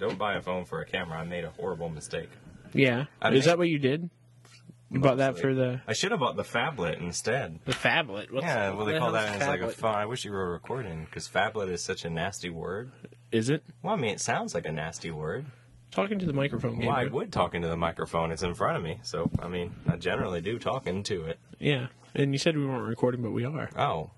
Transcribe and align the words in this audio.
don't 0.00 0.18
buy 0.18 0.34
a 0.34 0.40
phone 0.42 0.64
for 0.64 0.80
a 0.80 0.84
camera. 0.86 1.18
I 1.18 1.24
made 1.24 1.44
a 1.44 1.50
horrible 1.50 1.88
mistake. 1.88 2.30
Yeah. 2.72 3.04
I 3.22 3.30
Is 3.30 3.44
that 3.44 3.58
what 3.58 3.68
you 3.68 3.78
did? 3.78 4.10
You 4.92 4.98
bought 4.98 5.18
that 5.18 5.38
for 5.38 5.54
the 5.54 5.80
I 5.86 5.92
should 5.92 6.10
have 6.10 6.18
bought 6.18 6.34
the 6.36 6.42
phablet 6.42 7.00
instead. 7.00 7.60
the 7.64 7.72
phablet. 7.72 8.32
What's 8.32 8.44
yeah, 8.44 8.70
well, 8.72 8.86
they 8.86 8.94
the 8.94 8.98
call 8.98 9.12
hell's 9.12 9.24
that 9.24 9.42
as 9.42 9.46
like 9.48 9.60
a 9.60 9.66
phablet? 9.66 9.74
phone. 9.74 9.94
I 9.94 10.06
wish 10.06 10.24
you 10.24 10.32
were 10.32 10.50
recording 10.50 11.04
because 11.04 11.28
phablet 11.28 11.68
is 11.70 11.80
such 11.82 12.04
a 12.04 12.10
nasty 12.10 12.50
word. 12.50 12.90
Is 13.30 13.50
it 13.50 13.62
Well, 13.82 13.94
I 13.94 13.96
mean, 13.96 14.10
it 14.10 14.20
sounds 14.20 14.52
like 14.52 14.66
a 14.66 14.72
nasty 14.72 15.12
word. 15.12 15.46
talking 15.92 16.18
to 16.18 16.26
the 16.26 16.32
microphone? 16.32 16.78
Well, 16.78 16.90
I 16.90 17.04
Gabriel? 17.04 17.18
would 17.18 17.32
talk 17.32 17.54
into 17.54 17.68
the 17.68 17.76
microphone. 17.76 18.32
It's 18.32 18.42
in 18.42 18.54
front 18.54 18.78
of 18.78 18.82
me, 18.82 18.98
so 19.04 19.30
I 19.38 19.46
mean, 19.46 19.72
I 19.88 19.96
generally 19.96 20.40
do 20.40 20.58
talk 20.58 20.88
into 20.88 21.24
it. 21.24 21.38
Yeah. 21.60 21.86
And 22.16 22.32
you 22.32 22.38
said 22.38 22.56
we 22.56 22.66
weren't 22.66 22.88
recording, 22.88 23.22
but 23.22 23.30
we 23.30 23.44
are. 23.44 23.70
Oh, 23.76 24.10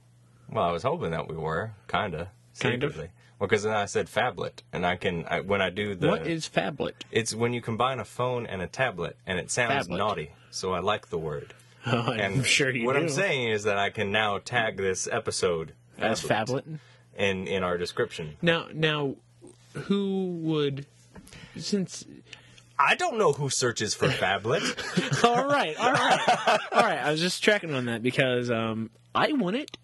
well, 0.50 0.64
I 0.64 0.72
was 0.72 0.84
hoping 0.84 1.10
that 1.10 1.28
we 1.28 1.36
were 1.36 1.72
kinda 1.88 2.30
Kind 2.58 2.82
of? 2.82 2.92
secretly. 2.92 3.10
Well, 3.42 3.48
because 3.48 3.64
then 3.64 3.72
I 3.72 3.86
said 3.86 4.06
phablet, 4.06 4.62
and 4.72 4.86
I 4.86 4.94
can 4.94 5.24
I, 5.28 5.40
when 5.40 5.60
I 5.60 5.68
do 5.68 5.96
the 5.96 6.06
what 6.10 6.28
is 6.28 6.48
phablet? 6.48 6.92
It's 7.10 7.34
when 7.34 7.52
you 7.52 7.60
combine 7.60 7.98
a 7.98 8.04
phone 8.04 8.46
and 8.46 8.62
a 8.62 8.68
tablet, 8.68 9.16
and 9.26 9.36
it 9.36 9.50
sounds 9.50 9.88
Phablet. 9.88 9.98
naughty. 9.98 10.30
So 10.52 10.72
I 10.74 10.78
like 10.78 11.08
the 11.08 11.18
word. 11.18 11.52
Oh, 11.84 12.12
I'm 12.12 12.20
And 12.20 12.46
sure 12.46 12.70
you 12.70 12.86
What 12.86 12.92
do. 12.92 13.00
I'm 13.00 13.08
saying 13.08 13.48
is 13.48 13.64
that 13.64 13.78
I 13.78 13.90
can 13.90 14.12
now 14.12 14.38
tag 14.38 14.76
this 14.76 15.08
episode 15.10 15.72
as 15.98 16.22
phablet. 16.22 16.78
in 17.18 17.48
in 17.48 17.64
our 17.64 17.76
description. 17.76 18.36
Now, 18.40 18.68
now, 18.72 19.16
who 19.74 20.26
would? 20.42 20.86
Since 21.56 22.04
I 22.78 22.94
don't 22.94 23.18
know 23.18 23.32
who 23.32 23.50
searches 23.50 23.92
for 23.94 24.06
phablet. 24.06 25.24
all 25.24 25.44
right, 25.44 25.76
all 25.80 25.92
right, 25.92 26.58
all 26.70 26.82
right. 26.82 26.98
I 26.98 27.10
was 27.10 27.18
just 27.20 27.42
checking 27.42 27.74
on 27.74 27.86
that 27.86 28.04
because 28.04 28.52
um, 28.52 28.90
I 29.12 29.32
want 29.32 29.56
it. 29.56 29.76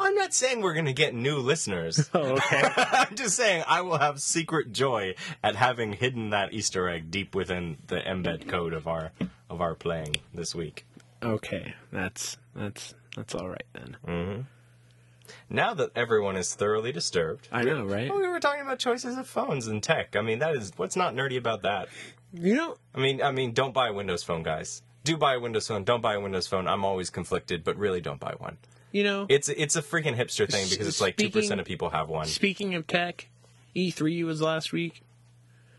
I'm 0.00 0.14
not 0.14 0.32
saying 0.34 0.60
we're 0.60 0.74
going 0.74 0.84
to 0.86 0.92
get 0.92 1.14
new 1.14 1.38
listeners. 1.38 2.08
Oh, 2.14 2.36
okay. 2.36 2.62
I'm 2.76 3.16
just 3.16 3.36
saying 3.36 3.64
I 3.66 3.80
will 3.80 3.98
have 3.98 4.20
secret 4.20 4.72
joy 4.72 5.14
at 5.42 5.56
having 5.56 5.92
hidden 5.92 6.30
that 6.30 6.52
Easter 6.52 6.88
egg 6.88 7.10
deep 7.10 7.34
within 7.34 7.78
the 7.88 7.96
embed 8.00 8.48
code 8.48 8.72
of 8.72 8.86
our 8.86 9.10
of 9.50 9.60
our 9.60 9.74
playing 9.74 10.16
this 10.32 10.54
week. 10.54 10.86
okay, 11.22 11.74
that's 11.92 12.36
that's 12.54 12.94
that's 13.16 13.34
all 13.34 13.48
right 13.48 13.66
then. 13.72 13.96
Mm-hmm. 14.06 14.40
Now 15.50 15.74
that 15.74 15.90
everyone 15.96 16.36
is 16.36 16.54
thoroughly 16.54 16.92
disturbed, 16.92 17.48
I 17.50 17.62
know, 17.64 17.84
right? 17.84 18.12
we 18.14 18.28
were 18.28 18.40
talking 18.40 18.62
about 18.62 18.78
choices 18.78 19.16
of 19.18 19.26
phones 19.26 19.66
and 19.66 19.82
tech. 19.82 20.14
I 20.16 20.20
mean, 20.20 20.38
that 20.38 20.54
is 20.54 20.72
what's 20.76 20.96
not 20.96 21.14
nerdy 21.14 21.36
about 21.36 21.62
that. 21.62 21.88
You 22.32 22.54
know, 22.54 22.76
I 22.94 23.00
mean, 23.00 23.22
I 23.22 23.30
mean, 23.32 23.52
don't 23.52 23.72
buy 23.74 23.88
a 23.88 23.92
Windows 23.92 24.22
phone, 24.22 24.42
guys. 24.42 24.82
Do 25.04 25.16
buy 25.16 25.34
a 25.34 25.40
Windows 25.40 25.68
phone. 25.68 25.84
Don't 25.84 26.00
buy 26.00 26.14
a 26.14 26.20
Windows 26.20 26.46
phone. 26.46 26.66
I'm 26.68 26.84
always 26.84 27.10
conflicted, 27.10 27.64
but 27.64 27.76
really, 27.76 28.00
don't 28.00 28.20
buy 28.20 28.34
one. 28.38 28.56
You 28.94 29.02
know. 29.02 29.26
It's 29.28 29.50
it's 29.50 29.76
a 29.76 29.82
freaking 29.82 30.16
hipster 30.16 30.50
thing 30.50 30.66
because 30.70 30.86
it's 30.86 31.00
like 31.00 31.16
two 31.16 31.28
percent 31.28 31.60
of 31.60 31.66
people 31.66 31.90
have 31.90 32.08
one. 32.08 32.26
Speaking 32.26 32.74
of 32.76 32.86
tech, 32.86 33.28
E3 33.76 34.24
was 34.24 34.40
last 34.40 34.72
week. 34.72 35.02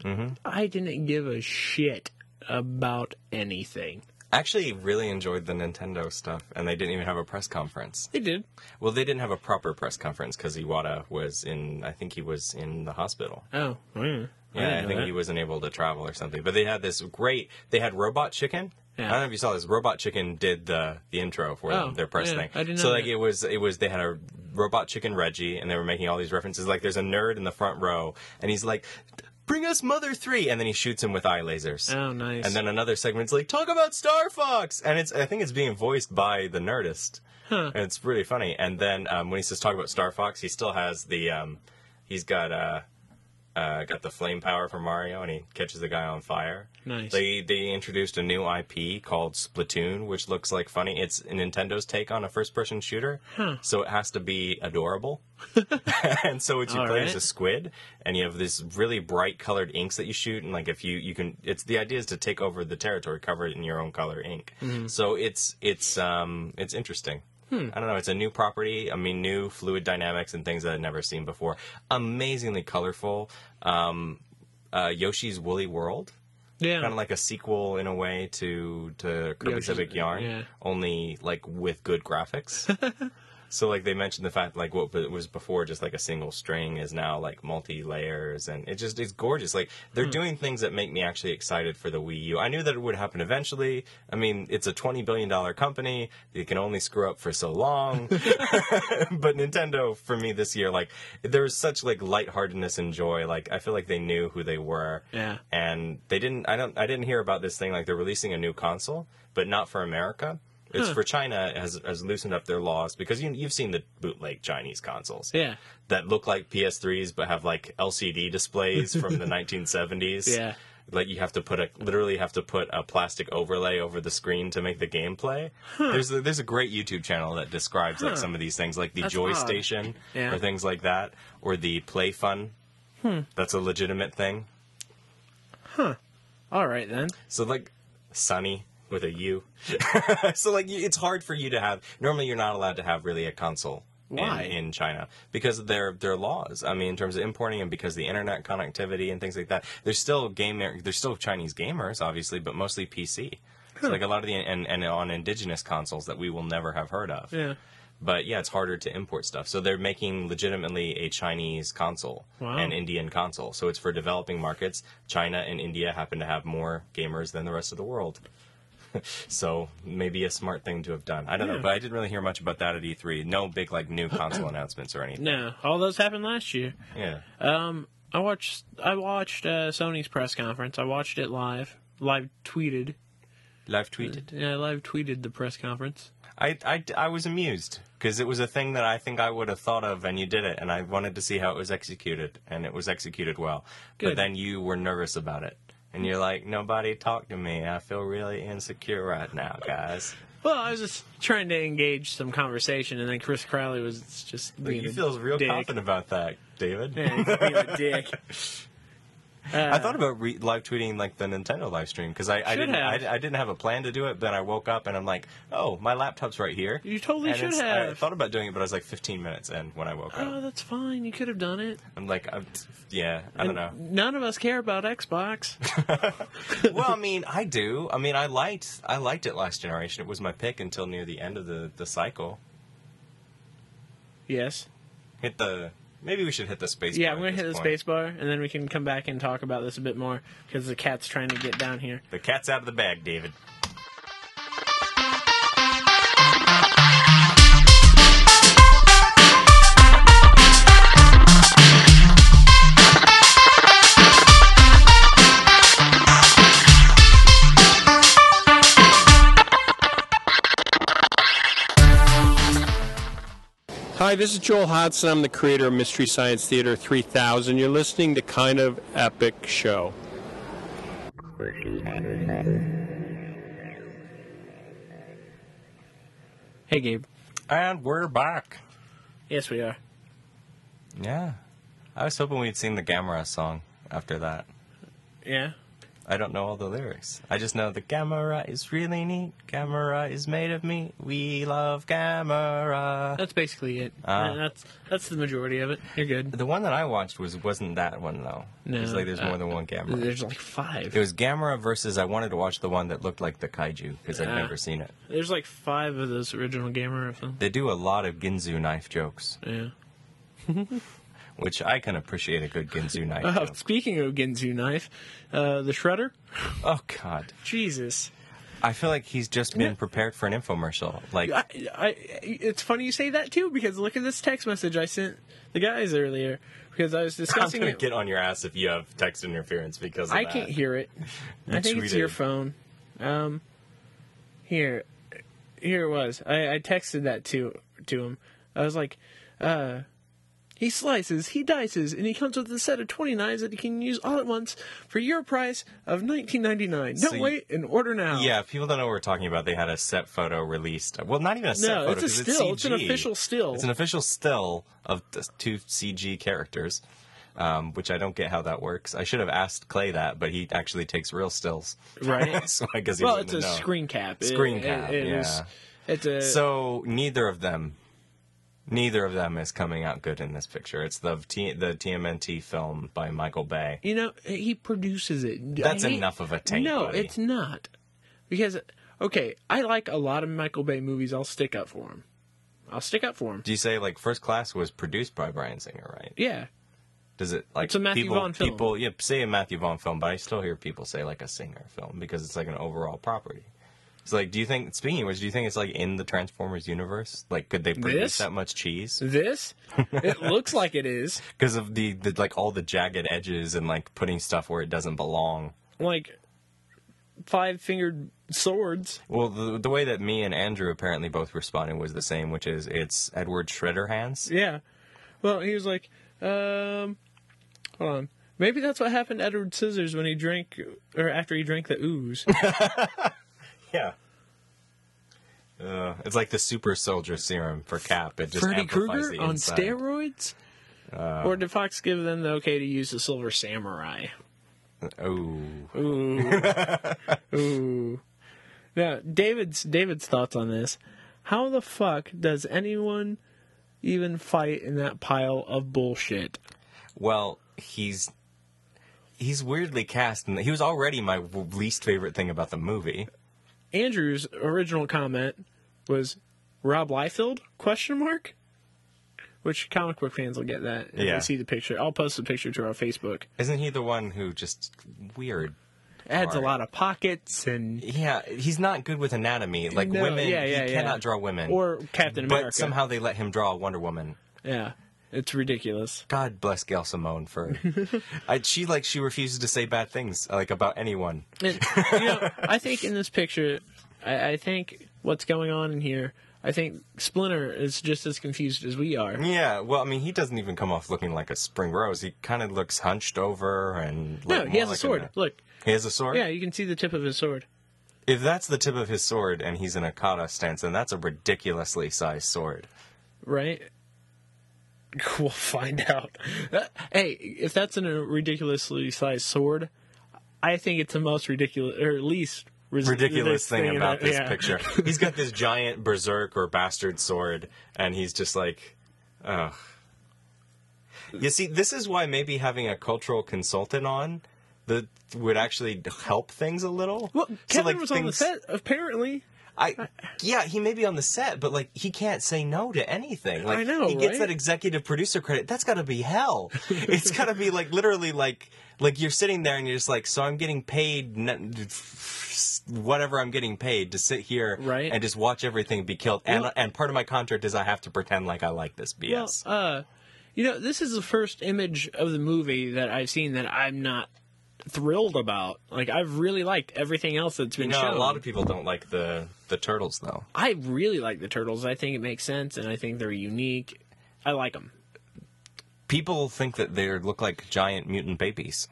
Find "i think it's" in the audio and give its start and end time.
35.11-35.51, 331.47-331.93, 510.41-510.93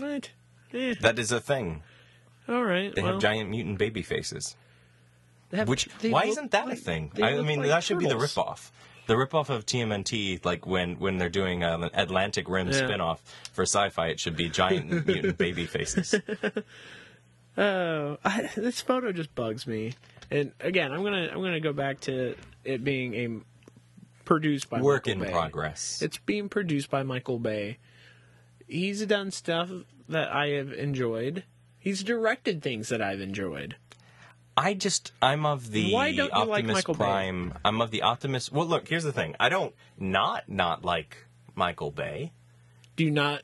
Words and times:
Right? 0.00 0.30
Eh, 0.72 0.94
That 1.00 1.18
is 1.18 1.30
a 1.30 1.40
thing. 1.40 1.82
all 2.48 2.62
right. 2.64 2.94
They 2.94 3.02
well, 3.02 3.12
have 3.12 3.20
giant 3.20 3.50
mutant 3.50 3.78
baby 3.78 4.02
faces. 4.02 4.56
have- 5.52 5.68
Which 5.68 5.88
why 6.02 6.24
isn't 6.24 6.52
that 6.52 6.70
a 6.70 6.76
thing? 6.76 7.12
I 7.22 7.42
mean, 7.42 7.60
like 7.60 7.68
that 7.68 7.84
should 7.84 7.98
be 7.98 8.06
the 8.06 8.12
turtles. 8.14 8.34
ripoff. 8.34 8.70
The 9.06 9.14
ripoff 9.14 9.50
of 9.50 9.66
TMNT, 9.66 10.44
like 10.44 10.66
when 10.66 10.98
when 10.98 11.18
they're 11.18 11.28
doing 11.28 11.62
uh, 11.62 11.78
an 11.78 11.90
Atlantic 11.94 12.48
Rim 12.48 12.68
Yeah. 12.68 12.88
spinoff 12.88 13.18
for 13.52 13.62
sci-fi, 13.62 14.08
it 14.08 14.18
should 14.20 14.36
be 14.36 14.48
giant 14.48 15.06
mutant 15.06 15.38
baby 15.46 15.66
faces. 15.66 16.14
Oh, 17.58 18.18
I, 18.22 18.50
this 18.54 18.82
photo 18.82 19.12
just 19.12 19.34
bugs 19.34 19.66
me. 19.66 19.94
And 20.30 20.52
again, 20.60 20.92
I'm 20.92 21.02
gonna 21.02 21.28
I'm 21.32 21.40
gonna 21.40 21.58
go 21.60 21.72
back 21.72 22.00
to 22.00 22.34
it 22.64 22.84
being 22.84 23.14
a 23.14 24.24
produced 24.26 24.68
by 24.68 24.82
Work 24.82 25.06
Michael 25.06 25.22
in 25.22 25.26
Bay. 25.26 25.32
progress. 25.32 26.02
It's 26.02 26.18
being 26.18 26.50
produced 26.50 26.90
by 26.90 27.02
Michael 27.02 27.38
Bay. 27.38 27.78
He's 28.68 29.06
done 29.06 29.30
stuff 29.30 29.70
that 30.08 30.30
I 30.30 30.48
have 30.48 30.70
enjoyed. 30.72 31.44
He's 31.78 32.02
directed 32.02 32.60
things 32.62 32.88
that 32.90 33.00
I've 33.00 33.20
enjoyed. 33.20 33.76
I 34.56 34.74
just 34.74 35.12
I'm 35.20 35.44
of 35.44 35.70
the 35.70 35.92
Why 35.92 36.14
don't 36.14 36.32
you 36.34 36.44
like 36.46 36.60
Optimus 36.64 36.74
Michael 36.74 36.94
Bay? 36.94 36.98
Prime. 37.04 37.54
I'm 37.64 37.80
of 37.80 37.90
the 37.90 38.02
Optimus. 38.02 38.50
Well, 38.50 38.66
look, 38.66 38.88
here's 38.88 39.04
the 39.04 39.12
thing. 39.12 39.36
I 39.38 39.48
don't 39.48 39.74
not 39.98 40.48
not 40.48 40.84
like 40.84 41.18
Michael 41.54 41.90
Bay. 41.90 42.32
Do 42.96 43.04
you 43.04 43.10
not 43.10 43.42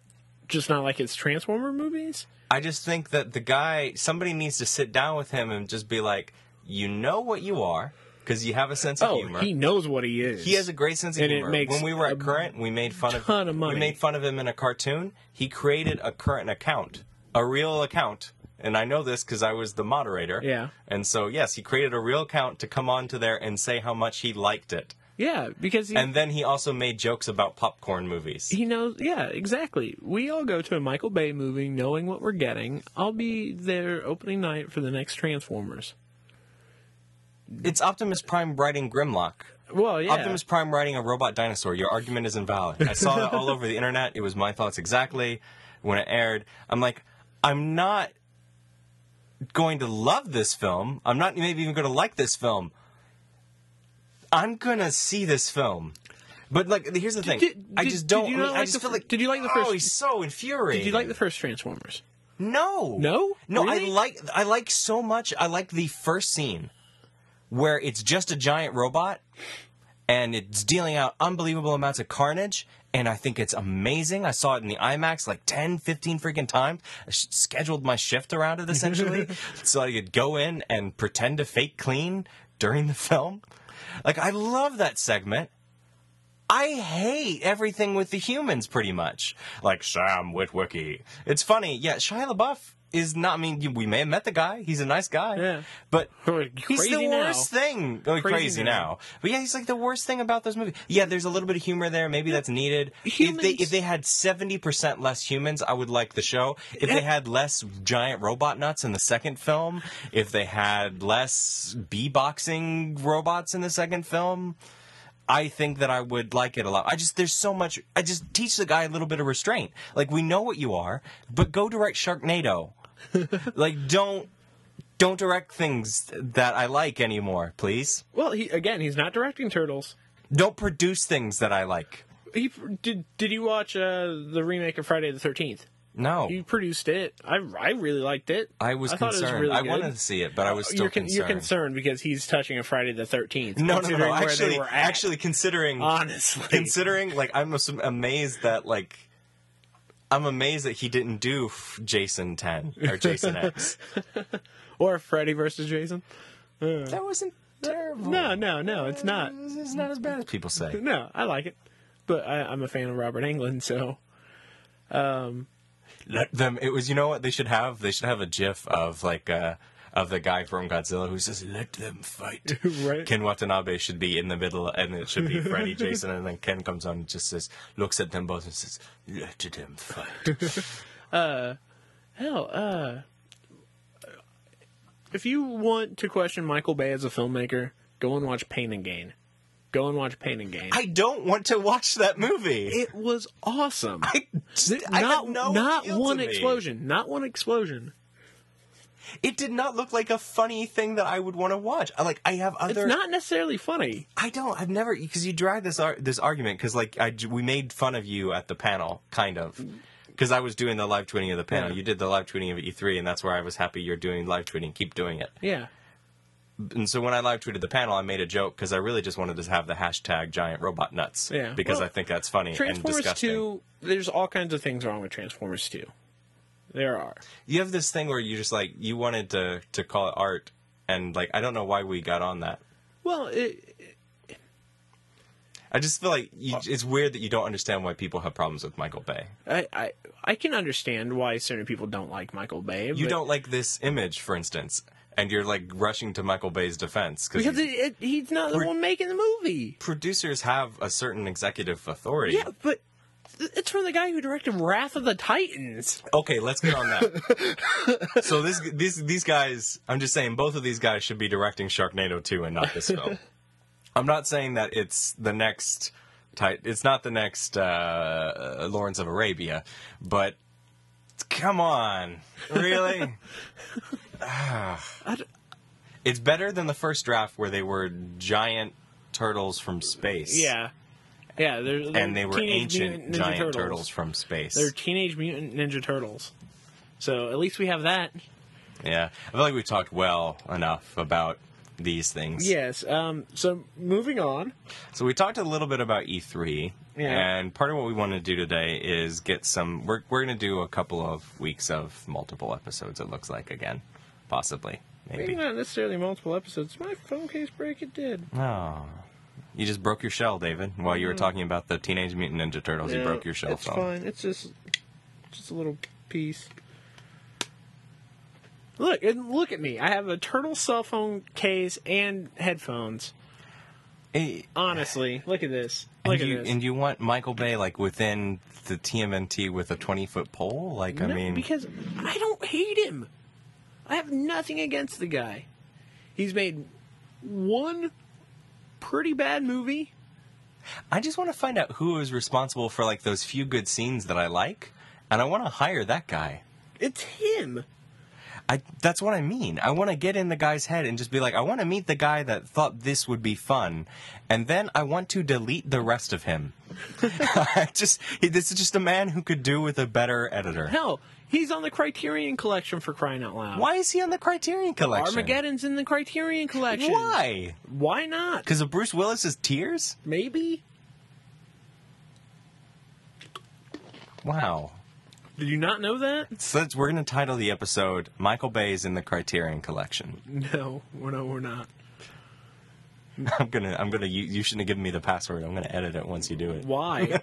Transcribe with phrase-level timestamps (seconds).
[0.48, 2.26] just not like his Transformer movies?
[2.50, 5.88] I just think that the guy, somebody needs to sit down with him and just
[5.88, 6.32] be like,
[6.66, 9.40] you know what you are, because you have a sense of Oh, humor.
[9.40, 10.44] he knows what he is.
[10.44, 11.50] He has a great sense of And it humor.
[11.50, 13.74] makes when we were a at Current, we made fun of ton of money.
[13.74, 15.12] we made fun of him in a cartoon.
[15.32, 17.04] He created a Current account,
[17.34, 20.40] a real account, and I know this because I was the moderator.
[20.42, 20.68] Yeah.
[20.88, 23.94] And so yes, he created a real account to come onto there and say how
[23.94, 28.08] much he liked it, yeah, because he, and then he also made jokes about popcorn
[28.08, 28.48] movies.
[28.48, 28.96] he knows.
[28.98, 29.96] Yeah, exactly.
[30.00, 32.82] We all go to a Michael Bay movie knowing what we're getting.
[32.96, 35.94] I'll be there opening night for the next Transformers.
[37.62, 39.34] It's Optimus Prime writing Grimlock.
[39.72, 40.12] Well, yeah.
[40.12, 41.74] Optimus Prime riding a robot dinosaur.
[41.74, 42.82] Your argument is invalid.
[42.88, 44.12] I saw that all over the internet.
[44.14, 45.40] It was my thoughts exactly
[45.82, 46.46] when it aired.
[46.68, 47.04] I'm like,
[47.44, 48.10] I'm not
[49.52, 51.00] going to love this film.
[51.04, 52.72] I'm not maybe even going to like this film.
[54.32, 55.92] I'm going to see this film.
[56.50, 57.38] But like, here's the thing.
[57.38, 58.28] did- I just don't.
[58.28, 59.08] you not I like just the feel like.
[59.08, 59.58] did you like the first?
[59.58, 60.80] Oh, first- he's so infuriating.
[60.84, 62.02] Did you like the first Transformers?
[62.38, 62.96] No.
[62.98, 63.36] No?
[63.48, 63.86] No, Really?
[63.86, 65.32] I like I like so much.
[65.38, 66.70] I like the first scene
[67.50, 69.20] where it's just a giant robot
[70.08, 74.24] and it's dealing out unbelievable amounts of carnage and I think it's amazing.
[74.24, 76.80] I saw it in the IMAX like 10, 15 freaking times.
[77.06, 79.28] I sh- scheduled my shift around it essentially
[79.62, 82.26] so I could go in and pretend to fake clean
[82.58, 83.42] during the film.
[84.04, 85.50] Like I love that segment.
[86.50, 89.34] I hate everything with the humans pretty much.
[89.62, 91.00] Like Sam Witwicky.
[91.24, 91.76] It's funny.
[91.76, 94.62] Yeah, Shia LaBeouf is not, I mean, we may have met the guy.
[94.62, 95.36] He's a nice guy.
[95.36, 95.62] Yeah.
[95.90, 96.10] But
[96.68, 97.10] he's the now.
[97.10, 98.02] worst thing.
[98.06, 98.70] Oh, crazy, Crazy now.
[98.70, 98.98] now.
[99.20, 100.74] But yeah, he's like the worst thing about those movies.
[100.88, 102.08] Yeah, there's a little bit of humor there.
[102.08, 102.92] Maybe that's needed.
[103.04, 106.56] If they, if they had 70% less humans, I would like the show.
[106.74, 107.00] If they eh.
[107.00, 109.82] had less giant robot nuts in the second film,
[110.12, 114.56] if they had less b-boxing robots in the second film,
[115.28, 116.86] I think that I would like it a lot.
[116.86, 117.80] I just there's so much.
[117.94, 119.70] I just teach the guy a little bit of restraint.
[119.94, 121.00] Like we know what you are,
[121.32, 122.72] but go direct Sharknado.
[123.54, 124.28] like don't
[124.98, 128.04] don't direct things that I like anymore, please.
[128.12, 129.96] Well, he again, he's not directing Turtles.
[130.32, 132.04] Don't produce things that I like.
[132.34, 133.04] He did.
[133.18, 135.66] Did you watch uh, the remake of Friday the Thirteenth?
[135.94, 137.12] No, He produced it.
[137.22, 138.50] I I really liked it.
[138.58, 139.40] I was I it was concerned.
[139.42, 139.68] really I good.
[139.68, 141.16] wanted to see it, but I was still you're, con- concerned.
[141.18, 143.58] you're concerned because he's touching a Friday the Thirteenth.
[143.58, 144.14] No, no, no.
[144.14, 148.96] Actually, actually, considering honestly, considering like I'm am- amazed that like
[150.12, 153.78] I'm amazed that he didn't do f- Jason 10 or Jason X.
[154.78, 156.02] or Freddy versus Jason.
[156.60, 156.84] Uh.
[156.84, 157.32] That wasn't
[157.64, 158.10] uh, terrible.
[158.10, 159.32] No, no, no, it's not.
[159.32, 160.74] Uh, it's not as bad as people say.
[160.80, 161.56] No, I like it,
[162.06, 163.98] but I, I'm a fan of Robert Englund, so
[164.90, 165.46] um,
[166.06, 166.58] Let them.
[166.60, 166.88] It was.
[166.88, 167.80] You know what they should have?
[167.80, 169.54] They should have a GIF of like uh
[169.92, 173.06] of the guy from Godzilla who says "Let them fight." Right.
[173.06, 176.38] Ken Watanabe should be in the middle, and it should be Freddy, Jason, and then
[176.38, 180.64] Ken comes on and just says, looks at them both and says, "Let them fight."
[181.12, 181.54] uh,
[182.14, 182.98] hell, uh,
[185.12, 188.82] if you want to question Michael Bay as a filmmaker, go and watch Pain and
[188.82, 189.12] Gain.
[189.72, 190.70] Go and watch Pain and Gain.
[190.72, 192.68] I don't want to watch that movie.
[192.68, 194.00] it was awesome.
[194.04, 194.26] I,
[194.90, 196.86] I not no not one explosion.
[196.86, 197.92] Not one explosion.
[199.22, 201.90] It did not look like a funny thing that I would want to watch.
[201.96, 202.20] I like.
[202.24, 202.82] I have other.
[202.82, 204.08] It's not necessarily funny.
[204.16, 204.60] I don't.
[204.60, 207.94] I've never because you dragged this ar- this argument because like I we made fun
[207.94, 209.74] of you at the panel kind of mm.
[210.06, 211.70] because I was doing the live tweeting of the panel.
[211.70, 211.76] Yeah.
[211.76, 214.26] You did the live tweeting of E3, and that's where I was happy you're doing
[214.26, 214.74] live tweeting.
[214.74, 215.30] Keep doing it.
[215.40, 215.66] Yeah.
[216.74, 219.02] And so when I live tweeted the panel, I made a joke because I really
[219.02, 221.30] just wanted to have the hashtag giant robot nuts.
[221.32, 221.54] Yeah.
[221.54, 223.30] Because Well, I think that's funny and Transformers disgusting.
[223.30, 225.86] 2, there's all kinds of things wrong with Transformers 2.
[226.72, 227.14] There are.
[227.46, 230.50] You have this thing where you just like you wanted to to call it art,
[230.88, 232.60] and like I don't know why we got on that.
[233.04, 233.76] Well, it,
[235.70, 238.62] I just feel like you, it's weird that you don't understand why people have problems
[238.62, 239.26] with Michael Bay.
[239.46, 239.92] I, I
[240.24, 242.88] I can understand why certain people don't like Michael Bay.
[242.88, 244.82] You but- don't like this image, for instance,
[245.16, 248.80] and you're like rushing to Michael Bay's defense because it, it, he's not the one
[248.80, 249.76] making the movie.
[249.78, 252.34] producers have a certain executive authority.
[252.34, 252.80] Yeah, but
[253.38, 256.02] it's from the guy who directed Wrath of the Titans.
[256.12, 258.08] Okay, let's get on that.
[258.22, 261.68] so this these these guys, I'm just saying, both of these guys should be directing
[261.68, 263.18] Sharknado 2 and not this film.
[263.96, 265.92] I'm not saying that it's the next.
[266.40, 269.64] It's not the next uh, Lawrence of Arabia,
[270.00, 270.36] but
[271.28, 272.20] come on,
[272.50, 273.14] really?
[274.24, 274.80] Ah.
[276.04, 278.72] it's better than the first draft where they were giant
[279.10, 280.40] turtles from space.
[280.40, 280.70] Yeah,
[281.38, 281.60] yeah.
[281.60, 283.54] They're, they're and they were Teenage ancient giant turtles.
[283.56, 283.88] turtles.
[283.88, 284.54] from space.
[284.54, 286.32] They're Teenage Mutant Ninja Turtles.
[286.98, 288.10] So at least we have that.
[288.84, 291.38] Yeah, I feel like we talked well enough about
[291.76, 292.48] these things.
[292.48, 292.84] Yes.
[292.86, 293.24] Um.
[293.34, 294.52] So moving on.
[294.92, 297.08] So we talked a little bit about E3, Yeah.
[297.38, 299.84] and part of what we want to do today is get some.
[299.86, 303.00] We're we're going to do a couple of weeks of multiple episodes.
[303.00, 303.82] It looks like again,
[304.28, 305.34] possibly, Maybe maybe.
[305.36, 306.78] not necessarily multiple episodes.
[306.78, 307.82] My phone case break.
[307.82, 308.24] It did.
[308.36, 308.84] Oh,
[309.56, 310.72] you just broke your shell, David.
[310.76, 311.18] While you were mm.
[311.18, 314.04] talking about the Teenage Mutant Ninja Turtles, you broke your shell It's fine.
[314.04, 314.52] It's just
[315.30, 315.78] just a little
[316.08, 316.48] piece.
[318.78, 319.78] Look, and look at me.
[319.78, 323.12] I have a turtle cell phone case and headphones.
[324.12, 325.86] Hey, Honestly, look at this.
[326.04, 326.48] and Look at you this.
[326.48, 330.74] and you want Michael Bay like within the TMNT with a twenty foot pole?
[330.76, 331.66] Like I No, mean, because
[331.98, 333.08] I don't hate him.
[333.86, 335.46] I have nothing against the guy.
[336.14, 336.64] He's made
[337.22, 337.90] one
[338.82, 339.92] pretty bad movie.
[340.90, 344.06] I just want to find out who is responsible for like those few good scenes
[344.06, 344.72] that I like,
[345.10, 346.42] and I want to hire that guy.
[346.80, 347.64] It's him.
[348.48, 349.58] I that's what I mean.
[349.62, 351.66] I want to get in the guy's head and just be like, I want to
[351.66, 353.86] meet the guy that thought this would be fun,
[354.28, 356.52] and then I want to delete the rest of him.
[357.74, 360.68] Just this is just a man who could do with a better editor.
[360.68, 363.58] Hell, he's on the Criterion Collection for crying out loud.
[363.58, 365.14] Why is he on the Criterion Collection?
[365.14, 366.90] Armageddon's in the Criterion Collection.
[366.90, 367.54] Why?
[367.68, 368.44] Why not?
[368.44, 369.96] Because of Bruce Willis's tears?
[370.04, 370.62] Maybe.
[374.24, 374.72] Wow.
[375.42, 376.40] Did you not know that?
[376.40, 380.22] So that's, we're going to title the episode "Michael Bay's in the Criterion Collection."
[380.54, 381.66] No, we're no, we're not.
[383.40, 384.06] I'm gonna, I'm gonna.
[384.06, 385.42] You, you shouldn't have given me the password.
[385.42, 386.64] I'm gonna edit it once you do it.
[386.64, 387.06] Why?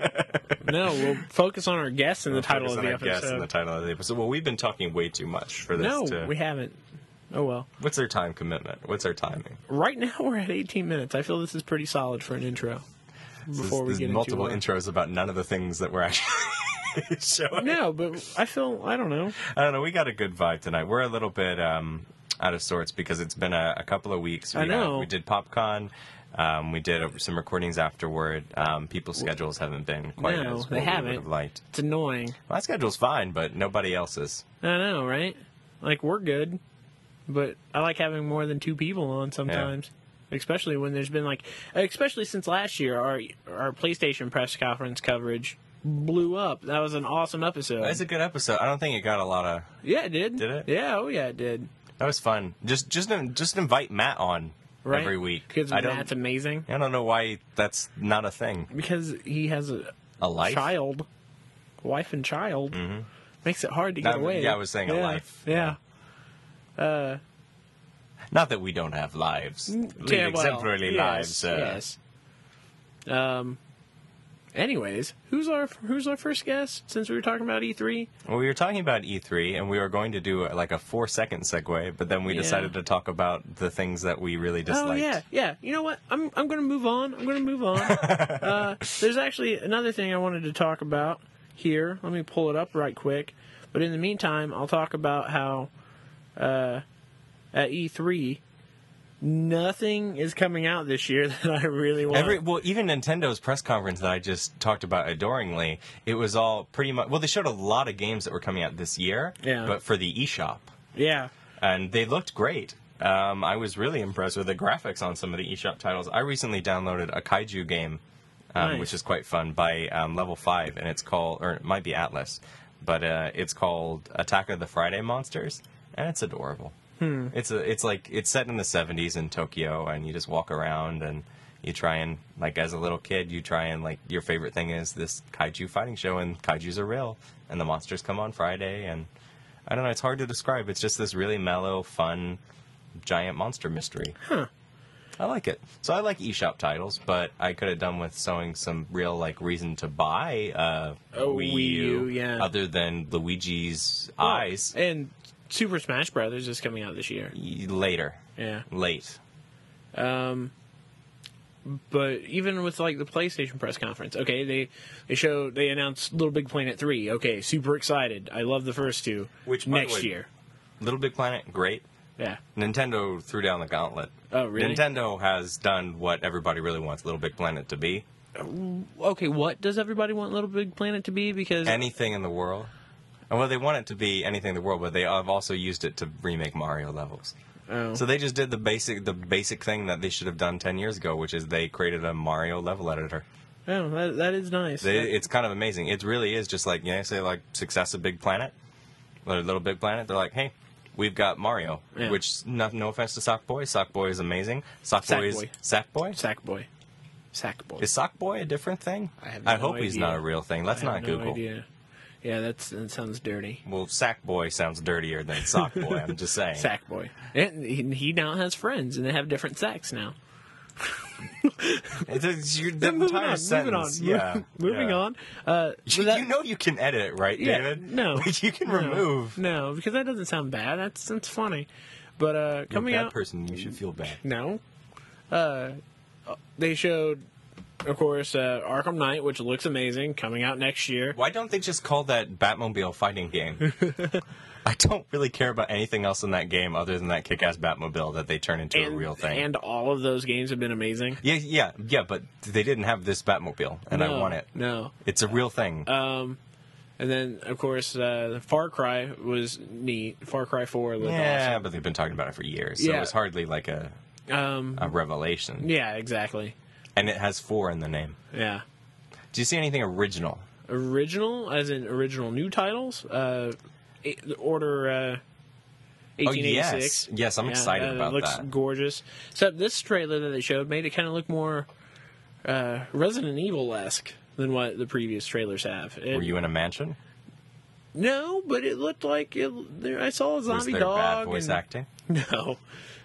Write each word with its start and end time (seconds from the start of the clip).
no, 0.69 0.91
we'll 0.91 1.15
focus 1.29 1.69
on 1.69 1.79
our 1.79 1.89
guests 1.89 2.27
in 2.27 2.33
the 2.33 2.41
title 2.41 2.67
Focus 2.67 2.73
of 2.73 2.79
on 2.79 2.85
the 2.85 3.09
episode. 3.09 3.33
in 3.35 3.39
the 3.39 3.47
title 3.47 3.73
of 3.73 3.85
the 3.85 3.91
episode. 3.91 4.17
Well, 4.17 4.27
we've 4.27 4.43
been 4.43 4.57
talking 4.57 4.91
way 4.91 5.07
too 5.07 5.25
much 5.25 5.61
for 5.61 5.77
this. 5.77 5.87
no, 5.87 6.05
to, 6.05 6.25
we 6.25 6.35
haven't. 6.35 6.75
Oh 7.33 7.45
well. 7.45 7.67
What's 7.79 7.97
our 7.99 8.09
time 8.09 8.33
commitment? 8.33 8.79
What's 8.85 9.05
our 9.05 9.13
timing? 9.13 9.55
Right 9.69 9.97
now 9.97 10.11
we're 10.19 10.39
at 10.39 10.49
18 10.49 10.89
minutes. 10.89 11.15
I 11.15 11.21
feel 11.21 11.39
this 11.39 11.55
is 11.55 11.63
pretty 11.63 11.85
solid 11.85 12.21
for 12.21 12.35
an 12.35 12.43
intro. 12.43 12.81
Before 13.47 13.83
we 13.83 13.87
There's 13.87 13.99
get 13.99 14.09
multiple 14.09 14.47
into 14.47 14.73
uh, 14.73 14.75
intros 14.75 14.89
about 14.89 15.09
none 15.09 15.29
of 15.29 15.35
the 15.35 15.45
things 15.45 15.79
that 15.79 15.93
we're 15.93 16.01
actually 16.01 16.27
showing. 17.19 17.65
No, 17.65 17.93
but 17.93 18.13
I 18.37 18.45
feel 18.45 18.81
I 18.85 18.97
don't 18.97 19.09
know. 19.09 19.31
I 19.55 19.63
don't 19.63 19.73
know. 19.73 19.81
We 19.81 19.91
got 19.91 20.07
a 20.07 20.13
good 20.13 20.35
vibe 20.35 20.61
tonight. 20.61 20.85
We're 20.85 21.01
a 21.01 21.07
little 21.07 21.29
bit 21.29 21.59
um, 21.59 22.05
out 22.39 22.53
of 22.53 22.61
sorts 22.61 22.91
because 22.91 23.19
it's 23.19 23.35
been 23.35 23.53
a, 23.53 23.75
a 23.77 23.83
couple 23.83 24.13
of 24.13 24.21
weeks. 24.21 24.53
We 24.55 24.61
I 24.61 24.65
know. 24.65 24.93
Had, 24.93 24.99
we 24.99 25.05
did 25.05 25.25
PopCon. 25.25 25.89
Um, 26.35 26.71
we 26.71 26.79
did 26.79 27.01
uh, 27.03 27.09
some 27.17 27.35
recordings 27.35 27.77
afterward. 27.77 28.43
Um, 28.55 28.87
people's 28.87 29.17
schedules 29.17 29.57
haven't 29.57 29.85
been 29.87 30.11
quite 30.13 30.41
No, 30.41 30.59
as 30.59 30.67
they 30.67 30.79
haven't. 30.79 31.05
would 31.05 31.15
have 31.15 31.27
liked. 31.27 31.61
It's 31.69 31.79
annoying. 31.79 32.35
My 32.49 32.59
schedule's 32.59 32.95
fine, 32.95 33.31
but 33.31 33.55
nobody 33.55 33.95
else's. 33.95 34.45
I 34.61 34.77
know, 34.77 35.05
right? 35.05 35.35
Like 35.81 36.03
we're 36.03 36.19
good, 36.19 36.59
but 37.27 37.55
I 37.73 37.79
like 37.79 37.97
having 37.97 38.27
more 38.27 38.45
than 38.45 38.59
two 38.59 38.75
people 38.75 39.09
on 39.09 39.31
sometimes. 39.31 39.89
Especially 40.31 40.77
when 40.77 40.93
there's 40.93 41.09
been 41.09 41.25
like, 41.25 41.41
especially 41.73 42.23
since 42.25 42.47
last 42.47 42.79
year, 42.79 42.99
our 42.99 43.19
our 43.51 43.71
PlayStation 43.71 44.29
press 44.29 44.55
conference 44.55 45.01
coverage 45.01 45.57
blew 45.83 46.35
up. 46.35 46.61
That 46.63 46.79
was 46.79 46.93
an 46.93 47.05
awesome 47.05 47.43
episode. 47.43 47.83
It's 47.85 47.99
a 48.01 48.05
good 48.05 48.21
episode. 48.21 48.57
I 48.59 48.65
don't 48.65 48.79
think 48.79 48.95
it 48.95 49.01
got 49.01 49.19
a 49.19 49.25
lot 49.25 49.45
of. 49.45 49.61
yeah, 49.83 50.03
it 50.05 50.09
did. 50.09 50.37
Did 50.37 50.51
it? 50.51 50.63
Yeah, 50.67 50.97
oh 50.97 51.07
yeah, 51.07 51.27
it 51.27 51.37
did. 51.37 51.67
That 51.97 52.05
was 52.05 52.19
fun. 52.19 52.55
Just 52.65 52.89
just 52.89 53.09
just 53.33 53.57
invite 53.57 53.91
Matt 53.91 54.17
on 54.19 54.51
Right? 54.85 55.01
every 55.01 55.17
week. 55.17 55.43
because 55.49 55.71
I 55.71 55.81
don't. 55.81 55.95
Matt's 55.95 56.11
amazing. 56.13 56.65
I 56.69 56.77
don't 56.77 56.91
know 56.93 57.03
why 57.03 57.39
that's 57.55 57.89
not 57.97 58.23
a 58.25 58.31
thing. 58.31 58.67
Because 58.73 59.13
he 59.25 59.49
has 59.49 59.69
a 59.69 59.91
A 60.21 60.29
life. 60.29 60.53
child, 60.53 61.05
wife 61.83 62.13
and 62.13 62.23
child, 62.23 62.75
makes 63.43 63.63
it 63.65 63.71
hard 63.71 63.95
to 63.95 64.01
get 64.01 64.15
away. 64.15 64.41
yeah, 64.43 64.53
I 64.53 64.55
was 64.55 64.69
saying 64.69 64.89
a 64.89 64.93
life. 64.93 65.43
Yeah. 65.45 65.75
Uh, 66.77 67.17
Not 68.31 68.49
that 68.49 68.61
we 68.61 68.71
don't 68.71 68.93
have 68.93 69.15
lives. 69.15 69.69
Lead 69.75 69.91
yeah, 70.09 70.27
well, 70.27 70.45
exemplary 70.45 70.95
yes, 70.95 71.43
lives. 71.43 71.43
Uh, 71.43 71.57
yes. 71.57 71.97
Um. 73.07 73.57
Anyways, 74.55 75.13
who's 75.29 75.47
our 75.47 75.67
who's 75.85 76.07
our 76.07 76.17
first 76.17 76.43
guest? 76.45 76.83
Since 76.89 77.09
we 77.09 77.15
were 77.15 77.21
talking 77.21 77.43
about 77.43 77.63
E 77.63 77.73
E3, 77.73 78.07
Well, 78.27 78.37
we 78.39 78.47
were 78.47 78.53
talking 78.53 78.79
about 78.79 79.03
E3, 79.03 79.55
and 79.57 79.69
we 79.69 79.77
were 79.77 79.89
going 79.89 80.11
to 80.13 80.19
do 80.19 80.45
uh, 80.45 80.55
like 80.55 80.71
a 80.71 80.79
four-second 80.79 81.41
segue, 81.43 81.95
but 81.97 82.09
then 82.09 82.23
we 82.23 82.33
Yeah. 82.33 82.41
decided 82.41 82.73
to 82.73 82.81
talk 82.83 83.07
about 83.07 83.55
the 83.57 83.69
things 83.69 84.01
that 84.01 84.19
we 84.19 84.37
really 84.37 84.63
disliked. 84.63 84.89
Oh 84.89 84.93
yeah, 84.95 85.21
yeah. 85.31 85.55
You 85.61 85.71
know 85.71 85.83
what? 85.83 85.99
I'm 86.09 86.31
I'm 86.35 86.47
gonna 86.47 86.63
move 86.63 86.85
on. 86.87 87.13
I'm 87.13 87.25
gonna 87.25 87.39
move 87.39 87.63
on. 87.63 87.79
uh, 87.81 88.75
there's 88.99 89.17
actually 89.17 89.57
another 89.59 89.91
thing 89.91 90.13
I 90.13 90.17
wanted 90.17 90.43
to 90.43 90.51
talk 90.53 90.81
about 90.81 91.21
here. 91.53 91.99
Let 92.01 92.11
me 92.11 92.23
pull 92.23 92.49
it 92.49 92.55
up 92.55 92.73
right 92.73 92.95
quick. 92.95 93.35
But 93.71 93.83
in 93.83 93.91
the 93.91 93.97
meantime, 93.99 94.51
I'll 94.53 94.67
talk 94.67 94.95
about 94.95 95.29
how 95.29 95.69
uh, 96.35 96.81
at 97.53 97.69
E3, 97.69 98.39
nothing 99.21 100.17
is 100.17 100.33
coming 100.33 100.65
out 100.65 100.87
this 100.87 101.09
year 101.09 101.27
that 101.43 101.51
I 101.51 101.65
really 101.65 102.05
want. 102.05 102.17
Every 102.17 102.39
well, 102.39 102.59
even 102.63 102.87
Nintendo's 102.87 103.39
press 103.39 103.61
conference 103.61 103.99
that 103.99 104.11
I 104.11 104.19
just 104.19 104.59
talked 104.59 104.83
about 104.83 105.09
adoringly, 105.09 105.79
it 106.05 106.15
was 106.15 106.35
all 106.35 106.65
pretty 106.71 106.91
much. 106.91 107.09
Well, 107.09 107.19
they 107.19 107.27
showed 107.27 107.45
a 107.45 107.51
lot 107.51 107.87
of 107.87 107.97
games 107.97 108.25
that 108.25 108.33
were 108.33 108.39
coming 108.39 108.63
out 108.63 108.77
this 108.77 108.97
year, 108.97 109.33
Yeah. 109.43 109.65
but 109.65 109.81
for 109.81 109.97
the 109.97 110.13
eShop, 110.13 110.57
yeah, 110.95 111.29
and 111.61 111.91
they 111.91 112.05
looked 112.05 112.33
great. 112.33 112.75
Um, 113.01 113.43
I 113.45 113.55
was 113.55 113.77
really 113.77 114.01
impressed 114.01 114.35
with 114.35 114.47
the 114.47 114.55
graphics 114.55 115.01
on 115.01 115.15
some 115.15 115.33
of 115.33 115.37
the 115.37 115.45
eShop 115.53 115.77
titles. 115.77 116.09
I 116.09 116.19
recently 116.19 116.61
downloaded 116.61 117.09
a 117.15 117.21
kaiju 117.21 117.65
game, 117.65 117.99
um, 118.53 118.71
Nice. 118.71 118.79
which 118.79 118.93
is 118.93 119.01
quite 119.01 119.25
fun 119.25 119.53
by 119.53 119.87
um, 119.87 120.15
Level 120.15 120.35
Five, 120.35 120.75
and 120.75 120.85
it's 120.87 121.01
called, 121.01 121.37
or 121.41 121.51
it 121.53 121.63
might 121.63 121.83
be 121.83 121.95
Atlas, 121.95 122.41
but 122.83 123.03
uh, 123.03 123.31
it's 123.33 123.53
called 123.53 124.09
Attack 124.15 124.49
of 124.49 124.59
the 124.59 124.67
Friday 124.67 124.99
Monsters, 125.01 125.61
and 125.93 126.09
it's 126.09 126.21
adorable. 126.21 126.73
Hmm. 126.99 127.27
It's 127.33 127.51
a, 127.51 127.57
it's 127.57 127.83
like 127.83 128.09
it's 128.11 128.29
set 128.29 128.47
in 128.47 128.57
the 128.57 128.63
'70s 128.63 129.15
in 129.15 129.29
Tokyo, 129.29 129.87
and 129.87 130.05
you 130.05 130.13
just 130.13 130.27
walk 130.27 130.51
around 130.51 131.01
and 131.01 131.23
you 131.61 131.73
try 131.73 131.97
and 131.97 132.17
like 132.39 132.57
as 132.57 132.73
a 132.73 132.77
little 132.77 132.97
kid, 132.97 133.31
you 133.31 133.41
try 133.41 133.65
and 133.65 133.83
like 133.83 133.99
your 134.07 134.21
favorite 134.21 134.53
thing 134.53 134.69
is 134.69 134.93
this 134.93 135.21
kaiju 135.33 135.69
fighting 135.69 135.95
show, 135.95 136.17
and 136.17 136.41
kaiju's 136.41 136.77
are 136.77 136.85
real, 136.85 137.17
and 137.49 137.59
the 137.59 137.65
monsters 137.65 138.01
come 138.01 138.19
on 138.19 138.31
Friday, 138.31 138.85
and 138.85 139.05
I 139.67 139.75
don't 139.75 139.83
know, 139.83 139.89
it's 139.89 140.01
hard 140.01 140.19
to 140.19 140.27
describe. 140.27 140.69
It's 140.69 140.81
just 140.81 140.97
this 140.97 141.13
really 141.13 141.37
mellow, 141.37 141.83
fun, 141.83 142.37
giant 143.05 143.37
monster 143.37 143.69
mystery. 143.69 144.13
Huh. 144.27 144.47
I 145.19 145.25
like 145.25 145.49
it. 145.49 145.59
So 145.81 145.93
I 145.93 145.99
like 145.99 146.19
eShop 146.19 146.57
titles, 146.57 146.97
but 147.05 147.31
I 147.39 147.51
could 147.51 147.67
have 147.67 147.77
done 147.77 147.99
with 147.99 148.17
showing 148.17 148.55
some 148.55 148.87
real 148.89 149.17
like 149.17 149.41
reason 149.41 149.75
to 149.77 149.89
buy 149.89 150.53
uh, 150.55 150.95
A 151.13 151.25
Wii, 151.25 151.53
Wii 151.53 151.69
U, 151.69 151.83
U, 151.83 152.07
yeah. 152.07 152.41
other 152.41 152.67
than 152.67 153.07
Luigi's 153.11 154.09
eyes 154.17 154.73
and 154.77 155.09
Super 155.49 155.79
Smash 155.79 156.09
Brothers 156.11 156.47
is 156.47 156.61
coming 156.61 156.83
out 156.83 156.95
this 156.95 157.09
year. 157.09 157.31
later, 157.35 158.15
Yeah. 158.37 158.61
late. 158.71 159.17
Um, 159.95 160.51
but 161.89 162.21
even 162.21 162.63
with 162.63 162.79
like 162.79 162.97
the 162.97 163.05
PlayStation 163.05 163.59
press 163.59 163.77
conference, 163.77 164.15
okay, 164.15 164.43
they 164.43 164.69
they 165.07 165.15
showed 165.15 165.55
they 165.55 165.69
announced 165.69 166.13
Little 166.13 166.31
Big 166.31 166.47
Planet 166.49 166.77
three. 166.79 167.11
Okay, 167.11 167.41
super 167.41 167.75
excited. 167.75 168.29
I 168.33 168.41
love 168.41 168.63
the 168.65 168.73
first 168.73 169.03
two. 169.03 169.27
Which, 169.45 169.67
next 169.67 169.95
way- 169.95 170.01
year? 170.09 170.27
Little 170.81 170.99
Big 170.99 171.13
Planet, 171.13 171.51
great. 171.51 171.83
Yeah. 172.17 172.37
Nintendo 172.57 173.21
threw 173.21 173.41
down 173.41 173.59
the 173.59 173.65
gauntlet. 173.67 174.09
Oh, 174.31 174.45
really? 174.45 174.73
Nintendo 174.75 175.19
has 175.19 175.57
done 175.57 175.99
what 175.99 176.23
everybody 176.23 176.59
really 176.61 176.79
wants 176.79 177.03
Little 177.05 177.19
Big 177.19 177.35
Planet 177.35 177.69
to 177.69 177.77
be. 177.77 178.03
Okay, 179.01 179.27
what 179.27 179.59
does 179.59 179.77
everybody 179.77 180.13
want 180.13 180.31
Little 180.33 180.49
Big 180.49 180.75
Planet 180.75 181.05
to 181.05 181.11
be? 181.11 181.31
Because 181.31 181.67
Anything 181.67 182.13
in 182.13 182.21
the 182.21 182.29
world. 182.29 182.67
And 183.29 183.37
well, 183.39 183.47
they 183.47 183.57
want 183.57 183.77
it 183.77 183.85
to 183.87 183.95
be 183.95 184.25
anything 184.25 184.49
in 184.49 184.55
the 184.55 184.61
world, 184.61 184.81
but 184.81 184.93
they 184.93 185.01
have 185.03 185.29
also 185.29 185.53
used 185.53 185.85
it 185.85 185.97
to 185.97 186.09
remake 186.23 186.55
Mario 186.55 186.91
levels. 186.91 187.35
oh, 187.69 187.93
So 187.93 188.05
they 188.05 188.17
just 188.17 188.33
did 188.35 188.49
the 188.51 188.57
basic 188.57 189.05
the 189.05 189.13
basic 189.13 189.63
thing 189.63 189.85
that 189.87 190.01
they 190.01 190.09
should 190.09 190.27
have 190.27 190.37
done 190.37 190.57
10 190.59 190.77
years 190.79 190.97
ago, 190.97 191.15
which 191.15 191.33
is 191.33 191.47
they 191.47 191.67
created 191.67 192.03
a 192.03 192.13
Mario 192.13 192.59
level 192.61 192.89
editor. 192.89 193.23
oh, 193.67 193.89
that, 193.89 194.17
that 194.17 194.33
is 194.33 194.51
nice. 194.51 194.81
They, 194.81 194.97
it's 195.11 195.27
kind 195.27 195.45
of 195.45 195.51
amazing. 195.51 195.87
It 195.87 196.03
really 196.03 196.33
is 196.33 196.47
just 196.47 196.65
like, 196.65 196.83
you 196.83 196.91
know, 196.93 197.03
say 197.03 197.19
like 197.21 197.41
Success 197.53 197.93
of 197.93 198.01
Big 198.01 198.19
Planet, 198.19 198.51
or 199.27 199.41
Little 199.41 199.59
Big 199.59 199.79
Planet. 199.79 200.07
They're 200.07 200.17
like, 200.17 200.33
hey, 200.33 200.51
we've 200.95 201.13
got 201.13 201.37
Mario, 201.37 201.81
Yeah. 201.95 202.09
which 202.09 202.43
no, 202.47 202.69
no 202.73 202.87
offense 202.89 203.13
to 203.13 203.19
Sockboy. 203.19 203.63
Sockboy 203.63 204.09
is 204.09 204.19
amazing. 204.19 204.63
Sockboy 204.83 205.27
is 205.27 205.35
Sackboy. 205.61 206.09
Sackboy. 206.11 206.15
Sackboy, 206.15 206.63
Sackboy. 207.31 207.81
Is 207.83 207.91
Sockboy 207.91 208.41
a 208.41 208.45
different 208.45 208.79
thing? 208.79 209.11
I 209.21 209.29
have 209.29 209.47
I 209.47 209.53
no 209.55 209.59
hope 209.61 209.77
he's 209.77 209.95
not 209.95 210.15
a 210.15 210.19
real 210.19 210.41
thing. 210.41 210.63
Let's 210.63 210.81
I 210.81 210.85
not 210.85 211.01
no 211.03 211.07
Google. 211.17 211.31
idea. 211.33 211.65
Yeah, 212.23 212.41
that's 212.41 212.69
that 212.71 212.91
sounds 212.91 213.19
dirty. 213.19 213.61
Well, 213.67 213.87
sack 213.87 214.23
boy 214.23 214.49
sounds 214.49 214.81
dirtier 214.81 215.23
than 215.23 215.45
sock 215.45 215.73
boy. 215.73 215.97
I'm 215.97 216.15
just 216.17 216.33
saying. 216.35 216.55
Sackboy. 216.57 217.09
And 217.33 217.63
he, 217.93 218.11
now 218.13 218.35
has 218.35 218.53
friends, 218.55 218.97
and 218.97 219.05
they 219.05 219.13
have 219.13 219.29
different 219.29 219.57
sacks 219.57 219.93
now. 219.93 220.13
It's, 222.07 222.23
it's 222.25 222.59
your, 222.59 222.71
the 222.75 222.91
moving 222.91 223.15
entire 223.15 223.31
on, 223.31 223.37
sentence. 223.37 223.99
moving 224.01 224.15
on. 224.15 224.35
Yeah. 224.35 224.41
moving 224.59 224.89
yeah. 224.89 224.95
on. 224.95 225.15
Uh, 225.45 225.71
You, 225.85 226.03
that- 226.05 226.19
you 226.19 226.25
know 226.25 226.41
you 226.41 226.55
can 226.55 226.79
edit 226.79 227.01
it, 227.01 227.19
right, 227.19 227.39
Yeah, 227.39 227.57
David? 227.59 227.91
no. 227.93 228.13
Like, 228.15 228.41
you 228.43 228.51
can 228.51 228.67
no, 228.69 228.75
remove. 228.75 229.37
No, 229.37 229.73
because 229.73 229.93
that 229.93 230.05
doesn't 230.05 230.25
sound 230.25 230.51
bad. 230.51 230.77
That's 230.77 231.05
that's 231.05 231.27
funny. 231.27 231.67
But 232.17 232.35
uh, 232.35 232.39
You're 232.39 232.61
a 232.63 232.65
coming 232.67 232.93
bad 232.95 233.05
out, 233.07 233.13
person. 233.13 233.47
You 233.47 233.57
should 233.57 233.75
feel 233.75 233.91
bad. 233.93 234.17
no. 234.23 234.59
Uh, 235.31 235.71
they 236.57 236.75
showed, 236.75 237.21
of 237.85 237.97
course, 237.97 238.35
uh, 238.35 238.61
Arkham 238.67 238.95
Knight, 238.95 239.23
which 239.23 239.39
looks 239.39 239.65
amazing, 239.65 240.13
coming 240.13 240.43
out 240.43 240.57
next 240.59 240.89
year. 240.89 241.13
Why 241.15 241.29
don't 241.29 241.49
they 241.51 241.59
just 241.59 241.83
call 241.83 242.03
that 242.05 242.37
Batmobile 242.37 242.93
fighting 242.93 243.29
game? 243.29 243.73
I 244.65 244.75
don't 244.77 245.05
really 245.11 245.29
care 245.29 245.49
about 245.49 245.71
anything 245.71 246.05
else 246.05 246.21
in 246.23 246.31
that 246.31 246.49
game 246.49 246.75
other 246.75 246.97
than 246.99 247.07
that 247.07 247.23
kick-ass 247.23 247.57
Batmobile 247.57 248.15
that 248.15 248.27
they 248.27 248.37
turn 248.39 248.59
into 248.59 248.77
And, 248.77 248.93
a 248.93 248.97
real 248.97 249.15
thing. 249.15 249.39
and 249.39 249.55
all 249.55 249.91
of 249.91 250.01
those 250.01 250.25
games 250.25 250.49
have 250.51 250.59
been 250.59 250.71
amazing. 250.73 251.17
yeah, 251.23 251.35
yeah, 251.35 251.71
yeah, 251.87 252.03
but 252.07 252.23
they 252.43 252.61
didn't 252.63 252.83
have 252.83 253.05
this 253.05 253.23
Batmobile, 253.23 253.79
and 253.89 254.03
I 254.03 254.09
want 254.19 254.33
it. 254.33 254.47
No. 254.53 254.91
It's 255.05 255.21
a 255.21 255.27
real 255.27 255.49
thing. 255.49 255.87
Um, 255.89 256.37
and 256.99 257.09
then 257.09 257.39
of 257.43 257.57
course, 257.57 257.95
uh, 257.95 258.39
Far 258.43 258.69
Cry 258.69 259.09
was 259.23 259.57
neat. 259.71 260.17
Far 260.27 260.45
Cry 260.45 260.65
Four 260.65 260.97
looked 260.97 261.13
yeah, 261.13 261.57
but 261.59 261.71
they've 261.71 261.81
been 261.81 261.93
talking 261.93 262.13
about 262.13 262.27
it 262.27 262.35
for 262.35 262.43
years, 262.43 262.83
so 262.83 262.91
Yeah. 262.91 262.99
was 262.99 263.11
hardly 263.13 263.45
like 263.45 263.69
a. 263.69 263.89
Um, 264.29 264.75
a 264.79 264.89
revelation. 264.89 265.69
yeah, 265.69 265.93
exactly. 265.93 266.53
And 266.95 267.09
it 267.09 267.17
has 267.17 267.39
four 267.39 267.69
in 267.71 267.79
the 267.79 267.87
name. 267.87 268.15
Yeah. 268.33 268.61
Do 269.33 269.41
you 269.41 269.45
see 269.45 269.57
anything 269.57 269.81
original? 269.83 270.39
Original, 270.69 271.51
as 271.51 271.69
in 271.69 271.87
original 271.87 272.31
new 272.31 272.49
titles. 272.49 273.05
Uh, 273.05 273.53
the 274.03 274.35
Order. 274.37 274.89
Uh, 274.89 275.17
Oh 276.21 276.31
yes, 276.33 277.07
yes, 277.13 277.37
I'm 277.37 277.45
Yeah, 277.45 277.51
excited 277.51 277.87
uh, 277.91 277.93
about 277.95 278.11
it 278.11 278.15
looks 278.17 278.35
that. 278.35 278.51
gorgeous. 278.51 279.03
Except 279.31 279.57
this 279.57 279.79
trailer 279.79 280.19
that 280.19 280.29
they 280.31 280.41
showed 280.41 280.67
made 280.67 280.85
it 280.85 280.89
kind 280.89 281.07
of 281.07 281.13
look 281.13 281.29
more 281.29 281.65
uh, 282.43 282.79
Resident 282.91 283.39
Evil 283.39 283.73
esque 283.73 284.13
than 284.35 284.51
what 284.51 284.77
the 284.77 284.85
previous 284.85 285.25
trailers 285.25 285.63
have. 285.63 285.97
It- 285.97 286.17
Were 286.17 286.21
you 286.21 286.35
in 286.35 286.43
a 286.43 286.49
mansion? 286.49 286.97
No, 287.93 288.41
but 288.45 288.65
it 288.65 288.77
looked 288.77 289.05
like 289.05 289.37
it, 289.37 289.81
there, 289.81 290.01
I 290.01 290.09
saw 290.09 290.37
a 290.39 290.43
zombie 290.43 290.55
Was 290.57 290.65
there 290.65 290.79
dog. 290.81 290.97
bad 290.97 291.25
voice 291.25 291.43
and- 291.45 291.53
acting? 291.53 291.85
No, 292.09 292.57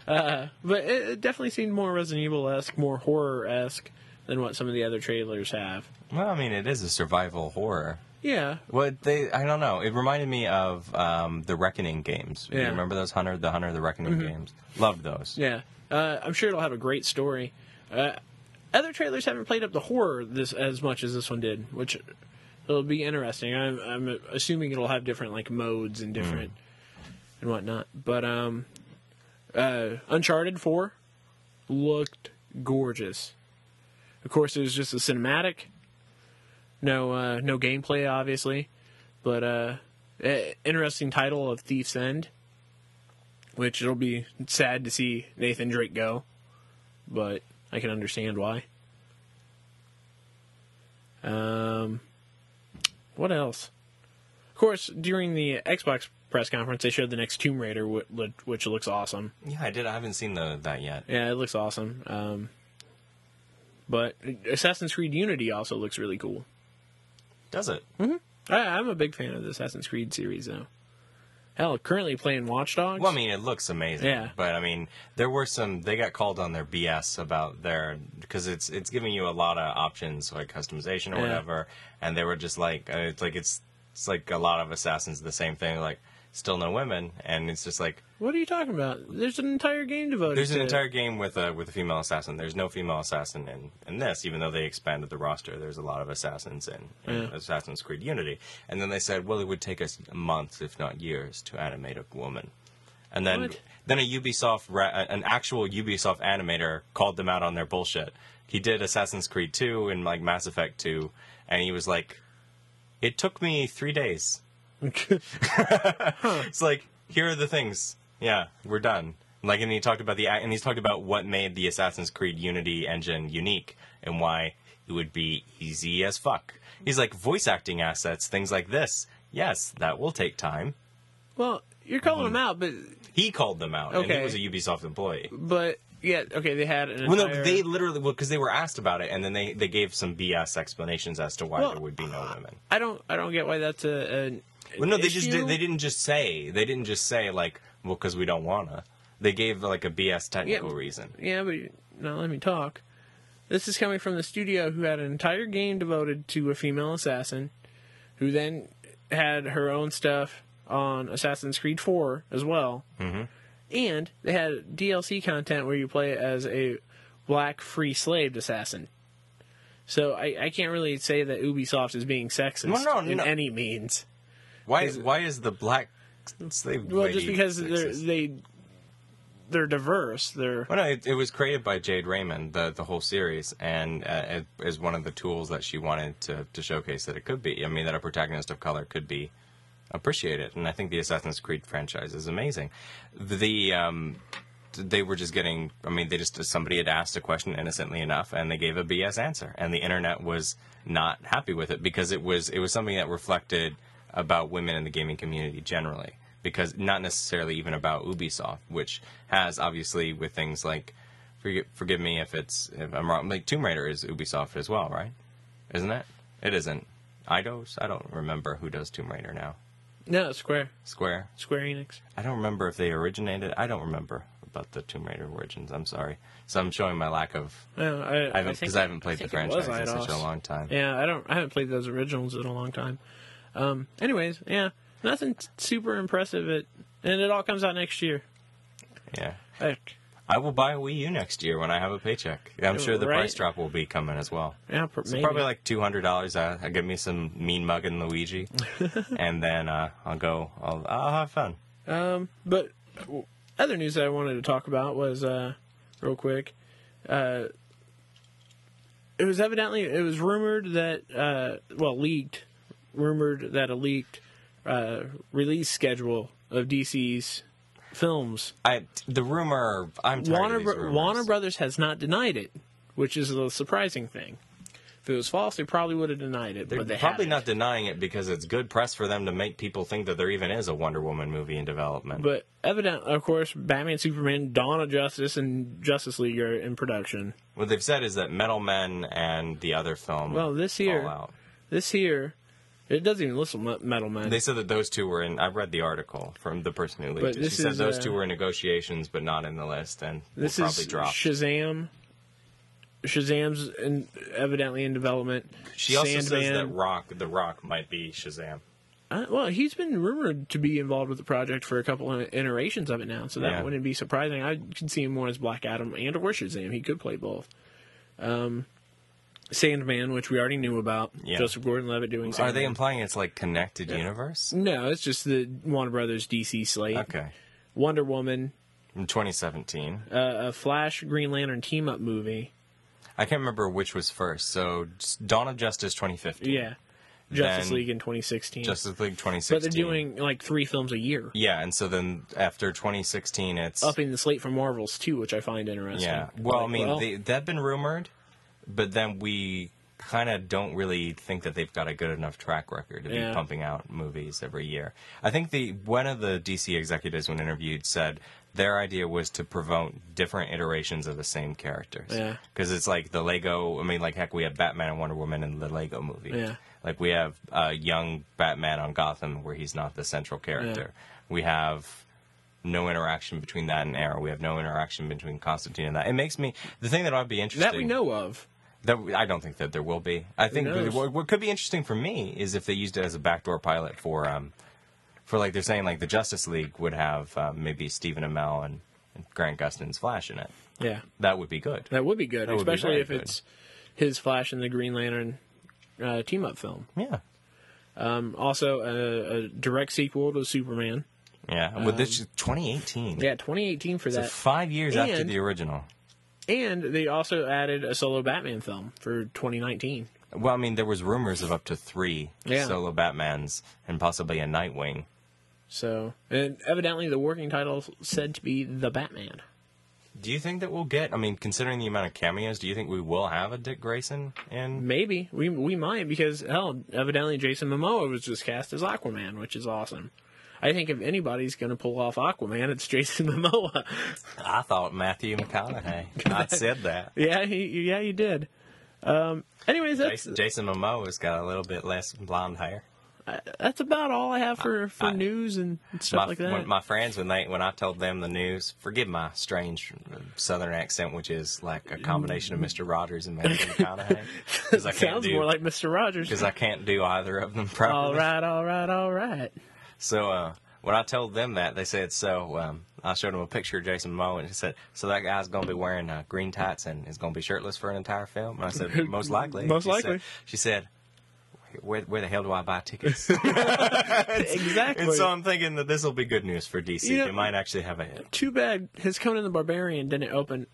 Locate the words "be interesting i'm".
22.83-23.79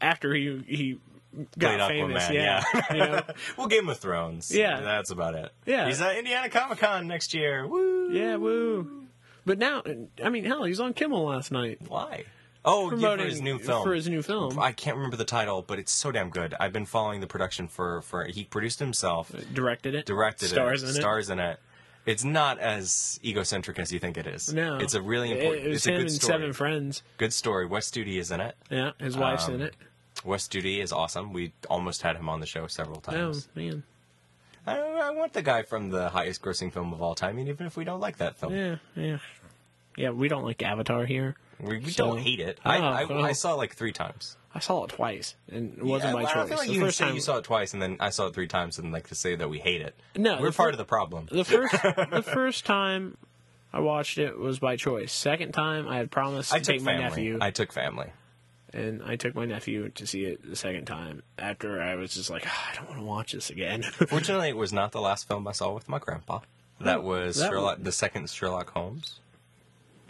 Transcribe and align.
after 0.00 0.34
he 0.34 0.62
he 0.66 0.98
got 1.58 1.78
Played 1.78 1.88
famous. 1.88 2.24
Aquaman, 2.24 2.34
yeah, 2.34 2.64
you 2.92 2.98
know? 2.98 3.20
well, 3.56 3.66
Game 3.66 3.88
of 3.88 3.98
Thrones. 3.98 4.54
Yeah. 4.54 4.80
That's 4.80 5.10
about 5.10 5.34
it. 5.34 5.50
Yeah. 5.66 5.86
He's 5.86 6.00
at 6.00 6.16
Indiana 6.16 6.48
Comic 6.48 6.78
Con 6.78 7.06
next 7.06 7.34
year. 7.34 7.66
Woo! 7.66 8.10
yeah, 8.12 8.36
woo. 8.36 9.06
But 9.46 9.58
now, 9.58 9.82
I 10.22 10.30
mean, 10.30 10.44
hell, 10.44 10.64
he's 10.64 10.80
on 10.80 10.94
Kimmel 10.94 11.24
last 11.26 11.52
night 11.52 11.78
Why? 11.86 12.24
Oh, 12.64 12.94
yeah, 12.96 13.16
for 13.18 13.22
his 13.22 13.42
new 13.42 13.58
film. 13.58 13.82
For 13.84 13.92
his 13.92 14.08
new 14.08 14.22
film, 14.22 14.58
I 14.58 14.72
can't 14.72 14.96
remember 14.96 15.16
the 15.18 15.26
title, 15.26 15.60
but 15.60 15.78
it's 15.78 15.92
so 15.92 16.10
damn 16.10 16.30
good. 16.30 16.54
I've 16.58 16.72
been 16.72 16.86
following 16.86 17.20
the 17.20 17.26
production 17.26 17.68
for 17.68 18.00
for 18.00 18.24
he 18.24 18.44
produced 18.44 18.78
himself, 18.78 19.30
directed 19.52 19.94
it, 19.94 20.06
directed 20.06 20.48
stars 20.48 20.82
in 20.82 20.88
it, 20.88 20.92
in 20.92 20.94
stars 20.96 21.28
in 21.28 21.38
it. 21.40 21.60
It's 22.06 22.24
not 22.24 22.58
as 22.58 23.20
egocentric 23.22 23.78
as 23.78 23.92
you 23.92 23.98
think 23.98 24.16
it 24.16 24.26
is. 24.26 24.52
No, 24.52 24.78
it's 24.78 24.94
a 24.94 25.02
really 25.02 25.32
important. 25.32 25.66
It, 25.66 25.68
was 25.68 25.76
it's 25.76 25.86
a 25.86 25.90
him 25.90 25.96
good 25.96 26.02
and 26.06 26.12
story. 26.12 26.32
Seven 26.32 26.52
Friends. 26.54 27.02
Good 27.18 27.32
story. 27.34 27.66
Wes 27.66 27.90
Studi 27.90 28.18
is 28.18 28.30
in 28.30 28.40
it. 28.40 28.56
Yeah, 28.70 28.92
his 28.98 29.14
wife's 29.16 29.46
Um, 29.48 29.56
in 29.56 29.60
it. 29.62 29.74
Wes 30.24 30.48
Studi 30.48 30.80
is 30.82 30.92
awesome. 30.92 31.32
We 31.32 31.52
almost 31.68 32.02
had 32.02 32.16
him 32.16 32.28
on 32.28 32.40
the 32.40 32.46
show 32.46 32.66
several 32.66 33.02
Oh 33.06 33.12
times. 33.12 33.48
man, 33.54 33.82
I, 34.66 34.78
I 34.78 35.10
want 35.10 35.32
the 35.34 35.42
guy 35.42 35.62
from 35.62 35.90
the 35.90 36.08
highest 36.08 36.40
grossing 36.42 36.72
film 36.72 36.92
of 36.92 37.02
all 37.02 37.14
time, 37.14 37.38
and 37.38 37.48
even 37.48 37.66
if 37.66 37.76
we 37.76 37.84
don't 37.84 38.00
like 38.00 38.16
that 38.18 38.36
film, 38.36 38.54
yeah, 38.54 38.76
yeah, 38.96 39.18
yeah. 39.96 40.10
We 40.10 40.28
don't 40.28 40.44
like 40.44 40.62
Avatar 40.62 41.04
here. 41.04 41.36
we, 41.60 41.78
we 41.80 41.90
So- 41.90 42.06
don't 42.06 42.18
hate 42.18 42.40
it. 42.40 42.58
I, 42.64 42.78
Oh, 42.78 42.82
I, 42.82 43.04
well. 43.04 43.24
I 43.24 43.32
saw 43.32 43.52
it 43.54 43.58
like 43.58 43.74
three 43.74 43.92
times. 43.92 44.36
I 44.56 44.60
saw 44.60 44.84
it 44.84 44.90
twice, 44.90 45.34
and 45.50 45.76
it 45.78 45.84
wasn't 45.84 46.10
Yeah, 46.10 46.14
my 46.14 46.22
well, 46.22 46.32
choice. 46.32 46.44
I 46.44 46.46
feel 46.48 46.56
like 46.58 46.68
the 46.68 46.74
you 46.74 46.80
first 46.80 46.96
say 46.98 47.04
time 47.06 47.14
you 47.16 47.20
saw 47.20 47.36
it 47.38 47.44
twice, 47.44 47.72
and 47.74 47.82
then 47.82 47.96
I 48.00 48.10
saw 48.10 48.26
it 48.28 48.34
three 48.34 48.46
times, 48.46 48.78
and 48.78 48.92
like 48.92 49.08
to 49.08 49.14
say 49.16 49.34
that 49.34 49.50
we 49.50 49.58
hate 49.58 49.80
it. 49.80 49.94
No, 50.16 50.34
we're 50.40 50.52
part 50.52 50.68
fir- 50.68 50.70
of 50.70 50.78
the 50.78 50.84
problem. 50.84 51.26
The 51.30 51.44
first, 51.44 51.72
the 51.82 52.22
first 52.24 52.64
time 52.64 53.16
I 53.72 53.80
watched 53.80 54.16
it 54.16 54.38
was 54.38 54.60
by 54.60 54.76
choice. 54.76 55.12
Second 55.12 55.52
time, 55.52 55.88
I 55.88 55.96
had 55.96 56.10
promised 56.12 56.50
to 56.50 56.56
I 56.56 56.58
took 56.60 56.66
take 56.76 56.82
my 56.82 56.96
nephew, 56.96 57.38
I 57.40 57.50
took 57.50 57.72
family. 57.72 58.12
And 58.74 59.02
I 59.02 59.16
took 59.16 59.34
my 59.34 59.44
nephew 59.44 59.88
to 59.90 60.06
see 60.06 60.24
it 60.24 60.48
the 60.48 60.56
second 60.56 60.86
time. 60.86 61.22
After 61.38 61.80
I 61.80 61.94
was 61.94 62.12
just 62.14 62.28
like, 62.28 62.44
"Ah, 62.46 62.70
I 62.70 62.74
don't 62.74 62.88
want 62.88 62.98
to 63.00 63.04
watch 63.06 63.32
this 63.32 63.50
again. 63.50 63.82
Fortunately, 64.08 64.48
it 64.48 64.56
was 64.56 64.72
not 64.72 64.92
the 64.92 65.00
last 65.00 65.28
film 65.28 65.46
I 65.46 65.52
saw 65.52 65.72
with 65.72 65.88
my 65.88 65.98
grandpa. 65.98 66.40
That 66.80 67.04
was 67.04 67.36
that 67.36 67.50
Sherlock, 67.50 67.78
the 67.80 67.92
second 67.92 68.28
Sherlock 68.28 68.70
Holmes. 68.70 69.20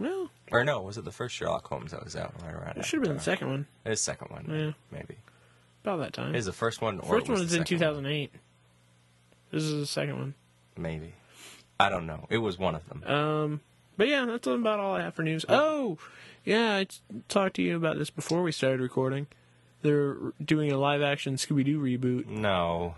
No. 0.01 0.31
Or 0.51 0.65
no, 0.65 0.81
was 0.83 0.99
it 0.99 1.05
the 1.05 1.13
first 1.13 1.35
Sherlock 1.35 1.67
Holmes 1.69 1.93
that 1.93 2.03
was 2.03 2.17
out 2.17 2.33
right 2.43 2.55
around? 2.55 2.79
it 2.79 2.85
should 2.85 3.01
have 3.01 3.05
been 3.09 3.17
the 3.19 3.23
second 3.23 3.49
one. 3.51 3.67
It 3.85 3.91
the 3.91 3.97
second 3.97 4.31
one. 4.31 4.47
Yeah. 4.49 4.73
Maybe. 4.91 5.17
About 5.85 5.99
that 5.99 6.13
time. 6.15 6.35
Is 6.35 6.47
the 6.47 6.53
first 6.53 6.81
one? 6.81 6.99
Or 7.01 7.17
First 7.19 7.27
it 7.29 7.31
was 7.33 7.41
one 7.41 7.47
was 7.47 7.55
in 7.55 7.65
2008. 7.65 8.33
This 9.51 9.63
is 9.63 9.73
the 9.81 9.87
second 9.87 10.15
one. 10.15 10.21
one? 10.75 10.83
Maybe. 10.83 11.13
I 11.79 11.89
don't 11.91 12.07
know. 12.07 12.27
It 12.31 12.39
was 12.39 12.59
one 12.59 12.75
of 12.75 12.89
them. 12.89 13.05
Um, 13.05 13.61
but 13.97 14.09
yeah, 14.09 14.25
that's 14.25 14.47
about 14.47 14.81
all 14.81 14.95
I 14.95 15.03
have 15.03 15.15
for 15.15 15.23
news. 15.23 15.45
Oh, 15.49 15.99
yeah, 16.45 16.77
I 16.77 16.85
t- 16.85 16.97
talked 17.29 17.57
to 17.57 17.63
you 17.63 17.77
about 17.77 17.99
this 17.99 18.11
before 18.11 18.43
we 18.43 18.53
started 18.53 18.81
recording. 18.81 19.27
They're 19.83 20.17
doing 20.43 20.73
a 20.73 20.79
live 20.79 21.03
action 21.03 21.37
Scooby 21.37 21.65
Doo 21.65 21.81
reboot. 21.81 22.27
no. 22.27 22.95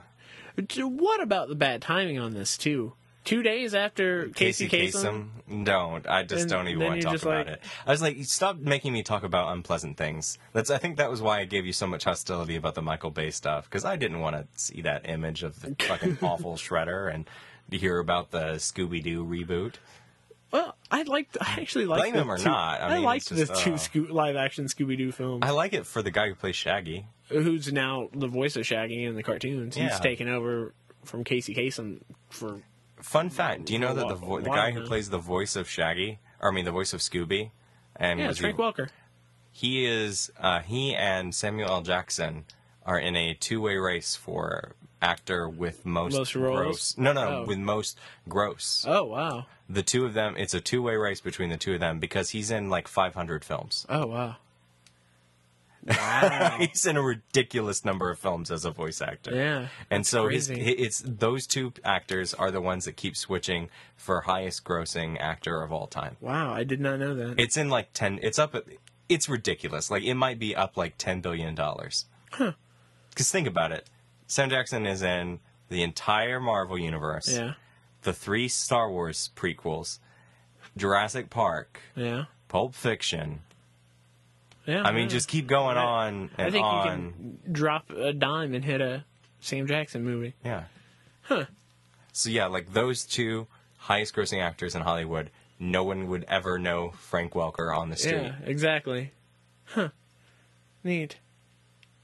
What 0.79 1.23
about 1.23 1.49
the 1.49 1.55
bad 1.55 1.83
timing 1.83 2.19
on 2.19 2.33
this 2.33 2.57
too? 2.57 2.95
Two 3.25 3.43
days 3.43 3.75
after 3.75 4.29
Casey, 4.29 4.69
Kasem, 4.69 5.65
Don't. 5.65 6.07
I 6.09 6.23
just 6.23 6.43
And 6.43 6.51
don't 6.51 6.69
even 6.69 6.87
want 6.87 7.01
to 7.03 7.07
talk 7.09 7.21
about 7.23 7.47
like- 7.47 7.57
it. 7.57 7.63
I 7.87 7.91
was 7.91 8.01
like, 8.01 8.17
stop 8.25 8.57
making 8.57 8.93
me 8.93 9.03
talk 9.03 9.25
about 9.25 9.53
unpleasant 9.53 9.97
things. 9.97 10.39
That's. 10.53 10.71
I 10.71 10.79
think 10.79 10.97
that 10.99 11.11
was 11.11 11.21
why 11.21 11.41
I 11.41 11.45
gave 11.45 11.67
you 11.67 11.73
so 11.73 11.87
much 11.89 12.05
hostility 12.05 12.55
about 12.57 12.75
the 12.77 12.83
Michael 12.83 13.11
Bay 13.11 13.31
stuff 13.33 13.65
because 13.65 13.85
I 13.85 13.97
didn't 13.97 14.21
want 14.21 14.37
to 14.37 14.47
see 14.55 14.81
that 14.83 15.09
image 15.09 15.43
of 15.43 15.61
the 15.61 15.75
fucking 15.85 16.19
awful 16.23 16.55
Shredder 16.55 17.13
and 17.13 17.29
to 17.71 17.77
hear 17.77 17.99
about 17.99 18.31
the 18.31 18.55
Scooby 18.55 19.03
Doo 19.03 19.25
reboot. 19.27 19.75
Well, 20.53 20.77
I 20.91 21.03
liked. 21.03 21.37
I 21.41 21.59
actually 21.61 21.87
liked 21.87 22.03
Blame 22.03 22.15
him 22.15 22.31
or 22.31 22.39
two, 22.39 22.45
not, 22.45 22.81
I 22.81 22.87
I, 22.89 22.95
mean, 22.95 23.03
liked 23.05 23.31
it's 23.33 23.41
the 23.41 23.47
just, 23.47 23.63
two 23.63 23.75
uh, 23.75 23.79
Sco- 23.79 24.07
live 24.13 24.37
action 24.37 24.67
Scooby 24.67 24.97
Doo 24.97 25.13
films. 25.13 25.43
I 25.45 25.51
like 25.51 25.73
it 25.73 25.87
for 25.87 26.03
the 26.03 26.11
guy 26.11 26.29
who 26.29 26.35
plays 26.35 26.57
Shaggy. 26.57 27.07
who's 27.29 27.73
now 27.73 28.09
the 28.15 28.29
voice 28.29 28.57
of 28.57 28.65
Shaggy 28.67 29.05
in 29.05 29.15
the 29.17 29.23
cartoons? 29.23 29.75
He's 29.75 29.85
Yeah. 29.91 29.99
taken 29.99 30.29
over 30.29 30.73
from 31.05 31.25
Casey 31.25 31.55
Kasem 31.55 32.01
for 32.31 32.61
Fun 33.01 33.29
fact: 33.31 33.67
Do 33.67 33.73
you 33.75 33.79
know 33.79 33.93
that 33.95 34.09
the 34.09 34.15
vo- 34.15 34.41
the 34.41 34.49
guy 34.51 34.71
who 34.71 34.83
plays 34.87 35.11
the 35.11 35.19
voice 35.19 35.55
of 35.57 35.69
Shaggy, 35.69 36.19
or 36.41 36.51
I 36.51 36.55
mean 36.55 36.65
the 36.65 36.73
voice 36.73 36.93
of 36.95 37.01
Scooby, 37.01 37.51
and 37.95 38.19
yeah, 38.19 38.33
Frank 38.33 38.57
he, 38.57 38.63
Welker. 38.63 38.89
he 39.53 39.87
is 39.87 40.33
uh, 40.41 40.61
he 40.61 40.95
and 40.95 41.35
Samuel 41.35 41.69
L. 41.71 41.83
Jackson 41.83 42.45
are 42.87 42.99
in 42.99 43.15
a 43.17 43.35
two 43.35 43.61
way 43.61 43.77
race 43.77 44.17
for 44.17 44.75
actor 45.07 45.49
with 45.49 45.87
most, 45.87 46.15
Most 46.17 46.35
roles? 46.35 46.57
gross. 46.57 46.99
No, 46.99 47.13
no, 47.13 47.27
Oh. 47.29 47.45
with 47.47 47.59
most 47.59 47.99
gross. 48.29 48.85
Oh 48.89 49.05
wow! 49.05 49.47
The 49.69 49.83
two 49.83 50.05
of 50.05 50.15
them. 50.15 50.35
It's 50.37 50.55
a 50.55 50.61
two 50.61 50.83
way 50.83 50.97
race 50.97 51.21
between 51.21 51.51
the 51.51 51.57
two 51.57 51.75
of 51.75 51.81
them 51.81 51.99
because 51.99 52.31
he's 52.31 52.51
in 52.51 52.69
like 52.71 52.89
500 52.89 53.45
films. 53.45 53.87
Oh 53.89 54.07
wow! 54.07 54.37
Wow! 55.87 56.57
he's 56.59 56.85
in 56.85 56.97
a 56.97 57.03
ridiculous 57.03 57.85
number 57.85 58.11
of 58.11 58.19
films 58.19 58.51
as 58.51 58.65
a 58.65 58.73
voice 58.73 59.01
actor. 59.01 59.33
yeah, 59.35 59.69
And 59.89 60.05
so 60.05 60.27
his, 60.29 60.49
crazy. 60.49 60.73
it's 60.73 61.01
those 61.07 61.47
two 61.47 61.73
actors 61.85 62.35
are 62.35 62.51
the 62.51 62.61
ones 62.61 62.87
that 62.87 62.97
keep 62.97 63.17
switching 63.17 63.69
for 63.97 64.23
highest 64.23 64.65
grossing 64.65 65.17
actor 65.21 65.63
of 65.63 65.73
all 65.73 65.87
time. 65.87 66.17
wow! 66.21 66.53
I 66.53 66.65
did 66.65 66.81
not 66.81 66.99
know 66.99 67.15
that. 67.15 67.39
It's 67.39 67.57
in 67.57 67.69
like 67.71 67.93
10 67.93 68.19
it's 68.23 68.39
up 68.39 68.55
at 68.57 68.65
it's 69.09 69.29
ridiculous. 69.29 69.89
Like 69.89 70.03
it 70.03 70.15
might 70.15 70.41
be 70.41 70.57
up 70.57 70.77
like 70.77 70.99
10 70.99 71.21
billion 71.21 71.55
dollars. 71.55 72.07
Huh. 72.33 72.53
Cuz 73.15 73.31
think 73.31 73.47
about 73.47 73.71
it. 73.71 73.89
Sam 74.27 74.51
Jackson 74.51 74.87
is 74.87 75.03
in 75.03 75.41
the 75.69 75.83
entire 75.83 76.41
Marvel 76.41 76.79
universe. 76.79 77.29
yeah, 77.33 77.55
The 78.03 78.13
three 78.13 78.49
Star 78.49 78.91
Wars 78.91 79.31
prequels, 79.37 79.99
Jurassic 80.77 81.31
Park, 81.31 81.81
yeah, 81.95 82.25
Pulp 82.49 82.75
Fiction. 82.75 83.41
yeah. 84.67 84.83
I 84.83 84.93
mean 84.93 85.05
yeah. 85.05 85.09
just 85.09 85.29
keep 85.29 85.47
going 85.47 85.77
on 85.77 86.31
and 86.39 86.49
I 86.49 86.51
think 86.51 86.65
on. 86.65 86.87
you 86.87 86.91
can 86.93 87.53
drop 87.53 87.91
a 87.91 88.13
dime 88.13 88.55
and 88.55 88.65
hit 88.65 88.81
a 88.81 89.05
Sam 89.41 89.67
Jackson 89.67 90.05
movie. 90.05 90.35
Yeah. 90.45 90.65
Huh. 91.23 91.47
So 92.13 92.31
yeah, 92.31 92.47
like 92.47 92.73
those 92.73 93.05
two 93.05 93.47
highest 93.79 94.15
grossing 94.15 94.43
actors 94.43 94.75
in 94.75 94.83
Hollywood, 94.83 95.31
no 95.59 95.85
one 95.85 96.09
would 96.09 96.25
ever 96.29 96.59
know 96.59 96.91
Frank 96.91 97.33
Welker 97.33 97.77
on 97.77 97.91
the 97.91 97.97
street. 97.97 98.23
Yeah, 98.23 98.35
exactly. 98.45 99.13
Huh. 99.67 99.89
Neat. 100.85 101.17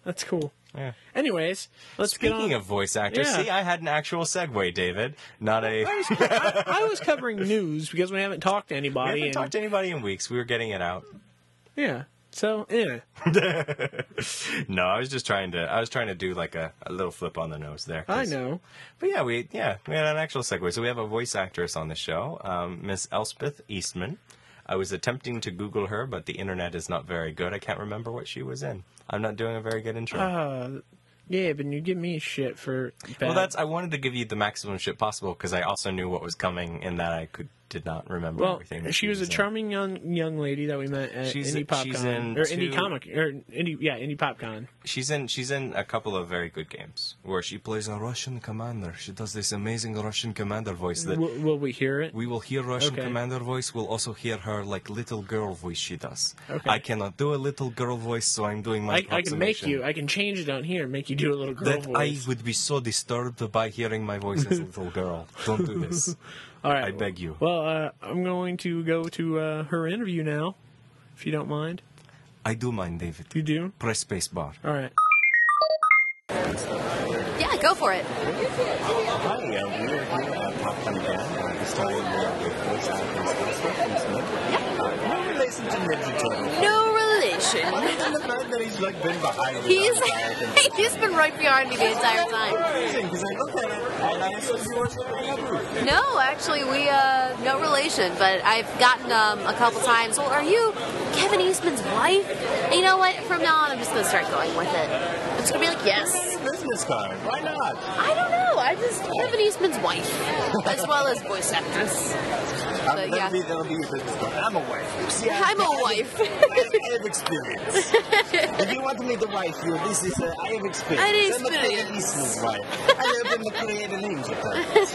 That's 0.04 0.24
cool. 0.24 0.52
Yeah. 0.76 0.92
Anyways, 1.14 1.68
let's 1.98 2.16
get 2.16 2.32
on. 2.32 2.38
Speaking 2.40 2.54
of 2.54 2.64
voice 2.64 2.96
actors, 2.96 3.26
Yeah. 3.26 3.42
see, 3.42 3.50
I 3.50 3.62
had 3.62 3.82
an 3.82 3.88
actual 3.88 4.22
segue, 4.24 4.72
David, 4.74 5.16
not 5.38 5.64
a. 5.64 5.84
I 5.84 5.94
was, 5.94 6.06
I, 6.10 6.62
I 6.66 6.86
was 6.86 6.98
covering 7.00 7.36
news 7.36 7.90
because 7.90 8.10
we 8.10 8.20
haven't 8.20 8.40
talked 8.40 8.70
to 8.70 8.74
anybody. 8.74 9.14
We 9.14 9.20
haven't 9.20 9.26
and, 9.28 9.34
talked 9.34 9.52
to 9.52 9.58
anybody 9.58 9.90
in 9.90 10.00
weeks. 10.00 10.30
We 10.30 10.38
were 10.38 10.44
getting 10.44 10.70
it 10.70 10.80
out. 10.80 11.04
yeah. 11.76 12.04
So 12.34 12.66
yeah, 12.70 13.00
no, 14.66 14.84
I 14.84 14.98
was 14.98 15.10
just 15.10 15.26
trying 15.26 15.52
to. 15.52 15.70
I 15.70 15.80
was 15.80 15.90
trying 15.90 16.06
to 16.06 16.14
do 16.14 16.32
like 16.32 16.54
a, 16.54 16.72
a 16.86 16.90
little 16.90 17.10
flip 17.12 17.36
on 17.36 17.50
the 17.50 17.58
nose 17.58 17.84
there. 17.84 18.06
I 18.08 18.24
know. 18.24 18.60
But 18.98 19.10
yeah, 19.10 19.22
we 19.22 19.48
yeah 19.52 19.76
we 19.86 19.94
had 19.94 20.06
an 20.06 20.16
actual 20.16 20.40
segue. 20.40 20.72
So 20.72 20.80
we 20.80 20.88
have 20.88 20.96
a 20.96 21.06
voice 21.06 21.34
actress 21.34 21.76
on 21.76 21.88
the 21.88 21.94
show, 21.94 22.40
um, 22.42 22.80
Miss 22.82 23.06
Elspeth 23.12 23.60
Eastman. 23.68 24.16
I 24.72 24.74
was 24.74 24.90
attempting 24.90 25.42
to 25.42 25.50
Google 25.50 25.88
her, 25.88 26.06
but 26.06 26.24
the 26.24 26.32
internet 26.32 26.74
is 26.74 26.88
not 26.88 27.04
very 27.04 27.30
good. 27.30 27.52
I 27.52 27.58
can't 27.58 27.78
remember 27.78 28.10
what 28.10 28.26
she 28.26 28.42
was 28.42 28.62
in. 28.62 28.84
I'm 29.10 29.20
not 29.20 29.36
doing 29.36 29.54
a 29.54 29.60
very 29.60 29.82
good 29.82 29.98
intro. 29.98 30.18
Uh, 30.18 30.80
yeah, 31.28 31.52
but 31.52 31.66
you 31.66 31.82
give 31.82 31.98
me 31.98 32.18
shit 32.18 32.58
for. 32.58 32.94
Bad. 33.18 33.20
well, 33.20 33.34
that's 33.34 33.54
I 33.54 33.64
wanted 33.64 33.90
to 33.90 33.98
give 33.98 34.14
you 34.14 34.24
the 34.24 34.34
maximum 34.34 34.78
shit 34.78 34.96
possible 34.96 35.34
because 35.34 35.52
I 35.52 35.60
also 35.60 35.90
knew 35.90 36.08
what 36.08 36.22
was 36.22 36.34
coming 36.34 36.82
and 36.82 36.98
that 36.98 37.12
I 37.12 37.26
could 37.26 37.50
did 37.72 37.84
not 37.86 38.02
remember 38.10 38.42
Well, 38.44 38.54
everything. 38.56 38.82
that 38.84 38.94
she 38.94 39.08
was 39.08 39.20
a 39.20 39.24
in. 39.24 39.30
charming 39.36 39.66
young 39.70 39.90
young 40.22 40.34
lady 40.46 40.64
that 40.66 40.78
we 40.78 40.86
met 40.98 41.08
at 41.12 41.26
She's- 41.32 41.50
Indie 41.54 41.66
PopCon 41.66 41.82
she's 41.84 42.04
in 42.04 42.24
or 42.38 42.44
Indie 42.54 42.72
Comic 42.80 43.02
or 43.20 43.26
Indie 43.60 43.76
yeah 43.80 43.96
Indie 44.04 44.16
PopCon. 44.24 44.60
She's 44.84 45.08
in 45.10 45.26
she's 45.34 45.50
in 45.50 45.64
a 45.74 45.84
couple 45.92 46.12
of 46.18 46.28
very 46.36 46.50
good 46.56 46.68
games 46.78 47.16
where 47.30 47.42
she 47.48 47.56
plays 47.68 47.86
a 47.88 47.96
Russian 48.08 48.40
commander. 48.48 48.92
She 49.04 49.12
does 49.20 49.32
this 49.32 49.50
amazing 49.52 49.92
Russian 50.10 50.32
commander 50.40 50.74
voice 50.86 51.02
that 51.04 51.16
Will, 51.18 51.34
will 51.46 51.58
we 51.66 51.72
hear 51.72 51.94
it? 52.04 52.08
we 52.14 52.26
will 52.26 52.40
hear 52.50 52.62
Russian 52.62 52.92
Okay. 52.94 53.02
commander 53.08 53.38
voice. 53.52 53.66
We'll 53.74 53.88
also 53.94 54.12
hear 54.12 54.36
her 54.48 54.58
like 54.74 54.90
little 54.90 55.22
girl 55.22 55.54
voice 55.54 55.78
she 55.88 55.96
does. 55.96 56.34
Okay. 56.50 56.68
I 56.76 56.78
cannot 56.88 57.16
do 57.16 57.28
a 57.34 57.40
little 57.48 57.70
girl 57.70 57.96
voice, 57.96 58.26
so 58.26 58.44
I'm 58.44 58.60
doing 58.62 58.84
my 58.84 58.96
I, 59.10 59.16
I 59.18 59.22
can 59.22 59.38
make 59.38 59.66
you. 59.66 59.82
I 59.82 59.92
can 59.98 60.06
change 60.06 60.38
it 60.44 60.48
on 60.50 60.62
here. 60.64 60.82
and 60.84 60.92
Make 60.92 61.08
you 61.10 61.16
do 61.16 61.32
a 61.32 61.38
little 61.40 61.54
girl 61.54 61.68
that 61.72 61.82
I 61.96 62.18
would 62.28 62.44
be 62.44 62.52
so 62.52 62.80
disturbed 62.80 63.40
by 63.50 63.70
hearing 63.70 64.04
my 64.04 64.18
voice 64.18 64.44
as 64.46 64.58
a 64.58 64.64
little 64.64 64.90
girl. 64.90 65.26
Don't 65.46 65.64
do 65.64 65.78
this. 65.86 66.14
All 66.64 66.72
right. 66.72 66.84
I 66.84 66.90
beg 66.92 67.18
you. 67.18 67.36
Well, 67.40 67.66
uh, 67.66 67.90
I'm 68.02 68.22
going 68.22 68.56
to 68.58 68.84
go 68.84 69.04
to 69.04 69.38
uh, 69.40 69.62
her 69.64 69.86
interview 69.88 70.22
now, 70.22 70.54
if 71.16 71.26
you 71.26 71.32
don't 71.32 71.48
mind. 71.48 71.82
I 72.44 72.54
do 72.54 72.70
mind, 72.72 73.00
David. 73.00 73.26
You 73.34 73.42
do? 73.42 73.72
Press 73.78 74.00
space 74.00 74.28
bar. 74.28 74.52
All 74.64 74.72
right. 74.72 74.92
Yeah, 76.30 77.56
go 77.60 77.74
for 77.74 77.92
it. 77.92 78.04
Hi, 78.04 79.34
uh, 79.34 79.48
we 79.48 79.56
are 79.56 79.70
here 79.70 79.96
at 79.96 80.54
PopCon 80.54 80.96
Again. 81.00 81.20
Uh, 81.20 81.52
this 81.58 81.74
time 81.74 81.86
we're 81.88 82.44
with 82.44 82.56
voice 82.66 82.88
actress 82.88 83.32
Elspeth 83.32 83.96
Eastman. 83.96 84.24
Yeah. 84.50 84.78
Uh, 84.78 85.08
no 85.08 85.16
relation 85.32 85.64
to 85.64 85.76
Ninja 85.78 86.12
Turtle. 86.20 86.62
No 86.62 86.91
relation. 87.42 87.74
And 87.74 88.14
the 88.14 88.20
fact 88.20 88.50
that 88.50 88.60
he's 88.60 88.80
like 88.80 89.02
been 89.02 89.20
behind 89.20 89.56
me 89.64 89.76
He's 89.76 89.98
the 89.98 90.04
entire 90.04 90.34
time. 90.34 90.70
he's 90.76 90.96
been 90.96 91.14
right 91.14 91.36
behind 91.38 91.70
me 91.70 91.76
the 91.76 91.90
entire 91.92 92.24
time. 92.30 92.54
Amazing, 92.56 93.06
because 93.06 93.24
I 93.24 93.36
looked 93.38 93.58
at 93.58 93.70
it 93.70 93.82
and 94.02 94.22
I 94.22 94.28
assumed 94.38 94.66
you 94.70 94.76
worked 94.78 94.94
the. 94.94 95.84
No, 95.84 96.18
actually, 96.20 96.64
we 96.64 96.88
uh 96.88 97.36
no 97.42 97.60
relation, 97.60 98.12
but 98.18 98.42
I've 98.44 98.68
gotten 98.78 99.10
um 99.12 99.40
a 99.46 99.54
couple 99.54 99.80
times. 99.82 100.18
Well, 100.18 100.28
are 100.30 100.42
you 100.44 100.72
Kevin 101.12 101.40
Eastman's 101.40 101.82
wife? 101.82 102.26
And 102.66 102.74
you 102.74 102.82
know 102.82 102.96
what? 102.98 103.14
From 103.24 103.42
now 103.42 103.56
on, 103.56 103.70
I'm 103.70 103.78
just 103.78 103.90
gonna 103.90 104.04
start 104.04 104.28
going 104.30 104.54
with 104.56 104.68
it. 104.72 104.88
I'm 104.90 105.38
just 105.38 105.52
gonna 105.52 105.64
be 105.64 105.70
like, 105.74 105.84
yes. 105.84 106.12
Business 106.42 106.84
card. 106.84 107.16
Why 107.26 107.40
not? 107.40 107.76
I 107.76 108.14
don't 108.14 108.30
know. 108.30 108.51
I 108.62 108.74
just 108.76 109.02
Kevin 109.02 109.40
Eastman's 109.40 109.78
wife, 109.80 110.08
as 110.66 110.86
well 110.86 111.06
as 111.08 111.20
voice 111.22 111.52
actress. 111.52 112.14
Um, 112.14 112.96
that'll, 112.96 113.16
yeah. 113.16 113.30
be, 113.30 113.40
that'll 113.42 113.64
be 113.64 113.74
your 113.74 113.82
business 113.90 114.16
card. 114.16 114.32
I'm 114.34 114.56
a 114.56 114.60
wife. 114.60 115.10
See, 115.10 115.30
I'm 115.30 115.60
a 115.60 115.64
I- 115.64 115.82
wife. 115.82 116.20
I 116.20 116.92
have 116.92 117.04
experience. 117.04 117.92
if 118.60 118.72
you 118.72 118.80
want 118.82 118.98
to 118.98 119.04
meet 119.04 119.20
the 119.20 119.28
wife, 119.28 119.56
you 119.64 119.72
this 119.78 120.04
is 120.04 120.18
uh, 120.20 120.32
I 120.42 120.48
have 120.54 120.64
experience. 120.64 121.02
I 121.02 121.12
have 121.12 121.40
I'm 121.40 121.46
a 121.46 121.58
Kevin. 121.58 121.96
Eastman's 121.96 122.40
wife. 122.42 122.66
I 122.98 123.22
live 123.22 123.32
in 123.34 123.42
the 123.42 123.50
creative 123.50 124.00
ninja 124.00 124.34
turtles. 124.42 124.92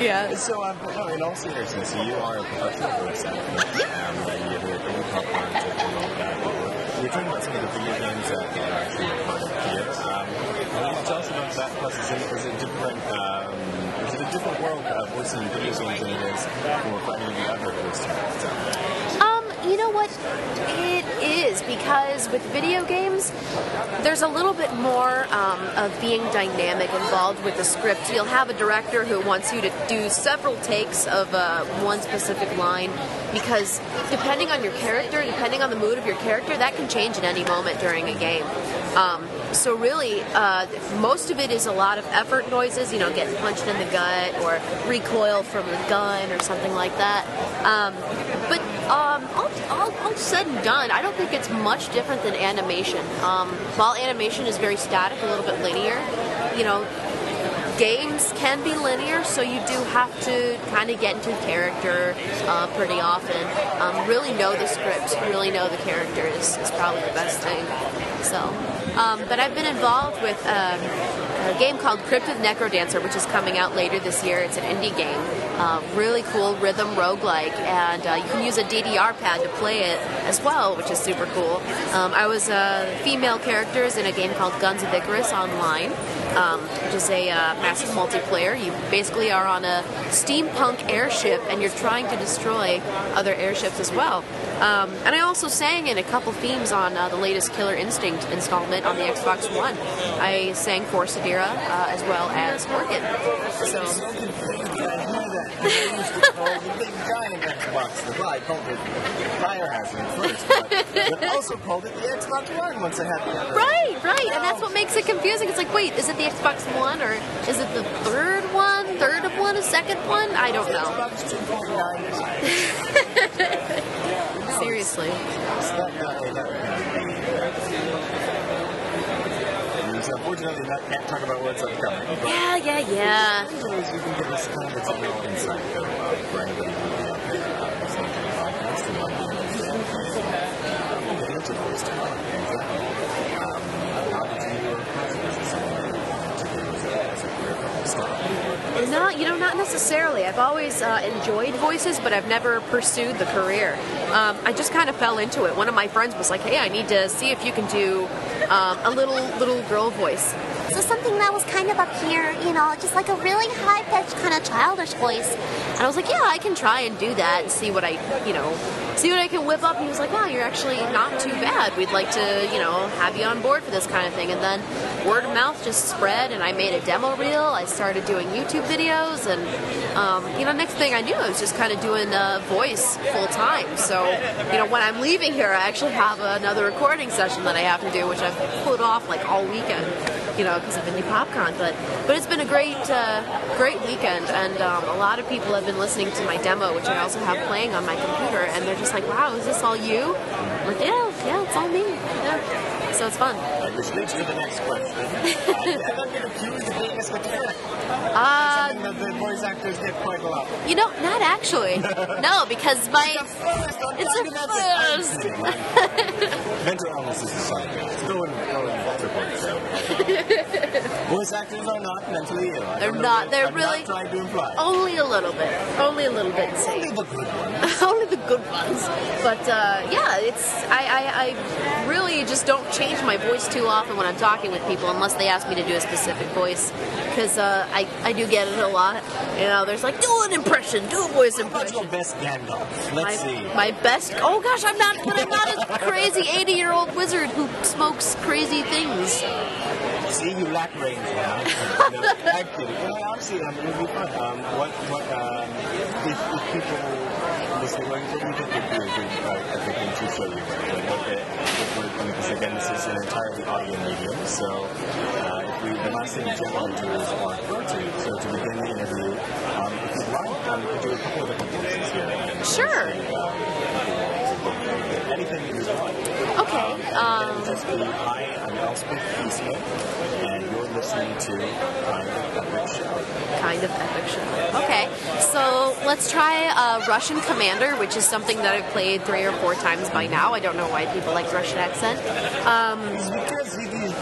Yeah. 0.00 0.34
So, 0.34 0.62
um, 0.64 0.78
no, 0.96 1.08
in 1.08 1.20
all 1.22 1.34
seriousness, 1.34 1.94
you 1.94 2.14
are 2.14 2.38
a 2.38 2.42
professional 2.42 2.90
voice 3.04 3.22
actor. 3.22 3.38
Um, 3.60 4.30
and 4.30 4.50
you're 4.50 4.60
doing 4.60 4.80
Indie 4.80 5.04
PopCon 5.12 5.48
to 5.52 5.70
promote 5.76 6.16
that. 6.16 6.34
We're 7.02 7.08
talking 7.08 7.28
about 7.28 7.42
some 7.44 7.56
of 7.56 7.60
the 7.60 7.68
video 7.68 7.98
games 8.00 8.28
that 8.30 8.48
are 8.48 8.80
actually 8.80 9.06
a 9.06 9.24
part 9.28 9.42
of 9.42 9.48
here. 9.68 9.84
Um, 10.00 10.26
can 10.26 10.96
you 10.96 11.04
tell 11.04 11.18
us 11.20 11.28
about 11.28 11.49
that? 11.60 12.32
Is 12.32 12.44
it, 12.46 12.58
different? 12.58 12.98
Um, 13.10 13.54
is 14.06 14.14
it 14.14 14.20
a 14.20 14.32
different 14.32 14.60
world 14.62 14.84
of 14.84 15.08
voicing 15.10 15.42
video 15.48 15.78
games 15.78 16.00
than 16.00 16.10
it 16.10 16.34
is 16.34 16.44
for 17.04 17.16
any 17.16 17.26
of 17.26 17.34
the 17.36 17.52
other 17.52 17.72
talents 17.72 18.44
out? 18.44 19.20
Um, 19.20 19.70
you 19.70 19.76
know 19.76 19.90
what? 19.90 20.10
It 20.68 21.04
is 21.22 21.60
because 21.62 22.30
with 22.30 22.42
video 22.52 22.84
games, 22.86 23.30
there's 24.02 24.22
a 24.22 24.28
little 24.28 24.54
bit 24.54 24.72
more 24.74 25.26
um, 25.32 25.60
of 25.76 25.96
being 26.00 26.22
dynamic 26.32 26.90
involved 26.94 27.44
with 27.44 27.56
the 27.56 27.64
script. 27.64 28.10
You'll 28.12 28.24
have 28.24 28.48
a 28.48 28.54
director 28.54 29.04
who 29.04 29.20
wants 29.20 29.52
you 29.52 29.60
to 29.60 29.72
do 29.88 30.08
several 30.08 30.56
takes 30.60 31.06
of 31.06 31.32
uh, 31.34 31.64
one 31.84 32.00
specific 32.00 32.56
line 32.56 32.90
because 33.32 33.80
depending 34.10 34.50
on 34.50 34.64
your 34.64 34.72
character, 34.74 35.22
depending 35.22 35.60
on 35.60 35.68
the 35.68 35.76
mood 35.76 35.98
of 35.98 36.06
your 36.06 36.16
character, 36.16 36.56
that 36.56 36.74
can 36.76 36.88
change 36.88 37.18
at 37.18 37.24
any 37.24 37.44
moment 37.44 37.78
during 37.80 38.08
a 38.08 38.18
game. 38.18 38.44
Um, 38.96 39.28
so 39.52 39.76
really, 39.76 40.20
uh, 40.34 40.66
most 41.00 41.30
of 41.30 41.38
it 41.38 41.50
is 41.50 41.66
a 41.66 41.72
lot 41.72 41.98
of 41.98 42.06
effort 42.06 42.50
noises, 42.50 42.92
you 42.92 42.98
know, 42.98 43.12
getting 43.14 43.36
punched 43.36 43.66
in 43.66 43.78
the 43.78 43.90
gut 43.92 44.34
or 44.42 44.60
recoil 44.88 45.42
from 45.42 45.66
the 45.66 45.76
gun 45.88 46.30
or 46.30 46.40
something 46.40 46.72
like 46.74 46.96
that. 46.96 47.26
Um, 47.64 47.94
but 48.48 48.60
um, 48.90 49.24
all, 49.34 49.50
all, 49.70 49.92
all 49.98 50.16
said 50.16 50.46
and 50.46 50.64
done, 50.64 50.90
I 50.90 51.02
don't 51.02 51.14
think 51.14 51.32
it's 51.32 51.50
much 51.50 51.92
different 51.92 52.22
than 52.22 52.34
animation. 52.34 53.00
Um, 53.22 53.50
while 53.76 53.94
animation 53.94 54.46
is 54.46 54.58
very 54.58 54.76
static, 54.76 55.18
a 55.22 55.26
little 55.26 55.44
bit 55.44 55.60
linear, 55.62 55.98
you 56.56 56.64
know, 56.64 56.86
games 57.80 58.30
can 58.36 58.62
be 58.62 58.74
linear, 58.74 59.24
so 59.24 59.40
you 59.40 59.58
do 59.66 59.78
have 59.94 60.12
to 60.20 60.58
kind 60.66 60.90
of 60.90 61.00
get 61.00 61.16
into 61.16 61.30
character 61.46 62.14
uh, 62.44 62.66
pretty 62.76 63.00
often. 63.00 63.42
Um, 63.80 64.06
really 64.06 64.32
know 64.34 64.52
the 64.52 64.66
script, 64.66 65.16
really 65.30 65.50
know 65.50 65.66
the 65.66 65.78
character 65.78 66.26
is, 66.26 66.58
is 66.58 66.70
probably 66.72 67.00
the 67.00 67.14
best 67.14 67.40
thing. 67.40 67.64
So, 68.22 68.38
um, 68.96 69.20
but 69.28 69.40
I've 69.40 69.54
been 69.54 69.66
involved 69.66 70.20
with 70.22 70.38
um, 70.46 70.80
a 71.48 71.56
game 71.58 71.78
called 71.78 72.00
Crypt 72.00 72.28
of 72.28 72.36
NecroDancer, 72.38 73.02
which 73.02 73.16
is 73.16 73.26
coming 73.26 73.58
out 73.58 73.74
later 73.74 73.98
this 73.98 74.24
year. 74.24 74.38
It's 74.38 74.56
an 74.56 74.64
indie 74.64 74.96
game, 74.96 75.20
uh, 75.58 75.82
really 75.94 76.22
cool 76.22 76.56
rhythm 76.56 76.88
roguelike, 76.90 77.58
and 77.60 78.06
uh, 78.06 78.14
you 78.14 78.30
can 78.30 78.44
use 78.44 78.58
a 78.58 78.64
DDR 78.64 79.18
pad 79.18 79.42
to 79.42 79.48
play 79.50 79.80
it 79.80 79.98
as 80.26 80.40
well, 80.42 80.76
which 80.76 80.90
is 80.90 80.98
super 80.98 81.26
cool. 81.26 81.56
Um, 81.94 82.12
I 82.12 82.26
was 82.26 82.48
uh, 82.48 82.98
female 83.02 83.38
characters 83.38 83.96
in 83.96 84.06
a 84.06 84.12
game 84.12 84.32
called 84.34 84.58
Guns 84.60 84.82
of 84.82 84.92
Icarus 84.92 85.32
online 85.32 85.92
um, 86.36 86.60
which 86.60 86.94
is 86.94 87.10
a 87.10 87.30
uh, 87.30 87.54
massive 87.54 87.90
multiplayer. 87.90 88.58
You 88.62 88.72
basically 88.90 89.30
are 89.30 89.46
on 89.46 89.64
a 89.64 89.82
steampunk 90.08 90.88
airship 90.90 91.40
and 91.48 91.60
you're 91.60 91.70
trying 91.70 92.08
to 92.08 92.16
destroy 92.16 92.80
other 93.14 93.34
airships 93.34 93.80
as 93.80 93.90
well. 93.90 94.24
Um, 94.60 94.90
and 95.06 95.14
I 95.14 95.20
also 95.20 95.48
sang 95.48 95.86
in 95.86 95.96
a 95.96 96.02
couple 96.02 96.32
themes 96.32 96.70
on 96.70 96.94
uh, 96.94 97.08
the 97.08 97.16
latest 97.16 97.52
Killer 97.54 97.74
Instinct 97.74 98.28
installment 98.30 98.84
on 98.84 98.96
the 98.96 99.04
Xbox 99.04 99.48
One. 99.56 99.74
I 100.20 100.52
sang 100.52 100.84
for 100.84 101.04
Sadira 101.04 101.46
uh, 101.48 101.86
as 101.88 102.02
well 102.02 102.28
as 102.30 102.68
Morgan. 102.68 103.00
So. 103.66 103.80
I 104.80 105.06
hear 105.06 105.28
that 105.30 105.50
the 106.62 106.78
big 106.78 106.92
giant 107.08 107.42
Xbox, 107.42 108.06
the 108.06 108.22
I 108.22 108.38
called 108.40 108.66
it 108.68 108.78
Biohazard 109.40 110.08
first, 110.16 110.48
but, 110.48 111.20
but 111.20 111.28
also 111.28 111.56
called 111.56 111.86
it 111.86 111.94
the 111.94 112.00
Xbox 112.00 112.56
One 112.58 112.80
once 112.82 113.00
I 113.00 113.04
had 113.04 113.26
the 113.26 113.40
other. 113.40 113.54
Right, 113.54 113.96
right, 114.04 114.26
and 114.26 114.44
that's 114.44 114.60
what 114.60 114.74
makes 114.74 114.94
it 114.96 115.06
confusing. 115.06 115.48
It's 115.48 115.56
like, 115.58 115.72
wait, 115.72 115.94
is 115.94 116.10
it 116.10 116.16
the 116.18 116.24
Xbox 116.24 116.66
One 116.78 117.00
or 117.00 117.12
is 117.48 117.58
it 117.58 117.72
the 117.72 117.84
third 118.04 118.44
one, 118.52 118.86
third 118.98 119.24
of 119.24 119.32
one, 119.38 119.56
a 119.56 119.62
second 119.62 119.96
one? 120.06 120.30
I 120.32 120.52
don't 120.52 120.70
know. 120.70 121.06
Xbox 124.60 124.64
2.9. 124.64 124.64
Seriously. 124.64 125.10
Unfortunately, 130.12 130.68
I 130.70 130.80
can't 130.88 131.06
talk 131.08 131.22
about 131.22 131.42
what's 131.42 131.62
upcoming. 131.62 132.08
Yeah, 132.24 132.56
yeah, 132.56 132.78
yeah. 132.80 133.44
you 133.44 134.00
can 134.00 134.18
give 134.18 134.30
us 134.30 134.46
kind 134.48 134.66
of 134.66 134.72
insight 135.26 135.60
for 136.30 136.40
anybody 136.40 136.72
who 136.72 136.88
would 136.88 136.98
be 136.98 137.04
like 137.04 137.20
get 141.20 141.30
into 141.30 141.52
in. 141.52 141.92
Um, 143.40 143.62
how 144.10 144.24
did 144.24 144.40
you 144.42 144.58
it? 144.72 145.24
Is 145.30 145.36
it 145.36 145.44
something 145.46 145.76
that 145.78 145.94
you 145.94 146.04
wanted 146.10 146.36
to 146.38 146.46
do 146.54 146.62
as 146.70 146.84
a, 146.84 146.96
as 147.12 147.24
a 147.24 147.79
Not, 148.90 149.18
you 149.18 149.24
know, 149.24 149.36
not 149.38 149.56
necessarily. 149.56 150.24
I've 150.24 150.38
always 150.38 150.82
uh, 150.82 151.00
enjoyed 151.04 151.54
voices, 151.56 152.00
but 152.00 152.12
I've 152.12 152.28
never 152.28 152.60
pursued 152.62 153.18
the 153.18 153.26
career. 153.26 153.78
Um, 154.12 154.36
I 154.44 154.52
just 154.52 154.72
kind 154.72 154.88
of 154.90 154.96
fell 154.96 155.18
into 155.18 155.44
it. 155.44 155.56
One 155.56 155.68
of 155.68 155.74
my 155.74 155.88
friends 155.88 156.14
was 156.16 156.30
like, 156.30 156.40
"Hey, 156.40 156.58
I 156.58 156.68
need 156.68 156.88
to 156.88 157.08
see 157.08 157.30
if 157.30 157.44
you 157.44 157.52
can 157.52 157.66
do 157.70 158.08
um, 158.48 158.78
a 158.84 158.90
little 158.90 159.22
little 159.38 159.62
girl 159.68 159.90
voice." 159.90 160.34
So 160.70 160.80
something 160.80 161.18
that 161.18 161.32
was 161.32 161.42
kind 161.44 161.68
of 161.68 161.78
up 161.78 161.92
here, 162.04 162.30
you 162.46 162.52
know, 162.52 162.74
just 162.80 162.94
like 162.94 163.08
a 163.08 163.16
really 163.16 163.48
high 163.62 163.82
pitched 163.90 164.16
kind 164.22 164.34
of 164.34 164.44
childish 164.44 164.92
voice. 164.94 165.34
And 165.72 165.80
I 165.80 165.86
was 165.86 165.96
like, 165.96 166.08
yeah, 166.08 166.22
I 166.22 166.38
can 166.38 166.54
try 166.54 166.82
and 166.82 166.96
do 166.96 167.12
that 167.14 167.42
and 167.42 167.50
see 167.50 167.72
what 167.72 167.82
I, 167.82 167.98
you 168.24 168.32
know, 168.32 168.56
see 168.94 169.10
what 169.10 169.18
I 169.18 169.26
can 169.26 169.46
whip 169.46 169.64
up. 169.64 169.76
And 169.76 169.84
he 169.84 169.88
was 169.88 169.98
like, 169.98 170.12
wow, 170.12 170.26
you're 170.26 170.44
actually 170.44 170.76
not 170.92 171.18
too 171.18 171.32
bad. 171.32 171.76
We'd 171.76 171.90
like 171.90 172.12
to, 172.12 172.48
you 172.52 172.58
know, 172.58 172.86
have 172.98 173.16
you 173.16 173.24
on 173.24 173.42
board 173.42 173.64
for 173.64 173.72
this 173.72 173.86
kind 173.88 174.06
of 174.06 174.14
thing. 174.14 174.30
And 174.30 174.40
then 174.40 174.60
word 175.04 175.24
of 175.24 175.34
mouth 175.34 175.62
just 175.64 175.86
spread, 175.86 176.30
and 176.30 176.42
I 176.42 176.52
made 176.52 176.72
a 176.72 176.84
demo 176.86 177.16
reel. 177.16 177.42
I 177.42 177.64
started 177.64 178.04
doing 178.04 178.28
YouTube 178.28 178.64
videos, 178.64 179.26
and 179.26 179.42
um, 179.96 180.38
you 180.38 180.44
know, 180.44 180.52
next 180.52 180.74
thing 180.74 180.94
I 180.94 181.00
knew, 181.00 181.14
I 181.14 181.28
was 181.28 181.40
just 181.40 181.56
kind 181.56 181.72
of 181.72 181.80
doing 181.80 182.12
uh, 182.14 182.40
voice 182.48 182.96
full 182.96 183.26
time. 183.26 183.76
So, 183.76 184.08
you 184.52 184.58
know, 184.58 184.66
when 184.66 184.82
I'm 184.82 185.00
leaving 185.00 185.32
here, 185.32 185.48
I 185.48 185.66
actually 185.66 185.92
have 185.92 186.20
another 186.20 186.64
recording 186.66 187.10
session 187.10 187.42
that 187.44 187.56
I 187.56 187.60
have 187.60 187.80
to 187.80 187.90
do, 187.90 188.06
which 188.06 188.20
I've 188.20 188.36
put 188.64 188.80
off 188.80 189.08
like 189.08 189.28
all 189.28 189.44
weekend 189.46 189.86
you 190.40 190.46
know, 190.46 190.58
because 190.58 190.78
of 190.78 190.84
Indie 190.84 191.02
PopCon. 191.02 191.52
But 191.58 191.76
but 192.06 192.16
it's 192.16 192.26
been 192.26 192.40
a 192.40 192.46
great 192.46 192.80
uh, 192.88 193.20
great 193.58 193.78
weekend, 193.82 194.24
and 194.30 194.56
um, 194.62 194.84
a 194.84 194.96
lot 194.96 195.18
of 195.18 195.28
people 195.28 195.52
have 195.52 195.66
been 195.66 195.78
listening 195.78 196.10
to 196.12 196.24
my 196.24 196.38
demo, 196.38 196.74
which 196.74 196.86
I 196.86 196.98
also 196.98 197.18
have 197.20 197.36
playing 197.46 197.74
on 197.74 197.84
my 197.84 197.94
computer, 197.94 198.48
and 198.48 198.64
they're 198.64 198.80
just 198.80 198.94
like, 198.94 199.06
"Wow, 199.06 199.34
is 199.34 199.44
this 199.44 199.62
all 199.62 199.76
you?" 199.76 200.16
I'm 200.16 200.66
like, 200.66 200.80
"Yeah, 200.80 201.12
yeah, 201.26 201.44
it's 201.44 201.56
all 201.56 201.68
me." 201.68 201.84
Yeah. 201.84 202.70
So 202.92 203.06
it's 203.06 203.18
fun. 203.18 203.36
Which 203.76 203.94
leads 203.94 204.14
to 204.14 204.24
the 204.24 204.34
next 204.34 204.60
question. 204.60 204.96
I 204.96 206.08
been 206.10 206.24
accused 206.24 206.68
of 206.68 206.78
being 206.78 206.98
a 206.98 207.02
schizophrenic? 207.04 207.56
Uh, 208.12 208.72
that 208.74 208.98
the 208.98 209.12
voice 209.18 209.42
actors 209.42 209.78
get 209.78 209.94
quite 210.02 210.20
a 210.20 210.28
lot. 210.28 210.48
you 210.66 210.74
know, 210.74 210.88
not 211.02 211.22
actually. 211.22 211.78
no, 212.20 212.46
because 212.48 212.88
my 212.90 213.16
it's 213.98 214.16
a 214.16 214.30
first. 214.96 215.24
Mental 216.64 216.86
illness 216.90 217.22
is 217.22 217.30
a 217.30 217.38
side 217.38 217.76
note. 217.76 218.08
Go 218.08 218.24
and 218.24 218.34
go 218.50 218.68
and 218.68 219.02
report 219.02 219.36
so. 219.38 219.58
Voice 221.10 221.32
actors 221.32 221.66
are 221.66 221.80
not 221.80 222.10
mentally 222.10 222.50
ill. 222.50 222.62
I 222.64 222.78
They're 222.80 222.92
not. 222.92 223.30
They're 223.30 223.46
I'm 223.48 223.54
really- 223.54 223.78
not 223.80 223.86
trying 223.86 224.10
to 224.10 224.18
imply. 224.20 224.54
Only 224.58 224.96
a 224.96 225.04
little 225.04 225.32
bit. 225.32 225.52
Only 225.78 226.04
a 226.06 226.10
little 226.10 226.32
bit. 226.32 226.50
Only 226.68 226.90
the 226.90 227.04
good 227.04 227.26
ones. 227.26 227.82
only 227.82 228.06
the 228.06 228.16
good 228.28 228.40
ones. 228.50 228.88
But 229.22 229.40
uh, 229.48 229.86
yeah, 229.90 230.18
it's 230.18 230.54
I, 230.64 230.82
I, 230.98 231.34
I 231.84 231.86
really 231.88 232.20
just 232.24 232.46
don't 232.46 232.70
change 232.72 233.02
my 233.02 233.16
voice 233.16 233.48
too 233.48 233.66
often 233.66 233.96
when 233.96 234.06
I'm 234.06 234.16
talking 234.16 234.50
with 234.52 234.66
people 234.66 234.88
unless 234.90 235.14
they 235.14 235.28
ask 235.28 235.48
me 235.48 235.54
to 235.56 235.66
do 235.66 235.74
a 235.74 235.80
specific 235.80 236.26
voice 236.28 236.70
because 237.08 237.38
uh, 237.38 237.66
I 237.72 237.88
I 238.02 238.12
do 238.12 238.26
get 238.26 238.48
it 238.48 238.58
a 238.58 238.68
lot. 238.68 239.02
You 239.36 239.46
know, 239.46 239.64
there's 239.64 239.82
like 239.82 240.00
do 240.00 240.22
an 240.24 240.32
impression, 240.32 240.86
do 240.88 241.04
a 241.04 241.08
voice 241.08 241.38
impression. 241.38 241.74
What's 241.76 241.82
your 241.82 241.86
best 241.86 242.16
Gandalf? 242.18 242.94
Let's 242.94 243.18
see. 243.20 243.42
my 243.54 243.72
best. 243.82 244.14
Oh 244.18 244.40
gosh, 244.40 244.64
I'm 244.64 244.78
not. 244.78 244.96
But 245.04 245.18
I'm 245.20 245.28
not 245.28 245.70
a 245.70 245.78
crazy 245.84 246.28
80 246.28 246.52
year 246.52 246.72
old 246.72 246.94
wizard 246.94 247.30
who 247.30 247.48
smokes 247.64 248.14
crazy 248.20 248.62
things. 248.62 249.22
See, 250.10 250.30
you 250.36 250.44
lack 250.50 250.74
range 250.80 250.98
now. 250.98 251.38
no, 251.90 252.02
I'm 252.02 252.46
kidding. 252.56 252.74
No, 252.82 252.90
honestly, 253.08 253.40
um, 253.40 253.54
it 253.56 253.64
would 253.64 253.78
be 253.78 253.86
fun. 253.94 254.08
Um, 254.18 254.38
what, 254.58 254.70
what, 254.90 255.06
um, 255.14 255.48
if, 256.02 256.18
if 256.34 256.42
people 256.50 256.82
listen, 257.62 257.86
what, 257.88 258.02
what 258.10 258.18
do 258.18 258.26
you 258.26 258.34
think 258.34 258.50
would 258.50 258.66
be 258.68 258.82
a 258.82 258.90
good, 258.90 259.10
uh, 259.22 259.54
a 259.54 259.58
good 259.64 259.76
thing 259.78 259.92
to 259.94 260.04
show 260.10 260.26
you? 260.26 260.42
Like, 260.42 260.82
what 260.90 261.00
the, 261.06 261.14
what, 261.78 261.88
what, 261.94 262.06
because 262.10 262.30
again, 262.36 262.54
this 262.58 262.68
is 262.74 262.84
an 262.90 262.96
entirely 263.06 263.44
audio 263.46 263.76
medium, 263.86 264.18
so 264.26 264.66
uh, 264.66 265.46
if 265.46 265.56
we, 265.62 265.70
the 265.78 265.92
last 265.94 266.10
thing 266.18 266.26
we 266.26 266.34
generally 266.34 266.74
do 266.74 266.90
is 266.90 267.06
our 267.22 267.38
to, 267.38 267.78
so 268.02 268.10
to 268.18 268.26
begin 268.34 268.56
the 268.60 268.66
interview, 268.66 269.14
um, 269.14 269.72
if 269.78 269.94
you'd 269.94 270.10
like, 270.10 270.42
um, 270.50 270.58
you 270.60 270.68
could 270.74 270.82
do 270.82 270.90
a 270.90 270.98
couple 271.06 271.22
of 271.22 271.28
different 271.30 271.52
voices 271.54 271.86
here. 271.94 272.10
And, 272.10 272.42
Sure. 272.44 272.90
uh, 273.14 273.30
anything 275.14 275.42
you 275.54 275.62
want. 275.70 275.94
Okay. 276.40 276.79
Um, 276.90 277.44
hi, 277.44 278.24
I'm 278.42 278.56
Elspeth 278.58 279.24
Eastman, 279.24 279.54
and 279.54 280.42
you're 280.50 280.68
listening 280.74 281.16
to 281.18 281.36
Kind 281.86 282.08
of 282.08 282.36
Epic 282.36 282.68
Show. 282.74 283.38
kind 283.40 283.62
of 283.62 283.70
epic 283.70 284.08
show. 284.08 284.64
Okay, 284.64 284.88
so 285.20 285.76
let's 285.86 286.10
try 286.10 286.52
uh, 286.56 286.84
Russian 286.88 287.20
Commander, 287.20 287.76
which 287.76 287.96
is 287.96 288.04
something 288.04 288.36
that 288.38 288.54
I've 288.54 288.70
played 288.72 289.02
three 289.04 289.22
or 289.22 289.30
four 289.32 289.54
times 289.54 289.88
by 289.90 290.08
now. 290.08 290.34
I 290.34 290.40
don't 290.40 290.56
know 290.56 290.68
why 290.68 290.86
people 290.86 291.14
like 291.14 291.32
Russian 291.32 291.58
accent. 291.58 292.00
Um, 292.44 292.80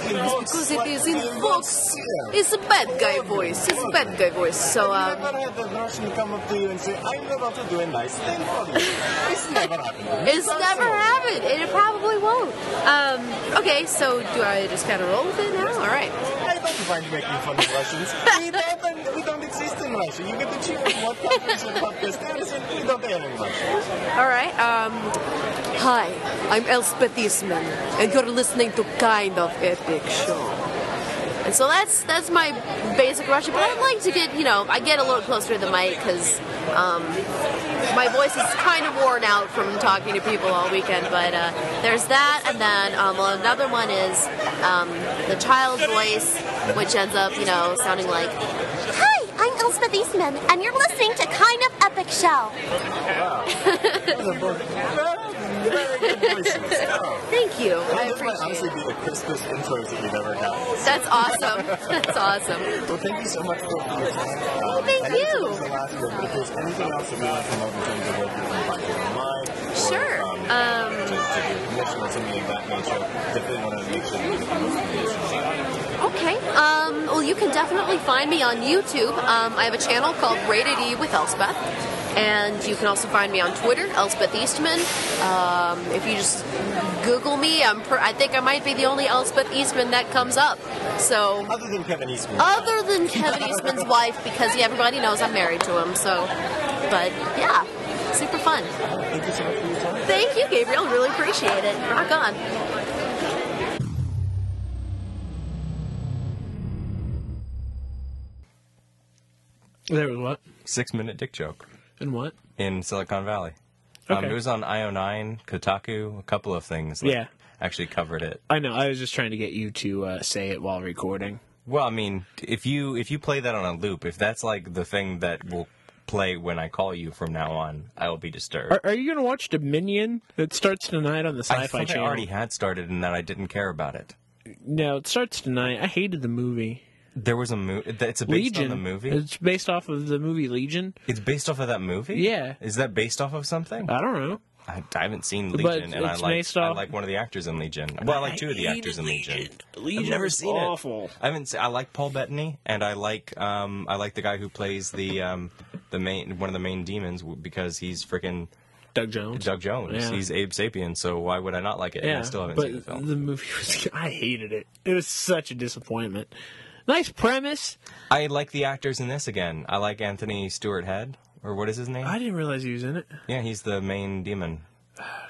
Because 0.09 0.71
it 0.71 0.87
is 0.87 1.07
invokes 1.07 1.13
because 1.13 1.13
it 1.13 1.21
is 1.21 1.35
in 1.35 1.41
Vox. 1.41 1.95
It's 2.33 2.53
a 2.53 2.59
bad 2.59 2.89
guy 3.01 3.21
voice. 3.21 3.69
It's 3.69 3.83
a 3.83 3.91
bad 3.93 4.19
guy 4.19 4.31
voice. 4.31 4.57
So, 4.57 4.93
um, 4.93 5.19
you 5.21 5.27
ever 5.27 5.39
had 5.39 5.57
the 5.57 5.65
Russian 5.65 6.11
come 6.13 6.33
up 6.33 6.49
to 6.49 6.59
you 6.59 6.71
and 6.71 6.81
say, 6.81 6.97
I'm 6.97 7.27
about 7.27 7.55
to 7.57 7.65
do 7.69 7.81
a 7.81 7.87
nice 7.87 8.17
thing 8.19 8.41
for 8.41 8.67
you? 8.67 8.87
It's 9.33 9.51
never 9.51 9.77
happened. 9.77 10.09
it's 10.29 10.47
never 10.47 10.85
happened, 10.85 11.45
and 11.45 11.63
it 11.63 11.71
probably 11.71 12.19
won't. 12.19 12.55
Um, 12.87 13.21
okay, 13.61 13.87
so 13.87 14.21
do 14.35 14.43
I 14.43 14.67
just 14.69 14.87
kind 14.87 15.03
of 15.03 15.09
roll 15.11 15.25
with 15.25 15.39
it 15.39 15.55
now? 15.55 15.73
All 15.73 15.87
right. 15.87 16.11
I 16.11 16.55
don't 16.55 17.05
you 17.05 17.13
making 17.13 17.41
fun 17.45 17.59
of 17.59 17.73
Russians. 17.73 18.15
we, 18.39 18.51
don't, 18.51 19.15
we 19.17 19.23
don't 19.23 19.45
exist 19.45 19.77
You 19.99 20.05
get 20.05 20.63
to 20.63 20.69
choose 20.69 20.95
what 21.03 21.17
countries 21.19 22.53
and. 22.53 22.65
We 22.71 22.87
don't 22.87 23.05
have 23.05 23.41
Russia. 23.41 24.21
All 24.21 24.29
right. 24.29 24.55
Um, 24.55 24.93
hi, 25.81 26.15
I'm 26.51 26.65
Elspeth 26.67 27.19
Eastman, 27.19 27.65
and 27.99 28.13
you're 28.13 28.25
listening 28.25 28.71
to 28.73 28.85
Kind 29.01 29.41
of 29.41 29.51
Epic 29.61 30.05
Show. 30.09 30.39
And 31.45 31.53
so 31.53 31.67
that's 31.67 32.05
that's 32.05 32.31
my 32.31 32.53
basic 32.97 33.27
Russian, 33.27 33.55
but 33.55 33.63
I'd 33.63 33.81
like 33.81 34.01
to 34.05 34.13
get 34.13 34.37
you 34.39 34.45
know 34.45 34.67
I 34.69 34.79
get 34.79 35.01
a 35.01 35.03
little 35.03 35.23
closer 35.23 35.55
to 35.55 35.59
the 35.59 35.71
mic 35.73 35.97
because 35.97 36.39
um, 36.77 37.03
my 37.97 38.09
voice 38.13 38.37
is 38.37 38.55
kind 38.55 38.87
of 38.87 38.95
worn 39.03 39.25
out 39.25 39.49
from 39.51 39.77
talking 39.81 40.15
to 40.15 40.21
people 40.21 40.49
all 40.49 40.71
weekend. 40.71 41.09
But 41.11 41.35
uh, 41.35 41.51
there's 41.83 42.05
that, 42.05 42.45
and 42.47 42.61
then 42.61 42.95
um, 42.95 43.17
well, 43.17 43.37
another 43.37 43.67
one 43.67 43.91
is 43.91 44.27
um, 44.63 44.91
the 45.27 45.37
child 45.41 45.81
voice, 45.81 46.39
which 46.77 46.95
ends 46.95 47.17
up 47.17 47.37
you 47.37 47.47
know 47.47 47.75
sounding 47.81 48.07
like 48.07 48.31
I'm 49.41 49.53
Elspeth 49.61 49.95
Eastman, 49.95 50.37
and 50.51 50.63
you're 50.63 50.75
listening 50.77 51.13
to 51.15 51.25
Kind 51.27 51.63
of 51.67 51.73
Epic 51.83 52.09
Show. 52.11 52.51
Those 54.07 54.27
are 54.27 54.41
both 54.41 54.59
very, 54.59 55.99
very 55.99 55.99
good 56.01 56.19
voices. 56.19 56.57
Oh. 56.91 57.19
thank 57.31 57.61
you. 57.61 57.77
I 57.79 58.09
This 58.09 58.21
might 58.21 58.35
appreciate 58.35 58.43
honestly 58.43 58.69
it. 58.69 58.75
be 58.75 58.83
the 58.83 58.95
crispest 58.95 59.45
intros 59.45 59.91
that 59.91 60.03
you've 60.03 60.15
ever 60.15 60.35
done. 60.35 60.59
That's 60.85 61.07
awesome. 61.07 61.67
That's 61.67 62.17
awesome. 62.17 62.61
Well, 62.89 62.97
thank 62.99 63.23
you 63.23 63.29
so 63.29 63.43
much 63.43 63.59
for 63.61 63.71
your 63.71 63.85
time. 63.85 64.59
Well, 64.63 64.83
thank 64.83 65.05
I 65.05 65.09
know 65.09 65.15
this 65.15 65.33
you. 65.33 65.47
was 65.47 65.59
the 65.59 65.69
last 65.69 65.95
one, 65.95 66.11
but 66.17 66.25
if 66.25 66.33
there's 66.35 66.51
anything 66.51 66.91
else 66.93 67.11
that 67.11 67.19
you 67.19 67.25
want 67.25 67.47
to 67.47 67.53
in 67.53 67.63
terms 67.79 68.09
of 68.09 68.15
where 68.19 68.29
people 68.29 68.49
can 68.49 68.65
find 68.67 68.83
you 68.83 68.95
online, 69.07 69.47
or, 69.49 69.75
Sure. 69.79 70.15
um, 70.23 70.29
Um, 70.49 70.91
to, 70.91 71.05
to 71.07 71.09
do 71.09 71.15
a 71.15 71.67
commission 71.69 71.99
or 72.03 72.11
something 72.11 72.41
of 72.41 72.47
that 72.49 72.63
nature, 72.69 72.99
definitely 72.99 73.63
want 73.63 73.75
to 73.79 73.83
make 73.93 74.05
sure 74.05 74.19
that 74.19 74.25
you 74.25 74.39
get 74.39 74.49
the 74.49 74.59
most 74.59 74.79
information 74.83 75.39
out. 75.39 75.68
Okay. 76.09 76.37
Um, 76.51 77.07
well, 77.07 77.23
you 77.23 77.35
can 77.35 77.49
definitely 77.53 77.99
find 77.99 78.31
me 78.31 78.43
on 78.43 78.57
YouTube. 78.57 79.13
Um, 79.19 79.53
I 79.57 79.65
have 79.65 79.75
a 79.75 79.79
channel 79.79 80.13
called 80.15 80.39
Rated 80.49 80.79
E 80.79 80.95
with 80.95 81.13
Elspeth. 81.13 81.57
And 82.17 82.65
you 82.67 82.75
can 82.75 82.87
also 82.87 83.07
find 83.09 83.31
me 83.31 83.41
on 83.41 83.55
Twitter, 83.57 83.87
Elspeth 83.93 84.35
Eastman. 84.35 84.81
Um, 85.23 85.79
if 85.93 86.05
you 86.07 86.15
just 86.15 86.45
Google 87.05 87.37
me, 87.37 87.63
I'm 87.63 87.81
per- 87.83 87.99
I 87.99 88.13
think 88.13 88.35
I 88.35 88.41
might 88.41 88.65
be 88.65 88.75
the 88.75 88.87
only 88.87 89.07
Elspeth 89.07 89.53
Eastman 89.53 89.91
that 89.93 90.11
comes 90.11 90.37
up. 90.37 90.59
So, 90.99 91.47
Other 91.49 91.69
than 91.69 91.85
Kevin 91.85 92.09
Eastman. 92.09 92.41
other 92.41 92.83
than 92.83 93.07
Kevin 93.07 93.49
Eastman's 93.49 93.85
wife, 93.97 94.19
because 94.25 94.57
yeah, 94.57 94.65
everybody 94.65 94.99
knows 94.99 95.21
I'm 95.23 95.33
married 95.35 95.61
to 95.63 95.81
him. 95.81 95.95
So, 95.95 96.27
but 96.91 97.13
yeah, 97.39 97.63
super 98.13 98.39
fun. 98.39 98.65
Thank 98.65 99.25
you 99.27 99.33
so 99.33 99.45
much 99.45 99.59
for 99.59 99.67
your 99.69 99.81
time. 99.81 100.03
Thank 100.07 100.37
you, 100.37 100.49
Gabriel. 100.49 100.87
Really 100.87 101.11
appreciate 101.11 101.63
it. 101.63 101.77
Rock 101.91 102.11
on. 102.11 102.35
There 109.89 110.09
was 110.09 110.19
what? 110.19 110.41
Six 110.65 110.93
minute 110.95 111.17
dick 111.17 111.33
joke 111.33 111.67
And 112.01 112.13
what? 112.13 112.35
in 112.57 112.83
Silicon 112.83 113.25
Valley. 113.25 113.53
Um, 114.09 114.19
Okay. 114.19 114.31
it 114.31 114.33
was 114.33 114.47
on 114.47 114.63
IO9, 114.63 115.45
Kotaku, 115.47 116.19
a 116.19 116.23
couple 116.23 116.55
of 116.55 116.65
things. 116.65 117.03
Yeah. 117.03 117.27
Actually 117.61 117.87
covered 117.87 118.23
it. 118.23 118.41
I 118.49 118.59
know. 118.59 118.73
I 118.73 118.89
was 118.89 118.99
just 118.99 119.15
trying 119.15 119.33
to 119.33 119.37
get 119.37 119.53
you 119.53 119.71
to 119.73 120.07
uh, 120.07 120.23
say 120.23 120.49
it 120.51 120.63
while 120.63 120.81
recording. 120.81 121.41
Well, 121.67 121.85
I 121.85 121.91
mean, 121.91 122.25
if 122.43 122.65
you 122.65 122.97
if 122.97 123.11
you 123.11 123.19
play 123.19 123.41
that 123.41 123.55
on 123.55 123.65
a 123.65 123.79
loop, 123.79 124.05
if 124.07 124.17
that's 124.17 124.43
like 124.45 124.73
the 124.73 124.85
thing 124.85 125.19
that 125.19 125.45
will 125.45 125.69
play 126.07 126.37
when 126.39 126.59
I 126.59 126.69
call 126.69 126.95
you 126.95 127.11
from 127.11 127.33
now 127.33 127.51
on, 127.53 127.91
I 127.97 128.09
will 128.09 128.17
be 128.17 128.31
disturbed. 128.31 128.73
Are, 128.73 128.81
are 128.85 128.95
you 128.95 129.05
going 129.07 129.19
to 129.19 129.25
watch 129.29 129.49
Dominion? 129.51 130.23
It 130.39 130.55
starts 130.55 130.89
tonight 130.89 131.27
on 131.27 131.35
the 131.35 131.41
I 131.51 131.65
Sci-Fi 131.65 131.67
thought 131.67 131.81
I 131.81 131.85
Channel. 131.85 132.07
already 132.07 132.27
had 132.27 132.53
started 132.53 132.89
and 132.89 133.03
that 133.05 133.13
I 133.13 133.21
didn't 133.21 133.49
care 133.49 133.69
about 133.69 133.95
it. 133.97 134.15
No, 134.65 134.97
it 134.97 135.07
starts 135.07 135.43
tonight. 135.43 135.83
I 135.83 135.87
hated 135.89 136.23
the 136.23 136.29
movie. 136.29 136.85
There 137.25 137.37
was 137.37 137.51
a 137.51 137.57
movie. 137.57 137.91
It's 137.91 137.99
based 138.23 138.29
Legion. 138.29 138.65
on 138.65 138.71
the 138.71 138.77
movie. 138.77 139.11
It's 139.11 139.37
based 139.37 139.69
off 139.69 139.89
of 139.89 140.07
the 140.09 140.19
movie 140.19 140.49
Legion. 140.49 140.95
It's 141.07 141.21
based 141.21 141.49
off 141.49 141.59
of 141.59 141.69
that 141.69 141.81
movie. 141.81 142.17
Yeah. 142.17 142.55
Is 142.61 142.77
that 142.77 142.95
based 142.95 143.21
off 143.21 143.33
of 143.35 143.47
something? 143.47 143.89
I 143.91 144.01
don't 144.01 144.15
know. 144.15 144.41
I, 144.69 144.85
I 144.95 145.03
haven't 145.03 145.25
seen 145.25 145.51
Legion, 145.51 145.95
and 145.95 146.05
I 146.05 146.17
like 146.17 146.35
based 146.35 146.57
I 146.59 146.69
like 146.73 146.93
one 146.93 147.03
of 147.03 147.09
the 147.09 147.17
actors 147.17 147.47
in 147.47 147.59
Legion. 147.59 147.89
Well, 148.05 148.19
I 148.19 148.29
like 148.29 148.37
two 148.39 148.51
of 148.51 148.57
the 148.57 148.67
actors 148.67 148.99
in 148.99 149.07
Legion. 149.07 149.49
Legion 149.77 150.05
I've 150.05 150.11
never 150.11 150.29
seen 150.29 150.55
awful. 150.55 151.05
it. 151.07 151.11
I 151.23 151.27
haven't. 151.27 151.49
se- 151.49 151.59
I 151.59 151.69
like 151.69 151.95
Paul 151.95 152.11
Bettany, 152.11 152.59
and 152.67 152.85
I 152.85 152.93
like 152.93 153.33
um 153.41 153.87
I 153.89 153.97
like 153.97 154.13
the 154.13 154.21
guy 154.21 154.37
who 154.37 154.51
plays 154.51 154.91
the 154.91 155.23
um 155.23 155.51
the 155.89 155.99
main 155.99 156.39
one 156.39 156.51
of 156.51 156.53
the 156.53 156.59
main 156.59 156.85
demons 156.85 157.23
because 157.23 157.79
he's 157.79 158.05
freaking 158.05 158.49
Doug 158.93 159.11
Jones. 159.11 159.45
Doug 159.45 159.61
Jones. 159.63 159.95
Yeah. 160.05 160.11
He's 160.11 160.31
Abe 160.31 160.51
Sapien, 160.51 160.95
so 160.97 161.19
why 161.19 161.39
would 161.39 161.55
I 161.55 161.61
not 161.61 161.79
like 161.79 161.97
it? 161.97 162.01
And 162.03 162.11
yeah, 162.13 162.19
I 162.19 162.23
still 162.23 162.43
haven't 162.43 162.57
but 162.57 162.67
seen 162.67 162.75
the 162.77 162.81
film. 162.83 163.07
The 163.07 163.17
movie 163.17 163.47
was. 163.59 163.89
I 163.95 164.11
hated 164.11 164.53
it. 164.53 164.67
It 164.85 164.93
was 164.93 165.07
such 165.07 165.51
a 165.51 165.55
disappointment. 165.55 166.35
Nice 166.89 167.13
premise. 167.13 167.77
I 168.11 168.27
like 168.29 168.51
the 168.51 168.65
actors 168.65 168.99
in 168.99 169.09
this 169.09 169.29
again. 169.29 169.67
I 169.69 169.77
like 169.77 170.01
Anthony 170.01 170.49
Stewart 170.49 170.87
Head, 170.87 171.19
or 171.43 171.55
what 171.55 171.69
is 171.69 171.77
his 171.77 171.89
name? 171.89 172.07
I 172.07 172.19
didn't 172.19 172.35
realize 172.35 172.63
he 172.63 172.73
was 172.73 172.83
in 172.83 172.97
it. 172.97 173.07
Yeah, 173.29 173.43
he's 173.43 173.61
the 173.61 173.83
main 173.83 174.23
demon. 174.23 174.63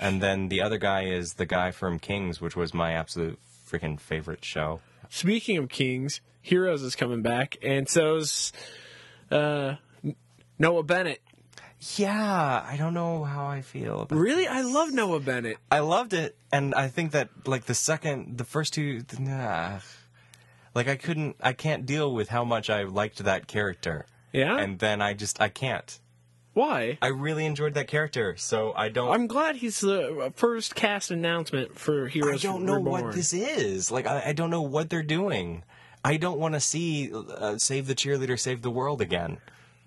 And 0.00 0.22
then 0.22 0.48
the 0.50 0.62
other 0.62 0.78
guy 0.78 1.06
is 1.06 1.34
the 1.34 1.46
guy 1.46 1.72
from 1.72 1.98
Kings, 1.98 2.40
which 2.40 2.54
was 2.54 2.72
my 2.72 2.92
absolute 2.92 3.40
freaking 3.68 3.98
favorite 3.98 4.44
show. 4.44 4.80
Speaking 5.10 5.58
of 5.58 5.68
Kings, 5.68 6.20
Heroes 6.40 6.82
is 6.82 6.94
coming 6.94 7.22
back, 7.22 7.58
and 7.60 7.88
so's 7.88 8.52
uh, 9.32 9.74
Noah 10.60 10.84
Bennett. 10.84 11.20
Yeah, 11.96 12.64
I 12.66 12.76
don't 12.76 12.94
know 12.94 13.24
how 13.24 13.46
I 13.46 13.62
feel 13.62 14.02
about 14.02 14.18
Really, 14.18 14.46
I 14.46 14.62
love 14.62 14.92
Noah 14.92 15.20
Bennett. 15.20 15.58
I 15.72 15.80
loved 15.80 16.12
it, 16.12 16.36
and 16.52 16.72
I 16.74 16.86
think 16.88 17.12
that 17.12 17.30
like 17.46 17.64
the 17.64 17.74
second, 17.74 18.38
the 18.38 18.44
first 18.44 18.74
two, 18.74 19.02
nah, 19.18 19.78
like 20.78 20.88
I 20.88 20.94
couldn't, 20.96 21.34
I 21.40 21.52
can't 21.52 21.84
deal 21.84 22.12
with 22.14 22.28
how 22.28 22.44
much 22.44 22.70
I 22.70 22.84
liked 22.84 23.18
that 23.24 23.48
character, 23.48 24.06
Yeah. 24.32 24.56
and 24.58 24.78
then 24.78 25.02
I 25.02 25.12
just 25.14 25.40
I 25.40 25.48
can't. 25.48 25.98
Why? 26.54 26.98
I 27.02 27.08
really 27.08 27.44
enjoyed 27.46 27.74
that 27.74 27.88
character, 27.88 28.36
so 28.36 28.72
I 28.76 28.88
don't. 28.88 29.12
I'm 29.12 29.26
glad 29.26 29.56
he's 29.56 29.80
the 29.80 30.32
first 30.36 30.74
cast 30.76 31.10
announcement 31.10 31.76
for 31.78 32.06
Heroes. 32.08 32.44
I 32.44 32.48
don't 32.48 32.64
know 32.64 32.74
Reborn. 32.76 33.04
what 33.06 33.14
this 33.14 33.32
is. 33.32 33.90
Like 33.90 34.06
I, 34.06 34.22
I 34.26 34.32
don't 34.32 34.50
know 34.50 34.62
what 34.62 34.88
they're 34.88 35.02
doing. 35.02 35.64
I 36.04 36.16
don't 36.16 36.38
want 36.38 36.54
to 36.54 36.60
see 36.60 37.10
uh, 37.12 37.58
save 37.58 37.86
the 37.88 37.94
cheerleader, 37.94 38.38
save 38.38 38.62
the 38.62 38.70
world 38.70 39.00
again. 39.00 39.38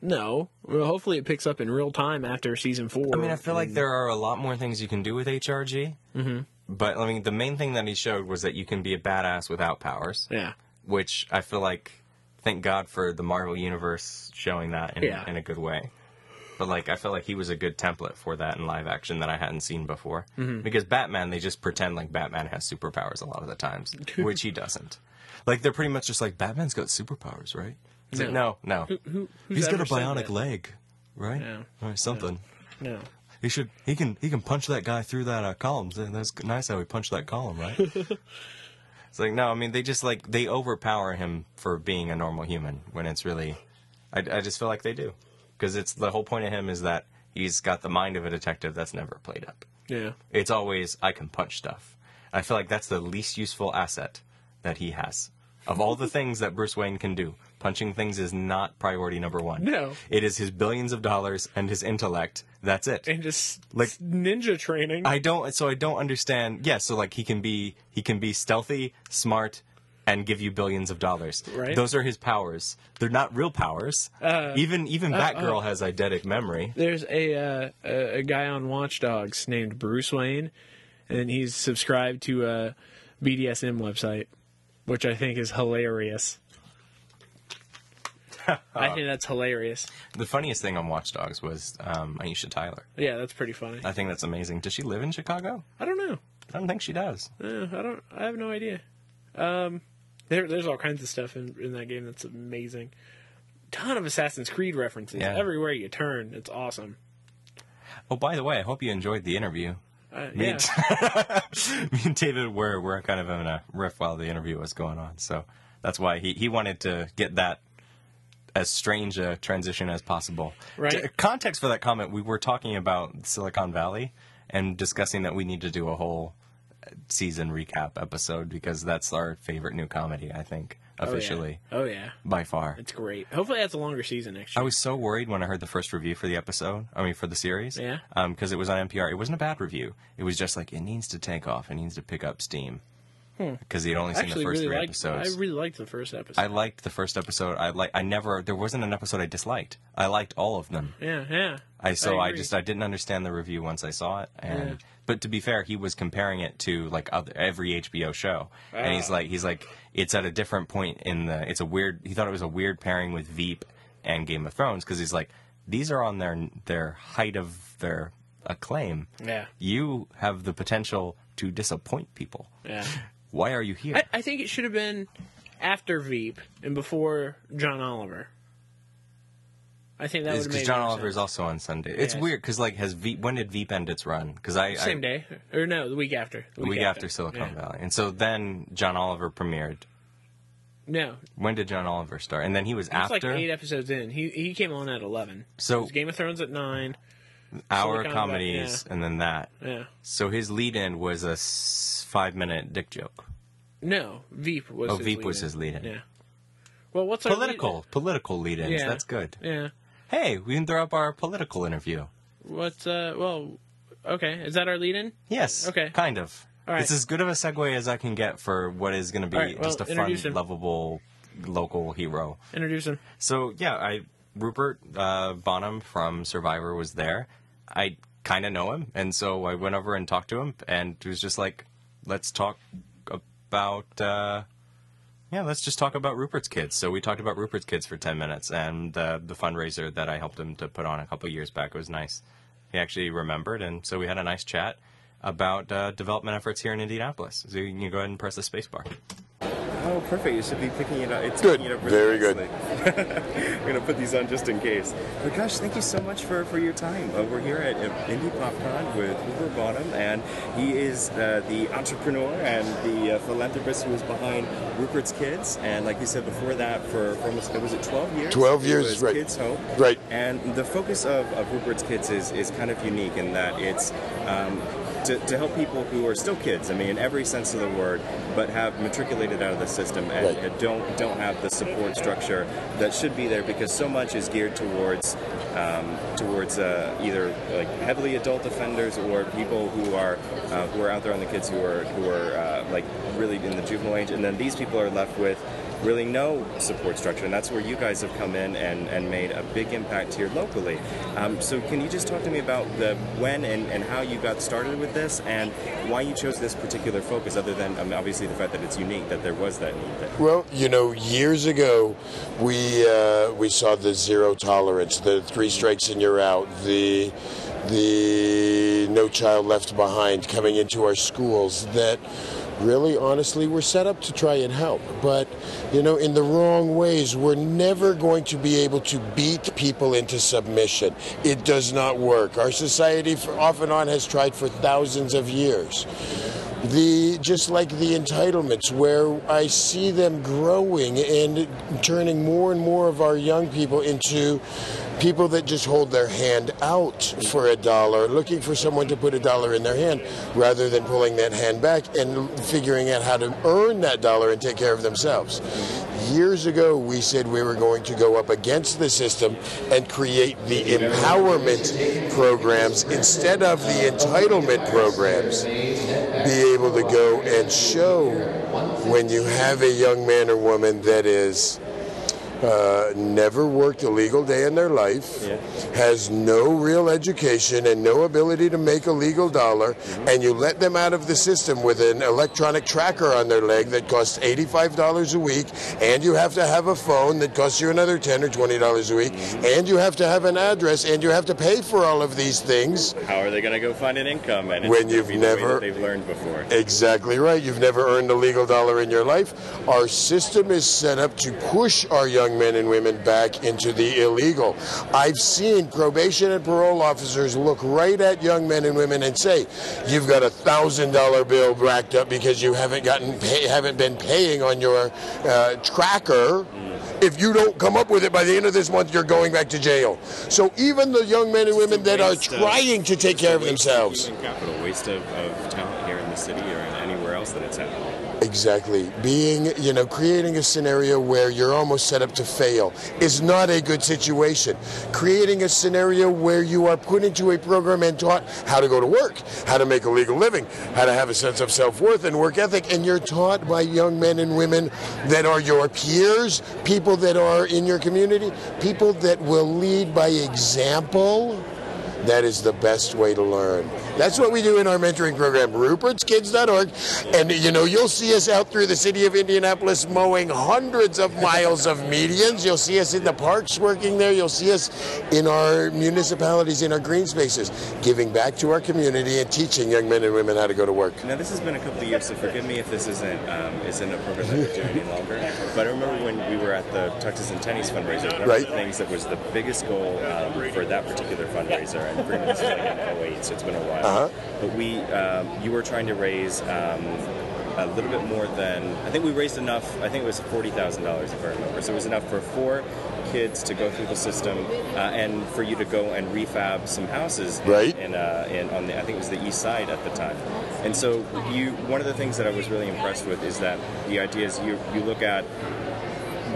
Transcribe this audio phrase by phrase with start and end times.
[0.01, 0.49] No.
[0.63, 3.07] Well, hopefully it picks up in real time after season four.
[3.13, 5.27] I mean, I feel like there are a lot more things you can do with
[5.27, 5.95] HRG.
[6.15, 6.39] Mm-hmm.
[6.69, 8.99] But I mean, the main thing that he showed was that you can be a
[8.99, 10.27] badass without powers.
[10.31, 10.53] Yeah.
[10.85, 11.91] Which I feel like,
[12.41, 15.23] thank God for the Marvel Universe showing that in, Yeah.
[15.27, 15.91] in a good way.
[16.57, 19.19] But like, I feel like he was a good template for that in live action
[19.19, 20.25] that I hadn't seen before.
[20.37, 20.61] Mm-hmm.
[20.61, 24.41] Because Batman, they just pretend like Batman has superpowers a lot of the times, which
[24.41, 24.99] he doesn't.
[25.47, 27.75] Like they're pretty much just like Batman's got superpowers, right?
[28.11, 30.69] It's like, no, no, Who, who's he's got a bionic leg,
[31.15, 31.39] right?
[31.39, 31.63] No.
[31.81, 32.39] Or something.
[32.81, 32.99] No.
[33.41, 33.69] He should.
[33.85, 34.17] He can.
[34.21, 35.89] He can punch that guy through that uh, column.
[35.95, 37.79] That's nice how he punched that column, right?
[39.11, 39.49] it's like no.
[39.49, 43.25] I mean, they just like they overpower him for being a normal human when it's
[43.25, 43.57] really.
[44.13, 45.11] I, I just feel like they do,
[45.57, 47.05] because it's the whole point of him is that
[47.35, 49.65] he's got the mind of a detective that's never played up.
[49.89, 50.11] Yeah.
[50.31, 51.97] It's always I can punch stuff.
[52.31, 54.21] I feel like that's the least useful asset
[54.61, 55.29] that he has.
[55.67, 59.39] Of all the things that Bruce Wayne can do, punching things is not priority number
[59.39, 59.63] one.
[59.63, 59.93] No.
[60.09, 62.43] It is his billions of dollars and his intellect.
[62.63, 63.07] That's it.
[63.07, 65.05] And just Like- ninja training.
[65.05, 65.53] I don't.
[65.53, 66.65] So I don't understand.
[66.65, 66.77] Yeah.
[66.79, 69.61] So like he can be he can be stealthy, smart,
[70.07, 71.43] and give you billions of dollars.
[71.55, 71.75] Right.
[71.75, 72.75] Those are his powers.
[72.99, 74.09] They're not real powers.
[74.21, 76.73] Uh, even even Batgirl has eidetic memory.
[76.75, 80.51] There's a, uh, a a guy on Watch Dogs named Bruce Wayne,
[81.07, 82.75] and he's subscribed to a
[83.23, 84.25] BDSM website,
[84.85, 86.39] which I think is hilarious.
[88.75, 89.87] I think that's hilarious.
[90.17, 92.85] The funniest thing on Watch Dogs was um, Aisha Tyler.
[92.97, 93.79] Yeah, that's pretty funny.
[93.83, 94.59] I think that's amazing.
[94.61, 95.63] Does she live in Chicago?
[95.79, 96.17] I don't know.
[96.53, 97.29] I don't think she does.
[97.43, 98.03] Uh, I don't.
[98.15, 98.81] I have no idea.
[99.35, 99.81] Um,
[100.29, 102.91] there, there's all kinds of stuff in, in that game that's amazing.
[103.71, 105.37] Ton of Assassin's Creed references Yeah.
[105.37, 106.33] everywhere you turn.
[106.33, 106.97] It's awesome.
[108.09, 109.75] Oh, by the way, I hope you enjoyed the interview.
[110.13, 111.39] Uh, Me, yeah.
[111.53, 114.73] and, me and David were were kind of in a riff while the interview was
[114.73, 115.45] going on, so
[115.81, 117.61] that's why he, he wanted to get that
[118.55, 120.53] as strange a transition as possible.
[120.77, 120.91] Right.
[120.91, 124.13] D- context for that comment: we were talking about Silicon Valley
[124.49, 126.33] and discussing that we need to do a whole
[127.07, 130.31] season recap episode because that's our favorite new comedy.
[130.31, 132.09] I think oh, officially Oh yeah.
[132.25, 132.75] by far.
[132.79, 133.27] It's great.
[133.31, 134.61] Hopefully that's a longer season next year.
[134.61, 136.87] I was so worried when I heard the first review for the episode.
[136.93, 137.77] I mean, for the series.
[137.77, 137.99] Yeah.
[138.15, 139.11] Um, because it was on NPR.
[139.11, 139.93] It wasn't a bad review.
[140.17, 141.69] It was just like it needs to take off.
[141.71, 142.81] It needs to pick up steam.
[143.59, 144.29] Because he'd only seen Hmm.
[144.29, 144.89] Actually, the first really three liked.
[144.89, 145.35] episodes.
[145.35, 146.41] I really liked the first episode.
[146.41, 147.57] I liked the first episode.
[147.57, 147.91] I like.
[147.93, 148.41] I never.
[148.41, 149.77] There wasn't an episode I disliked.
[149.95, 150.93] I liked all of them.
[151.01, 151.57] yeah, yeah.
[151.79, 152.37] I so I, agree.
[152.39, 154.29] just I didn't understand the review once I saw it.
[154.39, 154.75] And Yeah.
[155.07, 158.93] but to be fair, he was comparing it to like other every HBO show, and
[158.93, 159.13] he's Ah.
[159.13, 161.49] like he's like it's at a different point in the.
[161.49, 162.01] It's a weird.
[162.03, 163.65] He thought it was a weird pairing with Veep
[164.03, 165.29] and Game of Thrones because he's like
[165.67, 168.11] these are on their their height of their
[168.45, 169.07] acclaim.
[169.23, 169.45] Yeah.
[169.59, 172.49] You have the potential to disappoint people.
[172.65, 172.85] Yeah.
[173.31, 173.95] Why are you here?
[173.95, 175.07] I, I think it should have been
[175.59, 178.27] after Veep and before John Oliver.
[179.99, 181.91] I think that would Because John Oliver is also on Sunday.
[181.95, 184.33] It's weird because like has Veep when did Veep end its run?
[184.33, 186.45] Because I same I, day or no, the week after.
[186.55, 187.61] the week after Silicon Yeah.
[187.61, 189.77] Valley, and so then John Oliver premiered.
[190.87, 192.43] No, When did John Oliver start?
[192.43, 194.09] And then he was it's after like eight episodes in.
[194.09, 195.45] He he came on at eleven.
[195.59, 196.97] So- It was Game of Thrones at nine.
[197.69, 199.49] Our Silicon comedies, and then that.
[199.65, 199.83] Yeah.
[200.01, 203.25] So his lead-in was a s- five-minute dick joke.
[203.81, 204.91] No, Veep was.
[204.91, 205.27] Oh, his Veep lead-in.
[205.27, 205.83] was his lead-in.
[205.83, 205.97] Yeah.
[206.93, 208.69] Well, what's our Political, political lead-ins.
[208.69, 208.79] lead-in?
[208.85, 208.89] Yeah.
[208.89, 209.37] That's good.
[209.41, 209.69] Yeah.
[210.09, 212.05] Hey, we can throw up our political interview.
[212.43, 213.15] What's uh?
[213.17, 213.57] Well,
[214.05, 214.33] okay.
[214.45, 215.11] Is that our lead-in?
[215.29, 215.67] Yes.
[215.67, 215.89] Okay.
[215.91, 216.45] Kind of.
[216.67, 216.81] All right.
[216.83, 219.27] It's as good of a segue as I can get for what is going to
[219.27, 220.33] be All right, well, just a fun, introduce him.
[220.33, 221.01] lovable
[221.45, 222.37] local hero.
[222.53, 222.99] Introduce him.
[223.19, 224.01] So yeah, I
[224.35, 227.27] Rupert uh, Boneham from Survivor was there.
[227.67, 230.95] I kind of know him, and so I went over and talked to him, and
[231.01, 231.65] he was just like,
[232.05, 232.57] "Let's talk
[233.07, 234.43] about." Uh,
[235.31, 236.75] yeah, let's just talk about Rupert's kids.
[236.75, 240.17] So we talked about Rupert's kids for ten minutes, and uh, the fundraiser that I
[240.17, 242.21] helped him to put on a couple years back It was nice.
[242.71, 244.77] he actually remembered, and so we had a nice chat
[245.21, 247.45] about uh, development efforts here in Indianapolis.
[247.47, 248.85] So you can go ahead and press the spacebar.
[249.83, 250.35] Oh, perfect.
[250.35, 251.23] You should be picking it up.
[251.23, 251.59] It's Good.
[251.59, 252.37] picking it up Very good.
[252.37, 253.55] nicely.
[253.55, 254.93] I'm going to put these on just in case.
[255.23, 257.09] But gosh, thank you so much for, for your time.
[257.15, 257.75] Uh, we're here at
[258.07, 260.21] Indie PopCon with Rupert Boneham, and
[260.55, 264.47] he is uh, the entrepreneur and the uh, philanthropist who is behind
[264.79, 265.57] Rupert's Kids.
[265.61, 268.33] And like you said before that, for, for almost, was it 12 years?
[268.33, 269.15] 12 It years, right.
[269.15, 269.59] Kids Hope.
[269.79, 269.97] Right.
[270.11, 273.91] And the focus of, of Rupert's Kids is, is kind of unique in that it's
[274.27, 274.61] um,
[275.05, 277.69] to, to help people who are still kids, I mean, in every sense of the
[277.69, 278.01] word,
[278.35, 280.37] but have matriculated out of the system and, Right.
[280.45, 282.45] and don't don't have the support structure
[282.79, 285.15] that should be there because so much is geared towards
[285.55, 290.17] um, towards uh, either like heavily adult offenders or people who are
[290.51, 292.85] uh, who are out there on the kids who are who are uh, like
[293.17, 295.37] really in the juvenile age, and then these people are left with
[295.83, 299.31] really no support structure, and that's where you guys have come in and, and made
[299.31, 300.79] a big impact here locally.
[301.15, 304.17] Um, so can you just talk to me about the when and, and how you
[304.19, 305.51] got started with this, and
[305.89, 309.07] why you chose this particular focus, other than um, obviously the fact that it's unique
[309.09, 310.11] that there was that need there.
[310.19, 311.95] Well, you know, years ago,
[312.39, 317.11] we uh, we saw the zero tolerance, the three strikes and you're out, the
[317.67, 321.99] the no child left behind coming into our schools that
[322.63, 324.81] really honestly we're set up to try and help.
[325.01, 325.27] But
[325.71, 329.93] you know in the wrong ways we're never going to be able to beat people
[329.93, 330.95] into submission.
[331.23, 332.37] It does not work.
[332.37, 335.85] Our society for, off and on has tried for thousands of years
[336.65, 341.47] the just like the entitlements where I see them growing and
[341.81, 344.39] turning more and more of our young people into
[344.99, 349.15] people that just hold their hand out for a dollar, looking for someone to put
[349.15, 350.01] a dollar in their hand
[350.35, 354.39] rather than pulling that hand back and figuring out how to earn that dollar and
[354.39, 355.41] take care of themselves.
[356.11, 359.37] Years ago, we said we were going to go up against the system
[359.71, 365.45] and create the empowerment programs instead of the entitlement programs.
[365.45, 368.09] Be able to go and show
[368.91, 371.61] when you have a young man or woman that is
[372.43, 375.25] uh, never worked a legal day in their life,
[375.73, 379.75] has no real education and no ability to make a legal dollar,
[380.07, 383.67] and you let them out of the system with an electronic tracker on their leg
[383.67, 385.47] that costs $85 a week,
[385.81, 388.95] and you have to have a phone that costs you another 10 or $20 a
[388.95, 389.13] week,
[389.43, 392.15] and you have to have an address, and you have to pay for all of
[392.15, 392.93] these things.
[393.07, 394.51] How are they going to go find an income?
[394.51, 396.45] And When you've the way that never- they've learned before.
[396.49, 397.41] Exactly right.
[397.41, 399.33] You've never earned a legal dollar in your life.
[399.67, 404.01] Our system is set up to push our young men and women back into the
[404.01, 404.55] illegal.
[404.93, 409.45] I've seen probation and parole officers look right at young men and women and say,
[409.87, 413.97] "You've got a thousand dollar bill racked up because you haven't gotten pay, haven't been
[413.97, 414.91] paying on your
[415.25, 416.45] uh, tracker."
[417.01, 419.31] If you don't come up with it by the end of this month, you're going
[419.33, 419.97] back to jail.
[420.03, 423.35] So even the young men and women that are waste of- trying to take care
[423.35, 424.11] of themselves.
[424.21, 427.90] capital, waste of, of talent here in the city or anywhere else that it's happening.
[428.21, 428.91] Exactly.
[429.01, 433.49] Being, you know, creating a scenario where you're almost set up to fail is not
[433.49, 434.55] a good situation.
[434.91, 438.79] Creating a scenario where you are put into a program and taught how to go
[438.79, 439.17] to work,
[439.47, 440.45] how to make a legal living,
[440.75, 443.61] how to have a sense of self worth and work ethic, and you're taught by
[443.61, 444.69] young men and women
[445.07, 450.09] that are your peers, people that are in your community, people that will lead by
[450.09, 451.43] example.
[452.03, 453.69] That is the best way to learn.
[454.01, 456.71] That's what we do in our mentoring program, rupertskids.org.
[457.13, 461.13] And you know, you'll see us out through the city of Indianapolis mowing hundreds of
[461.21, 462.43] miles of medians.
[462.43, 464.11] You'll see us in the parks working there.
[464.11, 464.71] You'll see us
[465.11, 467.51] in our municipalities, in our green spaces,
[467.83, 470.73] giving back to our community and teaching young men and women how to go to
[470.73, 470.95] work.
[471.05, 473.53] Now this has been a couple of years, so forgive me if this isn't um,
[473.67, 475.31] isn't a program that we're doing any longer.
[475.53, 478.11] But I remember when we were at the Texas and Tennies fundraiser.
[478.19, 478.41] One Right.
[478.41, 482.39] of the things that was the biggest goal um, for that particular fundraiser, and this
[482.39, 483.90] is like in 08, so it's been a while.
[483.91, 484.09] Uh-huh.
[484.41, 486.41] But we, um, you were trying to raise.
[486.41, 486.85] Um,
[487.57, 489.65] a little bit more than I think we raised enough.
[489.81, 491.61] I think it was forty thousand dollars if I remember.
[491.61, 492.63] So it was enough for four
[493.11, 494.37] kids to go through the system
[494.75, 497.39] uh, and for you to go and refab some houses.
[497.41, 497.77] in- Right.
[497.77, 500.15] In, uh, in on the I think it was the east side at the time.
[500.63, 503.59] And so you one of the things that I was really impressed with is that
[503.89, 505.25] the idea is you you look at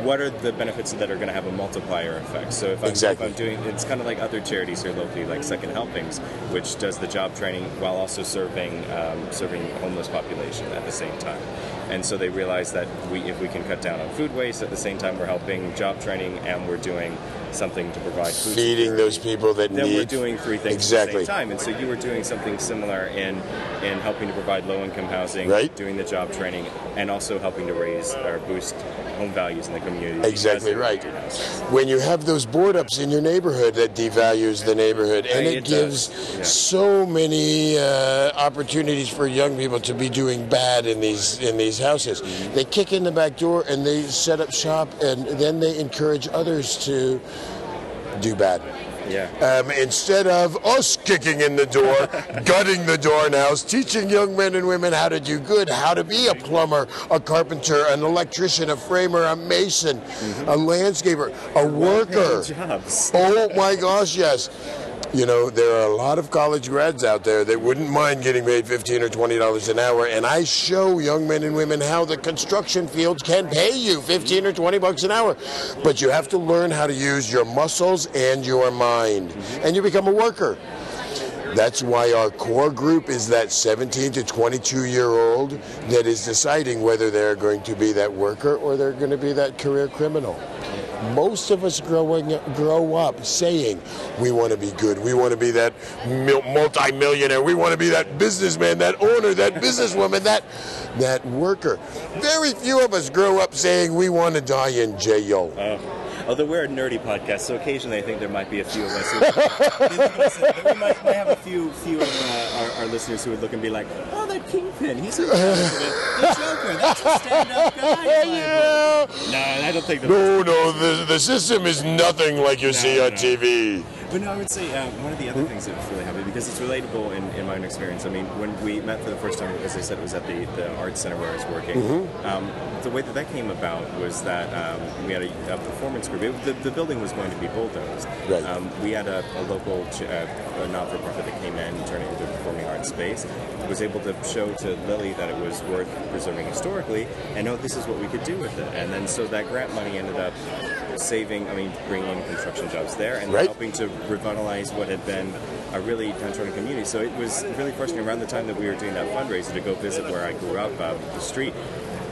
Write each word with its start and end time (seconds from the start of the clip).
what 0.05 0.21
are 0.21 0.29
the 0.29 0.53
benefits 0.53 0.93
that 0.93 1.09
are 1.09 1.15
going 1.15 1.27
to 1.27 1.33
have 1.33 1.47
a 1.47 1.51
multiplier 1.51 2.17
effect? 2.17 2.53
So 2.53 2.67
if 2.67 2.83
I'm, 2.83 2.89
Exactly. 2.91 3.25
if 3.25 3.31
I'm 3.31 3.37
doing, 3.37 3.59
it's 3.65 3.83
kind 3.83 3.99
of 3.99 4.05
like 4.05 4.19
other 4.19 4.39
charities 4.39 4.83
here 4.83 4.93
locally, 4.93 5.25
like 5.25 5.43
Second 5.43 5.71
Helpings, 5.71 6.19
which 6.51 6.77
does 6.77 6.99
the 6.99 7.07
job 7.07 7.35
training 7.35 7.63
while 7.81 7.95
also 7.95 8.21
serving 8.21 8.85
um, 8.91 9.31
serving 9.31 9.67
homeless 9.77 10.07
population 10.07 10.67
at 10.73 10.85
the 10.85 10.91
same 10.91 11.17
time. 11.17 11.41
And 11.89 12.05
so 12.05 12.17
they 12.17 12.29
realize 12.29 12.71
that 12.73 12.87
we, 13.11 13.19
if 13.21 13.41
we 13.41 13.47
can 13.47 13.63
cut 13.63 13.81
down 13.81 13.99
on 13.99 14.09
food 14.11 14.33
waste 14.35 14.61
at 14.61 14.69
the 14.69 14.77
same 14.77 14.97
time, 14.97 15.17
we're 15.17 15.25
helping 15.25 15.73
job 15.75 15.99
training 15.99 16.37
and 16.39 16.67
we're 16.67 16.77
doing 16.77 17.17
something 17.55 17.91
to 17.91 17.99
provide 18.01 18.33
food 18.33 18.55
Feeding 18.55 18.91
security, 18.91 19.03
those 19.03 19.17
people 19.17 19.53
that 19.55 19.73
then 19.73 19.85
need 19.85 19.95
we're 19.95 20.05
doing 20.05 20.37
three 20.37 20.57
things 20.57 20.75
exactly. 20.75 21.15
at 21.15 21.19
the 21.21 21.25
same 21.25 21.35
time. 21.35 21.51
And 21.51 21.59
so 21.59 21.71
you 21.71 21.87
were 21.87 21.95
doing 21.95 22.23
something 22.23 22.57
similar 22.59 23.07
in 23.07 23.35
in 23.83 23.99
helping 23.99 24.27
to 24.27 24.33
provide 24.33 24.65
low 24.65 24.83
income 24.83 25.05
housing, 25.05 25.49
Right. 25.49 25.73
doing 25.75 25.95
the 25.97 26.03
job 26.03 26.31
training, 26.31 26.65
and 26.95 27.09
also 27.09 27.37
helping 27.39 27.67
to 27.67 27.73
raise 27.73 28.13
or 28.15 28.39
boost 28.47 28.75
home 29.17 29.31
values 29.31 29.67
in 29.67 29.73
the 29.73 29.79
community. 29.79 30.27
Exactly 30.27 30.73
right. 30.75 31.01
they 31.01 31.09
do 31.09 31.15
houses. 31.15 31.61
When 31.71 31.87
you 31.87 31.99
have 31.99 32.25
those 32.25 32.45
board 32.45 32.75
ups 32.75 32.97
in 32.97 33.09
your 33.09 33.21
neighborhood, 33.21 33.75
that 33.75 33.95
devalues 33.95 34.65
the 34.65 34.75
neighborhood, 34.75 35.25
and 35.25 35.45
it, 35.47 35.57
it 35.59 35.65
gives. 35.65 36.09
Yeah. 36.35 36.43
so 36.43 37.05
many 37.05 37.77
uh, 37.77 38.31
opportunities 38.35 39.07
for 39.09 39.27
young 39.27 39.55
people 39.57 39.79
to 39.79 39.93
be 39.93 40.09
doing 40.09 40.47
bad 40.49 40.85
in 40.85 40.99
these 40.99 41.39
in 41.39 41.57
these 41.57 41.79
houses. 41.79 42.21
Mm-hmm. 42.21 42.55
They 42.55 42.65
kick 42.65 42.91
in 42.91 43.03
the 43.03 43.11
back 43.11 43.37
door 43.37 43.63
and 43.69 43.85
they 43.85 44.01
set 44.03 44.39
up 44.39 44.51
shop, 44.51 44.89
and 45.01 45.25
then 45.39 45.59
they 45.59 45.77
encourage 45.79 46.27
others 46.29 46.77
to 46.85 47.21
do 48.21 48.35
bad. 48.35 48.61
Yeah. 49.09 49.29
Um, 49.39 49.69
instead 49.71 50.25
of 50.27 50.63
us 50.65 50.97
kicking 50.97 51.41
in 51.41 51.55
the 51.55 51.65
door, 51.65 51.95
gutting 52.45 52.85
the 52.85 52.97
door 52.97 53.29
nails, 53.29 53.63
teaching 53.63 54.09
young 54.09 54.35
men 54.35 54.55
and 54.55 54.67
women 54.67 54.93
how 54.93 55.09
to 55.09 55.19
do 55.19 55.39
good, 55.39 55.69
how 55.69 55.93
to 55.93 56.03
be 56.03 56.27
a 56.27 56.35
plumber, 56.35 56.87
a 57.11 57.19
carpenter, 57.19 57.85
an 57.89 58.03
electrician, 58.03 58.71
a 58.71 58.75
framer, 58.75 59.23
a 59.23 59.35
mason, 59.35 59.97
a 60.47 60.57
landscaper, 60.57 61.33
a 61.55 61.67
worker. 61.67 62.43
Jobs. 62.43 63.11
Oh 63.13 63.49
my 63.55 63.75
gosh, 63.75 64.15
yes. 64.17 64.49
You 65.15 65.25
know, 65.25 65.49
there 65.49 65.71
are 65.71 65.89
a 65.89 65.95
lot 65.95 66.19
of 66.19 66.29
college 66.29 66.67
grads 66.67 67.05
out 67.05 67.23
there 67.23 67.45
that 67.45 67.61
wouldn't 67.61 67.89
mind 67.89 68.21
getting 68.21 68.43
paid 68.43 68.67
fifteen 68.67 69.01
or 69.01 69.07
twenty 69.07 69.37
dollars 69.37 69.69
an 69.69 69.79
hour, 69.79 70.07
and 70.07 70.25
I 70.25 70.43
show 70.43 70.99
young 70.99 71.25
men 71.25 71.43
and 71.43 71.55
women 71.55 71.79
how 71.79 72.03
the 72.03 72.17
construction 72.17 72.85
fields 72.85 73.23
can 73.23 73.47
pay 73.47 73.71
you 73.77 74.01
fifteen 74.01 74.45
or 74.45 74.51
twenty 74.51 74.77
bucks 74.77 75.03
an 75.03 75.11
hour. 75.11 75.37
But 75.85 76.01
you 76.01 76.09
have 76.09 76.27
to 76.29 76.37
learn 76.37 76.69
how 76.69 76.85
to 76.85 76.93
use 76.93 77.31
your 77.31 77.45
muscles 77.45 78.07
and 78.07 78.45
your 78.45 78.71
mind, 78.71 79.31
and 79.63 79.73
you 79.73 79.81
become 79.81 80.05
a 80.09 80.11
worker. 80.11 80.57
That's 81.55 81.81
why 81.81 82.11
our 82.11 82.29
core 82.29 82.69
group 82.69 83.07
is 83.07 83.29
that 83.29 83.49
17 83.49 84.11
to 84.11 84.23
22 84.25 84.83
year 84.83 85.07
old 85.07 85.51
that 85.87 86.05
is 86.05 86.25
deciding 86.25 86.81
whether 86.81 87.09
they're 87.09 87.37
going 87.37 87.61
to 87.63 87.75
be 87.77 87.93
that 87.93 88.11
worker 88.11 88.57
or 88.57 88.75
they're 88.75 88.91
going 88.91 89.11
to 89.11 89.17
be 89.17 89.31
that 89.31 89.57
career 89.57 89.87
criminal. 89.87 90.37
Most 91.13 91.51
of 91.51 91.63
us 91.63 91.79
growing 91.79 92.39
grow 92.55 92.95
up 92.95 93.25
saying 93.25 93.81
we 94.19 94.31
want 94.31 94.51
to 94.51 94.57
be 94.57 94.71
good, 94.71 94.97
we 94.99 95.13
want 95.13 95.31
to 95.31 95.37
be 95.37 95.51
that 95.51 95.73
mil- 96.07 96.41
multi-millionaire, 96.43 97.41
we 97.41 97.53
want 97.53 97.71
to 97.71 97.77
be 97.77 97.89
that 97.89 98.17
businessman, 98.17 98.77
that 98.79 99.01
owner, 99.01 99.33
that 99.33 99.55
businesswoman, 99.55 100.21
that 100.21 100.43
that 100.97 101.25
worker. 101.27 101.77
Very 102.19 102.53
few 102.53 102.83
of 102.83 102.93
us 102.93 103.09
grow 103.09 103.39
up 103.39 103.53
saying 103.53 103.93
we 103.93 104.09
want 104.09 104.35
to 104.35 104.41
die 104.41 104.69
in 104.69 104.97
jail. 104.97 105.53
Uh, 105.57 105.77
although 106.27 106.45
we're 106.45 106.65
a 106.65 106.67
nerdy 106.67 106.99
podcast, 106.99 107.41
so 107.41 107.55
occasionally 107.55 107.97
I 107.97 108.01
think 108.01 108.19
there 108.19 108.29
might 108.29 108.49
be 108.49 108.59
a 108.59 108.63
few 108.65 108.83
of 108.83 108.91
us 108.91 109.11
who 109.11 109.19
we 110.73 110.79
might, 110.79 111.03
might 111.03 111.15
have 111.15 111.29
a 111.29 111.35
few 111.35 111.71
few 111.71 112.01
of 112.01 112.07
uh, 112.07 112.59
our, 112.59 112.71
our 112.83 112.85
listeners 112.87 113.23
who 113.23 113.31
would 113.31 113.41
look 113.41 113.53
and 113.53 113.61
be 113.61 113.69
like, 113.69 113.87
"Oh, 114.11 114.25
that 114.25 114.47
Kingpin, 114.47 114.97
he's 114.97 115.19
a 115.19 115.25
the 115.25 116.35
Joker, 116.37 116.73
that's 116.77 117.01
a 117.05 117.19
stand-up 117.19 117.75
guy." 117.75 118.05
Yeah. 118.35 119.05
No, 119.31 119.67
I 119.67 119.71
don't 119.71 119.85
think. 119.85 120.03
No, 120.03 120.41
no, 120.41 120.71
the, 120.71 121.05
the 121.05 121.19
system 121.19 121.65
is 121.65 121.83
nothing 121.83 122.37
like 122.37 122.61
you 122.61 122.73
see 122.73 122.99
on 122.99 123.11
no. 123.11 123.17
TV. 123.17 123.83
But 124.11 124.21
no, 124.21 124.31
I 124.31 124.37
would 124.37 124.49
say 124.49 124.71
uh, 124.75 124.89
one 125.03 125.11
of 125.11 125.19
the 125.19 125.29
other 125.29 125.43
things 125.43 125.65
that's 125.65 125.91
really 125.91 126.03
happy 126.03 126.23
because 126.23 126.47
it's 126.47 126.59
relatable 126.59 127.15
in, 127.15 127.23
in 127.39 127.45
my 127.47 127.55
own 127.55 127.63
experience. 127.63 128.05
I 128.05 128.09
mean, 128.09 128.25
when 128.39 128.59
we 128.63 128.79
met 128.79 129.03
for 129.03 129.09
the 129.09 129.15
first 129.17 129.39
time, 129.39 129.53
as 129.57 129.75
I 129.75 129.81
said, 129.81 129.97
it 129.97 130.01
was 130.01 130.13
at 130.13 130.25
the, 130.27 130.45
the 130.55 130.73
art 130.77 130.97
center 130.97 131.17
where 131.17 131.29
I 131.31 131.35
was 131.35 131.45
working. 131.45 132.07
Um, 132.23 132.51
the 132.83 132.89
way 132.91 133.01
that 133.01 133.13
that 133.13 133.29
came 133.31 133.49
about 133.49 133.83
was 133.99 134.21
that 134.23 134.47
um, 134.53 135.05
we 135.07 135.13
had 135.13 135.23
a, 135.23 135.53
a 135.53 135.57
performance 135.57 136.07
group. 136.07 136.21
It, 136.21 136.45
the, 136.45 136.53
the 136.53 136.71
building 136.71 137.01
was 137.01 137.11
going 137.13 137.31
to 137.31 137.37
be 137.37 137.47
bulldozed. 137.47 138.07
Right. 138.29 138.43
Um, 138.45 138.69
we 138.83 138.91
had 138.91 139.07
a, 139.07 139.23
a 139.39 139.43
local 139.43 139.85
ch- 139.87 140.03
uh, 140.03 140.27
a 140.61 140.67
not-for-profit 140.69 141.25
that 141.25 141.41
came 141.41 141.55
in, 141.55 141.73
turned 141.85 142.03
it 142.03 142.11
into 142.11 142.23
a 142.23 142.34
performing 142.45 142.65
arts 142.67 142.89
space. 142.89 143.25
Was 143.67 143.81
able 143.81 143.99
to 144.01 144.13
show 144.23 144.53
to 144.53 144.75
Lilly 144.87 145.13
that 145.13 145.29
it 145.29 145.37
was 145.37 145.63
worth 145.63 145.89
preserving 146.11 146.45
historically, 146.45 147.07
and 147.33 147.47
oh, 147.47 147.57
this 147.57 147.75
is 147.75 147.87
what 147.87 147.99
we 147.99 148.07
could 148.07 148.23
do 148.23 148.37
with 148.37 148.55
it. 148.59 148.67
And 148.75 148.93
then 148.93 149.07
so 149.07 149.25
that 149.27 149.47
grant 149.47 149.73
money 149.73 149.97
ended 149.97 150.17
up 150.17 150.33
saving, 150.97 151.49
I 151.49 151.55
mean, 151.55 151.71
bringing 151.87 152.09
in 152.09 152.23
construction 152.25 152.69
jobs 152.69 152.95
there 152.95 153.17
and 153.17 153.33
Right. 153.33 153.47
helping 153.47 153.71
to 153.73 153.87
revitalize 154.07 154.71
what 154.71 154.87
had 154.87 155.03
been 155.05 155.33
a 155.73 155.81
really 155.81 156.11
downtrodden 156.11 156.53
community. 156.53 156.85
So 156.85 157.01
it 157.01 157.11
was 157.17 157.43
really 157.57 157.71
frustrating 157.71 158.07
around 158.07 158.19
the 158.19 158.27
time 158.27 158.45
that 158.47 158.59
we 158.59 158.67
were 158.67 158.75
doing 158.75 158.93
that 158.93 159.07
fundraiser 159.09 159.53
to 159.53 159.61
go 159.61 159.73
visit 159.75 160.05
where 160.05 160.25
I 160.25 160.33
grew 160.33 160.57
up, 160.57 160.79
uh, 160.79 160.93
the 161.13 161.19
street. 161.19 161.53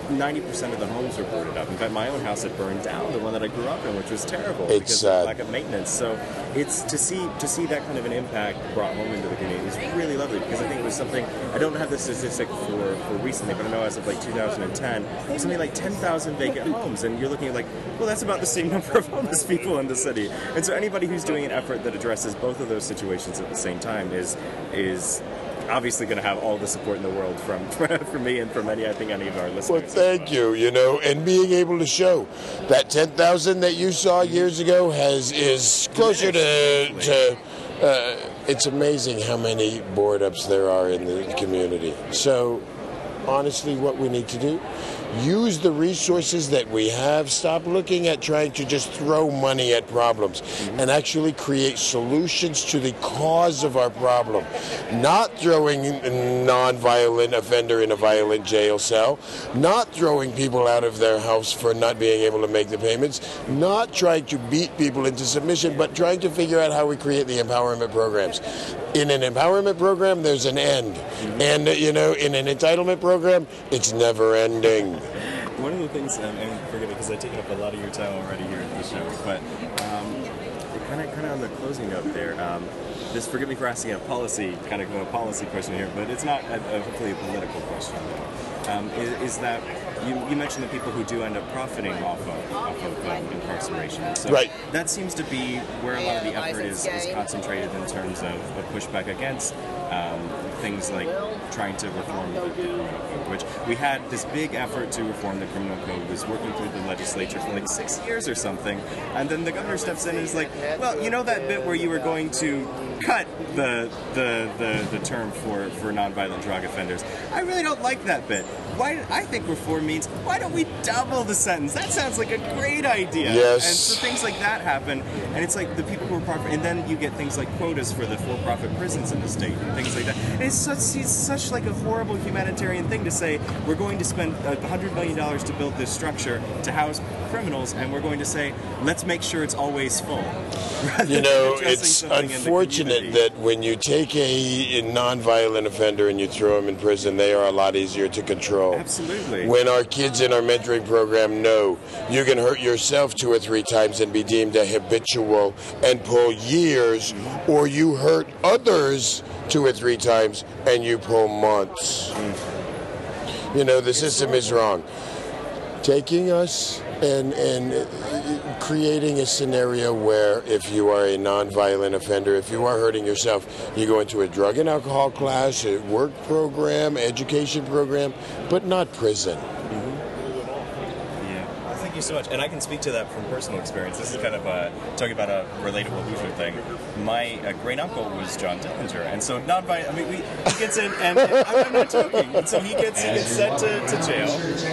90% 0.09 0.73
of 0.73 0.79
the 0.79 0.87
homes 0.87 1.17
were 1.17 1.23
boarded 1.25 1.57
up. 1.57 1.67
In 1.69 1.77
fact, 1.77 1.93
my 1.93 2.07
own 2.09 2.21
house 2.21 2.43
had 2.43 2.55
burned 2.57 2.83
down, 2.83 3.11
the 3.11 3.19
one 3.19 3.33
that 3.33 3.43
I 3.43 3.47
grew 3.47 3.65
up 3.65 3.83
in, 3.85 3.95
which 3.95 4.09
was 4.09 4.25
terrible 4.25 4.65
It's 4.69 4.79
because 4.79 4.99
sad. 4.99 5.19
of 5.21 5.25
lack 5.25 5.39
of 5.39 5.49
maintenance. 5.49 5.89
So 5.89 6.19
it's 6.55 6.81
to 6.83 6.97
see 6.97 7.27
to 7.39 7.47
see 7.47 7.65
that 7.67 7.83
kind 7.85 7.97
of 7.97 8.05
an 8.05 8.13
impact 8.13 8.59
brought 8.73 8.93
home 8.95 9.07
into 9.07 9.27
the 9.27 9.35
community 9.35 9.65
is 9.67 9.95
really 9.95 10.17
lovely 10.17 10.39
because 10.39 10.61
I 10.61 10.67
think 10.67 10.79
it 10.79 10.83
was 10.83 10.95
something 10.95 11.25
I 11.53 11.57
don't 11.57 11.75
have 11.75 11.89
the 11.89 11.97
statistic 11.97 12.47
for, 12.47 12.95
for 12.95 13.13
recently, 13.23 13.53
but 13.53 13.65
I 13.65 13.71
know 13.71 13.81
as 13.81 13.97
of 13.97 14.05
like 14.07 14.21
2010, 14.21 15.03
it 15.03 15.29
was 15.33 15.41
something 15.41 15.59
like 15.59 15.73
10,000 15.73 16.35
vacant 16.37 16.71
homes, 16.71 17.03
and 17.03 17.19
you're 17.19 17.29
looking 17.29 17.47
at 17.47 17.53
like, 17.55 17.65
well, 17.97 18.07
that's 18.07 18.23
about 18.23 18.39
the 18.39 18.45
same 18.45 18.69
number 18.69 18.97
of 18.97 19.07
homeless 19.07 19.43
people 19.43 19.79
in 19.79 19.87
the 19.87 19.95
city. 19.95 20.29
And 20.55 20.65
so 20.65 20.73
anybody 20.73 21.07
who's 21.07 21.23
doing 21.23 21.45
an 21.45 21.51
effort 21.51 21.83
that 21.83 21.95
addresses 21.95 22.35
both 22.35 22.59
of 22.59 22.69
those 22.69 22.83
situations 22.83 23.39
at 23.39 23.49
the 23.49 23.55
same 23.55 23.79
time 23.79 24.11
is 24.11 24.37
is 24.73 25.21
obviously 25.69 26.05
going 26.05 26.17
to 26.17 26.23
have 26.23 26.37
all 26.39 26.57
the 26.57 26.67
support 26.67 26.97
in 26.97 27.03
the 27.03 27.09
world 27.09 27.39
from 27.41 27.67
from 27.69 28.23
me 28.23 28.39
and 28.39 28.51
from 28.51 28.69
any 28.69 28.87
I 28.87 28.93
think 28.93 29.11
any 29.11 29.27
of 29.27 29.37
our 29.37 29.49
listeners. 29.49 29.69
Well, 29.69 29.89
thank 29.89 30.31
you. 30.31 30.53
You 30.53 30.71
know, 30.71 30.99
and 30.99 31.25
being 31.25 31.51
able 31.51 31.79
to 31.79 31.85
show 31.85 32.27
that 32.67 32.89
ten 32.89 33.09
thousand 33.11 33.61
that 33.61 33.75
you 33.75 33.91
saw 33.91 34.21
years 34.21 34.59
ago 34.59 34.91
has 34.91 35.31
is 35.31 35.89
closer 35.93 36.31
to 36.31 36.93
to. 36.93 37.37
Uh, 37.81 38.15
it's 38.47 38.65
amazing 38.65 39.19
how 39.19 39.35
many 39.35 39.81
board 39.95 40.21
ups 40.21 40.45
there 40.45 40.69
are 40.69 40.89
in 40.89 41.05
the 41.05 41.33
community. 41.37 41.93
So, 42.11 42.61
honestly, 43.27 43.75
what 43.75 43.97
we 43.97 44.09
need 44.09 44.27
to 44.29 44.37
do. 44.37 44.61
Use 45.21 45.59
the 45.59 45.71
resources 45.71 46.49
that 46.49 46.69
we 46.69 46.89
have. 46.89 47.31
Stop 47.31 47.65
looking 47.65 48.07
at 48.07 48.21
trying 48.21 48.51
to 48.53 48.65
just 48.65 48.91
throw 48.91 49.29
money 49.29 49.73
at 49.73 49.87
problems 49.87 50.41
and 50.73 50.89
actually 50.89 51.33
create 51.33 51.77
solutions 51.77 52.65
to 52.65 52.79
the 52.79 52.91
cause 52.93 53.63
of 53.63 53.77
our 53.77 53.89
problem. 53.89 54.43
Not 54.91 55.37
throwing 55.37 55.85
a 55.85 56.43
non-violent 56.43 57.33
offender 57.33 57.81
in 57.81 57.91
a 57.91 57.95
violent 57.95 58.45
jail 58.45 58.79
cell, 58.79 59.19
not 59.53 59.87
throwing 59.89 60.31
people 60.33 60.67
out 60.67 60.83
of 60.83 60.97
their 60.97 61.19
house 61.19 61.53
for 61.53 61.73
not 61.73 61.99
being 61.99 62.23
able 62.23 62.41
to 62.41 62.47
make 62.47 62.69
the 62.69 62.77
payments, 62.77 63.39
not 63.47 63.93
trying 63.93 64.25
to 64.25 64.37
beat 64.49 64.75
people 64.77 65.05
into 65.05 65.25
submission, 65.25 65.77
but 65.77 65.95
trying 65.95 66.19
to 66.21 66.29
figure 66.29 66.59
out 66.59 66.71
how 66.71 66.85
we 66.85 66.97
create 66.97 67.27
the 67.27 67.37
empowerment 67.37 67.91
programs. 67.91 68.41
In 68.95 69.09
an 69.09 69.21
empowerment 69.21 69.77
program, 69.77 70.23
there's 70.23 70.45
an 70.45 70.57
end. 70.57 70.97
And, 71.41 71.67
you 71.67 71.91
know, 71.91 72.13
in 72.13 72.35
an 72.35 72.45
entitlement 72.45 72.99
program, 72.99 73.47
it's 73.71 73.91
never 73.91 74.35
ending. 74.35 74.99
One 75.61 75.73
of 75.73 75.79
the 75.79 75.89
things, 75.89 76.17
um, 76.17 76.35
and 76.37 76.69
forgive 76.69 76.89
me 76.89 76.95
because 76.95 77.11
I've 77.11 77.19
taken 77.19 77.39
up 77.39 77.49
a 77.49 77.55
lot 77.55 77.73
of 77.73 77.79
your 77.79 77.91
time 77.91 78.13
already 78.13 78.43
here 78.43 78.59
at 78.59 78.81
the 78.81 78.83
show, 78.83 79.03
but 79.23 79.39
um, 79.83 80.23
kind 80.87 81.01
of, 81.01 81.13
kind 81.13 81.25
of 81.25 81.31
on 81.33 81.41
the 81.41 81.49
closing 81.57 81.89
note 81.89 82.13
there. 82.13 82.39
Um, 82.41 82.67
this, 83.13 83.27
forgive 83.27 83.49
me 83.49 83.55
for 83.55 83.67
asking 83.67 83.91
a 83.91 83.99
policy, 83.99 84.57
kind 84.67 84.81
of 84.81 84.93
a 84.95 85.05
policy 85.05 85.45
question 85.47 85.75
here, 85.75 85.89
but 85.95 86.09
it's 86.09 86.23
not 86.23 86.43
a, 86.45 86.55
a, 86.55 86.81
hopefully 86.81 87.11
a 87.11 87.15
political 87.15 87.61
question. 87.61 87.97
Um, 88.67 88.89
is, 88.91 89.21
is 89.21 89.37
that 89.39 89.61
you, 90.07 90.15
you 90.29 90.35
mentioned 90.35 90.63
the 90.63 90.67
people 90.69 90.91
who 90.91 91.03
do 91.03 91.23
end 91.23 91.37
up 91.37 91.47
profiting 91.51 91.93
off 92.03 92.19
of, 92.21 92.53
off 92.53 92.83
of 92.83 93.05
um, 93.07 93.25
incarceration. 93.31 94.15
So 94.15 94.31
Right. 94.31 94.51
that 94.71 94.89
seems 94.89 95.13
to 95.15 95.23
be 95.25 95.57
where 95.81 95.95
a 95.95 96.03
lot 96.03 96.17
of 96.17 96.23
the 96.23 96.35
effort 96.35 96.65
is, 96.65 96.85
is 96.85 97.13
concentrated 97.13 97.73
in 97.75 97.85
terms 97.87 98.19
of 98.21 98.33
a 98.57 98.63
pushback 98.73 99.07
against 99.07 99.53
um, 99.91 100.19
things 100.61 100.89
like 100.91 101.07
trying 101.51 101.75
to 101.77 101.87
reform 101.91 102.33
the, 102.33 102.41
the 102.41 102.49
criminal 102.51 102.87
code, 102.87 103.27
which 103.29 103.43
we 103.67 103.75
had 103.75 104.07
this 104.09 104.25
big 104.25 104.55
effort 104.55 104.91
to 104.93 105.03
reform 105.03 105.39
the 105.39 105.45
criminal 105.47 105.77
code, 105.85 106.07
was 106.09 106.25
working 106.25 106.51
through 106.53 106.69
the 106.69 106.81
legislature 106.87 107.39
for 107.39 107.53
like 107.53 107.67
six 107.67 108.03
years 108.05 108.27
or 108.27 108.35
something, 108.35 108.79
and 109.15 109.29
then 109.29 109.43
the 109.43 109.51
governor 109.51 109.77
steps 109.77 110.05
in 110.05 110.15
and 110.15 110.23
is 110.23 110.33
like, 110.33 110.49
well, 110.79 111.01
you 111.03 111.09
know 111.09 111.21
that 111.23 111.47
bit 111.47 111.63
where 111.65 111.75
you 111.75 111.89
were 111.89 111.99
going 111.99 112.29
to 112.31 112.67
cut 113.01 113.27
the 113.55 113.89
the, 114.13 114.49
the, 114.57 114.97
the 114.97 115.05
term 115.05 115.31
for, 115.31 115.69
for 115.71 115.91
nonviolent 115.91 116.41
drug 116.41 116.63
offenders. 116.63 117.03
I 117.31 117.41
really 117.41 117.63
don't 117.63 117.81
like 117.81 118.03
that 118.05 118.27
bit. 118.27 118.45
Why 118.77 119.05
I 119.09 119.23
think 119.23 119.47
reform 119.47 119.85
means 119.85 120.07
why 120.25 120.39
don't 120.39 120.53
we 120.53 120.65
double 120.81 121.23
the 121.23 121.35
sentence? 121.35 121.73
That 121.73 121.91
sounds 121.91 122.17
like 122.17 122.31
a 122.31 122.37
great 122.55 122.85
idea. 122.85 123.33
Yes. 123.33 123.67
And 123.67 123.75
so 123.75 124.01
things 124.01 124.23
like 124.23 124.39
that 124.39 124.61
happen, 124.61 125.01
and 125.01 125.43
it's 125.43 125.55
like 125.55 125.75
the 125.75 125.83
people 125.83 126.07
who 126.07 126.15
are 126.15 126.21
profit, 126.21 126.53
and 126.53 126.63
then 126.63 126.87
you 126.89 126.95
get 126.95 127.13
things 127.13 127.37
like 127.37 127.49
quotas 127.57 127.91
for 127.91 128.05
the 128.05 128.17
for-profit 128.17 128.75
prisons 128.77 129.11
in 129.11 129.21
the 129.21 129.27
state 129.27 129.53
and 129.53 129.73
things 129.75 129.95
like 129.95 130.05
that. 130.05 130.17
And 130.17 130.43
it's 130.43 130.55
such 130.55 130.77
it's 130.99 131.09
such 131.09 131.51
like 131.51 131.65
a 131.65 131.73
horrible 131.73 132.15
humanitarian 132.17 132.87
thing 132.89 133.03
to 133.03 133.11
say 133.11 133.39
we're 133.67 133.75
going 133.75 133.97
to 133.99 134.03
spend 134.03 134.33
uh, 134.45 134.55
a 134.59 134.67
hundred 134.67 134.93
million 134.93 135.15
dollars 135.15 135.43
to 135.43 135.53
build 135.53 135.75
this 135.75 135.91
structure 135.91 136.41
to 136.63 136.71
house 136.71 136.99
criminals, 137.29 137.73
and 137.73 137.93
we're 137.93 138.01
going 138.01 138.19
to 138.19 138.25
say 138.25 138.53
let's 138.81 139.05
make 139.05 139.21
sure 139.21 139.43
it's 139.43 139.55
always 139.55 139.99
full. 140.01 140.23
You 141.05 141.21
know, 141.21 141.57
it's 141.61 141.87
something 141.87 142.23
in 142.23 142.27
the 142.29 142.35
unfortunate 142.35 143.13
that 143.13 143.37
when 143.37 143.63
you 143.63 143.75
take 143.75 144.15
a, 144.15 144.79
a 144.79 144.81
non-violent 144.81 145.67
offender 145.67 146.09
and 146.09 146.19
you 146.19 146.27
throw 146.27 146.57
him 146.57 146.67
in 146.67 146.75
prison, 146.75 147.17
they 147.17 147.33
are 147.33 147.45
a 147.45 147.51
lot 147.51 147.75
easier 147.75 148.07
to 148.09 148.21
control 148.21 148.62
control. 148.63 148.79
Absolutely. 148.79 149.47
When 149.47 149.67
our 149.67 149.83
kids 149.83 150.21
in 150.21 150.33
our 150.33 150.41
mentoring 150.41 150.85
program 150.85 151.41
know 151.41 151.77
you 152.09 152.23
can 152.23 152.37
hurt 152.37 152.59
yourself 152.59 153.15
two 153.15 153.31
or 153.31 153.39
three 153.39 153.63
times 153.63 153.99
and 153.99 154.11
be 154.11 154.23
deemed 154.23 154.55
a 154.55 154.65
habitual 154.65 155.53
and 155.83 156.03
pull 156.03 156.31
years, 156.31 157.13
or 157.47 157.67
you 157.67 157.95
hurt 157.95 158.27
others 158.43 159.23
two 159.49 159.65
or 159.65 159.71
three 159.71 159.97
times 159.97 160.43
and 160.65 160.83
you 160.83 160.97
pull 160.97 161.27
months. 161.27 162.13
You 163.55 163.63
know, 163.63 163.81
the 163.81 163.93
system 163.93 164.33
is 164.33 164.51
wrong. 164.51 164.83
Taking 165.83 166.31
us 166.31 166.81
and, 167.01 167.33
and 167.33 167.73
creating 168.63 169.19
a 169.19 169.25
scenario 169.25 169.93
where 169.93 170.41
if 170.45 170.71
you 170.71 170.87
are 170.87 171.05
a 171.05 171.17
nonviolent 171.17 171.93
offender, 171.93 172.35
if 172.35 172.49
you 172.49 172.65
are 172.65 172.77
hurting 172.77 173.05
yourself, 173.05 173.73
you 173.75 173.85
go 173.85 173.99
into 173.99 174.21
a 174.21 174.27
drug 174.27 174.57
and 174.57 174.69
alcohol 174.69 175.11
class, 175.11 175.65
a 175.65 175.79
work 175.79 176.11
program, 176.23 176.95
education 176.95 177.65
program, 177.65 178.13
but 178.49 178.65
not 178.65 178.91
prison. 178.93 179.37
Yeah. 179.37 181.45
Well, 181.65 181.75
thank 181.75 181.92
you 181.92 181.92
so 182.03 182.13
much. 182.13 182.27
And 182.29 182.41
I 182.41 182.47
can 182.47 182.61
speak 182.61 182.81
to 182.81 182.91
that 182.91 183.11
from 183.11 183.23
personal 183.25 183.59
experience. 183.59 183.97
This 183.97 184.13
is 184.13 184.21
kind 184.21 184.35
of 184.35 184.45
uh, 184.45 184.69
talking 184.95 185.13
about 185.13 185.29
a 185.29 185.45
relatable 185.61 186.01
Hoosier 186.03 186.31
thing. 186.31 186.55
My 187.05 187.39
uh, 187.47 187.53
great 187.63 187.79
uncle 187.79 188.03
was 188.11 188.37
John 188.37 188.59
Dillinger, 188.59 189.05
and 189.05 189.21
so 189.21 189.39
not 189.45 189.65
by. 189.67 189.85
I 189.85 189.91
mean, 189.95 190.07
we, 190.09 190.15
he 190.17 190.59
gets 190.59 190.77
in, 190.77 190.91
and, 190.95 191.17
and 191.17 191.33
I'm, 191.47 191.65
I'm 191.67 191.73
not 191.73 191.89
joking. 191.89 192.35
And 192.35 192.47
so 192.47 192.59
he 192.59 192.73
gets 192.75 193.01
he 193.01 193.09
gets 193.09 193.27
sent 193.27 193.59
to, 193.59 193.79
to 193.87 194.07
jail, 194.07 194.29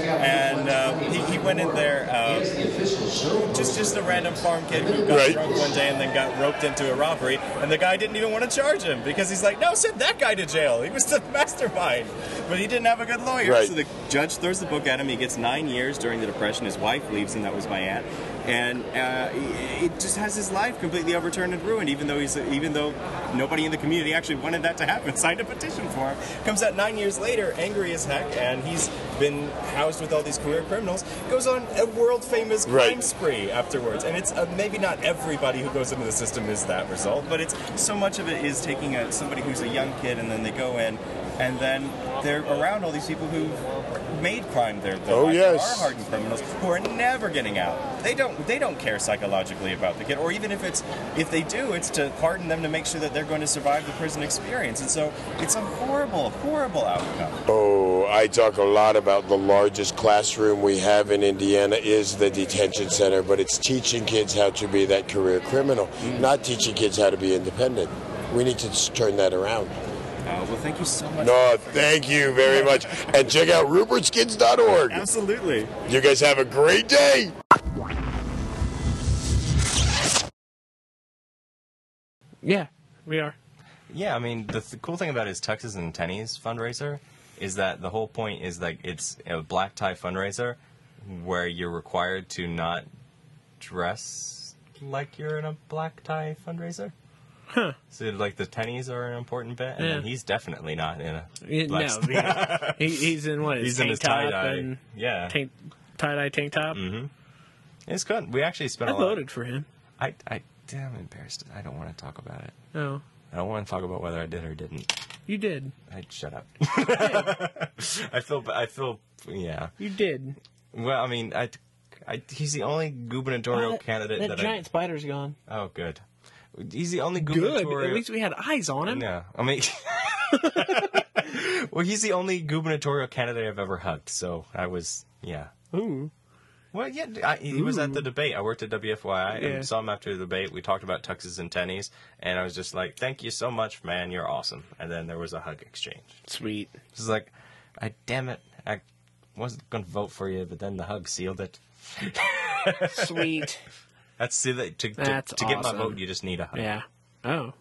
and 0.08 0.68
uh, 0.68 0.98
he, 1.10 1.18
he 1.32 1.38
went 1.38 1.60
in 1.60 1.68
there 1.74 2.08
uh, 2.10 2.40
just 3.54 3.76
just 3.76 3.96
a 3.96 4.02
random 4.02 4.34
farm 4.34 4.64
kid 4.66 4.82
who 4.84 5.06
got 5.06 5.16
Right. 5.20 5.32
drunk 5.32 5.56
one 5.56 5.70
day 5.72 5.88
and 5.90 6.00
then 6.00 6.14
got 6.14 6.38
roped 6.40 6.64
into 6.64 6.90
a 6.92 6.94
robbery, 6.96 7.36
and 7.60 7.70
the 7.70 7.78
guy 7.78 7.96
didn't 7.96 8.16
even 8.16 8.32
want 8.32 8.48
to 8.48 8.56
charge 8.56 8.82
him 8.82 9.02
because 9.02 9.28
he's 9.28 9.42
like, 9.42 9.60
no, 9.60 9.74
send 9.74 9.98
that 10.00 10.18
guy 10.18 10.34
to 10.34 10.46
jail. 10.46 10.82
He 10.82 10.90
was 10.90 11.04
the 11.06 11.20
mastermind, 11.32 12.08
but 12.48 12.58
he 12.58 12.66
didn't 12.66 12.86
have 12.86 13.00
a 13.00 13.06
good 13.06 13.20
lawyer. 13.22 13.52
Right. 13.52 13.68
So 13.68 13.74
the 13.74 13.86
judge 14.08 14.36
throws 14.36 14.60
the 14.60 14.66
book 14.66 14.86
at 14.86 14.98
him. 15.00 15.08
He 15.08 15.16
gets 15.16 15.36
nine 15.36 15.68
years 15.68 15.98
during 15.98 16.20
the 16.20 16.26
Depression. 16.26 16.64
His 16.64 16.78
wife 16.78 17.10
leaves 17.10 17.19
him. 17.28 17.42
That 17.42 17.54
was 17.54 17.68
my 17.68 17.78
aunt. 17.78 18.06
And 18.46 18.84
uh, 18.96 19.28
it 19.32 19.92
just 20.00 20.16
has 20.16 20.34
his 20.34 20.50
life 20.50 20.80
completely 20.80 21.14
overturned 21.14 21.52
and 21.52 21.62
ruined. 21.62 21.88
Even 21.90 22.06
though 22.06 22.18
he's, 22.18 22.36
even 22.36 22.72
though 22.72 22.92
nobody 23.34 23.64
in 23.64 23.70
the 23.70 23.76
community 23.76 24.12
actually 24.14 24.36
wanted 24.36 24.62
that 24.62 24.76
to 24.78 24.86
happen, 24.86 25.14
signed 25.24 25.40
a 25.40 25.44
petition 25.44 25.86
for 25.90 26.08
him. 26.10 26.16
Comes 26.44 26.62
out 26.62 26.74
nine 26.76 26.96
years 26.98 27.18
later, 27.20 27.52
angry 27.58 27.92
as 27.92 28.04
heck, 28.06 28.36
and 28.36 28.64
he's 28.64 28.88
been 29.18 29.48
housed 29.74 30.00
with 30.00 30.12
all 30.12 30.22
these 30.22 30.38
career 30.38 30.62
criminals. 30.62 31.04
Goes 31.28 31.46
on 31.46 31.66
a 31.78 31.84
world 31.86 32.24
famous 32.24 32.64
crime 32.64 32.74
Right. 32.76 33.04
spree 33.04 33.50
afterwards. 33.50 34.04
And 34.04 34.16
it's 34.16 34.32
uh, 34.32 34.50
maybe 34.56 34.78
not 34.78 35.02
everybody 35.04 35.60
who 35.60 35.70
goes 35.70 35.92
into 35.92 36.04
the 36.04 36.12
system 36.12 36.48
is 36.48 36.64
that 36.64 36.88
result, 36.90 37.26
but 37.28 37.40
it's 37.40 37.54
so 37.80 37.94
much 37.94 38.18
of 38.18 38.28
it 38.28 38.44
is 38.44 38.62
taking 38.62 38.96
a, 38.96 39.12
somebody 39.12 39.42
who's 39.42 39.60
a 39.60 39.68
young 39.68 39.92
kid 40.00 40.18
and 40.18 40.30
then 40.30 40.42
they 40.42 40.50
go 40.50 40.78
in, 40.78 40.98
and 41.38 41.58
then 41.58 41.88
they're 42.22 42.42
around 42.42 42.84
all 42.84 42.90
these 42.92 43.06
people 43.06 43.26
who've 43.28 44.20
made 44.22 44.46
crime 44.50 44.80
their, 44.82 44.98
their 44.98 45.14
Oh, 45.14 45.24
life, 45.26 45.34
yes. 45.34 45.76
are 45.78 45.82
hardened 45.82 46.06
criminals 46.06 46.40
who 46.60 46.68
are 46.68 46.78
never 46.80 47.28
getting 47.30 47.58
out. 47.58 48.02
They 48.02 48.14
don't 48.14 48.29
they 48.46 48.58
don't 48.58 48.78
care 48.78 48.98
psychologically 48.98 49.72
about 49.72 49.98
the 49.98 50.04
kid, 50.04 50.18
or 50.18 50.32
even 50.32 50.50
if 50.50 50.64
it's 50.64 50.82
if 51.16 51.30
they 51.30 51.42
do, 51.42 51.72
it's 51.72 51.90
to 51.90 52.10
harden 52.12 52.48
them 52.48 52.62
to 52.62 52.68
make 52.68 52.86
sure 52.86 53.00
that 53.00 53.14
they're 53.14 53.24
going 53.24 53.40
to 53.40 53.46
survive 53.46 53.86
the 53.86 53.92
prison 53.92 54.22
experience. 54.22 54.80
And 54.80 54.90
so 54.90 55.12
it's 55.38 55.54
a 55.54 55.60
horrible, 55.60 56.30
horrible 56.30 56.84
outcome. 56.84 57.32
Oh, 57.48 58.06
I 58.10 58.26
talk 58.26 58.56
a 58.56 58.62
lot 58.62 58.96
about 58.96 59.28
the 59.28 59.38
largest 59.38 59.96
classroom 59.96 60.62
we 60.62 60.78
have 60.78 61.10
in 61.10 61.22
Indiana 61.22 61.76
is 61.76 62.16
the 62.16 62.30
detention 62.30 62.90
center, 62.90 63.22
but 63.22 63.40
it's 63.40 63.58
teaching 63.58 64.04
kids 64.04 64.34
how 64.34 64.50
to 64.50 64.68
be 64.68 64.84
that 64.86 65.08
career 65.08 65.40
criminal, 65.40 65.88
not 66.18 66.44
teaching 66.44 66.74
kids 66.74 66.96
how 66.96 67.10
to 67.10 67.16
be 67.16 67.34
independent. 67.34 67.90
We 68.34 68.44
need 68.44 68.58
to 68.58 68.92
turn 68.92 69.16
that 69.16 69.32
around. 69.32 69.68
Uh, 70.30 70.44
well, 70.46 70.56
thank 70.58 70.78
you 70.78 70.84
so 70.84 71.10
much. 71.10 71.26
No, 71.26 71.56
thank 71.58 72.08
you 72.08 72.32
very 72.32 72.64
much. 72.64 72.86
And 73.14 73.28
check 73.28 73.48
out 73.48 73.66
rupertskids.org. 73.66 74.92
Absolutely. 74.92 75.66
You 75.88 76.00
guys 76.00 76.20
have 76.20 76.38
a 76.38 76.44
great 76.44 76.88
day. 76.88 77.32
Yeah, 82.42 82.66
we 83.06 83.18
are. 83.20 83.34
Yeah, 83.92 84.14
I 84.14 84.18
mean, 84.18 84.46
the 84.46 84.60
th- 84.60 84.80
cool 84.82 84.96
thing 84.96 85.10
about 85.10 85.26
his 85.26 85.40
Tuxes 85.40 85.76
and 85.76 85.92
Tennies 85.92 86.38
fundraiser 86.38 87.00
is 87.38 87.56
that 87.56 87.80
the 87.80 87.90
whole 87.90 88.06
point 88.06 88.42
is 88.42 88.60
like 88.60 88.78
it's 88.84 89.16
a 89.26 89.42
black 89.42 89.74
tie 89.74 89.94
fundraiser 89.94 90.56
where 91.24 91.46
you're 91.46 91.70
required 91.70 92.28
to 92.28 92.46
not 92.46 92.84
dress 93.58 94.54
like 94.82 95.18
you're 95.18 95.38
in 95.38 95.44
a 95.44 95.56
black 95.68 96.02
tie 96.02 96.36
fundraiser. 96.46 96.92
Huh. 97.46 97.72
So 97.88 98.06
like 98.10 98.36
the 98.36 98.46
tennies 98.46 98.88
are 98.88 99.08
an 99.10 99.18
important 99.18 99.56
bit, 99.56 99.74
and 99.78 99.84
then 99.84 100.02
he's 100.02 100.22
definitely 100.22 100.76
not 100.76 101.00
in 101.00 101.16
a 101.16 101.66
black 101.66 101.88
no, 101.88 102.00
because 102.06 102.74
he, 102.78 102.88
he's 102.88 103.26
in 103.26 103.42
what? 103.42 103.58
His 103.58 103.66
He's 103.66 103.80
in 103.80 103.86
tank 103.86 103.90
his 103.90 103.98
tie 103.98 104.30
dye. 104.30 104.78
Yeah, 104.96 105.28
tank, 105.28 105.50
tie 105.98 106.14
dye 106.14 106.28
tank 106.28 106.52
top. 106.52 106.76
mm-hmm. 106.76 107.06
it's 107.88 108.04
good. 108.04 108.32
We 108.32 108.42
actually 108.42 108.68
spent 108.68 108.90
I 108.90 108.92
a 108.92 108.96
lot. 108.96 109.00
voted 109.00 109.30
for 109.32 109.42
him. 109.42 109.66
I, 110.00 110.14
I, 110.30 110.42
damn 110.70 110.94
embarrassed. 110.96 111.44
I 111.56 111.62
don't 111.62 111.76
want 111.78 111.96
to 111.96 112.02
talk 112.04 112.18
about 112.18 112.42
it. 112.42 112.52
Oh, 112.74 113.00
I 113.32 113.36
don't 113.36 113.48
want 113.48 113.66
to 113.66 113.70
talk 113.70 113.82
about 113.84 114.02
whether 114.02 114.20
I 114.20 114.26
did 114.26 114.44
or 114.44 114.54
didn't. 114.54 114.92
you 115.26 115.38
did. 115.38 115.72
I 115.92 116.02
shut 116.08 116.34
up. 116.34 116.46
I 118.12 118.20
feel. 118.20 118.44
I 118.52 118.66
feel. 118.66 118.98
Yeah. 119.28 119.68
You 119.78 119.90
did. 119.90 120.36
Well, 120.72 121.02
I 121.02 121.06
mean, 121.08 121.32
I, 121.34 121.50
I 122.06 122.22
he's 122.30 122.52
the 122.52 122.62
only 122.62 122.90
gubernatorial 122.90 123.72
What? 123.72 123.84
candidate 123.84 124.20
That 124.20 124.32
I. 124.32 124.34
that 124.36 124.42
giant 124.42 124.66
spider's 124.66 125.04
gone. 125.04 125.34
Oh, 125.48 125.70
good. 125.74 126.00
He's 126.72 126.90
the 126.90 127.00
only 127.02 127.20
gubernatorial. 127.20 127.80
Good. 127.80 127.90
At 127.90 127.94
least 127.94 128.10
we 128.10 128.20
had 128.20 128.34
eyes 128.34 128.68
on 128.68 128.88
him. 128.88 128.98
No, 128.98 129.22
I 129.36 129.42
mean. 129.42 129.62
well, 131.70 131.84
he's 131.84 132.02
the 132.02 132.12
only 132.12 132.40
gubernatorial 132.40 133.08
candidate 133.08 133.46
I've 133.46 133.58
ever 133.58 133.76
hugged. 133.78 134.08
So 134.08 134.44
I 134.54 134.66
was, 134.66 135.04
yeah. 135.22 135.48
Ooh. 135.74 136.10
Well, 136.72 136.88
yeah, 136.88 137.06
I, 137.24 137.36
he 137.36 137.62
was 137.62 137.78
at 137.78 137.92
the 137.92 138.00
debate. 138.02 138.34
I 138.36 138.40
worked 138.42 138.62
at 138.62 138.70
WFYI 138.70 139.42
Yeah. 139.42 139.48
and 139.48 139.66
saw 139.66 139.80
him 139.80 139.88
after 139.88 140.12
the 140.12 140.20
debate. 140.20 140.52
We 140.52 140.62
talked 140.62 140.84
about 140.84 141.02
tuxes 141.02 141.38
and 141.38 141.50
tennies, 141.50 141.90
and 142.20 142.38
I 142.38 142.44
was 142.44 142.54
just 142.54 142.74
like, 142.74 142.96
"Thank 142.96 143.22
you 143.24 143.30
so 143.30 143.50
much, 143.50 143.82
man. 143.82 144.10
You're 144.12 144.28
awesome." 144.28 144.62
And 144.78 144.90
then 144.90 145.06
there 145.08 145.18
was 145.18 145.32
a 145.32 145.40
hug 145.40 145.62
exchange. 145.62 146.02
Sweet. 146.26 146.70
It's 146.92 147.08
like, 147.08 147.32
I 147.82 147.92
damn 148.06 148.28
it, 148.28 148.40
I 148.66 148.80
wasn't 149.36 149.68
gonna 149.70 149.84
vote 149.84 150.12
for 150.12 150.28
you, 150.28 150.44
but 150.44 150.58
then 150.60 150.76
the 150.76 150.84
hug 150.84 151.08
sealed 151.08 151.40
it. 151.40 151.58
Sweet. 152.90 153.58
That's 154.18 154.36
see 154.36 154.52
that 154.52 154.78
to, 154.78 154.90
to, 154.90 155.22
to 155.22 155.44
get 155.46 155.62
my 155.62 155.72
vote, 155.72 155.98
you 155.98 156.06
just 156.06 156.22
need 156.24 156.40
a 156.40 156.44
hug. 156.46 156.58
yeah. 156.58 156.82
Oh. 157.24 157.52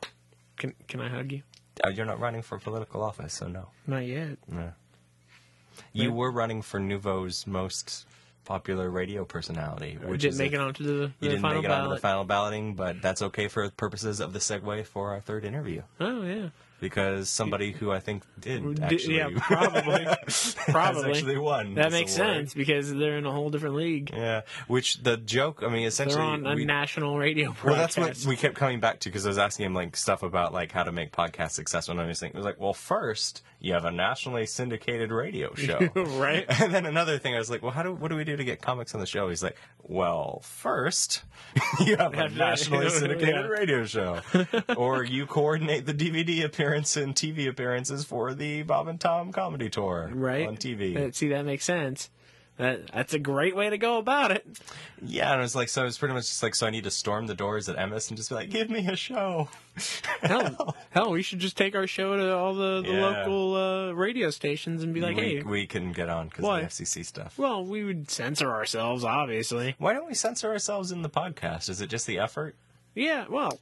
Can 0.58 0.74
can 0.88 1.00
I 1.02 1.10
hug 1.10 1.32
you? 1.32 1.42
Uh, 1.84 1.90
You're 1.90 2.06
not 2.06 2.20
running 2.20 2.42
for 2.42 2.60
political 2.60 3.02
office, 3.02 3.34
so 3.34 3.48
no. 3.48 3.70
Not 3.88 4.06
yet. 4.06 4.38
No. 4.48 4.74
You 5.94 6.12
were 6.12 6.30
running 6.32 6.62
for 6.62 6.80
NUVO's 6.80 7.48
most 7.48 8.06
popular 8.46 8.90
radio 8.90 9.26
personality, 9.26 9.98
which 10.04 10.22
didn't 10.22 10.34
is 10.34 10.40
make 10.40 10.52
a- 10.54 10.56
it 10.56 10.62
onto 10.62 10.84
the, 10.84 10.92
the 10.92 11.12
You 11.20 11.30
didn't 11.30 11.42
final 11.42 11.62
make 11.62 11.70
it 11.70 11.74
onto 11.74 11.90
the 11.94 11.98
final 12.02 12.24
balloting, 12.24 12.74
but 12.76 13.02
that's 13.02 13.22
okay 13.22 13.48
for 13.48 13.70
purposes 13.72 14.20
of 14.20 14.34
the 14.34 14.40
segue 14.40 14.86
for 14.86 15.12
our 15.12 15.20
third 15.22 15.46
interview. 15.46 15.82
oh 16.00 16.24
yeah. 16.24 16.50
Because 16.80 17.30
somebody 17.30 17.72
who 17.72 17.92
I 17.92 18.00
think 18.00 18.24
did 18.40 18.82
actually, 18.82 19.18
yeah, 19.18 19.30
probably. 19.38 20.08
Probably. 20.68 21.12
actually 21.12 21.38
won. 21.38 21.76
That 21.76 21.92
makes 21.92 22.18
award. 22.18 22.36
sense 22.36 22.54
because 22.54 22.94
they're 22.94 23.18
in 23.18 23.26
a 23.26 23.32
whole 23.32 23.50
different 23.50 23.76
league. 23.76 24.12
Yeah, 24.14 24.42
which 24.68 25.02
the 25.04 25.18
joke, 25.18 25.64
I 25.66 25.70
mean, 25.70 25.86
essentially, 25.86 26.22
They're 26.22 26.26
on 26.26 26.46
a 26.46 26.56
we- 26.56 26.66
national 26.66 27.18
radio 27.18 27.56
well, 27.64 27.76
that's 27.76 27.98
what 27.98 28.26
we 28.26 28.36
kept 28.36 28.56
coming 28.56 28.80
back 28.80 29.00
to 29.02 29.10
because 29.10 29.26
I 29.26 29.30
was 29.30 29.38
asking 29.38 29.66
him 29.66 29.74
like 29.74 29.98
stuff 29.98 30.24
about 30.24 30.54
like 30.54 30.72
how 30.72 30.84
to 30.84 30.92
make 30.92 31.12
podcasts 31.12 31.52
successful, 31.52 31.94
and 31.94 32.02
I 32.02 32.06
was 32.06 32.20
everything. 32.20 32.36
It 32.36 32.38
was 32.38 32.46
like, 32.46 32.60
well, 32.60 32.74
first 32.74 33.44
you 33.60 33.74
have 33.74 33.86
a 33.86 33.92
nationally 33.92 34.46
syndicated 34.46 35.12
radio 35.12 35.54
show, 35.56 35.80
right? 35.96 36.46
And 36.60 36.74
then 36.74 36.86
another 36.86 37.18
thing, 37.18 37.36
I 37.36 37.40
was 37.40 37.50
like, 37.50 37.62
well, 37.62 37.72
how 37.72 37.84
do 37.84 37.94
what 37.94 38.10
do 38.10 38.16
we 38.16 38.24
do 38.24 38.36
to 38.36 38.44
get 38.44 38.62
comics 38.62 38.94
on 38.94 39.00
the 39.00 39.08
show? 39.08 39.30
He's 39.30 39.44
like, 39.44 39.58
well, 39.84 40.42
first 40.44 41.24
you 41.86 41.96
have 41.98 42.14
a 42.14 42.30
nationally 42.30 42.90
syndicated 42.90 43.36
yeah. 43.36 43.48
radio 43.48 43.86
show, 43.86 44.20
or 44.78 45.04
you 45.04 45.26
coordinate 45.26 45.86
the 45.86 45.94
DVD 45.94 46.44
appearance 46.44 46.69
and 46.74 47.16
TV 47.16 47.48
appearances 47.48 48.04
for 48.06 48.34
the 48.34 48.64
Bob 48.64 48.88
and 48.88 49.00
Tom 49.00 49.32
comedy 49.32 49.70
tour 49.70 50.10
right 50.14 50.48
on 50.48 50.58
TV. 50.58 50.96
Uh, 50.98 51.12
See, 51.12 51.30
that 51.30 51.46
makes 51.46 51.66
sense. 51.66 52.10
That 52.58 52.92
that's 52.92 53.14
a 53.14 53.20
great 53.20 53.56
way 53.56 53.70
to 53.70 53.78
go 53.78 54.00
about 54.00 54.32
it. 54.32 54.46
Yeah, 55.02 55.32
and 55.32 55.40
it 55.40 55.44
was 55.44 55.56
like, 55.56 55.70
so 55.70 55.86
it's 55.86 55.98
pretty 55.98 56.14
much 56.14 56.26
just 56.28 56.44
like, 56.44 56.56
so 56.56 56.68
I 56.68 56.72
need 56.72 56.84
to 56.84 56.92
storm 56.92 57.26
the 57.26 57.34
doors 57.34 57.70
at 57.70 57.78
Emmis 57.78 58.10
and 58.10 58.18
just 58.18 58.28
be 58.28 58.36
like, 58.36 58.50
give 58.50 58.70
me 58.70 58.86
a 58.86 58.98
show. 58.98 59.48
Hell, 60.22 60.76
hell, 60.90 61.12
we 61.12 61.22
should 61.22 61.40
just 61.40 61.56
take 61.56 61.74
our 61.74 61.88
show 61.88 62.18
to 62.18 62.36
all 62.36 62.54
the, 62.54 62.82
the 62.82 62.90
Yeah. 62.92 63.00
local 63.02 63.56
uh, 63.56 63.92
radio 63.94 64.30
stations 64.30 64.84
and 64.84 64.94
be 64.94 65.00
like, 65.00 65.16
we, 65.16 65.22
hey, 65.38 65.42
we 65.44 65.66
couldn't 65.68 65.94
get 65.94 66.10
on 66.10 66.28
because 66.28 66.44
of 66.44 66.60
the 66.78 66.84
FCC 66.84 67.06
stuff. 67.06 67.38
well, 67.38 67.64
we 67.64 67.86
would 67.86 68.12
censor 68.12 68.52
ourselves, 68.52 69.06
obviously. 69.06 69.76
Why 69.78 69.94
don't 69.94 70.08
we 70.10 70.14
censor 70.14 70.50
ourselves 70.52 70.92
in 70.92 71.02
the 71.02 71.10
podcast? 71.10 71.70
Is 71.70 71.80
it 71.80 71.88
just 71.90 72.08
the 72.08 72.20
effort? 72.20 72.56
Yeah, 72.94 73.24
well, 73.30 73.58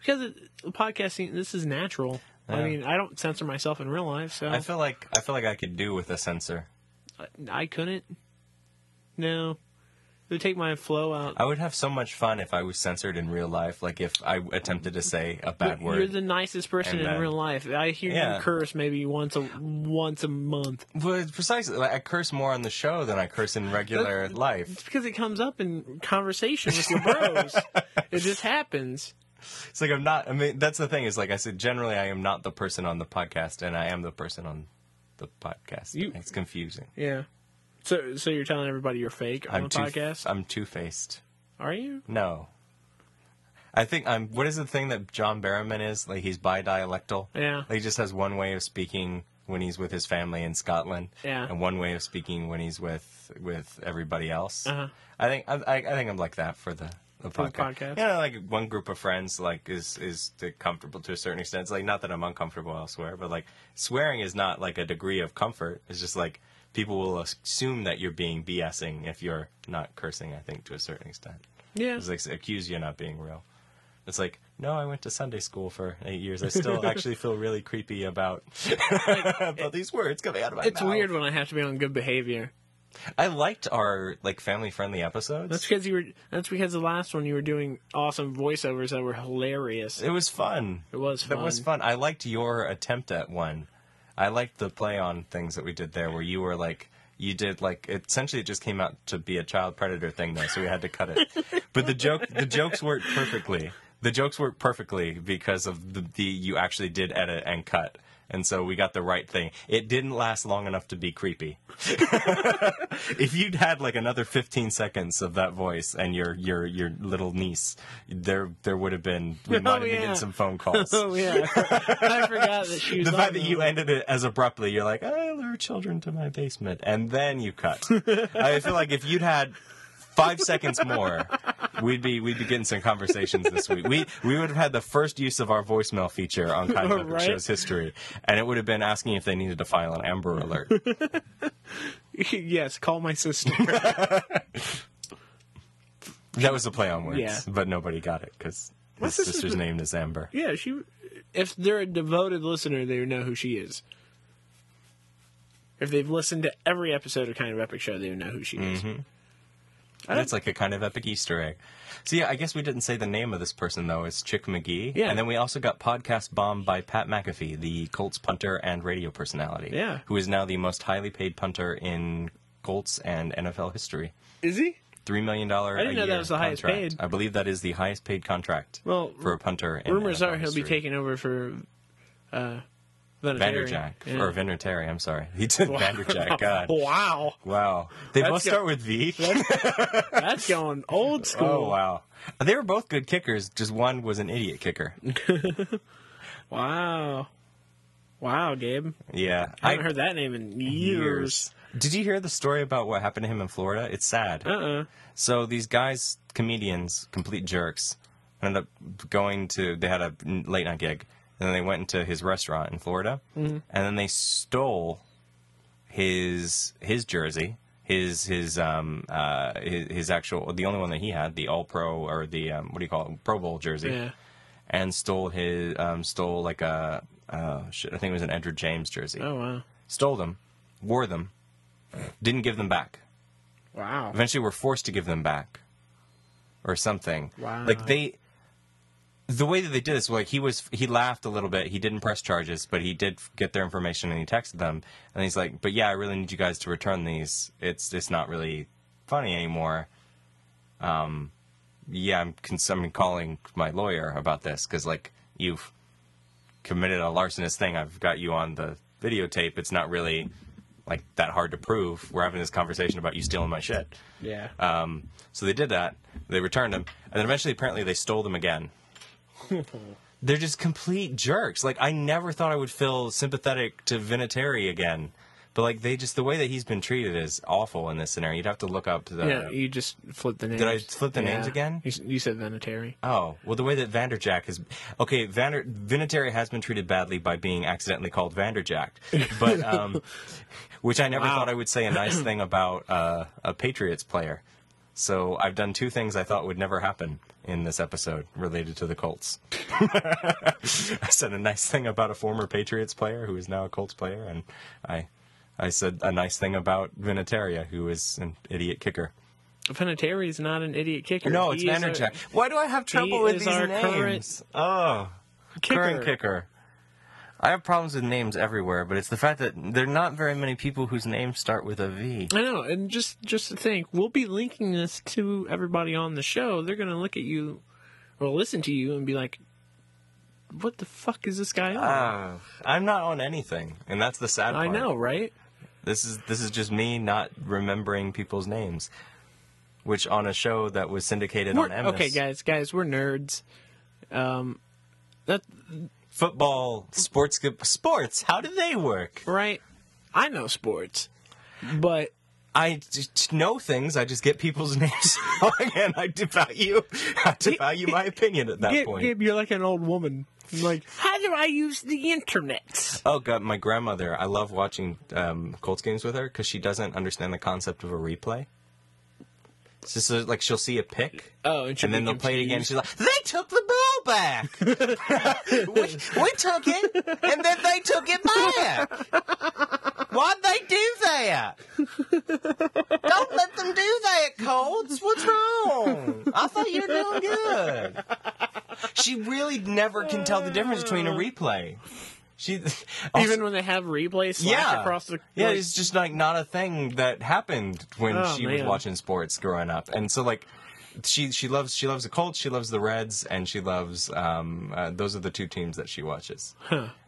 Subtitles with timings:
[0.00, 2.20] because it, podcasting, this is natural.
[2.48, 5.34] I mean, I don't censor myself in real life, so I feel like I feel
[5.34, 6.68] like I could do with a censor.
[7.50, 8.04] I couldn't.
[9.16, 9.58] No,
[10.30, 11.34] to take my flow out.
[11.36, 13.82] I would have so much fun if I was censored in real life.
[13.82, 15.98] Like if I attempted to say a bad word.
[15.98, 17.68] You're the nicest person in then- real life.
[17.68, 18.36] I hear Yeah.
[18.36, 20.84] you curse maybe once a once a month.
[20.94, 24.70] But precisely, like, I curse more on the show than I curse in regular life.
[24.72, 27.54] It's because it comes up in conversation with your bros.
[28.10, 29.14] it just happens.
[29.70, 30.28] It's like I'm not.
[30.28, 31.04] I mean, that's the thing.
[31.04, 31.58] Is like I said.
[31.58, 34.66] Generally, I am not the person on the podcast, and I am the person on
[35.18, 35.94] the podcast.
[35.94, 36.86] You- it's confusing.
[36.96, 37.22] Yeah.
[37.84, 39.78] So so you're telling everybody you're fake on I'm the two.
[39.80, 40.28] podcast?
[40.28, 41.20] I'm two faced.
[41.60, 42.02] Are you?
[42.08, 42.48] No.
[43.72, 44.28] I think I'm.
[44.28, 46.08] What is the thing that John Barrowman is?
[46.08, 47.26] Like he's bi-dialectal.
[47.34, 47.58] Yeah.
[47.68, 51.08] Like, he just has one way of speaking when he's with his family in Scotland,
[51.22, 51.46] Yeah.
[51.46, 54.66] and one way of speaking when he's with with everybody else.
[54.66, 54.88] Uh-huh.
[55.18, 56.90] I think I, I I think I'm like that for the.
[57.30, 57.74] The podcast.
[57.76, 57.96] podcast?
[57.98, 61.62] Yeah, like one group of friends, like is is comfortable to a certain extent.
[61.62, 65.20] It's like not that I'm uncomfortable elsewhere, but like swearing is not like a degree
[65.20, 65.82] of comfort.
[65.88, 66.40] It's just like
[66.74, 70.34] people will assume that you're being BSing if you're not cursing.
[70.34, 71.36] I think to a certain extent.
[71.74, 71.96] Yeah.
[71.96, 73.42] It's like accuse you of not being real.
[74.06, 76.42] It's like, no, I went to Sunday school for eight years.
[76.42, 78.44] I still actually feel really creepy about
[79.40, 80.90] about these words coming out of my It's mouth.
[80.90, 82.52] weird when I have to be on good behavior.
[83.18, 85.50] I liked our like family friendly episodes.
[85.50, 86.02] That's because you were.
[86.30, 90.00] That's because the last one you were doing awesome voiceovers that were hilarious.
[90.00, 90.82] it was fun.
[90.92, 91.80] It was That was fun.
[91.80, 91.88] fun.
[91.90, 93.66] I liked your attempt at one.
[94.16, 96.90] I liked the play on things that we did there, where you were like.
[97.16, 100.48] You did like essentially it just came out to be a child predator thing though,
[100.48, 101.64] so we had to cut it.
[101.72, 103.70] But the joke the jokes worked perfectly.
[104.02, 107.98] The jokes worked perfectly because of the, the you actually did edit and cut.
[108.30, 109.50] And so we got the right thing.
[109.68, 111.58] It didn't last long enough to be creepy.
[113.18, 117.32] if you'd had like another 15 seconds of that voice and your your your little
[117.32, 117.76] niece,
[118.08, 120.00] there there would have been we oh, might have been yeah.
[120.00, 120.92] getting some phone calls.
[121.04, 123.10] Oh yeah, I forgot that she was.
[123.10, 126.12] the fact that you ended it as abruptly, you're like, oh, I lure children to
[126.12, 127.84] my basement, and then you cut.
[128.34, 129.52] I feel like if you'd had
[130.16, 131.26] five seconds more,
[131.82, 133.86] we'd be we'd be getting some conversations this week.
[133.88, 136.98] We we would have had the first use of our voicemail feature on Kind of
[137.00, 137.22] Epic Right.
[137.22, 137.92] Show's history,
[138.24, 140.72] and it would have been asking if they needed to file an Amber Alert.
[142.32, 143.52] yes, call my sister.
[146.36, 147.38] That was a play on words, Yeah.
[147.46, 150.30] but nobody got it because My his sister's name is Amber.
[150.32, 150.80] yeah, she.
[151.32, 153.82] If they're a devoted listener, they know who she is.
[155.78, 158.42] If they've listened to every episode of Kind of Epic Show, they would know who
[158.42, 158.82] she is.
[158.82, 159.02] Mm-hmm.
[160.08, 161.56] And it's like a kind of epic Easter egg.
[162.04, 164.04] So yeah, I guess we didn't say the name of this person though.
[164.04, 164.94] It's Chick McGee.
[164.94, 165.08] Yeah.
[165.08, 169.10] And then we also got podcast bomb by Pat McAfee, the Colts punter and radio
[169.10, 169.70] personality.
[169.72, 170.00] Yeah.
[170.06, 172.30] Who is now the most highly paid punter in
[172.62, 174.12] Colts and NFL history.
[174.42, 174.76] Is he?
[175.06, 175.78] Three million dollar.
[175.78, 176.96] I didn't know that was the highest paid.
[176.98, 178.80] I believe that is the highest paid contract.
[178.84, 179.76] Well, for a punter.
[179.76, 181.54] In Rumors NFL are he'll be taking over for
[182.32, 182.60] uh.
[183.24, 184.20] Vanderjagt Yeah.
[184.20, 184.88] or Vinatieri.
[184.88, 186.38] I'm sorry, he did Vanderjagt.
[186.38, 187.88] God, Wow, wow.
[188.12, 189.14] They That's both go- start with V.
[190.12, 191.48] that's going old school.
[191.48, 192.02] Oh wow.
[192.42, 193.48] They were both good kickers.
[193.50, 194.94] Just one was an idiot kicker.
[196.50, 197.28] Wow,
[198.20, 198.92] wow, Gabe.
[199.12, 201.52] Yeah, I haven't heard that name in years.
[201.76, 203.88] Did you hear the story about what happened to him in Florida?
[203.90, 204.46] It's sad.
[204.46, 207.96] Uh uh So these guys, comedians, complete jerks,
[208.42, 209.74] ended up going to.
[209.76, 211.06] They had a late night gig,
[211.40, 213.58] and then they went into his restaurant in Florida, Mm-hmm.
[213.70, 215.00] and then they stole
[215.86, 221.10] his his jersey, his his um uh his, his actual the only one that he
[221.10, 223.90] had, the All Pro or the um, what do you call it, Pro Bowl jersey,
[223.90, 224.10] Yeah.
[224.70, 228.54] and stole his um stole like a uh shit, I think it was an Edgerrin
[228.56, 229.62] James jersey, Oh wow.
[229.86, 230.38] stole them,
[230.82, 231.30] wore them,
[232.22, 233.00] didn't give them back
[233.74, 234.10] Wow.
[234.14, 235.60] eventually were forced to give them back
[236.64, 237.64] or something Wow.
[237.66, 238.14] like they
[239.26, 241.68] the way that they did this like he was he laughed a little bit.
[241.68, 244.82] He didn't press charges but he did get their information and he texted them.
[245.14, 247.50] And he's like but yeah i really need you guys to return these.
[247.60, 248.66] It's it's not really
[249.06, 249.88] funny anymore.
[250.80, 251.30] Um
[251.90, 255.72] yeah i'm, cons- I'm calling my lawyer about this because like you've
[256.62, 257.76] committed a larcenous thing.
[257.76, 259.58] I've got you on the videotape.
[259.58, 260.30] It's not really
[260.86, 262.10] like that hard to prove.
[262.12, 263.94] We're having this conversation about you stealing my shit.
[264.20, 264.48] Yeah.
[264.58, 265.96] um, so they did that.
[266.28, 268.70] They returned them, and then eventually, apparently, they stole them again.
[270.22, 271.62] They're just complete jerks.
[271.64, 275.12] Like I never thought I would feel sympathetic to Vinatieri again,
[275.52, 278.38] but like they just the way that he's been treated is awful in this scenario.
[278.38, 279.26] You'd have to look up to the.
[279.26, 280.60] yeah, you just flipped the names.
[280.60, 281.82] Did I flip the names again?
[281.84, 282.94] You, you said Vinatieri.
[283.02, 284.60] Oh well, the way that Vanderjagt is
[284.98, 285.26] okay.
[285.26, 288.92] Vander Vinatieri has been treated badly by being accidentally called Vanderjagt,
[289.38, 290.00] but um,
[290.80, 291.36] which I never Wow.
[291.40, 294.40] thought I would say a nice thing about uh, a Patriots player.
[294.94, 298.86] So I've done two things I thought would never happen in this episode related to
[298.86, 299.38] the Colts.
[299.70, 303.94] I said a nice thing about a former Patriots player who is now a Colts
[303.94, 304.42] player, and
[304.86, 305.08] I
[305.58, 309.12] I said a nice thing about Vinatieri, who is an idiot kicker.
[309.68, 311.30] Vinatieri is not an idiot kicker.
[311.30, 312.16] No, it's Vanderjagt.
[312.32, 313.70] Why do I have trouble with these names?
[313.80, 315.10] current oh,
[315.62, 315.80] kicker.
[315.80, 316.46] current kicker.
[317.44, 320.34] I have problems with names everywhere, but it's the fact that there are not very
[320.34, 322.28] many people whose names start with a V.
[322.32, 326.22] I know, and just just to think, we'll be linking this to everybody on the
[326.22, 326.62] show.
[326.62, 327.60] They're gonna look at you
[328.18, 329.40] or listen to you and be like,
[330.58, 334.28] "What the fuck is this guy on?" Ah, I'm not on anything, and that's the
[334.28, 334.66] sad part.
[334.66, 335.30] I know, right?
[335.84, 338.88] This is this is just me not remembering people's names,
[339.82, 341.88] which on a show that was syndicated We're- on Emmis.
[341.94, 343.42] okay, guys, guys, we're nerds.
[344.10, 344.60] Um,
[345.26, 345.42] that
[346.14, 348.22] Football, sports, sports.
[348.22, 349.24] How do they work?
[349.26, 349.60] right?
[350.14, 351.08] I know sports,
[351.60, 352.10] but
[352.54, 352.80] I
[353.32, 353.96] know things.
[353.96, 355.18] I just get people's names
[355.74, 356.84] and I devalue,
[357.24, 359.02] I devalue my opinion at that Gabe, point.
[359.02, 360.26] Gabe, you're like an old woman.
[360.62, 363.02] Like, how do I use the internet?
[363.04, 364.16] Oh god, my grandmother.
[364.16, 367.90] I love watching um, Colts games with her because she doesn't understand the concept of
[367.90, 368.46] a replay.
[369.84, 372.44] It's just uh, like she'll see a pick, Oh, and, and then they'll play it
[372.44, 372.62] again.
[372.62, 374.58] She's like, "They took the ball back.
[374.60, 375.82] we,
[376.22, 380.10] we took it, and then they took it back.
[380.10, 381.58] Why'd they do that?
[383.06, 385.02] Don't let them do that, Colts.
[385.02, 386.32] What's wrong?
[386.34, 388.04] I thought you were doing good."
[388.94, 391.76] She really never can tell the difference between a replay.
[392.36, 392.60] She
[393.18, 396.36] Even when they have replays slash yeah, across the yeah, like, it's just like not
[396.36, 400.46] a thing that happened when Oh, she was watching sports growing up, and so like
[401.04, 404.72] she she loves she loves the Colts, she loves the Reds, and she loves um
[404.74, 406.54] uh, those are the two teams that she watches,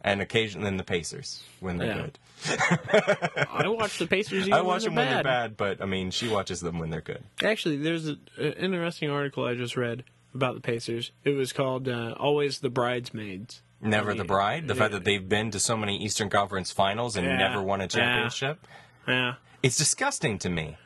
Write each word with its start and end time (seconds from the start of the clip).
and 0.01 0.21
occasionally 0.21 0.65
then 0.65 0.77
the 0.77 0.83
Pacers 0.83 1.43
when 1.59 1.77
they're 1.77 1.87
Yeah. 1.87 2.03
good. 2.03 2.19
I 3.51 3.67
watch 3.67 3.97
the 3.97 4.07
Pacers. 4.07 4.41
Even 4.47 4.53
I 4.53 4.61
watch 4.61 4.83
when 4.83 4.95
them 4.95 4.95
when 4.95 5.07
they're 5.09 5.23
bad. 5.23 5.57
bad, 5.57 5.57
but 5.57 5.81
I 5.81 5.85
mean 5.85 6.11
she 6.11 6.27
watches 6.27 6.59
them 6.61 6.79
when 6.79 6.89
they're 6.89 7.01
good. 7.01 7.23
Actually, 7.43 7.77
there's 7.77 8.07
an 8.07 8.19
interesting 8.37 9.09
article 9.09 9.45
I 9.45 9.55
just 9.55 9.75
read 9.75 10.03
about 10.33 10.55
the 10.55 10.61
Pacers. 10.61 11.11
It 11.23 11.31
was 11.31 11.51
called 11.53 11.87
uh, 11.89 12.13
"Always 12.17 12.59
the 12.59 12.69
Bridesmaids." 12.69 13.61
Never 13.81 14.13
the 14.13 14.23
bride. 14.23 14.67
The 14.67 14.75
fact 14.75 14.91
that 14.93 15.03
they've 15.03 15.27
been 15.27 15.51
to 15.51 15.59
so 15.59 15.77
many 15.77 15.97
Eastern 15.97 16.29
Conference 16.29 16.71
Finals 16.71 17.15
and 17.15 17.25
Yeah, 17.27 17.37
never 17.37 17.61
won 17.61 17.81
a 17.81 17.87
championship. 17.87 18.65
Yeah, 19.07 19.35
It's 19.63 19.77
disgusting 19.77 20.37
to 20.39 20.49
me. 20.49 20.77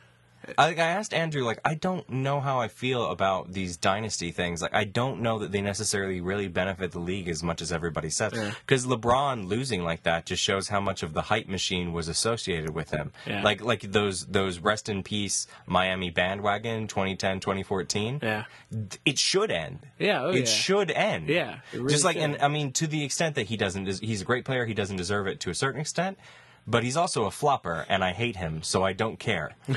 I, 0.58 0.68
I 0.68 0.72
asked 0.74 1.14
Andrew, 1.14 1.44
like, 1.44 1.60
I 1.64 1.74
don't 1.74 2.08
know 2.08 2.40
how 2.40 2.60
I 2.60 2.68
feel 2.68 3.10
about 3.10 3.52
these 3.52 3.76
dynasty 3.76 4.30
things. 4.32 4.62
Like, 4.62 4.74
I 4.74 4.84
don't 4.84 5.20
know 5.20 5.38
that 5.38 5.52
they 5.52 5.60
necessarily 5.60 6.20
really 6.20 6.48
benefit 6.48 6.92
the 6.92 6.98
league 6.98 7.28
as 7.28 7.42
much 7.42 7.62
as 7.62 7.72
everybody 7.72 8.10
says. 8.10 8.32
Yeah. 8.34 8.52
Because 8.60 8.86
LeBron 8.86 9.46
losing 9.48 9.82
like 9.84 10.02
that 10.04 10.26
just 10.26 10.42
shows 10.42 10.68
how 10.68 10.80
much 10.80 11.02
of 11.02 11.12
the 11.14 11.22
hype 11.22 11.48
machine 11.48 11.92
was 11.92 12.08
associated 12.08 12.70
with 12.74 12.90
him. 12.90 13.12
Yeah. 13.26 13.42
Like, 13.42 13.62
like 13.62 13.80
those 13.82 14.26
those 14.26 14.58
rest 14.58 14.88
in 14.88 15.02
peace 15.02 15.46
Miami 15.66 16.10
bandwagon 16.10 16.88
2010 16.88 17.40
2014. 17.40 18.20
yeah, 18.22 18.44
It 19.04 19.18
should 19.18 19.50
end. 19.50 19.86
yeah. 19.98 20.22
Oh, 20.22 20.30
it 20.30 20.40
yeah. 20.40 20.44
should 20.44 20.90
end. 20.90 21.28
Yeah, 21.28 21.60
really 21.72 21.88
just 21.92 22.04
like, 22.04 22.14
should. 22.16 22.22
and 22.22 22.36
I 22.42 22.48
mean, 22.48 22.72
to 22.72 22.86
the 22.86 23.04
extent 23.04 23.34
that 23.36 23.46
he 23.46 23.56
doesn't, 23.56 23.86
he's 24.00 24.22
a 24.22 24.24
great 24.24 24.44
player. 24.44 24.66
He 24.66 24.74
doesn't 24.74 24.96
deserve 24.96 25.26
it 25.26 25.40
to 25.40 25.50
a 25.50 25.54
certain 25.54 25.80
extent, 25.80 26.18
but 26.66 26.84
he's 26.84 26.96
also 26.96 27.24
a 27.24 27.30
flopper, 27.30 27.84
and 27.88 28.04
I 28.04 28.12
hate 28.12 28.36
him, 28.36 28.62
so 28.62 28.82
I 28.84 28.92
don't 28.92 29.18
care. 29.18 29.52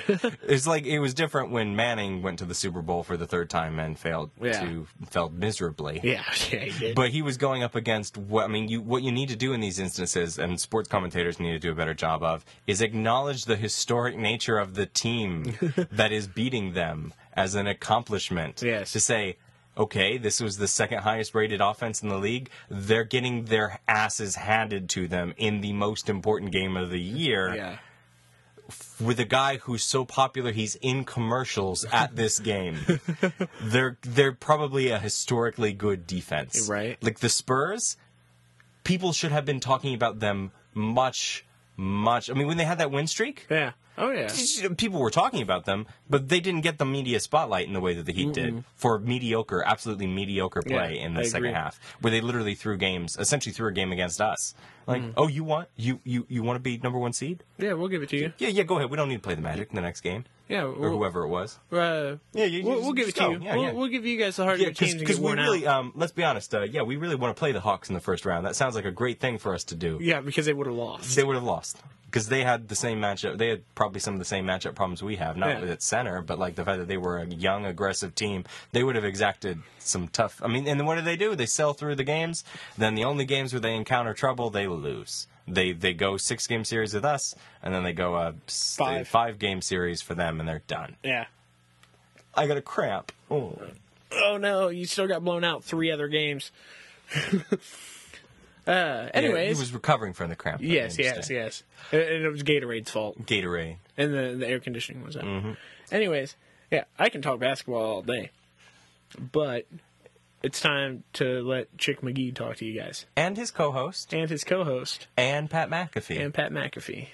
it's 0.47 0.67
like 0.67 0.85
it 0.85 0.99
was 0.99 1.13
different 1.13 1.51
when 1.51 1.75
Manning 1.75 2.21
went 2.21 2.39
to 2.39 2.45
the 2.45 2.53
Super 2.53 2.81
Bowl 2.81 3.03
for 3.03 3.17
the 3.17 3.25
third 3.27 3.49
time 3.49 3.79
and 3.79 3.97
failed 3.97 4.31
Yeah. 4.41 4.59
to 4.61 4.87
failed 5.09 5.33
miserably. 5.37 5.99
Yeah, 6.03 6.23
yeah, 6.51 6.59
he 6.59 6.79
did. 6.79 6.95
But 6.95 7.09
he 7.09 7.21
was 7.21 7.37
going 7.37 7.63
up 7.63 7.75
against 7.75 8.17
what 8.17 8.45
I 8.45 8.47
mean. 8.47 8.67
You 8.67 8.81
what 8.81 9.01
you 9.03 9.11
need 9.11 9.29
to 9.29 9.35
do 9.35 9.53
in 9.53 9.61
these 9.61 9.79
instances, 9.79 10.37
and 10.37 10.59
sports 10.59 10.87
commentators 10.89 11.39
need 11.39 11.51
to 11.53 11.59
do 11.59 11.71
a 11.71 11.75
better 11.75 11.93
job 11.93 12.21
of, 12.23 12.45
is 12.67 12.81
acknowledge 12.81 13.45
the 13.45 13.55
historic 13.55 14.15
nature 14.17 14.57
of 14.57 14.75
the 14.75 14.85
team 14.85 15.57
that 15.91 16.11
is 16.11 16.27
beating 16.27 16.73
them 16.73 17.13
as 17.33 17.55
an 17.55 17.67
accomplishment. 17.67 18.61
Yes. 18.61 18.91
To 18.93 18.99
say, 18.99 19.37
okay, 19.77 20.17
this 20.17 20.39
was 20.39 20.57
the 20.57 20.67
second 20.67 20.99
highest 20.99 21.35
rated 21.35 21.61
offense 21.61 22.01
in 22.01 22.09
the 22.09 22.17
league. 22.17 22.49
They're 22.69 23.03
getting 23.03 23.45
their 23.45 23.79
asses 23.87 24.35
handed 24.35 24.89
to 24.89 25.07
them 25.07 25.33
in 25.37 25.61
the 25.61 25.73
most 25.73 26.09
important 26.09 26.51
game 26.51 26.77
of 26.77 26.89
the 26.89 26.99
year 26.99 27.55
yeah, 27.55 27.77
with 28.99 29.19
a 29.19 29.25
guy 29.25 29.57
who's 29.57 29.83
so 29.83 30.05
popular 30.05 30.51
he's 30.51 30.75
in 30.75 31.03
commercials 31.03 31.85
at 31.91 32.15
this 32.15 32.39
game. 32.39 32.79
they're 33.61 33.97
they're 34.01 34.31
probably 34.31 34.89
a 34.89 34.99
historically 34.99 35.73
good 35.73 36.07
defense. 36.07 36.67
Right. 36.69 37.01
Like 37.01 37.19
the 37.19 37.29
Spurs, 37.29 37.97
people 38.83 39.13
should 39.13 39.31
have 39.31 39.45
been 39.45 39.59
talking 39.59 39.93
about 39.93 40.19
them 40.19 40.51
much 40.73 41.45
much. 41.77 42.29
I 42.29 42.33
mean 42.33 42.47
when 42.47 42.57
they 42.57 42.65
had 42.65 42.77
that 42.79 42.91
win 42.91 43.07
streak, 43.07 43.47
yeah. 43.49 43.73
Oh 43.97 44.11
yeah. 44.11 44.29
people 44.77 44.99
were 44.99 45.09
talking 45.09 45.41
about 45.41 45.65
them, 45.65 45.87
but 46.09 46.29
they 46.29 46.39
didn't 46.39 46.61
get 46.61 46.77
the 46.77 46.85
media 46.85 47.19
spotlight 47.19 47.67
in 47.67 47.73
the 47.73 47.79
way 47.81 47.93
that 47.93 48.05
the 48.05 48.13
Heat 48.13 48.33
did 48.33 48.63
for 48.75 48.99
mediocre, 48.99 49.63
absolutely 49.65 50.07
mediocre 50.07 50.61
play 50.61 50.95
Yeah, 50.97 51.05
in 51.05 51.13
the 51.13 51.21
I 51.21 51.23
second 51.23 51.45
agree. 51.45 51.53
half, 51.53 51.79
where 52.01 52.11
they 52.11 52.21
literally 52.21 52.55
threw 52.55 52.77
games, 52.77 53.15
essentially 53.17 53.53
threw 53.53 53.67
a 53.69 53.71
game 53.71 53.91
against 53.91 54.19
us. 54.19 54.53
Like, 54.87 55.01
Mm. 55.01 55.13
oh, 55.17 55.27
you 55.27 55.43
want 55.43 55.67
you 55.77 55.99
you 56.03 56.25
you 56.29 56.43
want 56.43 56.57
to 56.57 56.59
be 56.59 56.77
number 56.77 56.99
one 56.99 57.11
seed? 57.13 57.43
Yeah, 57.57 57.73
we'll 57.73 57.87
give 57.87 58.03
it 58.03 58.09
to 58.09 58.17
you. 58.17 58.33
Yeah, 58.37 58.49
yeah, 58.49 58.63
go 58.63 58.77
ahead. 58.77 58.91
We 58.91 58.97
don't 58.97 59.09
need 59.09 59.15
to 59.15 59.21
play 59.21 59.33
the 59.35 59.41
Magic 59.41 59.69
in 59.71 59.75
the 59.75 59.81
next 59.81 60.01
game 60.01 60.25
Yeah, 60.47 60.65
or 60.65 60.73
we'll, 60.73 60.89
whoever 60.91 61.23
it 61.23 61.29
was. 61.29 61.57
uh, 61.71 62.17
Yeah, 62.33 62.45
you, 62.45 62.63
we'll, 62.63 62.81
we'll 62.81 62.93
give 62.93 63.07
it 63.07 63.15
just 63.15 63.17
to 63.17 63.23
go. 63.23 63.29
you. 63.31 63.39
Yeah, 63.41 63.55
we'll, 63.55 63.63
yeah. 63.63 63.71
we'll 63.71 63.87
give 63.87 64.05
you 64.05 64.17
guys 64.19 64.35
the 64.35 64.43
harder 64.43 64.61
Yeah, 64.61 64.71
teams 64.73 64.93
because 64.95 65.19
we 65.19 65.31
really, 65.33 65.65
um, 65.65 65.91
let's 65.95 66.11
be 66.11 66.23
honest, 66.23 66.53
uh, 66.53 66.61
yeah, 66.61 66.83
we 66.83 66.97
really 66.97 67.15
want 67.15 67.35
to 67.35 67.39
play 67.39 67.51
the 67.51 67.61
Hawks 67.61 67.89
in 67.89 67.95
the 67.95 67.99
first 68.01 68.25
round. 68.25 68.45
That 68.45 68.55
sounds 68.55 68.75
like 68.75 68.85
a 68.85 68.91
great 68.91 69.19
thing 69.19 69.39
for 69.39 69.55
us 69.55 69.63
to 69.65 69.75
do. 69.75 69.97
Yeah, 70.01 70.21
because 70.21 70.45
they 70.45 70.53
would 70.53 70.67
have 70.67 70.75
lost. 70.75 71.15
They 71.15 71.23
would 71.23 71.35
have 71.35 71.43
lost 71.43 71.81
because 72.15 72.29
they 72.29 72.45
had 72.45 72.69
the 72.69 72.75
same 72.75 73.01
matchup. 73.01 73.37
They 73.37 73.49
had 73.49 73.75
probably 73.75 73.99
some 73.99 74.13
of 74.13 74.19
the 74.19 74.25
same 74.25 74.45
matchup 74.45 74.73
problems 74.73 75.03
we 75.03 75.17
have, 75.17 75.35
not 75.35 75.49
Yeah. 75.61 75.71
at 75.73 75.81
center, 75.83 76.21
but 76.21 76.39
like 76.39 76.55
the 76.55 76.63
fact 76.63 76.79
that 76.79 76.87
they 76.87 76.95
were 76.95 77.17
a 77.19 77.25
young, 77.27 77.65
aggressive 77.65 78.15
team. 78.15 78.45
They 78.71 78.85
would 78.85 78.95
have 78.95 79.03
exacted 79.03 79.59
some 79.79 80.07
tough. 80.07 80.41
I 80.41 80.47
mean, 80.47 80.65
and 80.65 80.79
then 80.79 80.87
what 80.87 80.95
do 80.95 81.01
they 81.01 81.17
do? 81.17 81.35
They 81.35 81.45
sell 81.45 81.73
through 81.73 81.95
the 81.95 82.05
games. 82.05 82.45
Then 82.77 82.95
the 82.95 83.03
only 83.03 83.25
games 83.25 83.51
where 83.51 83.59
they 83.59 83.75
encounter 83.75 84.13
trouble, 84.13 84.49
they 84.49 84.65
lose. 84.65 85.27
They 85.45 85.73
they 85.73 85.93
go 85.93 86.15
six 86.15 86.47
game 86.47 86.63
series 86.63 86.93
with 86.93 87.03
us, 87.03 87.35
and 87.61 87.73
then 87.73 87.83
they 87.83 87.91
go 87.91 88.15
a 88.15 88.33
Five. 88.47 89.09
five 89.09 89.37
game 89.37 89.61
series 89.61 90.01
for 90.01 90.15
them, 90.15 90.39
and 90.39 90.47
they're 90.47 90.63
done. 90.67 90.95
Yeah. 91.03 91.25
I 92.33 92.47
got 92.47 92.55
a 92.55 92.61
cramp. 92.61 93.11
Oh. 93.29 93.59
Oh 94.13 94.37
no, 94.37 94.69
you 94.69 94.85
still 94.85 95.07
got 95.09 95.21
blown 95.21 95.43
out 95.43 95.65
three 95.65 95.91
other 95.91 96.07
games. 96.07 96.49
uh, 98.67 99.09
anyways, 99.13 99.47
Yeah, 99.47 99.53
he 99.53 99.59
was 99.59 99.73
recovering 99.73 100.13
from 100.13 100.29
the 100.29 100.35
cramp. 100.35 100.61
Yes, 100.63 100.97
yes, 100.97 101.29
yes, 101.29 101.63
and 101.91 102.01
it 102.01 102.29
was 102.31 102.43
Gatorade's 102.43 102.89
fault, 102.91 103.25
Gatorade. 103.25 103.77
and 103.97 104.13
the 104.13 104.35
the 104.39 104.47
air 104.47 104.59
conditioning 104.59 105.03
was 105.03 105.15
out. 105.17 105.23
Mm-hmm. 105.23 105.51
Anyways, 105.91 106.35
yeah, 106.71 106.85
I 106.97 107.09
can 107.09 107.21
talk 107.21 107.39
basketball 107.39 107.81
all 107.83 108.01
day, 108.01 108.31
but 109.31 109.65
it's 110.43 110.59
time 110.59 111.03
to 111.13 111.41
let 111.43 111.75
Chick 111.77 112.01
McGee 112.01 112.33
talk 112.35 112.57
to 112.57 112.65
you 112.65 112.79
guys 112.79 113.05
And 113.15 113.37
his 113.37 113.51
co-host, 113.51 114.13
and 114.13 114.29
his 114.29 114.43
co-host 114.43 115.07
and 115.17 115.49
Pat 115.49 115.69
McAfee. 115.69 116.23
and 116.23 116.33
Pat 116.33 116.51
McAfee. 116.51 117.07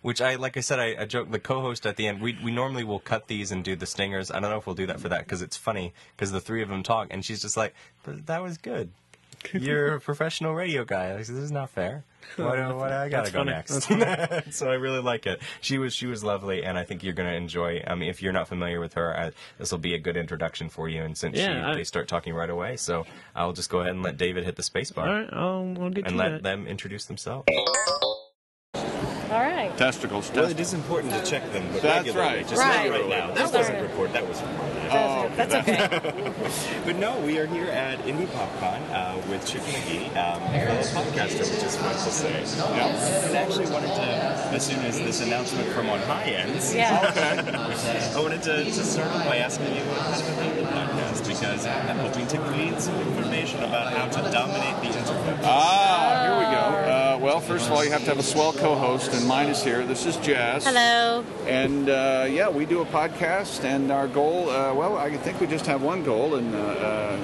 Which 0.00 0.20
I, 0.20 0.34
like 0.34 0.56
I 0.56 0.60
said, 0.60 0.80
I, 0.80 0.96
I 1.02 1.04
joke 1.04 1.30
the 1.30 1.38
co-host 1.38 1.86
at 1.86 1.94
the 1.96 2.08
end. 2.08 2.20
We 2.20 2.36
we 2.42 2.50
normally 2.50 2.82
will 2.82 2.98
cut 2.98 3.28
these 3.28 3.52
and 3.52 3.62
do 3.62 3.76
the 3.76 3.86
stingers. 3.86 4.30
I 4.32 4.40
don't 4.40 4.50
know 4.50 4.56
if 4.56 4.66
we'll 4.66 4.74
do 4.74 4.86
that 4.86 4.98
for 5.00 5.08
that 5.08 5.20
because 5.20 5.42
it's 5.42 5.56
funny 5.56 5.94
because 6.16 6.32
the 6.32 6.40
three 6.40 6.60
of 6.60 6.68
them 6.68 6.82
talk 6.82 7.06
and 7.12 7.24
she's 7.24 7.40
just 7.40 7.56
like, 7.56 7.72
"But 8.02 8.26
that 8.26 8.42
was 8.42 8.58
good. 8.58 8.90
You're 9.52 9.94
a 9.96 10.00
professional 10.00 10.54
radio 10.54 10.84
guy. 10.84 11.16
This 11.16 11.28
is 11.28 11.50
not 11.52 11.70
fair. 11.70 12.04
What, 12.36 12.56
what 12.76 12.92
I 12.92 13.08
gotta 13.08 13.30
go 13.32 13.42
next? 13.42 13.82
so 14.54 14.70
I 14.70 14.74
really 14.74 15.00
like 15.00 15.26
it. 15.26 15.42
She 15.60 15.78
was 15.78 15.92
she 15.94 16.06
was 16.06 16.22
lovely, 16.22 16.62
and 16.64 16.78
I 16.78 16.84
think 16.84 17.02
you're 17.02 17.12
gonna 17.14 17.32
enjoy. 17.32 17.82
I 17.86 17.94
mean, 17.96 18.08
if 18.08 18.22
you're 18.22 18.32
not 18.32 18.48
familiar 18.48 18.78
with 18.80 18.94
her, 18.94 19.32
this 19.58 19.70
will 19.72 19.78
be 19.78 19.94
a 19.94 19.98
good 19.98 20.16
introduction 20.16 20.68
for 20.68 20.88
you. 20.88 21.02
And 21.02 21.16
since 21.18 21.36
Yeah, 21.36 21.46
she, 21.52 21.70
I- 21.70 21.74
they 21.74 21.84
start 21.84 22.08
talking 22.08 22.32
right 22.34 22.48
away, 22.50 22.76
so 22.76 23.04
I'll 23.34 23.52
just 23.52 23.70
go 23.70 23.80
ahead 23.80 23.92
and 23.94 24.02
let 24.02 24.16
David 24.16 24.44
hit 24.44 24.56
the 24.56 24.62
space 24.62 24.90
bar 24.92 25.08
All 25.08 25.14
right, 25.14 25.28
I'll, 25.32 25.82
I'll 25.82 25.90
get 25.90 26.06
and 26.06 26.16
let 26.16 26.30
that. 26.30 26.42
them 26.42 26.66
introduce 26.66 27.06
themselves. 27.06 27.46
All 29.32 29.40
right. 29.40 29.76
Testicles. 29.78 30.30
Well, 30.30 30.44
it 30.44 30.54
testicles. 30.56 30.68
is 30.68 30.74
important 30.74 31.12
to 31.14 31.22
check 31.30 31.52
them 31.52 31.64
but 31.72 31.82
That's 31.82 32.06
regularly, 32.06 32.36
right. 32.38 32.48
just 32.48 32.60
Right. 32.62 32.90
not 32.90 33.00
right 33.00 33.08
now. 33.08 33.26
That 33.28 33.36
Just 33.38 33.54
wasn't 33.54 33.78
not- 33.80 33.88
recorded. 33.90 34.14
That 34.14 34.28
was 34.28 34.40
from 34.40 34.50
Oh, 34.94 35.30
That's 35.36 35.54
okay. 35.54 35.88
But 36.84 36.96
no, 36.96 37.18
we 37.20 37.38
are 37.38 37.46
here 37.46 37.64
at 37.68 37.98
Indie 38.00 38.26
PopCon 38.26 38.78
uh, 38.92 39.16
with 39.30 39.46
Chick 39.46 39.62
McGee, 39.62 40.08
um, 40.18 40.42
a 40.42 40.84
fellow 40.84 41.06
podcaster, 41.06 41.38
which 41.48 41.64
is 41.64 41.76
fun 41.76 41.92
to 41.94 41.98
say. 42.12 42.44
And 42.44 43.36
actually 43.36 43.66
wanted 43.72 43.88
to, 43.94 44.02
as 44.52 44.66
soon 44.66 44.80
as 44.80 44.98
this 44.98 45.22
announcement 45.22 45.66
from 45.70 45.88
on 45.88 45.98
High 46.00 46.24
ends, 46.24 46.74
Yeah. 46.74 46.92
I 48.14 48.20
wanted 48.20 48.42
to, 48.42 48.64
to 48.64 48.70
start 48.84 49.10
off 49.12 49.24
by 49.26 49.38
asking 49.38 49.74
you 49.74 49.80
what 49.84 49.98
kind 50.00 50.28
of 50.28 50.28
about 50.28 50.56
the 50.56 50.62
podcast, 50.92 51.26
because 51.26 51.64
I'm 51.66 51.98
hoping 52.00 52.26
to 52.26 52.36
glean 52.36 52.78
some 52.78 52.94
information 53.00 53.62
about 53.64 53.94
how 53.94 54.08
to 54.08 54.30
dominate 54.30 54.76
the 54.82 54.98
internet. 54.98 55.40
Ah, 55.44 56.20
here 56.22 56.36
we 56.36 56.44
go. 56.44 56.51
Well, 57.32 57.40
first 57.40 57.64
of 57.64 57.72
all, 57.72 57.82
you 57.82 57.90
have 57.90 58.02
to 58.02 58.08
have 58.08 58.18
a 58.18 58.22
swell 58.22 58.52
co-host, 58.52 59.14
and 59.14 59.26
mine 59.26 59.48
is 59.48 59.64
here. 59.64 59.86
This 59.86 60.04
is 60.04 60.18
Jess. 60.18 60.66
Hello. 60.66 61.24
And 61.46 61.88
uh, 61.88 62.26
yeah, 62.28 62.50
we 62.50 62.66
do 62.66 62.82
a 62.82 62.84
podcast, 62.84 63.64
and 63.64 63.90
our 63.90 64.06
goal, 64.06 64.50
uh, 64.50 64.74
well, 64.74 64.98
I 64.98 65.16
think 65.16 65.40
we 65.40 65.46
just 65.46 65.64
have 65.64 65.80
one 65.80 66.04
goal, 66.04 66.34
and 66.34 66.54
uh, 66.54 66.58
uh, 66.58 67.18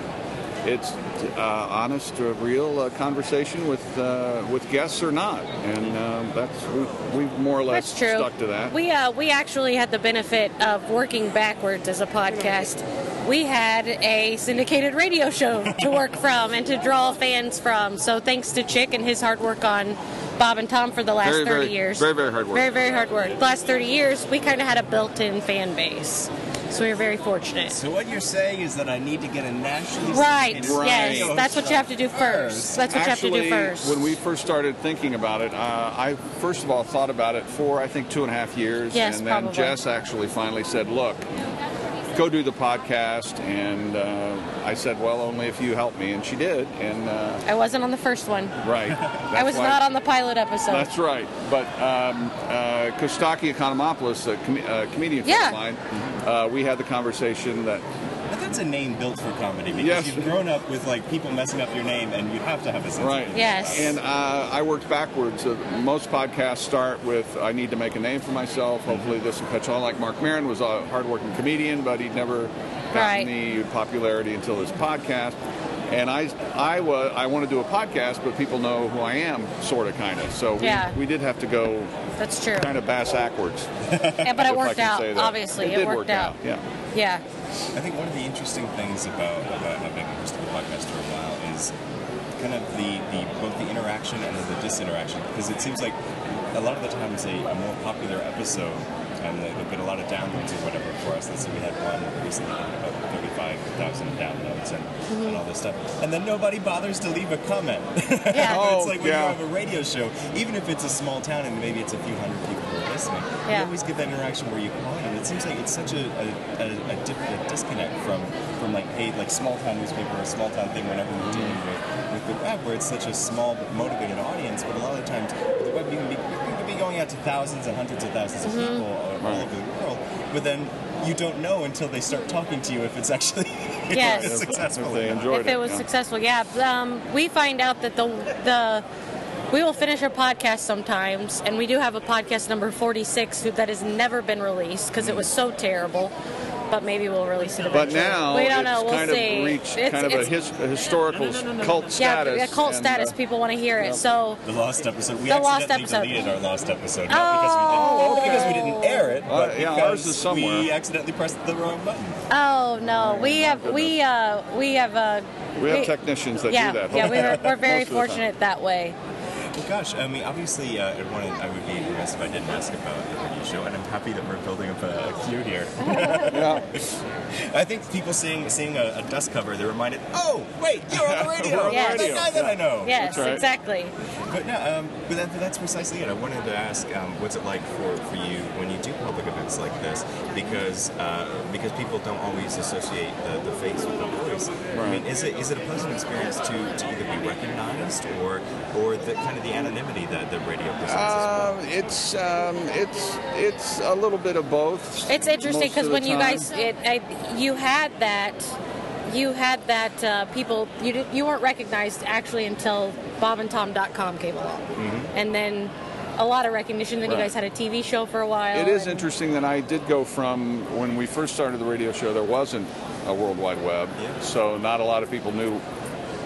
it's 0.64 0.92
uh, 1.36 1.66
honest, 1.68 2.18
real 2.18 2.80
uh, 2.80 2.90
conversation 2.90 3.68
with 3.68 3.98
uh, 3.98 4.46
with 4.50 4.70
guests 4.70 5.02
or 5.02 5.12
not, 5.12 5.44
and 5.44 6.32
that's 6.34 6.66
we, 6.68 7.18
we've 7.18 7.38
more 7.38 7.60
or 7.60 7.64
less 7.64 7.94
stuck 7.94 8.36
to 8.38 8.46
that. 8.46 8.72
We 8.72 8.90
uh, 8.90 9.10
we 9.10 9.30
actually 9.30 9.74
had 9.74 9.90
the 9.90 9.98
benefit 9.98 10.58
of 10.62 10.88
working 10.88 11.28
backwards 11.28 11.86
as 11.86 12.00
a 12.00 12.06
podcast. 12.06 12.82
We 13.28 13.44
had 13.44 13.86
a 13.86 14.36
syndicated 14.38 14.94
radio 14.94 15.28
show 15.28 15.62
to 15.80 15.90
work 15.90 16.16
from 16.16 16.54
and 16.54 16.64
to 16.66 16.78
draw 16.78 17.12
fans 17.12 17.60
from. 17.60 17.98
So 17.98 18.20
thanks 18.20 18.52
to 18.52 18.62
Chick 18.62 18.94
and 18.94 19.04
his 19.04 19.20
hard 19.20 19.40
work 19.40 19.64
on 19.64 19.96
Bob 20.38 20.56
and 20.56 20.68
Tom 20.68 20.92
for 20.92 21.02
the 21.02 21.12
last 21.12 21.32
Very, 21.32 21.44
30 21.44 21.50
very- 21.60 21.72
years. 21.72 21.98
very, 21.98 22.14
very 22.14 22.32
hard 22.32 22.46
work. 22.46 22.54
Very, 22.56 22.70
very 22.70 22.90
hard 22.90 23.10
work. 23.10 23.28
The 23.28 23.34
last 23.44 23.66
30 23.66 23.84
years, 23.84 24.26
we 24.30 24.38
kind 24.38 24.62
of 24.62 24.66
had 24.66 24.78
a 24.78 24.82
built-in 24.82 25.40
fan 25.42 25.74
base. 25.74 26.30
So 26.70 26.84
we 26.84 26.90
were 26.90 26.96
very 26.96 27.16
fortunate. 27.16 27.72
So 27.72 27.90
what 27.90 28.08
you're 28.08 28.20
saying 28.20 28.60
is 28.60 28.76
that 28.76 28.88
I 28.88 28.98
need 28.98 29.20
to 29.22 29.26
get 29.28 29.44
a 29.44 29.52
national 29.52 30.12
Right. 30.12 30.62
syndicated 30.64 30.86
Yes. 31.18 31.36
That's 31.36 31.56
what 31.56 31.68
you 31.70 31.76
have 31.76 31.88
to 31.88 31.96
do 31.96 32.08
first. 32.08 32.76
That's 32.76 32.94
what 32.94 33.08
Actually, 33.08 33.30
you 33.30 33.50
have 33.50 33.60
to 33.60 33.70
do 33.70 33.70
first. 33.76 33.88
when 33.90 34.02
we 34.02 34.14
first 34.14 34.42
started 34.42 34.76
thinking 34.82 35.14
about 35.14 35.40
it, 35.40 35.52
uh, 35.54 35.56
I 35.96 36.14
first 36.40 36.64
of 36.64 36.70
all 36.70 36.82
thought 36.84 37.08
about 37.10 37.34
it 37.36 37.44
for 37.44 37.80
I 37.80 37.88
think 37.88 38.08
two 38.10 38.22
and 38.22 38.30
a 38.30 38.34
half 38.34 38.56
years, 38.56 38.94
Yes, 38.94 39.18
and 39.18 39.26
then 39.26 39.32
probably. 39.44 39.52
Jess 39.56 39.86
actually 39.86 40.28
finally 40.28 40.62
said, 40.62 40.88
"Look, 40.90 41.16
go 42.18 42.28
do 42.28 42.42
the 42.42 42.52
podcast," 42.52 43.38
and 43.40 43.94
uh, 43.96 44.36
I 44.64 44.74
said, 44.74 45.00
"Well, 45.00 45.20
only 45.22 45.46
if 45.46 45.60
you 45.62 45.74
help 45.74 45.96
me," 45.98 46.12
and 46.12 46.24
she 46.24 46.34
did, 46.36 46.66
and 46.80 47.08
uh, 47.08 47.40
I 47.46 47.54
wasn't 47.54 47.84
on 47.84 47.90
the 47.92 47.96
first 47.96 48.28
one. 48.28 48.50
right. 48.66 48.90
I 49.40 49.42
was 49.44 49.56
not 49.56 49.82
on 49.82 49.92
the 49.92 50.00
pilot 50.00 50.36
episode. 50.36 50.72
That's 50.72 50.98
right. 50.98 51.26
But 51.48 51.66
um, 51.80 52.30
uh, 52.48 52.90
Costaki 52.98 53.54
Economopoulos, 53.54 54.26
a 54.26 54.36
com- 54.44 54.58
uh, 54.66 54.86
comedian 54.92 55.24
friend 55.24 55.38
Yeah. 55.40 55.46
of 55.48 55.52
mine, 55.54 55.76
uh, 56.26 56.48
we 56.52 56.64
had 56.64 56.76
the 56.76 56.84
conversation 56.84 57.64
that 57.66 57.80
But 58.38 58.46
that's 58.46 58.58
a 58.58 58.64
name 58.64 58.94
built 58.98 59.20
for 59.20 59.30
comedy 59.32 59.72
because 59.72 59.86
Yes. 59.86 60.06
you've 60.14 60.24
grown 60.24 60.48
up 60.48 60.68
with 60.70 60.86
like 60.86 61.08
people 61.10 61.30
messing 61.32 61.60
up 61.60 61.74
your 61.74 61.84
name, 61.84 62.12
and 62.12 62.32
you 62.32 62.38
have 62.40 62.62
to 62.64 62.72
have 62.72 62.86
a 62.86 62.90
sense. 62.90 63.04
Right. 63.04 63.26
Of 63.28 63.36
Yes. 63.36 63.78
And 63.80 63.98
uh, 63.98 64.48
I 64.52 64.62
worked 64.62 64.88
backwards. 64.88 65.44
Uh, 65.44 65.56
most 65.82 66.10
podcasts 66.10 66.58
start 66.58 67.02
with 67.04 67.36
I 67.40 67.52
need 67.52 67.70
to 67.70 67.76
make 67.76 67.96
a 67.96 68.00
name 68.00 68.20
for 68.20 68.32
myself. 68.32 68.84
Hopefully, 68.84 69.18
this 69.18 69.40
will 69.40 69.48
catch 69.48 69.68
on. 69.68 69.82
Like 69.82 69.98
Marc 69.98 70.20
Maron 70.22 70.46
was 70.46 70.60
a 70.60 70.86
hardworking 70.86 71.34
comedian, 71.34 71.82
but 71.82 72.00
he'd 72.00 72.14
never 72.14 72.48
Right. 72.94 73.24
gotten 73.26 73.26
the 73.58 73.64
popularity 73.70 74.34
until 74.34 74.60
his 74.60 74.70
podcast. 74.72 75.34
And 75.90 76.10
I, 76.10 76.30
I 76.54 76.80
was, 76.80 77.12
I 77.16 77.26
want 77.26 77.44
to 77.48 77.50
do 77.50 77.60
a 77.60 77.64
podcast, 77.64 78.22
but 78.22 78.36
people 78.36 78.58
know 78.58 78.88
who 78.88 79.00
I 79.00 79.14
am, 79.14 79.42
sort 79.62 79.86
of, 79.88 79.96
kind 79.96 80.20
of. 80.20 80.30
So 80.32 80.54
we, 80.56 80.64
Yeah. 80.66 80.94
we 80.96 81.06
did 81.06 81.20
have 81.22 81.38
to 81.40 81.46
go 81.46 81.82
That's 82.18 82.42
true. 82.44 82.56
kind 82.58 82.76
of 82.76 82.84
bass 82.86 83.12
backwards. 83.12 83.66
Yeah, 83.90 84.32
but 84.34 84.44
it 84.46 84.54
worked 84.56 84.78
out. 84.78 85.02
Obviously, 85.16 85.66
it, 85.66 85.72
it, 85.72 85.76
did 85.76 85.86
worked 85.86 85.96
work 85.98 86.10
out. 86.10 86.36
Yeah. 86.44 86.58
Yeah. 86.94 87.20
I 87.48 87.80
think 87.80 87.96
one 87.96 88.08
of 88.08 88.14
the 88.14 88.20
interesting 88.20 88.66
things 88.68 89.06
about 89.06 89.40
about 89.46 89.78
having 89.78 90.04
hosted 90.20 90.42
a 90.42 90.50
podcast 90.52 90.84
for 90.84 90.98
a 90.98 91.08
while 91.12 91.54
is 91.54 91.72
kind 92.40 92.54
of 92.54 92.62
the, 92.76 93.00
the 93.10 93.24
both 93.40 93.56
the 93.58 93.68
interaction 93.68 94.22
and 94.22 94.36
the 94.36 94.60
disinteraction 94.62 95.20
because 95.28 95.50
it 95.50 95.60
seems 95.60 95.82
like 95.82 95.94
a 96.54 96.60
lot 96.60 96.76
of 96.76 96.82
the 96.82 96.88
times 96.88 97.24
a, 97.24 97.30
a 97.30 97.54
more 97.54 97.74
popular 97.82 98.18
episode 98.22 98.76
and 99.22 99.42
there 99.42 99.52
have 99.52 99.70
been 99.70 99.80
a 99.80 99.84
lot 99.84 99.98
of 99.98 100.06
downloads 100.06 100.52
or 100.52 100.64
whatever 100.64 100.90
for 101.04 101.12
us. 101.12 101.28
Let's 101.28 101.44
say 101.44 101.52
we 101.52 101.58
had 101.60 101.74
one 101.82 102.24
recently 102.24 102.52
that 102.52 102.88
about 102.88 103.12
thirty-five 103.12 103.58
thousand 103.76 104.08
downloads 104.16 104.72
and, 104.72 105.26
and 105.26 105.36
all 105.36 105.44
this 105.44 105.58
stuff, 105.58 106.02
and 106.02 106.12
then 106.12 106.24
nobody 106.24 106.58
bothers 106.58 107.00
to 107.00 107.10
leave 107.10 107.32
a 107.32 107.38
comment. 107.48 107.82
Yeah. 108.38 108.54
Oh, 108.56 108.78
it's 108.78 108.86
like 108.86 109.00
when 109.00 109.08
yeah. 109.08 109.30
you 109.30 109.36
have 109.36 109.50
a 109.50 109.54
radio 109.54 109.82
show, 109.82 110.10
even 110.34 110.54
if 110.54 110.68
it's 110.68 110.84
a 110.84 110.88
small 110.88 111.20
town 111.20 111.46
and 111.46 111.58
maybe 111.60 111.80
it's 111.80 111.92
a 111.92 111.98
few 111.98 112.14
hundred 112.16 112.38
people 112.46 112.62
who 112.62 112.76
are 112.76 112.90
listening, 112.90 113.22
you 113.48 113.56
always 113.56 113.82
get 113.82 113.96
that 113.96 114.08
interaction 114.08 114.50
where 114.50 114.60
you 114.60 114.70
call 114.70 114.92
in, 114.97 114.97
and 114.97 114.97
it 115.18 115.26
seems 115.26 115.44
like 115.46 115.58
it's 115.58 115.72
such 115.74 115.92
a, 115.92 116.00
a, 116.00 116.26
a, 116.62 116.66
a, 116.92 117.04
dip, 117.04 117.16
a 117.18 117.48
disconnect 117.48 117.94
from 118.04 118.24
from 118.60 118.72
like 118.72 118.86
a 118.96 119.12
like 119.18 119.30
small 119.30 119.56
town 119.58 119.78
newspaper 119.78 120.16
or 120.16 120.24
small 120.24 120.50
town 120.50 120.68
thing 120.70 120.86
whenever 120.88 121.10
we're 121.12 121.32
dealing 121.32 121.60
with 121.66 122.12
with 122.12 122.26
the 122.26 122.34
web, 122.42 122.64
where 122.64 122.74
it's 122.74 122.86
such 122.88 123.06
a 123.06 123.14
small 123.14 123.54
but 123.54 123.72
motivated 123.74 124.18
audience. 124.18 124.62
But 124.64 124.76
a 124.76 124.78
lot 124.78 124.98
of 124.98 125.04
the 125.04 125.10
times 125.10 125.32
with 125.32 125.64
the 125.66 125.72
web, 125.72 125.90
you 125.92 125.98
can 125.98 126.08
be 126.08 126.14
you 126.14 126.56
can 126.56 126.66
be 126.66 126.74
going 126.74 126.98
out 127.00 127.08
to 127.10 127.16
thousands 127.18 127.66
and 127.66 127.76
hundreds 127.76 128.04
of 128.04 128.10
thousands 128.10 128.44
of 128.46 128.52
Mm-hmm. 128.52 128.74
people 128.78 128.86
all, 129.26 129.26
all 129.34 129.42
over 129.42 129.54
the 129.56 129.84
world, 129.84 129.98
but 130.32 130.42
then 130.44 130.68
you 131.06 131.14
don't 131.14 131.38
know 131.40 131.64
until 131.64 131.88
they 131.88 132.00
start 132.00 132.28
talking 132.28 132.60
to 132.62 132.72
you 132.72 132.80
if 132.80 132.96
it's 132.96 133.10
actually 133.10 133.44
Yes. 133.88 134.24
if 134.24 134.32
successful. 134.38 134.86
If 134.88 134.92
they 134.94 135.08
enjoyed 135.10 135.40
if 135.40 135.46
it 135.46 135.58
was 135.58 135.70
yeah. 135.70 135.76
successful, 135.78 136.18
yeah. 136.18 136.44
Um, 136.60 137.00
we 137.14 137.28
find 137.28 137.60
out 137.60 137.80
that 137.82 137.94
the 137.96 138.06
the 138.44 138.84
we 139.52 139.62
will 139.62 139.72
finish 139.72 140.02
a 140.02 140.10
podcast 140.10 140.58
sometimes, 140.58 141.40
and 141.40 141.56
we 141.56 141.66
do 141.66 141.78
have 141.78 141.94
a 141.94 142.00
podcast 142.00 142.48
number 142.48 142.70
forty 142.70 143.04
six 143.04 143.40
that 143.42 143.68
has 143.68 143.82
never 143.82 144.20
been 144.22 144.42
released 144.42 144.88
because 144.88 145.08
it 145.08 145.16
was 145.16 145.26
so 145.26 145.50
terrible. 145.50 146.12
But 146.70 146.82
maybe 146.82 147.08
we'll 147.08 147.26
release 147.26 147.58
it 147.58 147.64
eventually. 147.64 147.94
But 147.98 148.10
now 148.10 148.36
we 148.36 148.42
don't 148.46 148.58
it's 148.60 148.64
know. 148.66 148.84
We'll 148.84 148.92
kind 148.92 149.10
see. 149.10 149.38
of 149.38 149.44
reached 149.46 149.78
It's- 149.78 149.90
kind 149.90 150.04
of 150.04 150.12
a, 150.12 150.20
it's- 150.20 150.50
his, 150.50 150.50
a 150.60 150.66
historical 150.66 151.32
cult 151.64 151.84
yeah, 151.98 152.22
status. 152.24 152.52
a 152.52 152.54
cult 152.54 152.74
and, 152.74 152.76
status. 152.84 153.08
uh, 153.08 153.12
People 153.14 153.40
want 153.40 153.52
to 153.52 153.58
hear 153.58 153.78
it. 153.80 153.94
So 153.94 154.36
The 154.44 154.52
lost 154.52 154.86
episode. 154.86 155.18
We 155.22 155.30
The 155.30 155.38
lost 155.38 155.70
accidentally 155.70 155.82
episode. 155.82 156.02
deleted 156.26 156.28
our 156.34 156.40
lost 156.40 156.68
episode. 156.68 157.08
Oh, 157.10 157.14
Not 157.14 157.40
because 157.40 157.54
we 157.56 157.72
didn't, 157.72 158.18
okay. 158.18 158.28
because 158.28 158.46
we 158.48 158.70
didn't 158.70 158.84
air 158.84 159.10
it, 159.16 159.24
Uh, 159.24 159.28
but 159.46 159.58
yeah, 159.58 159.82
ours 159.86 160.04
is 160.04 160.14
somewhere. 160.14 160.60
we 160.60 160.70
accidentally 160.70 161.12
pressed 161.12 161.42
the 161.46 161.54
wrong 161.54 161.80
button. 161.86 162.04
oh 162.32 162.78
no, 162.82 163.18
we 163.22 163.40
have 163.40 163.64
we 163.72 164.02
uh 164.02 164.42
we 164.54 164.74
have 164.74 164.94
uh 164.94 165.22
We 165.62 165.70
have 165.70 165.86
technicians 165.86 166.42
that 166.42 166.52
yeah 166.52 166.72
do 166.72 166.80
that. 166.80 166.92
yeah 166.92 167.08
we're 167.08 167.38
we're 167.48 167.56
very 167.68 167.78
Most 167.78 167.88
of 167.88 167.94
the 167.94 167.98
time. 167.98 168.08
fortunate 168.08 168.40
that 168.40 168.60
way. 168.60 168.92
Well, 169.58 169.68
gosh, 169.68 169.94
I 169.94 170.06
mean, 170.06 170.22
obviously, 170.22 170.78
uh, 170.78 170.94
I 170.94 171.02
wanted, 171.10 171.32
I 171.32 171.48
would 171.48 171.66
be 171.66 171.72
remiss 171.72 172.14
if 172.14 172.20
I 172.20 172.28
didn't 172.28 172.48
ask 172.50 172.72
about 172.72 173.10
the 173.10 173.16
radio 173.16 173.44
show, 173.44 173.64
and 173.64 173.74
I'm 173.74 173.82
happy 173.84 174.12
that 174.12 174.24
we're 174.28 174.36
building 174.44 174.70
up 174.70 174.80
a, 174.84 175.08
a 175.08 175.26
queue 175.26 175.40
here. 175.40 175.66
Yeah. 175.78 176.62
I 177.54 177.64
think 177.64 177.90
people 177.90 178.12
seeing 178.12 178.48
seeing 178.48 178.76
a, 178.76 179.02
a 179.04 179.10
dust 179.10 179.32
cover, 179.32 179.56
they're 179.56 179.66
reminded, 179.66 180.00
oh, 180.14 180.46
wait, 180.62 180.82
you're 180.92 181.08
on 181.08 181.24
the 181.24 181.30
radio. 181.42 181.56
We're 181.56 181.62
on 181.64 181.68
the 181.70 181.74
Yes. 181.74 181.98
That 181.98 182.14
guy 182.14 182.30
that 182.30 182.44
I 182.44 182.54
know. 182.54 182.84
Yes, 182.86 183.18
right. 183.18 183.32
exactly. 183.32 183.84
But 184.30 184.46
no, 184.46 184.54
um, 184.78 184.88
but 185.08 185.16
that, 185.16 185.32
that's 185.40 185.58
precisely 185.58 186.00
it. 186.00 186.08
I 186.08 186.12
wanted 186.12 186.44
to 186.44 186.56
ask, 186.56 186.84
um, 186.96 187.18
what's 187.20 187.36
it 187.36 187.44
like 187.44 187.62
for, 187.62 187.96
for 187.96 188.16
you 188.16 188.38
when 188.58 188.70
you 188.70 188.78
do 188.78 188.92
public 189.04 189.26
events 189.26 189.58
like 189.58 189.72
this? 189.80 190.04
Because 190.34 190.90
uh, 190.98 191.26
because 191.50 191.72
people 191.72 191.98
don't 192.00 192.18
always 192.18 192.56
associate 192.56 193.12
the, 193.24 193.50
the 193.50 193.56
face 193.56 193.84
with 193.84 193.98
the 193.98 194.06
voice. 194.06 194.48
I 194.78 194.90
mean, 194.90 195.04
is 195.06 195.22
it 195.22 195.36
is 195.38 195.50
it 195.50 195.58
a 195.58 195.60
pleasant 195.62 195.92
experience 195.94 196.38
to, 196.40 196.52
to 196.52 196.86
either 196.92 197.04
be 197.04 197.26
recognized 197.26 198.06
or 198.22 198.40
or 198.76 198.96
the 198.96 199.14
kind 199.14 199.36
of 199.38 199.44
the 199.44 199.54
anonymity 199.54 200.06
that 200.06 200.30
the 200.30 200.40
radio 200.40 200.70
presents? 200.78 200.92
as 200.92 200.98
well? 200.98 201.58
Um, 201.58 201.64
it's 201.68 202.14
um, 202.14 202.56
it's 202.68 203.18
it's 203.34 203.80
a 203.80 203.94
little 203.94 204.18
bit 204.18 204.36
of 204.36 204.50
both. 204.50 205.10
It's 205.10 205.26
interesting 205.26 205.68
because 205.68 205.88
when 205.88 206.04
you 206.04 206.18
guys, 206.18 206.50
it, 206.52 206.76
I, 206.84 207.00
you 207.36 207.54
had 207.54 207.98
that, 208.00 208.34
you 209.14 209.32
had 209.32 209.64
that 209.66 210.04
uh, 210.04 210.24
people 210.26 210.68
you 210.82 210.92
did, 210.92 211.06
you 211.12 211.24
weren't 211.26 211.42
recognized 211.42 212.02
actually 212.04 212.44
until 212.46 212.92
BobandTom.com 213.20 214.18
came 214.18 214.36
along, 214.36 214.60
and 215.14 215.34
then 215.34 215.70
a 216.18 216.24
lot 216.26 216.46
of 216.46 216.52
recognition. 216.52 217.00
Then 217.00 217.10
you 217.10 217.16
Mm-hmm. 217.16 217.22
Guys 217.24 217.34
had 217.34 217.44
a 217.44 217.50
TV 217.50 217.82
show 217.84 218.06
for 218.06 218.20
a 218.20 218.26
while. 218.26 218.58
It 218.60 218.68
is 218.68 218.82
and- 218.82 218.92
interesting 218.92 219.32
that 219.34 219.44
I 219.44 219.60
did 219.60 219.86
go 219.86 220.04
from 220.04 220.62
when 220.76 220.96
we 220.96 221.06
first 221.06 221.34
started 221.34 221.58
the 221.60 221.64
radio 221.64 221.92
show. 221.92 222.12
There 222.12 222.22
wasn't 222.24 222.66
a 223.06 223.14
World 223.14 223.38
Wide 223.38 223.62
Web, 223.64 223.88
Yeah. 224.00 224.20
so 224.20 224.58
not 224.58 224.80
a 224.80 224.84
lot 224.84 225.02
of 225.02 225.10
people 225.10 225.32
knew 225.32 225.60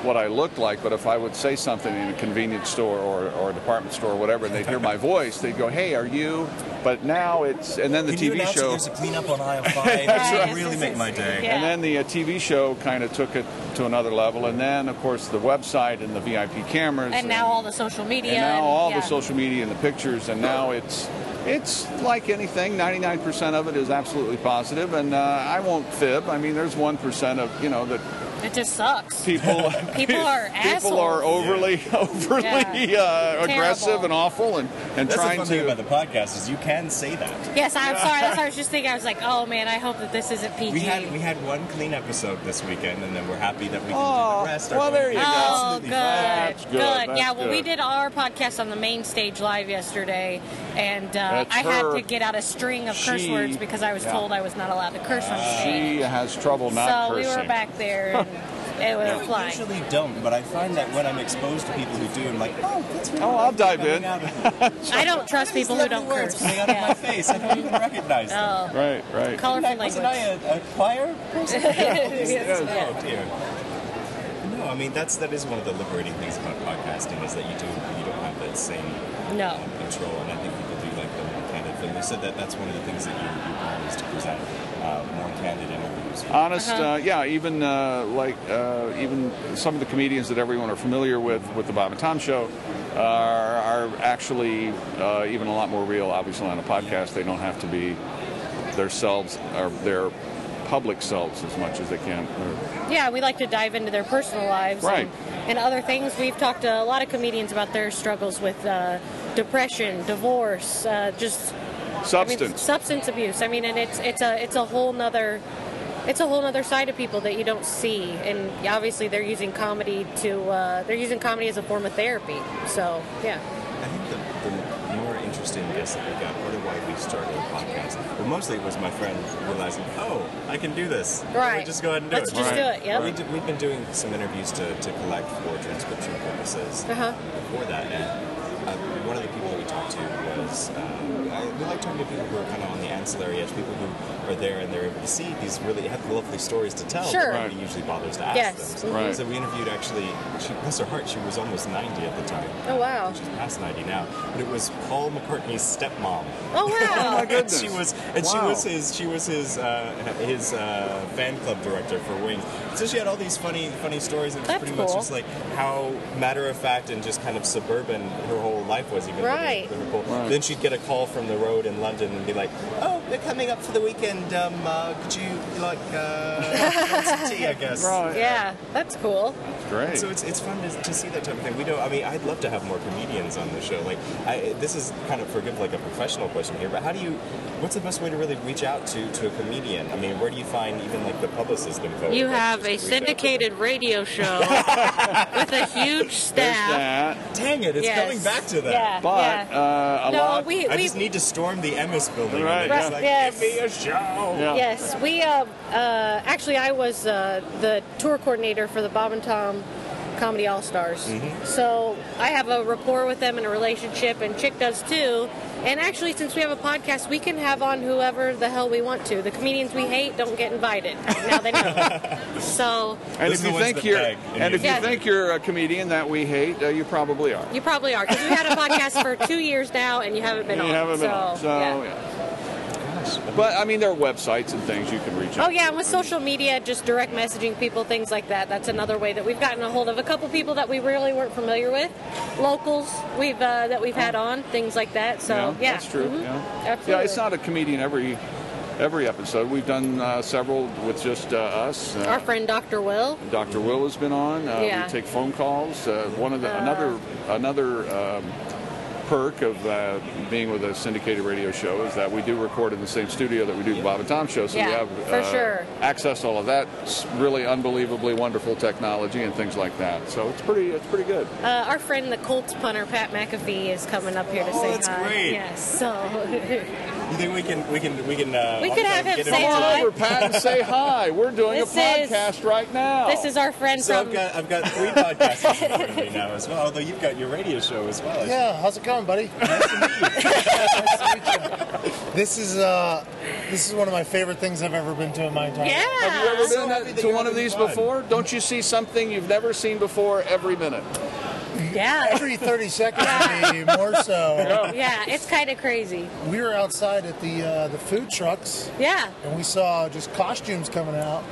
what 0.04 0.16
I 0.16 0.26
looked 0.26 0.58
like. 0.58 0.82
But 0.82 0.92
if 0.92 1.06
I 1.06 1.16
would 1.16 1.34
say 1.34 1.56
something 1.56 1.94
in 1.94 2.08
a 2.08 2.12
convenience 2.14 2.68
store 2.68 2.98
or, 2.98 3.30
or 3.30 3.50
a 3.50 3.52
department 3.52 3.94
store 3.94 4.12
or 4.12 4.16
whatever, 4.16 4.46
and 4.46 4.54
they'd 4.54 4.66
hear 4.66 4.80
my 4.80 4.96
voice, 4.96 5.40
they'd 5.40 5.56
go, 5.56 5.68
"Hey, 5.68 5.94
are 5.94 6.06
you?" 6.06 6.48
But 6.82 7.04
now 7.04 7.44
it's 7.44 7.78
and 7.78 7.94
then 7.94 8.06
the 8.06 8.16
Can 8.16 8.30
TV 8.30 8.32
announce 8.34 8.54
that 8.54 8.60
show. 8.60 8.70
there's 8.70 8.86
a 8.86 8.90
cleanup 8.90 9.30
on 9.30 9.40
aisle 9.40 9.62
five? 9.64 9.86
Right, 9.86 10.06
that 10.06 10.32
yes, 10.32 10.48
would 10.48 10.56
really 10.56 10.76
make 10.76 10.96
my 10.96 11.10
day. 11.10 11.40
Yeah. 11.44 11.54
And 11.54 11.62
then 11.62 11.80
the 11.80 11.98
uh, 11.98 12.04
TV 12.04 12.40
show 12.40 12.74
kind 12.76 13.04
of 13.04 13.12
took 13.12 13.36
it 13.36 13.46
to 13.76 13.86
another 13.86 14.10
level, 14.10 14.46
and 14.46 14.60
then 14.60 14.88
of 14.88 14.98
course 15.00 15.28
the 15.28 15.38
website 15.38 16.02
and 16.02 16.14
the 16.14 16.20
VIP 16.20 16.66
cameras, 16.68 17.12
and 17.14 17.28
now 17.28 17.46
all 17.46 17.62
the 17.62 17.72
social 17.72 18.04
media. 18.04 18.32
and 18.32 18.40
now 18.40 18.62
all 18.62 18.90
yeah. 18.90 19.00
the 19.00 19.06
social 19.06 19.36
media 19.36 19.62
and 19.62 19.70
the 19.70 19.76
pictures, 19.76 20.28
and 20.28 20.40
now 20.40 20.72
it's 20.72 21.08
it's 21.46 21.90
like 22.02 22.28
anything. 22.28 22.76
99% 22.76 23.54
of 23.54 23.66
it 23.68 23.76
is 23.76 23.90
absolutely 23.90 24.36
positive, 24.36 24.94
and 24.94 25.14
uh, 25.14 25.18
I 25.18 25.60
won't 25.60 25.86
fib. 25.86 26.28
I 26.28 26.38
mean, 26.38 26.54
there's 26.54 26.76
one 26.76 26.96
percent 26.96 27.40
of 27.40 27.62
you 27.62 27.70
know 27.70 27.84
that 27.86 28.00
It 28.42 28.52
just 28.54 28.74
sucks. 28.74 29.24
people 29.24 29.70
People 29.94 30.16
are 30.16 30.46
assholes. 30.52 30.82
people 30.84 31.00
are 31.00 31.22
assholes. 31.22 31.46
overly 31.46 31.80
overly 31.92 32.92
Yeah. 32.92 33.00
uh, 33.02 33.44
aggressive 33.44 34.04
and 34.04 34.12
awful 34.12 34.58
and 34.58 34.68
and 34.96 35.08
That's 35.08 35.14
the 35.16 35.22
trying 35.22 35.36
fun 35.38 35.46
thing 35.46 35.58
to. 35.66 35.72
about 35.72 35.76
the 35.76 35.90
podcast 35.94 36.36
is 36.36 36.48
you 36.50 36.56
can 36.56 36.90
say 36.90 37.14
that. 37.16 37.56
Yes, 37.56 37.76
I'm 37.76 37.96
sorry. 37.96 38.20
That's 38.20 38.36
what 38.36 38.42
I 38.42 38.46
was 38.52 38.56
just 38.56 38.70
thinking. 38.70 38.90
I 38.90 38.94
was 38.94 39.04
like, 39.04 39.18
oh 39.22 39.46
man, 39.46 39.68
I 39.68 39.78
hope 39.78 39.98
that 39.98 40.12
this 40.12 40.30
isn't 40.30 40.56
PG. 40.56 40.72
We 40.72 40.80
had 40.80 41.10
we 41.12 41.18
had 41.18 41.42
one 41.46 41.66
clean 41.68 41.94
episode 41.94 42.38
this 42.44 42.64
weekend, 42.64 43.02
and 43.02 43.14
then 43.14 43.26
we're 43.28 43.36
happy 43.36 43.68
that 43.68 43.80
we 43.82 43.88
can 43.92 43.96
Oh, 43.96 44.40
do 44.40 44.46
the 44.46 44.52
rest. 44.52 44.72
Our 44.72 44.78
well, 44.78 44.90
there 44.90 45.12
you 45.12 45.18
go. 45.18 45.24
Oh, 45.26 45.78
good. 45.80 45.90
That's 45.90 46.64
good, 46.66 46.80
that's 46.80 47.18
Yeah, 47.18 47.32
well, 47.32 47.48
we 47.48 47.62
did 47.62 47.80
our 47.80 48.10
podcast 48.10 48.58
on 48.60 48.70
the 48.70 48.76
main 48.76 49.04
stage 49.04 49.40
live 49.40 49.68
yesterday, 49.68 50.40
and 50.76 51.08
uh, 51.10 51.12
That's 51.12 51.54
I 51.56 51.60
had 51.60 51.92
to 51.92 52.02
get 52.02 52.22
out 52.22 52.34
a 52.34 52.42
string 52.42 52.88
of 52.88 52.96
curse 52.96 53.22
She- 53.22 53.32
words 53.32 53.56
because 53.56 53.82
I 53.82 53.92
was 53.92 54.04
yeah. 54.04 54.12
told 54.12 54.32
I 54.32 54.40
was 54.42 54.56
not 54.56 54.70
allowed 54.70 54.90
to 54.90 54.98
curse 55.00 55.28
on 55.28 55.38
stage. 55.38 55.96
She 55.98 56.00
has 56.02 56.34
trouble 56.36 56.70
not 56.70 57.08
so 57.08 57.14
cursing. 57.14 57.30
we 57.30 57.42
were 57.42 57.48
back 57.48 57.76
there, 57.78 58.26
and 58.82 59.08
it 59.08 59.14
was 59.14 59.22
I 59.22 59.24
flying. 59.26 59.48
usually 59.58 59.82
don't, 59.90 60.22
but 60.22 60.32
I 60.32 60.42
find 60.42 60.76
that 60.76 60.92
when 60.92 61.06
I'm 61.06 61.18
exposed 61.18 61.66
to 61.66 61.72
people 61.74 61.94
who 61.94 62.14
do, 62.20 62.28
I'm 62.28 62.38
like, 62.38 62.52
oh, 62.62 62.84
that's 62.92 63.10
really 63.10 63.22
Oh, 63.24 63.36
I'll 63.36 63.52
dive 63.52 63.80
in. 63.80 64.04
I 64.92 65.04
don't 65.04 65.26
trust 65.28 65.54
These 65.54 65.68
people 65.68 65.82
who 65.82 65.88
don't 65.88 66.06
words 66.06 66.34
curse. 66.34 66.42
coming 66.42 66.58
out 66.58 66.68
of 66.70 66.76
my 66.88 66.94
face. 66.94 67.28
I 67.30 67.38
don't 67.38 67.58
even 67.58 67.72
recognize 67.86 68.28
them. 68.30 68.38
Oh, 68.72 68.74
Right, 68.74 69.04
right. 69.14 69.38
colorful 69.38 69.76
Wasn't 69.76 70.04
language. 70.04 70.42
I 70.44 70.54
a, 70.54 70.56
a 70.56 70.60
choir 70.74 71.14
person? 71.32 71.62
Yes. 72.32 72.60
Oh 72.60 73.00
dear. 73.02 73.24
No, 74.58 74.68
I 74.68 74.74
mean 74.74 74.92
that's 74.92 75.16
that 75.16 75.32
is 75.32 75.44
one 75.46 75.58
of 75.58 75.64
the 75.64 75.72
liberating 75.72 76.12
things 76.14 76.36
about 76.38 76.56
podcasting 76.66 77.22
is 77.24 77.34
that 77.34 77.44
you 77.50 77.56
do 77.58 77.66
you 77.66 78.04
don't 78.06 78.18
have 78.22 78.38
that 78.40 78.56
same 78.56 78.84
No. 79.36 79.50
um, 79.56 79.70
control, 79.82 80.12
and 80.22 80.32
I 80.32 80.36
think 80.36 80.54
people 80.54 80.76
do 80.82 80.90
like 80.96 81.10
the 81.16 81.24
more 81.32 81.42
candid 81.50 81.74
thing. 81.78 81.94
You 81.96 82.02
said 82.02 82.20
that 82.22 82.36
that's 82.36 82.54
one 82.56 82.68
of 82.68 82.74
the 82.74 82.82
things 82.82 83.06
that 83.06 83.14
you 83.16 83.26
you 83.26 83.54
want 83.58 83.82
is 83.90 83.96
to 83.96 84.04
present 84.14 84.40
uh, 84.82 85.02
more 85.16 85.30
candid 85.42 85.70
interviews. 85.70 86.01
Honest, 86.30 86.70
Uh-huh. 86.70 86.82
uh, 86.92 86.96
yeah. 86.96 87.24
Even 87.24 87.62
uh, 87.62 88.04
like 88.06 88.36
uh, 88.48 88.92
even 88.98 89.30
some 89.56 89.74
of 89.74 89.80
the 89.80 89.86
comedians 89.86 90.28
that 90.28 90.38
everyone 90.38 90.70
are 90.70 90.76
familiar 90.76 91.18
with 91.20 91.42
with 91.54 91.66
the 91.66 91.72
Bob 91.72 91.90
and 91.92 92.00
Tom 92.00 92.18
Show 92.18 92.48
are, 92.96 93.56
are 93.56 93.90
actually 94.00 94.68
uh, 94.98 95.24
even 95.28 95.46
a 95.48 95.54
lot 95.54 95.68
more 95.70 95.84
real. 95.84 96.10
Obviously, 96.10 96.46
on 96.48 96.58
a 96.58 96.62
podcast, 96.62 97.14
they 97.14 97.22
don't 97.22 97.38
have 97.38 97.58
to 97.60 97.66
be 97.66 97.96
themselves 98.76 99.38
or 99.56 99.70
their 99.84 100.10
public 100.68 101.02
selves 101.02 101.44
as 101.44 101.56
much 101.58 101.80
as 101.80 101.90
they 101.90 101.98
can. 101.98 102.26
Yeah, 102.90 103.10
we 103.10 103.20
like 103.20 103.36
to 103.38 103.46
dive 103.46 103.74
into 103.74 103.90
their 103.90 104.04
personal 104.04 104.46
lives 104.48 104.82
Right. 104.82 105.06
and, 105.46 105.50
and 105.50 105.58
other 105.58 105.82
things. 105.82 106.16
We've 106.18 106.36
talked 106.38 106.62
to 106.62 106.82
a 106.82 106.84
lot 106.84 107.02
of 107.02 107.10
comedians 107.10 107.52
about 107.52 107.74
their 107.74 107.90
struggles 107.90 108.40
with 108.40 108.64
uh, 108.64 108.98
depression, 109.34 110.04
divorce, 110.06 110.86
uh, 110.86 111.12
just 111.18 111.52
I 111.52 111.56
mean, 111.94 112.04
Substance. 112.38 112.60
substance 112.60 113.08
abuse. 113.08 113.42
I 113.42 113.48
mean, 113.48 113.64
and 113.64 113.78
it's 113.78 113.98
it's 114.00 114.22
a 114.22 114.42
it's 114.42 114.56
a 114.56 114.64
whole 114.64 114.92
nother 114.92 115.40
it's 116.06 116.20
a 116.20 116.26
whole 116.26 116.42
nother 116.42 116.62
side 116.62 116.88
of 116.88 116.96
people 116.96 117.20
that 117.20 117.36
you 117.38 117.44
don't 117.44 117.64
see. 117.64 118.10
And 118.12 118.50
obviously, 118.66 119.08
they're 119.08 119.22
using 119.22 119.52
comedy 119.52 120.06
to 120.16 120.42
uh, 120.50 120.82
they're 120.84 120.96
using 120.96 121.18
comedy 121.18 121.48
as 121.48 121.56
a 121.56 121.62
form 121.62 121.84
of 121.86 121.92
therapy. 121.94 122.38
So 122.66 123.02
yeah, 123.22 123.38
I 123.82 123.86
think 123.86 124.08
the, 124.10 124.50
the 124.90 124.96
more 125.02 125.16
interesting 125.16 125.62
guests 125.72 125.96
that 125.96 126.04
we 126.06 126.12
got, 126.20 126.34
part 126.42 126.54
of 126.54 126.64
why 126.64 126.78
we 126.88 126.94
started 127.00 127.30
a 127.34 127.42
podcast, 127.54 127.96
well, 128.18 128.28
mostly 128.28 128.56
it 128.56 128.62
was 128.62 128.76
my 128.78 128.90
friend 128.90 129.16
realizing, 129.48 129.84
oh, 129.98 130.28
I 130.48 130.56
can 130.58 130.74
do 130.74 130.88
this. 130.88 131.24
Right. 131.34 131.58
We 131.58 131.64
just 131.64 131.82
go 131.82 131.90
ahead 131.90 132.02
and 132.02 132.10
do 132.10 132.16
Let's 132.18 132.30
it. 132.32 132.36
just 132.36 132.54
do 132.54 132.60
it, 132.60 132.84
yep. 132.84 133.02
We 133.02 133.12
did, 133.12 133.32
we've 133.32 133.46
been 133.46 133.58
doing 133.58 133.84
some 133.92 134.12
interviews 134.12 134.52
to, 134.52 134.74
to 134.74 134.92
collect 134.92 135.28
for 135.28 135.56
transcription 135.62 136.12
purposes 136.20 136.84
Uh-huh. 136.84 137.12
before 137.12 137.64
that, 137.66 137.90
and 137.90 138.04
uh, 138.68 138.76
one 139.08 139.16
of 139.16 139.22
the 139.22 139.28
people 139.30 139.48
that 139.50 139.58
we 139.58 139.64
talked 139.64 139.92
to 139.92 139.98
was, 140.38 140.70
uh, 140.70 140.80
I, 141.32 141.44
we 141.58 141.64
like 141.64 141.80
talking 141.80 141.98
to 141.98 142.04
people 142.06 142.26
who 142.26 142.38
are 142.38 142.48
kind 142.50 142.62
of 142.62 142.70
on 142.70 142.78
the 142.80 142.88
ancillary 142.88 143.40
edge, 143.40 143.48
people 143.56 143.74
who 143.74 143.88
are 144.28 144.34
there 144.34 144.60
and 144.60 144.72
they're 144.72 144.84
able 144.86 145.00
to 145.00 145.06
see 145.06 145.34
these 145.40 145.60
really 145.62 145.88
have 145.88 146.04
lovely 146.10 146.38
stories 146.38 146.74
to 146.74 146.84
tell. 146.86 147.04
Sure. 147.04 147.32
But 147.32 147.42
nobody 147.42 147.60
usually 147.60 147.82
bothers 147.82 148.16
to 148.18 148.24
ask 148.24 148.36
Yes. 148.36 148.56
them. 148.56 148.90
So, 148.90 148.94
Right. 148.96 149.14
so 149.14 149.24
we 149.24 149.36
interviewed 149.36 149.68
actually, 149.68 150.06
she, 150.40 150.52
bless 150.62 150.78
her 150.78 150.84
heart, 150.86 151.08
she 151.08 151.18
was 151.20 151.38
almost 151.38 151.68
90 151.68 152.02
at 152.02 152.16
the 152.16 152.28
time. 152.28 152.48
Oh, 152.68 152.76
wow. 152.76 153.12
She's 153.12 153.28
past 153.30 153.60
90 153.60 153.84
now. 153.84 154.06
But 154.32 154.40
it 154.40 154.48
was 154.48 154.70
Paul 154.88 155.10
McCartney's 155.10 155.62
stepmom. 155.62 156.24
oh 156.54 156.66
wow, 156.68 156.72
oh, 157.14 157.18
my 157.18 157.26
goodness. 157.26 157.60
And 157.62 157.70
she 157.70 157.76
was, 157.76 157.94
and 158.14 158.26
she 158.26 158.38
was 158.38 158.64
his, 158.64 158.94
she 158.94 159.06
was 159.06 159.26
his, 159.26 159.58
uh, 159.58 159.92
his 160.24 160.52
uh, 160.52 161.04
fan 161.14 161.36
club 161.40 161.62
director 161.62 161.98
for 162.00 162.14
Wings. 162.24 162.42
So 162.74 162.86
she 162.86 162.96
had 162.98 163.06
all 163.06 163.16
these 163.16 163.36
funny, 163.36 163.68
funny 163.82 164.00
stories. 164.00 164.34
And 164.34 164.44
it 164.44 164.48
was 164.48 164.48
That's 164.48 164.62
pretty 164.62 164.76
cool. 164.76 164.86
much 164.86 164.94
just 164.94 165.10
like 165.12 165.26
how 165.56 165.92
matter 166.18 166.48
of 166.48 166.56
fact 166.56 166.88
and 166.90 167.02
just 167.02 167.20
kind 167.22 167.36
of 167.36 167.44
suburban 167.44 168.00
her 168.28 168.40
whole 168.40 168.62
life 168.64 168.90
was. 168.92 169.08
Even 169.08 169.20
though 169.22 169.28
Right. 169.28 169.70
Liverpool. 169.70 170.02
Right. 170.08 170.28
Then 170.30 170.40
she'd 170.40 170.60
get 170.60 170.72
a 170.72 170.78
call 170.78 171.06
from 171.06 171.26
the 171.28 171.36
road 171.36 171.66
in 171.66 171.80
London 171.80 172.12
and 172.14 172.24
be 172.26 172.32
like, 172.32 172.50
"Oh, 172.80 173.01
they're 173.12 173.20
coming 173.20 173.50
up 173.50 173.60
for 173.60 173.72
the 173.72 173.80
weekend. 173.80 174.32
Um, 174.32 174.54
uh, 174.64 174.94
could 175.02 175.16
you 175.16 175.28
like 175.60 175.78
uh, 175.92 177.02
some 177.04 177.28
tea? 177.28 177.46
I 177.46 177.52
guess." 177.52 177.84
Right. 177.84 178.16
yeah, 178.16 178.54
that's 178.72 178.96
cool. 178.96 179.34
Great. 179.68 179.98
So 179.98 180.08
it's, 180.08 180.22
it's 180.22 180.40
fun 180.40 180.56
to, 180.62 180.70
to 180.70 180.94
see 180.94 181.08
that 181.10 181.22
type 181.22 181.34
of 181.34 181.42
thing. 181.42 181.56
We 181.58 181.64
don't. 181.64 181.78
I 181.78 181.90
mean, 181.90 182.04
I'd 182.04 182.24
love 182.24 182.40
to 182.40 182.48
have 182.48 182.64
more 182.64 182.78
comedians 182.78 183.36
on 183.36 183.52
the 183.52 183.60
show. 183.60 183.82
Like, 183.82 183.98
I, 184.26 184.54
this 184.60 184.74
is 184.74 184.94
kind 185.08 185.20
of 185.20 185.28
forgive 185.28 185.60
like 185.60 185.74
a 185.74 185.78
professional 185.78 186.30
question 186.30 186.56
here, 186.56 186.70
but 186.70 186.82
how 186.82 186.92
do 186.92 187.00
you? 187.00 187.20
What's 187.62 187.76
the 187.76 187.80
best 187.80 188.02
way 188.02 188.10
to 188.10 188.16
really 188.16 188.34
reach 188.44 188.64
out 188.64 188.88
to, 188.88 189.08
to 189.12 189.28
a 189.28 189.30
comedian? 189.40 189.88
I 189.92 189.96
mean, 189.96 190.18
where 190.18 190.28
do 190.32 190.36
you 190.36 190.42
find 190.44 190.82
even 190.82 191.04
like 191.04 191.20
the 191.20 191.28
publicist 191.28 191.80
info? 191.84 192.10
You 192.10 192.26
have 192.26 192.64
a 192.64 192.70
reach 192.70 192.80
out 192.80 192.80
to 192.80 192.86
syndicated 192.88 193.52
radio 193.52 194.02
show 194.02 194.40
with 195.36 195.52
a 195.52 195.66
huge 195.72 196.06
There's 196.08 196.12
staff. 196.12 196.70
that. 196.70 197.34
Dang 197.34 197.62
it! 197.62 197.76
It's 197.76 197.86
Yes. 197.86 198.02
coming 198.02 198.20
back 198.24 198.46
to 198.46 198.62
that. 198.62 198.72
Yeah, 198.72 199.00
But 199.00 199.48
yeah. 199.52 199.56
uh, 199.56 200.08
a 200.08 200.10
no, 200.10 200.18
lot. 200.18 200.44
we, 200.44 200.66
I 200.66 200.74
we 200.74 200.82
just 200.82 200.96
need 200.96 201.12
to 201.12 201.20
storm 201.20 201.60
the 201.60 201.70
Emmis 201.70 202.12
building. 202.16 202.42
Right, 202.42 202.62
and 202.62 202.70
then 202.72 202.78
just 202.80 202.90
yeah. 202.90 202.96
like, 202.96 203.04
Yes. 203.04 203.40
give 203.40 203.54
me 203.54 203.58
a 203.60 203.68
show. 203.70 203.90
Yeah. 204.40 204.54
Yes, 204.56 204.96
we 205.00 205.22
uh, 205.22 205.44
uh, 205.70 206.22
actually 206.24 206.56
I 206.56 206.72
was 206.72 207.06
uh, 207.06 207.42
the 207.60 207.80
tour 207.98 208.18
coordinator 208.18 208.66
for 208.66 208.82
the 208.82 208.88
Bob 208.88 209.12
and 209.12 209.22
Tom 209.22 209.62
Comedy 210.18 210.46
All 210.46 210.62
Stars. 210.62 211.06
Mm-hmm. 211.08 211.44
So 211.44 211.96
I 212.18 212.28
have 212.28 212.48
a 212.48 212.62
rapport 212.64 213.06
with 213.06 213.20
them 213.20 213.38
and 213.38 213.46
a 213.46 213.50
relationship, 213.50 214.20
and 214.20 214.36
Chick 214.38 214.58
does 214.58 214.82
too. 214.84 215.28
And 215.64 215.78
actually, 215.78 216.12
since 216.14 216.34
we 216.34 216.42
have 216.42 216.50
a 216.50 216.56
podcast, 216.56 217.08
we 217.08 217.18
can 217.20 217.38
have 217.38 217.62
on 217.62 217.82
whoever 217.82 218.34
the 218.34 218.48
hell 218.48 218.68
we 218.68 218.82
want 218.82 219.04
to. 219.06 219.22
The 219.22 219.30
comedians 219.30 219.72
we 219.72 219.86
hate 219.86 220.16
don't 220.16 220.36
get 220.36 220.52
invited. 220.52 220.96
Now 221.28 221.38
they 221.38 221.52
know. 221.52 222.18
so 222.40 222.98
And 223.20 223.32
if 223.32 223.44
you 223.44 223.52
think 223.52 223.84
you're, 223.84 223.98
and 223.98 224.18
and 224.42 224.54
if 224.54 224.62
you 224.62 224.68
Yeah. 224.70 224.80
think 224.80 225.04
you're 225.04 225.30
a 225.32 225.38
comedian 225.40 225.88
that 225.90 226.08
we 226.10 226.24
hate, 226.26 226.60
uh, 226.62 226.68
you 226.68 226.82
probably 226.84 227.32
are. 227.32 227.46
you 227.54 227.60
probably 227.60 227.94
are 227.94 228.04
because 228.06 228.22
we 228.28 228.34
had 228.34 228.46
a 228.46 228.56
podcast 228.56 229.00
for 229.02 229.14
two 229.26 229.38
years 229.38 229.72
now, 229.72 230.00
and 230.00 230.16
you 230.16 230.22
haven't 230.22 230.48
been 230.48 230.58
You 230.58 230.64
on. 230.64 230.70
haven't 230.70 231.00
been 231.00 231.08
so, 231.10 231.14
on. 231.14 231.36
So, 231.38 231.46
yeah. 231.48 231.82
yeah. 231.84 232.31
But 233.36 233.56
I 233.56 233.64
mean, 233.64 233.80
there 233.80 233.90
are 233.90 233.96
websites 233.96 234.52
and 234.52 234.62
things 234.64 234.92
you 234.92 234.98
can 235.00 235.16
reach 235.18 235.38
out. 235.38 235.46
Oh 235.48 235.50
yeah, 235.50 235.68
and 235.68 235.76
with 235.76 235.86
to. 235.90 235.96
I 235.96 235.98
mean, 236.00 236.04
social 236.04 236.20
media, 236.20 236.60
just 236.60 236.84
direct 236.84 237.12
messaging 237.12 237.58
people, 237.58 237.84
things 237.84 238.10
like 238.10 238.28
that. 238.28 238.48
That's 238.48 238.68
another 238.68 238.98
way 238.98 239.12
that 239.12 239.24
we've 239.24 239.40
gotten 239.40 239.62
a 239.62 239.70
hold 239.70 239.88
of 239.88 239.98
a 239.98 240.02
couple 240.02 240.28
people 240.28 240.54
that 240.54 240.68
we 240.68 240.80
really 240.80 241.12
weren't 241.12 241.32
familiar 241.32 241.70
with, 241.70 241.90
locals 242.38 242.88
we've 243.18 243.36
uh, 243.36 243.68
that 243.68 243.80
we've 243.80 243.94
had 243.94 244.14
on, 244.14 244.42
things 244.44 244.76
like 244.76 244.92
that. 244.94 245.20
So 245.22 245.56
yeah, 245.60 245.72
that's 245.72 245.90
true. 245.90 246.08
Mhm. 246.08 246.22
Yeah. 246.22 246.62
Absolutely. 246.66 246.92
yeah, 246.92 247.00
it's 247.00 247.16
not 247.16 247.32
a 247.32 247.38
comedian 247.38 247.80
every 247.80 248.18
every 248.78 249.06
episode. 249.06 249.50
We've 249.50 249.66
done 249.66 250.00
uh, 250.00 250.22
several 250.22 250.64
with 250.86 251.02
just 251.02 251.32
uh, 251.32 251.38
us. 251.38 251.94
Uh, 251.94 252.04
Our 252.06 252.20
friend 252.20 252.46
Dr. 252.48 252.80
Will. 252.80 253.18
Dr. 253.30 253.60
Will 253.60 253.84
has 253.84 253.96
been 253.96 254.12
on. 254.12 254.48
Uh, 254.48 254.60
Yeah. 254.62 254.86
We 254.86 254.90
take 254.90 255.04
phone 255.06 255.32
calls. 255.32 255.86
Uh, 255.86 256.10
one 256.16 256.32
of 256.32 256.40
the 256.40 256.52
Uh. 256.52 256.58
another 256.62 256.98
another 257.28 257.90
um, 257.94 258.24
perk 259.12 259.42
of 259.42 259.66
uh, 259.66 260.00
being 260.30 260.50
with 260.50 260.64
a 260.64 260.74
syndicated 260.74 261.22
radio 261.22 261.52
show 261.52 261.82
is 261.82 261.94
that 261.94 262.10
we 262.10 262.22
do 262.22 262.34
record 262.40 262.72
in 262.72 262.80
the 262.80 262.86
same 262.86 263.10
studio 263.10 263.44
that 263.44 263.54
we 263.54 263.62
do 263.62 263.74
the 263.74 263.82
Bob 263.82 264.00
and 264.00 264.08
Tom 264.08 264.26
show. 264.26 264.46
So 264.46 264.56
we 264.56 264.62
have 264.62 264.88
for 265.06 265.16
uh, 265.16 265.30
sure. 265.30 265.66
access 265.82 266.22
to 266.22 266.28
all 266.28 266.38
of 266.38 266.46
that 266.46 266.66
really 267.16 267.44
unbelievably 267.44 268.14
wonderful 268.14 268.56
technology 268.56 269.22
and 269.22 269.34
things 269.34 269.54
like 269.54 269.76
that. 269.76 270.08
So 270.08 270.30
it's 270.30 270.40
pretty 270.40 270.70
it's 270.70 270.86
pretty 270.86 271.04
good. 271.04 271.26
Uh, 271.42 271.66
our 271.68 271.78
friend, 271.78 272.10
the 272.10 272.16
Colts 272.16 272.54
punter 272.54 272.86
Pat 272.86 273.10
McAfee, 273.10 273.66
is 273.66 273.84
coming 273.84 274.16
up 274.16 274.30
here 274.30 274.44
to 274.44 274.50
Oh, 274.50 274.62
say 274.62 274.70
that's 274.70 274.86
hi. 274.86 275.02
great. 275.02 275.32
Yes, 275.32 275.78
so 275.78 275.92
You 277.12 277.18
think 277.18 277.34
we 277.34 277.42
can 277.42 277.70
we 277.72 277.78
can 277.80 278.06
we 278.06 278.16
can 278.16 278.34
uh, 278.34 278.58
We 278.62 278.70
could 278.70 278.86
have 278.86 279.04
him 279.04 279.16
get 279.16 279.26
say 279.26 279.44
into- 279.44 279.52
Come 279.52 279.62
hi. 279.62 279.80
over, 279.82 279.92
Pat, 279.92 280.22
and 280.22 280.34
say 280.34 280.62
hi. 280.62 281.10
We're 281.10 281.30
doing 281.30 281.60
This 281.60 281.76
a 281.76 282.02
is- 282.02 282.10
podcast 282.10 282.42
right 282.44 282.72
now. 282.72 283.08
this 283.08 283.24
is 283.26 283.36
our 283.36 283.52
friend 283.52 283.82
So 283.82 283.98
from. 283.98 284.08
I've 284.08 284.12
got 284.14 284.34
I've 284.34 284.48
got 284.48 284.68
three 284.72 284.88
podcasts 284.88 285.62
in 285.62 285.68
front 285.68 285.90
of 285.90 285.96
me 285.96 286.10
now 286.10 286.28
as 286.28 286.48
well. 286.48 286.64
Although 286.64 286.80
you've 286.80 287.00
got 287.02 287.18
your 287.18 287.28
radio 287.28 287.60
show 287.60 287.86
as 287.86 288.00
well. 288.02 288.26
Yeah, 288.26 288.60
how's 288.60 288.76
it 288.78 288.82
going, 288.82 289.04
buddy? 289.04 289.30
Nice 289.40 289.68
to 289.68 289.80
meet 289.80 289.90
you. 289.90 290.00
nice 290.00 290.98
to 290.98 291.14
meet 291.14 291.84
you. 291.84 292.12
This 292.14 292.38
is 292.38 292.56
uh, 292.56 293.04
this 293.50 293.68
is 293.68 293.74
one 293.74 293.88
of 293.88 293.92
my 293.92 294.04
favorite 294.04 294.38
things 294.38 294.62
I've 294.62 294.72
ever 294.74 294.94
been 294.94 295.12
to 295.14 295.26
in 295.26 295.34
my 295.34 295.48
entire 295.48 295.66
life. 295.66 295.70
yeah. 295.70 296.08
Have 296.08 296.22
you 296.24 296.30
ever 296.30 296.48
been 296.48 296.68
happy 296.68 296.90
at- 296.90 296.96
that 296.96 297.02
to 297.02 297.12
one 297.12 297.26
of 297.26 297.34
these 297.34 297.52
fun. 297.54 297.66
before? 297.68 298.02
Don't 298.08 298.32
you 298.32 298.40
see 298.40 298.62
something 298.62 299.12
you've 299.12 299.28
never 299.28 299.52
seen 299.52 299.76
before 299.78 300.22
every 300.22 300.56
minute? 300.56 300.82
Yeah. 301.72 302.06
Every 302.10 302.36
30 302.36 302.68
seconds, 302.68 303.06
maybe 303.52 303.64
more 303.76 303.94
so. 304.02 304.70
Yeah, 304.74 305.04
it's 305.06 305.26
kind 305.26 305.50
of 305.50 305.58
crazy. 305.58 306.08
We 306.28 306.40
were 306.40 306.54
outside 306.54 307.04
at 307.04 307.20
the 307.20 307.42
uh, 307.46 307.68
the 307.68 307.78
food 307.78 308.10
trucks, 308.10 308.70
Yeah. 308.78 309.10
and 309.24 309.36
we 309.36 309.42
saw 309.42 309.88
just 309.88 310.12
costumes 310.14 310.68
coming 310.68 310.94
out. 310.96 311.24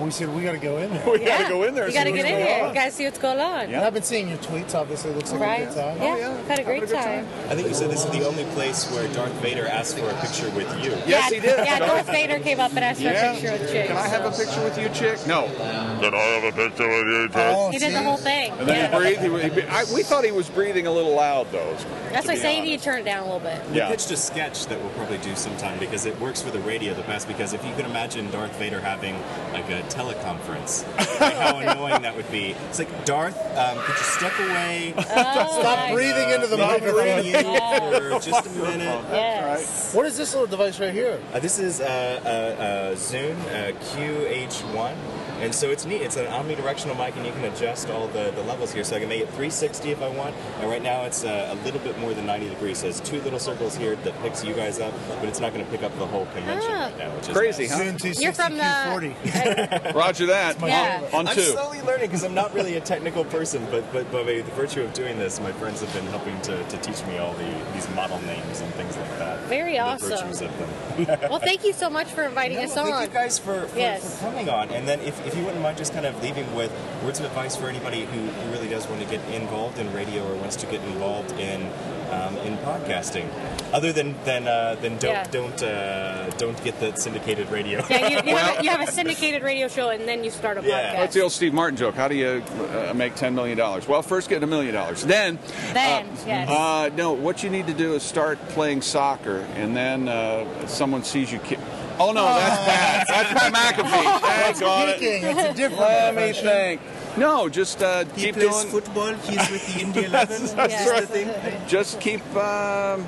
We 0.00 0.10
said 0.10 0.34
we 0.34 0.42
got 0.42 0.52
to 0.52 0.58
go 0.58 0.78
in 0.78 0.90
there. 0.90 1.08
We 1.10 1.18
gotta 1.24 1.48
go 1.48 1.62
in 1.64 1.74
there. 1.74 1.86
You 1.88 1.94
got 1.94 2.04
to 2.04 2.12
get 2.12 2.24
in 2.24 2.32
going 2.32 2.46
here. 2.46 2.66
You 2.68 2.74
got 2.74 2.84
to 2.86 2.90
see 2.92 3.04
what's 3.04 3.18
going 3.18 3.38
on. 3.40 3.60
And 3.66 3.76
I've 3.76 3.94
been 3.94 4.02
seeing 4.02 4.28
your 4.28 4.38
tweets. 4.38 4.74
Obviously, 4.74 5.10
it 5.10 5.16
looks 5.16 5.30
like 5.32 5.40
Right? 5.40 5.62
a 5.62 5.66
good 5.66 5.74
time. 5.74 5.98
Yeah, 5.98 6.16
yeah. 6.16 6.42
had 6.46 6.58
a 6.58 6.64
great 6.64 6.82
Having 6.88 6.96
a 6.98 7.02
good 7.02 7.26
time. 7.26 7.50
I 7.50 7.54
think 7.54 7.68
you 7.68 7.74
said 7.74 7.90
this 7.90 8.04
is 8.04 8.10
the 8.10 8.26
only 8.26 8.44
place 8.56 8.90
where 8.92 9.06
Darth 9.12 9.32
Vader 9.34 9.66
asked 9.66 9.98
for 9.98 10.08
a 10.08 10.14
picture 10.20 10.50
with 10.50 10.68
you. 10.84 10.90
Yes, 11.06 11.08
yeah, 11.08 11.28
he 11.30 11.40
did. 11.40 11.64
Yeah, 11.64 11.78
Darth- 11.78 11.90
Darth 11.92 12.06
Vader 12.06 12.38
came 12.40 12.60
up 12.60 12.70
and 12.70 12.80
asked 12.80 13.00
for 13.00 13.06
Yeah. 13.06 13.30
a 13.32 13.34
picture 13.34 13.52
with 13.52 13.70
Chick. 13.72 13.86
Can 13.88 13.96
I 13.96 14.06
have 14.08 14.24
a 14.24 14.30
picture 14.36 14.62
with 14.64 14.78
you, 14.78 14.88
chick? 14.90 15.26
No. 15.26 15.46
Can 15.46 16.14
I 16.14 16.18
have 16.18 16.44
a 16.44 16.52
picture 16.56 16.88
with 16.88 17.06
you, 17.06 17.28
Oh, 17.34 17.70
He 17.70 17.78
did 17.78 17.92
the 17.94 18.02
whole 18.02 18.16
thing. 18.16 18.52
And 18.58 18.68
then 18.68 18.76
Yeah. 18.76 18.90
he 18.90 18.96
breathed. 19.16 19.22
He, 19.22 19.42
he, 19.42 19.47
I, 19.50 19.84
we 19.94 20.02
thought 20.02 20.24
he 20.24 20.32
was 20.32 20.48
breathing 20.48 20.86
a 20.86 20.92
little 20.92 21.14
loud, 21.14 21.50
though. 21.52 21.76
That's 22.10 22.26
why 22.26 22.32
I 22.32 22.36
be 22.36 22.40
say 22.40 22.52
you 22.52 22.58
honest. 22.58 22.70
need 22.70 22.78
to 22.78 22.84
turn 22.84 22.98
it 23.00 23.04
down 23.04 23.20
a 23.20 23.24
little 23.24 23.40
bit. 23.40 23.68
We 23.70 23.76
Yeah. 23.78 23.88
pitched 23.88 24.10
a 24.10 24.16
sketch 24.16 24.66
that 24.66 24.80
we'll 24.80 24.90
probably 24.90 25.18
do 25.18 25.34
sometime 25.36 25.78
because 25.78 26.06
it 26.06 26.18
works 26.20 26.40
for 26.42 26.50
the 26.50 26.60
radio 26.60 26.94
the 26.94 27.02
best. 27.02 27.28
Because 27.28 27.52
if 27.52 27.64
you 27.64 27.72
could 27.74 27.84
imagine 27.86 28.30
Darth 28.30 28.54
Vader 28.56 28.80
having 28.80 29.14
like 29.52 29.68
a 29.70 29.82
teleconference, 29.88 30.84
like 31.20 31.34
how 31.34 31.58
annoying 31.58 32.02
that 32.02 32.16
would 32.16 32.30
be. 32.30 32.54
It's 32.68 32.78
like 32.78 33.04
Darth, 33.04 33.36
um, 33.56 33.78
could 33.78 33.96
you 33.96 34.02
step 34.04 34.32
away? 34.38 34.94
Stop 35.00 35.92
breathing 35.92 36.30
into 36.30 36.46
the 36.46 36.56
Maybe 36.56 36.92
microphone. 36.92 37.24
you 37.26 38.18
for 38.18 38.26
just 38.26 38.46
a 38.46 38.50
minute. 38.50 39.04
Yes. 39.38 39.94
What 39.94 40.06
is 40.06 40.16
this 40.16 40.32
little 40.34 40.46
device 40.46 40.78
right 40.80 40.92
here? 40.92 41.18
Uh, 41.32 41.38
this 41.40 41.58
is 41.58 41.80
uh, 41.80 42.20
uh, 42.24 42.62
uh, 42.62 42.96
Zoom 42.96 43.36
uh, 43.48 43.72
QH1, 43.94 44.94
and 45.40 45.54
so 45.54 45.70
it's 45.70 45.84
neat. 45.84 46.02
It's 46.02 46.16
an 46.16 46.26
omnidirectional 46.26 46.96
mic, 46.98 47.16
and 47.16 47.24
you 47.26 47.32
can 47.32 47.44
adjust 47.44 47.90
all 47.90 48.08
the, 48.08 48.32
the 48.34 48.42
levels 48.42 48.72
here. 48.72 48.84
So 48.84 48.96
I 48.96 49.00
can 49.00 49.08
make 49.08 49.20
it 49.22 49.28
360 49.28 49.90
if 49.90 50.02
I 50.02 50.08
want, 50.08 50.34
and 50.60 50.70
right 50.70 50.82
now 50.82 51.04
it's 51.04 51.24
uh, 51.24 51.48
a 51.58 51.64
little 51.64 51.80
bit 51.80 51.98
more 51.98 52.12
than 52.14 52.26
90 52.26 52.48
degrees. 52.48 52.78
So 52.78 52.84
there's 52.84 53.00
two 53.00 53.20
little 53.22 53.38
circles 53.38 53.76
here 53.76 53.96
that 53.96 54.20
picks 54.22 54.44
you 54.44 54.54
guys 54.54 54.80
up, 54.80 54.92
but 55.20 55.24
it's 55.28 55.40
not 55.40 55.52
going 55.52 55.64
to 55.64 55.70
pick 55.70 55.82
up 55.82 55.96
the 55.98 56.06
whole 56.06 56.26
convention 56.26 56.70
Ah. 56.72 56.84
right 56.86 56.98
now, 56.98 57.14
which 57.14 57.28
is 57.28 57.36
Crazy, 57.36 57.68
nice. 57.68 58.02
huh? 58.02 58.20
You're 58.20 58.32
from 58.32 58.56
the. 58.56 58.62
Q40. 58.62 59.94
Roger 59.94 60.26
that. 60.26 60.60
Yeah. 60.60 61.02
On, 61.12 61.20
on 61.20 61.28
I'm 61.28 61.38
slowly 61.38 61.80
learning 61.82 62.06
because 62.08 62.24
I'm 62.24 62.34
not 62.34 62.52
really 62.54 62.76
a 62.76 62.80
technical 62.80 63.24
person, 63.24 63.66
but 63.70 63.90
but 63.92 64.10
by 64.12 64.22
the 64.22 64.42
virtue 64.56 64.82
of 64.82 64.92
doing 64.92 65.18
this, 65.18 65.40
my 65.40 65.52
friends 65.52 65.80
have 65.80 65.92
been 65.92 66.06
helping 66.06 66.40
to, 66.42 66.62
to 66.68 66.76
teach 66.78 67.04
me 67.06 67.18
all 67.18 67.32
the 67.34 67.54
these 67.74 67.88
model 67.94 68.20
names 68.22 68.60
and 68.60 68.72
things 68.74 68.96
like 68.96 69.18
that. 69.18 69.38
Very 69.48 69.78
awesome. 69.78 70.10
virtues 70.10 70.42
of 70.42 70.50
them. 70.58 71.18
Well, 71.30 71.38
thank 71.38 71.64
you 71.64 71.72
so 71.72 71.88
much 71.88 72.08
for 72.08 72.22
inviting 72.24 72.58
us 72.58 72.74
Thank 72.74 72.86
on. 72.92 72.98
Thank 73.00 73.12
you 73.12 73.18
guys 73.18 73.38
for, 73.38 73.66
for, 73.66 73.78
Yes. 73.78 74.18
for 74.18 74.26
coming 74.26 74.48
on. 74.48 74.68
And 74.70 74.86
then 74.86 75.00
if, 75.00 75.24
if 75.28 75.36
you 75.36 75.44
wouldn't 75.44 75.62
mind 75.62 75.76
just 75.78 75.92
kind 75.92 76.06
of 76.06 76.20
leaving 76.22 76.52
with 76.54 76.72
words 77.04 77.20
of 77.20 77.26
advice 77.26 77.54
for 77.54 77.68
anybody 77.68 78.04
who, 78.06 78.18
who 78.26 78.50
really 78.52 78.68
does 78.68 78.86
want 78.88 79.00
to 79.02 79.06
get 79.08 79.20
involved 79.32 79.78
in 79.78 79.92
radio 79.92 80.26
or 80.26 80.34
wants 80.36 80.56
to 80.56 80.66
get 80.66 80.82
involved 80.84 81.30
in 81.32 81.62
um, 82.10 82.34
in 82.38 82.56
podcasting. 82.58 83.28
Other 83.74 83.92
than 83.92 84.14
than 84.24 84.48
uh, 84.48 84.76
than 84.80 84.96
don't 84.96 85.12
Yeah. 85.12 85.24
don't 85.30 85.62
uh, 85.62 86.30
don't 86.38 86.64
get 86.64 86.80
the 86.80 86.96
syndicated 86.96 87.50
radio. 87.50 87.84
Yeah, 87.90 88.08
you, 88.08 88.30
you, 88.30 88.36
have 88.36 88.58
a, 88.60 88.62
you 88.64 88.70
have 88.70 88.80
a 88.88 88.90
syndicated 88.90 89.42
radio 89.42 89.68
show 89.68 89.90
and 89.90 90.08
then 90.08 90.24
you 90.24 90.30
start 90.30 90.56
a 90.56 90.62
Yeah. 90.62 90.70
podcast. 90.94 90.96
That's 90.96 91.14
the 91.14 91.20
old 91.20 91.32
Steve 91.32 91.52
Martin 91.52 91.76
joke. 91.76 91.94
How 91.94 92.08
do 92.08 92.14
you 92.14 92.42
uh, 92.88 92.94
make 92.96 93.14
$10 93.14 93.34
million? 93.34 93.58
Well, 93.58 94.00
first 94.02 94.30
get 94.30 94.42
a 94.42 94.46
million 94.46 94.72
dollars. 94.74 95.04
Then, 95.04 95.38
Then, 95.74 96.06
yes. 96.26 96.48
uh, 96.48 96.88
no, 96.96 97.12
what 97.12 97.42
you 97.42 97.50
need 97.50 97.66
to 97.66 97.74
do 97.74 97.92
is 97.94 98.02
start 98.02 98.38
playing 98.48 98.80
soccer, 98.82 99.40
and 99.56 99.76
then 99.76 100.08
uh, 100.08 100.66
someone 100.66 101.02
sees 101.04 101.30
you. 101.30 101.38
Ki- 101.40 101.58
oh, 102.00 102.12
no, 102.12 102.24
that's 102.24 102.66
bad. 102.66 103.06
That's 103.08 103.40
Pat 103.40 103.52
McAfee. 103.52 104.20
Dang 104.20 104.62
on 104.68 104.88
it. 104.88 104.96
Speaking, 104.96 105.24
it's 105.24 105.40
a 105.42 105.54
different 105.54 105.80
Let 105.80 106.14
me 106.14 106.32
think. 106.32 106.80
No, 107.16 107.48
just 107.48 107.82
uh, 107.82 108.04
He 108.14 108.26
keep 108.26 108.34
plays 108.36 108.50
doing. 108.50 108.68
football. 108.68 109.14
He's 109.14 109.50
with 109.50 109.74
the 109.74 109.80
India 109.82 110.06
11. 110.08 110.46
That's 110.56 110.72
Yeah. 110.72 110.88
right. 110.90 111.68
Just 111.68 112.00
keep, 112.00 112.20
um, 112.36 113.04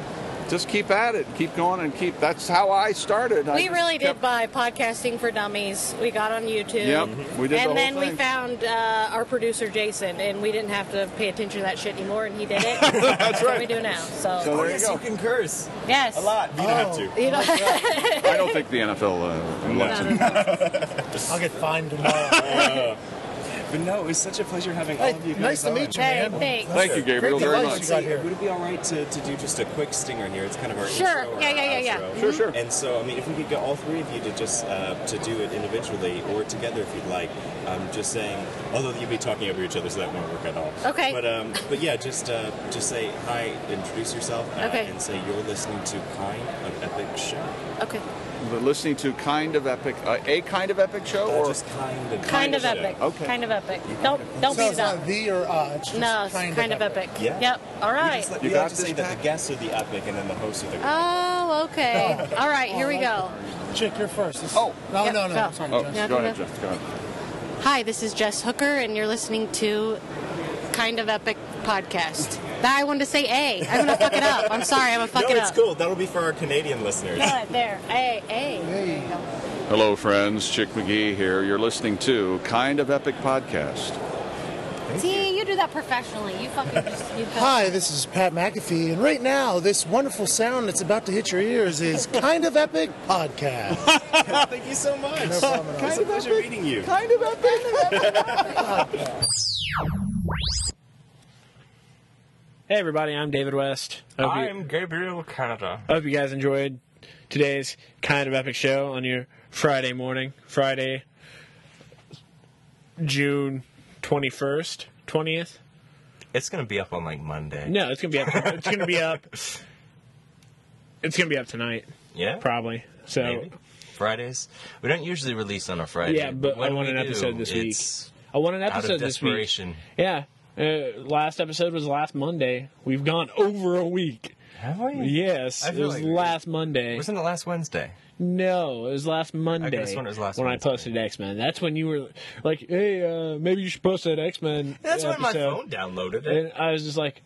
just 0.51 0.69
keep 0.69 0.91
at 0.91 1.15
it. 1.15 1.27
Keep 1.37 1.55
going 1.57 1.81
and 1.81 1.95
keep. 1.95 2.19
That's 2.21 2.49
how 2.49 2.71
I 2.71 2.93
started. 2.93 3.47
We 3.47 3.65
just 3.67 3.71
really 3.71 3.97
did 3.99 4.07
kept- 4.07 4.21
buy 4.21 4.47
podcasting 4.49 5.19
for 5.19 5.31
dummies. 5.31 5.95
We 6.01 6.11
got 6.11 6.33
on 6.33 6.43
YouTube. 6.43 6.87
Yep, 6.87 7.39
we 7.39 7.49
did 7.49 7.53
the 7.53 7.61
and 7.61 7.67
whole 7.67 7.75
then 7.75 7.97
we 7.97 8.11
found 8.11 8.65
uh, 8.65 9.09
our 9.13 9.25
producer 9.25 9.69
Jason, 9.69 10.21
and 10.21 10.43
we 10.43 10.51
didn't 10.53 10.71
have 10.71 10.91
to 10.93 11.09
pay 11.17 11.29
attention 11.29 11.61
to 11.61 11.65
that 11.65 11.79
shit 11.79 11.97
anymore, 11.97 12.27
and 12.27 12.39
he 12.39 12.45
did 12.47 12.63
it. 12.65 12.81
That's 12.81 13.01
That's 13.19 13.41
what 13.43 13.51
right. 13.53 13.61
we 13.61 13.67
do 13.67 13.81
now. 13.81 13.97
So, 14.01 14.41
So 14.45 14.53
Oh, 14.53 14.57
there 14.57 14.67
you 14.67 14.73
yes, 14.73 14.87
go. 14.87 14.93
you 14.95 14.99
can 14.99 15.17
curse 15.17 15.69
yes, 15.87 16.17
a 16.17 16.21
lot. 16.21 16.51
but 16.57 16.63
You 16.63 16.69
don't 16.69 16.77
have 16.77 16.89
Oh. 16.91 17.15
to. 17.15 17.23
You 17.23 17.31
know, 17.31 17.41
I 18.31 18.35
don't 18.37 18.53
think 18.53 18.69
the 18.71 18.79
NFL 18.81 19.23
uh, 19.23 19.73
lets 19.75 20.01
it. 20.01 21.31
I'll 21.31 21.39
get 21.39 21.53
fined 21.53 21.91
tomorrow. 21.91 22.97
But 23.71 23.81
no, 23.81 24.01
it 24.01 24.05
was 24.07 24.19
such 24.19 24.41
a 24.41 24.45
pleasure 24.45 24.73
having 24.73 24.99
all 24.99 25.15
of 25.15 25.25
you 25.27 25.35
guys 25.35 25.43
nice 25.43 25.63
to 25.63 25.73
meet 25.73 25.97
you, 25.97 26.03
Hey, 26.03 26.29
thanks. 26.31 26.71
Thank 26.73 26.97
you, 26.97 27.03
Gabriel, 27.03 27.39
Great 27.39 27.51
very 27.51 27.67
much. 27.67 27.83
you 27.83 27.89
got 27.89 28.03
here. 28.03 28.21
Would 28.21 28.33
it 28.33 28.41
be 28.41 28.49
all 28.49 28.59
right 28.59 28.83
to, 28.85 29.05
to 29.05 29.21
do 29.21 29.37
just 29.37 29.59
a 29.61 29.65
quick 29.65 29.95
stinger 29.95 30.29
here? 30.29 30.45
It's 30.45 30.57
kind 30.57 30.73
of 30.73 30.79
our 30.79 30.89
Sure. 30.89 31.07
intro 31.07 31.37
or 31.37 31.41
Yeah, 31.41 31.49
our 31.51 31.55
yeah, 31.57 31.65
yeah, 31.65 31.79
yeah. 31.79 32.01
outro. 32.01 32.21
Sure, 32.21 32.33
sure. 32.33 32.49
And 32.57 32.73
so, 32.73 32.99
I 33.01 33.05
mean, 33.05 33.17
if 33.17 33.29
we 33.29 33.35
could 33.35 33.49
get 33.49 33.61
all 33.61 33.77
three 33.77 34.01
of 34.01 34.13
you 34.13 34.21
to 34.23 34.37
just 34.37 34.65
uh, 34.67 34.95
to 35.07 35.19
do 35.19 35.39
it 35.41 35.53
individually 35.53 36.23
or 36.33 36.43
together, 36.45 36.81
if 36.83 36.93
you'd 36.95 37.07
like, 37.07 37.31
um, 37.67 37.81
just 37.93 38.13
saying. 38.13 38.45
Although 38.75 38.91
you'd 38.99 39.09
be 39.11 39.19
talking 39.19 39.49
over 39.51 39.63
each 39.63 39.77
other, 39.77 39.89
so 39.89 40.01
that 40.01 40.13
won't 40.13 40.31
work 40.33 40.45
at 40.45 40.57
all. 40.57 40.73
Okay. 40.87 41.13
But 41.13 41.25
um, 41.25 41.53
but 41.69 41.81
yeah, 41.81 41.97
just 41.97 42.29
uh, 42.31 42.51
just 42.71 42.89
say 42.89 43.11
hi, 43.27 43.53
introduce 43.71 44.15
yourself, 44.15 44.47
uh, 44.59 44.63
Okay. 44.67 44.87
and 44.87 45.01
say 45.01 45.21
you're 45.27 45.43
listening 45.45 45.83
to 45.85 45.99
Kind 46.17 46.43
of 46.67 46.83
Epic 46.83 47.17
Show. 47.17 47.43
okay. 47.83 48.01
But 48.51 48.63
listening 48.63 48.97
to 48.97 49.13
kind 49.15 49.55
of 49.55 49.67
epic, 49.67 49.95
uh, 50.07 50.17
a 50.27 50.41
kind 50.41 50.71
of 50.71 50.79
epic 50.79 51.07
show, 51.07 51.29
Uh, 51.31 51.35
or 51.37 51.47
just 51.49 51.67
kind 51.79 52.13
of 52.13 52.23
Kind 52.23 52.55
of 52.55 52.63
Show. 52.63 52.69
epic. 52.69 53.01
Okay. 53.01 53.27
Kind 53.27 53.45
of 53.45 53.51
epic. 53.51 53.83
Don't 54.03 54.21
don't 54.41 54.55
So 54.55 54.63
beat 54.63 54.69
it's 54.71 54.79
it 54.79 54.83
up. 54.83 54.97
not 54.97 55.07
the 55.07 55.31
or 55.31 55.47
uh, 55.47 55.75
it's 55.77 55.89
just 55.89 56.01
No, 56.01 56.25
it's 56.25 56.33
kind, 56.35 56.57
kind, 56.57 56.73
of 56.73 56.81
epic. 56.81 57.11
Yeah. 57.21 57.39
Yep. 57.39 57.61
All 57.83 57.93
right. 57.93 58.03
We 58.03 58.09
right. 58.09 58.17
just, 58.21 58.31
let- 58.33 58.43
You 58.43 58.49
we 58.49 58.55
got 58.55 58.63
like 58.63 58.71
to 58.71 58.77
say 58.77 58.93
this, 58.93 59.07
that 59.07 59.17
the 59.19 59.23
guests 59.23 59.51
are 59.51 59.57
the 59.57 59.77
epic 59.77 60.05
and 60.07 60.17
then 60.17 60.27
the 60.29 60.35
hosts 60.35 60.65
are 60.65 60.71
the. 60.71 60.79
Oh, 60.83 61.69
okay. 61.71 62.27
All 62.39 62.49
right. 62.49 62.71
Here 62.73 62.89
we 62.89 62.97
go. 62.99 63.31
Chick, 63.75 63.93
you're 63.99 64.09
first. 64.09 64.41
This- 64.43 64.57
Oh. 64.57 64.73
no, 64.93 65.05
Yep, 65.05 65.15
no, 65.15 65.27
no. 65.29 65.35
go. 65.35 65.51
Sorry, 65.53 65.71
Oh, 65.73 65.83
Jess. 65.83 65.95
Go 65.97 66.09
go 66.09 66.17
ahead, 66.17 66.25
ahead. 66.33 66.37
Jeff. 66.49 66.63
Go 66.63 66.69
ahead. 66.69 66.81
Hi, 67.63 67.83
this 67.83 68.03
is 68.03 68.15
Jess 68.15 68.41
Hooker, 68.41 68.65
and 68.65 68.97
you're 68.97 69.07
listening 69.07 69.53
to 69.53 69.99
Kind 70.73 70.99
of 70.99 71.09
Epic 71.09 71.37
podcast. 71.63 72.39
That 72.63 72.77
I 72.79 72.85
wanted 72.85 73.01
to 73.01 73.07
say 73.07 73.25
A. 73.25 73.67
I'm 73.69 73.87
gonna 73.87 73.97
fuck 73.97 74.13
it 74.13 74.23
up. 74.23 74.51
I'm 74.51 74.63
sorry. 74.63 74.93
I'm 74.93 74.99
gonna 75.01 75.09
fuck 75.09 75.29
no, 75.29 75.35
it 75.35 75.39
it's 75.39 75.51
up. 75.51 75.57
cool. 75.57 75.75
That'll 75.75 75.95
be 75.97 76.07
for 76.07 76.21
our 76.21 76.33
Canadian 76.33 76.85
listeners. 76.85 77.19
Good, 77.19 77.49
there. 77.49 77.81
A. 77.89 78.23
A. 78.29 78.63
Hey. 78.63 79.01
Hello, 79.69 79.97
friends. 79.97 80.49
Chick 80.51 80.69
McGee 80.71 81.15
here. 81.15 81.43
You're 81.43 81.59
listening 81.59 81.97
to 81.99 82.39
Kind 82.45 82.81
of 82.81 82.91
Epic 82.91 83.15
Podcast. 83.23 83.99
See, 84.99 85.39
you 85.39 85.45
do 85.45 85.55
that 85.55 85.71
professionally. 85.71 86.35
You 86.43 86.49
fucking 86.49 86.83
just. 86.83 87.17
You 87.17 87.25
go. 87.25 87.31
Hi, 87.33 87.69
this 87.71 87.93
is 87.93 88.07
Pat 88.07 88.33
McAfee, 88.33 88.93
and 88.93 89.01
right 89.01 89.23
now, 89.23 89.61
this 89.61 89.87
wonderful 89.87 90.27
sound 90.27 90.67
that's 90.67 90.81
about 90.81 91.07
to 91.07 91.13
hit 91.13 91.31
your 91.31 91.41
ears 91.41 91.81
is 91.81 92.07
Kind 92.07 92.45
of 92.45 92.57
Epic 92.57 92.91
Podcast. 93.07 93.77
Thank 94.49 94.67
you 94.67 94.75
so 94.75 94.97
much. 94.97 95.29
No 95.29 95.39
problem 95.39 95.77
at 95.77 95.83
all. 95.83 95.89
It's 95.91 95.99
a 95.99 96.03
pleasure 96.05 96.41
meeting 96.41 96.67
you. 96.67 96.83
Kind 96.83 97.13
of 97.13 97.23
epic. 98.93 99.11
Hey 102.69 102.77
everybody, 102.77 103.15
I'm 103.15 103.31
David 103.31 103.55
West. 103.55 104.03
Hope 104.19 104.33
I'm 104.33 104.69
Gabriel 104.69 105.25
Canada. 105.25 105.81
hope 105.89 106.05
you 106.05 106.11
guys 106.13 106.33
enjoyed 106.33 106.79
today's 107.29 107.77
kind 108.01 108.29
of 108.29 108.35
epic 108.35 108.55
show 108.55 108.93
on 108.93 109.03
your 109.03 109.27
Friday 109.51 109.93
morning, 109.93 110.33
Friday, 110.47 111.03
June 113.05 113.65
twenty 114.03 114.31
first, 114.31 114.87
twentieth. 115.09 115.59
It's 116.33 116.49
gonna 116.49 116.65
be 116.65 116.79
up 116.79 116.93
on 116.93 117.05
like 117.05 117.21
Monday. 117.21 117.69
No, 117.69 117.91
it's 117.91 118.01
gonna 118.01 118.13
be 118.13 118.21
up. 118.21 118.29
It's 118.33 118.71
gonna 118.71 118.87
be 118.87 119.01
up. 119.01 119.27
It's 121.03 121.17
gonna 121.17 121.31
be 121.31 121.39
up 121.39 121.47
tonight, 121.47 121.87
Yeah, 122.15 122.37
probably. 122.37 122.85
So 123.07 123.23
maybe 123.23 123.51
Fridays. 123.95 124.51
We 124.83 124.91
don't 124.91 125.03
usually 125.03 125.33
release 125.33 125.71
on 125.71 125.81
a 125.81 125.87
Friday. 125.87 126.19
Yeah, 126.19 126.31
but 126.31 126.57
I 126.57 126.61
when 126.61 126.75
want 126.75 126.89
we 126.89 126.95
an 126.95 127.01
do, 127.03 127.09
episode 127.09 127.39
this 127.39 127.55
week. 127.55 127.75
I 128.33 128.39
want 128.39 128.57
an 128.57 128.63
episode 128.63 129.01
this 129.01 129.21
week. 129.21 129.49
Yeah, 129.99 130.25
uh, 130.59 131.01
last 131.01 131.41
episode 131.41 131.73
was 131.73 131.87
last 131.87 132.15
Monday. 132.15 132.69
We've 132.85 133.05
gone 133.05 133.31
over 133.37 133.77
a 133.77 133.87
week. 133.87 134.37
Have 134.59 134.79
we? 134.79 134.93
Yes, 135.07 135.65
I 135.65 135.69
it 135.71 135.75
feel 135.77 135.87
was 135.89 135.95
like- 135.97 136.05
last 136.05 136.47
Monday. 136.47 136.97
Wasn't 136.97 137.17
it 137.17 137.21
last 137.23 137.47
Wednesday? 137.47 137.93
No, 138.19 138.87
it 138.87 138.93
was 138.93 139.07
last 139.07 139.33
Monday. 139.33 139.87
sworn 139.87 140.05
it 140.05 140.11
was 140.11 140.19
last 140.19 140.37
when 140.37 140.47
Wednesday. 140.47 140.69
I 140.69 140.73
posted 140.73 140.97
X 140.99 141.19
Men. 141.19 141.39
That's 141.39 141.63
when 141.63 141.75
you 141.77 141.87
were 141.87 142.09
like, 142.45 142.67
"Hey, 142.69 143.03
uh, 143.03 143.39
maybe 143.39 143.63
you 143.63 143.69
should 143.71 143.83
post 143.83 144.05
that 144.05 144.19
X 144.19 144.43
Men." 144.43 144.79
That's 144.83 145.05
when 145.05 145.21
my 145.23 145.33
phone 145.33 145.71
downloaded 145.71 146.27
it. 146.27 146.27
And 146.27 146.53
I 146.53 146.73
was 146.73 146.85
just 146.85 146.99
like, 146.99 147.23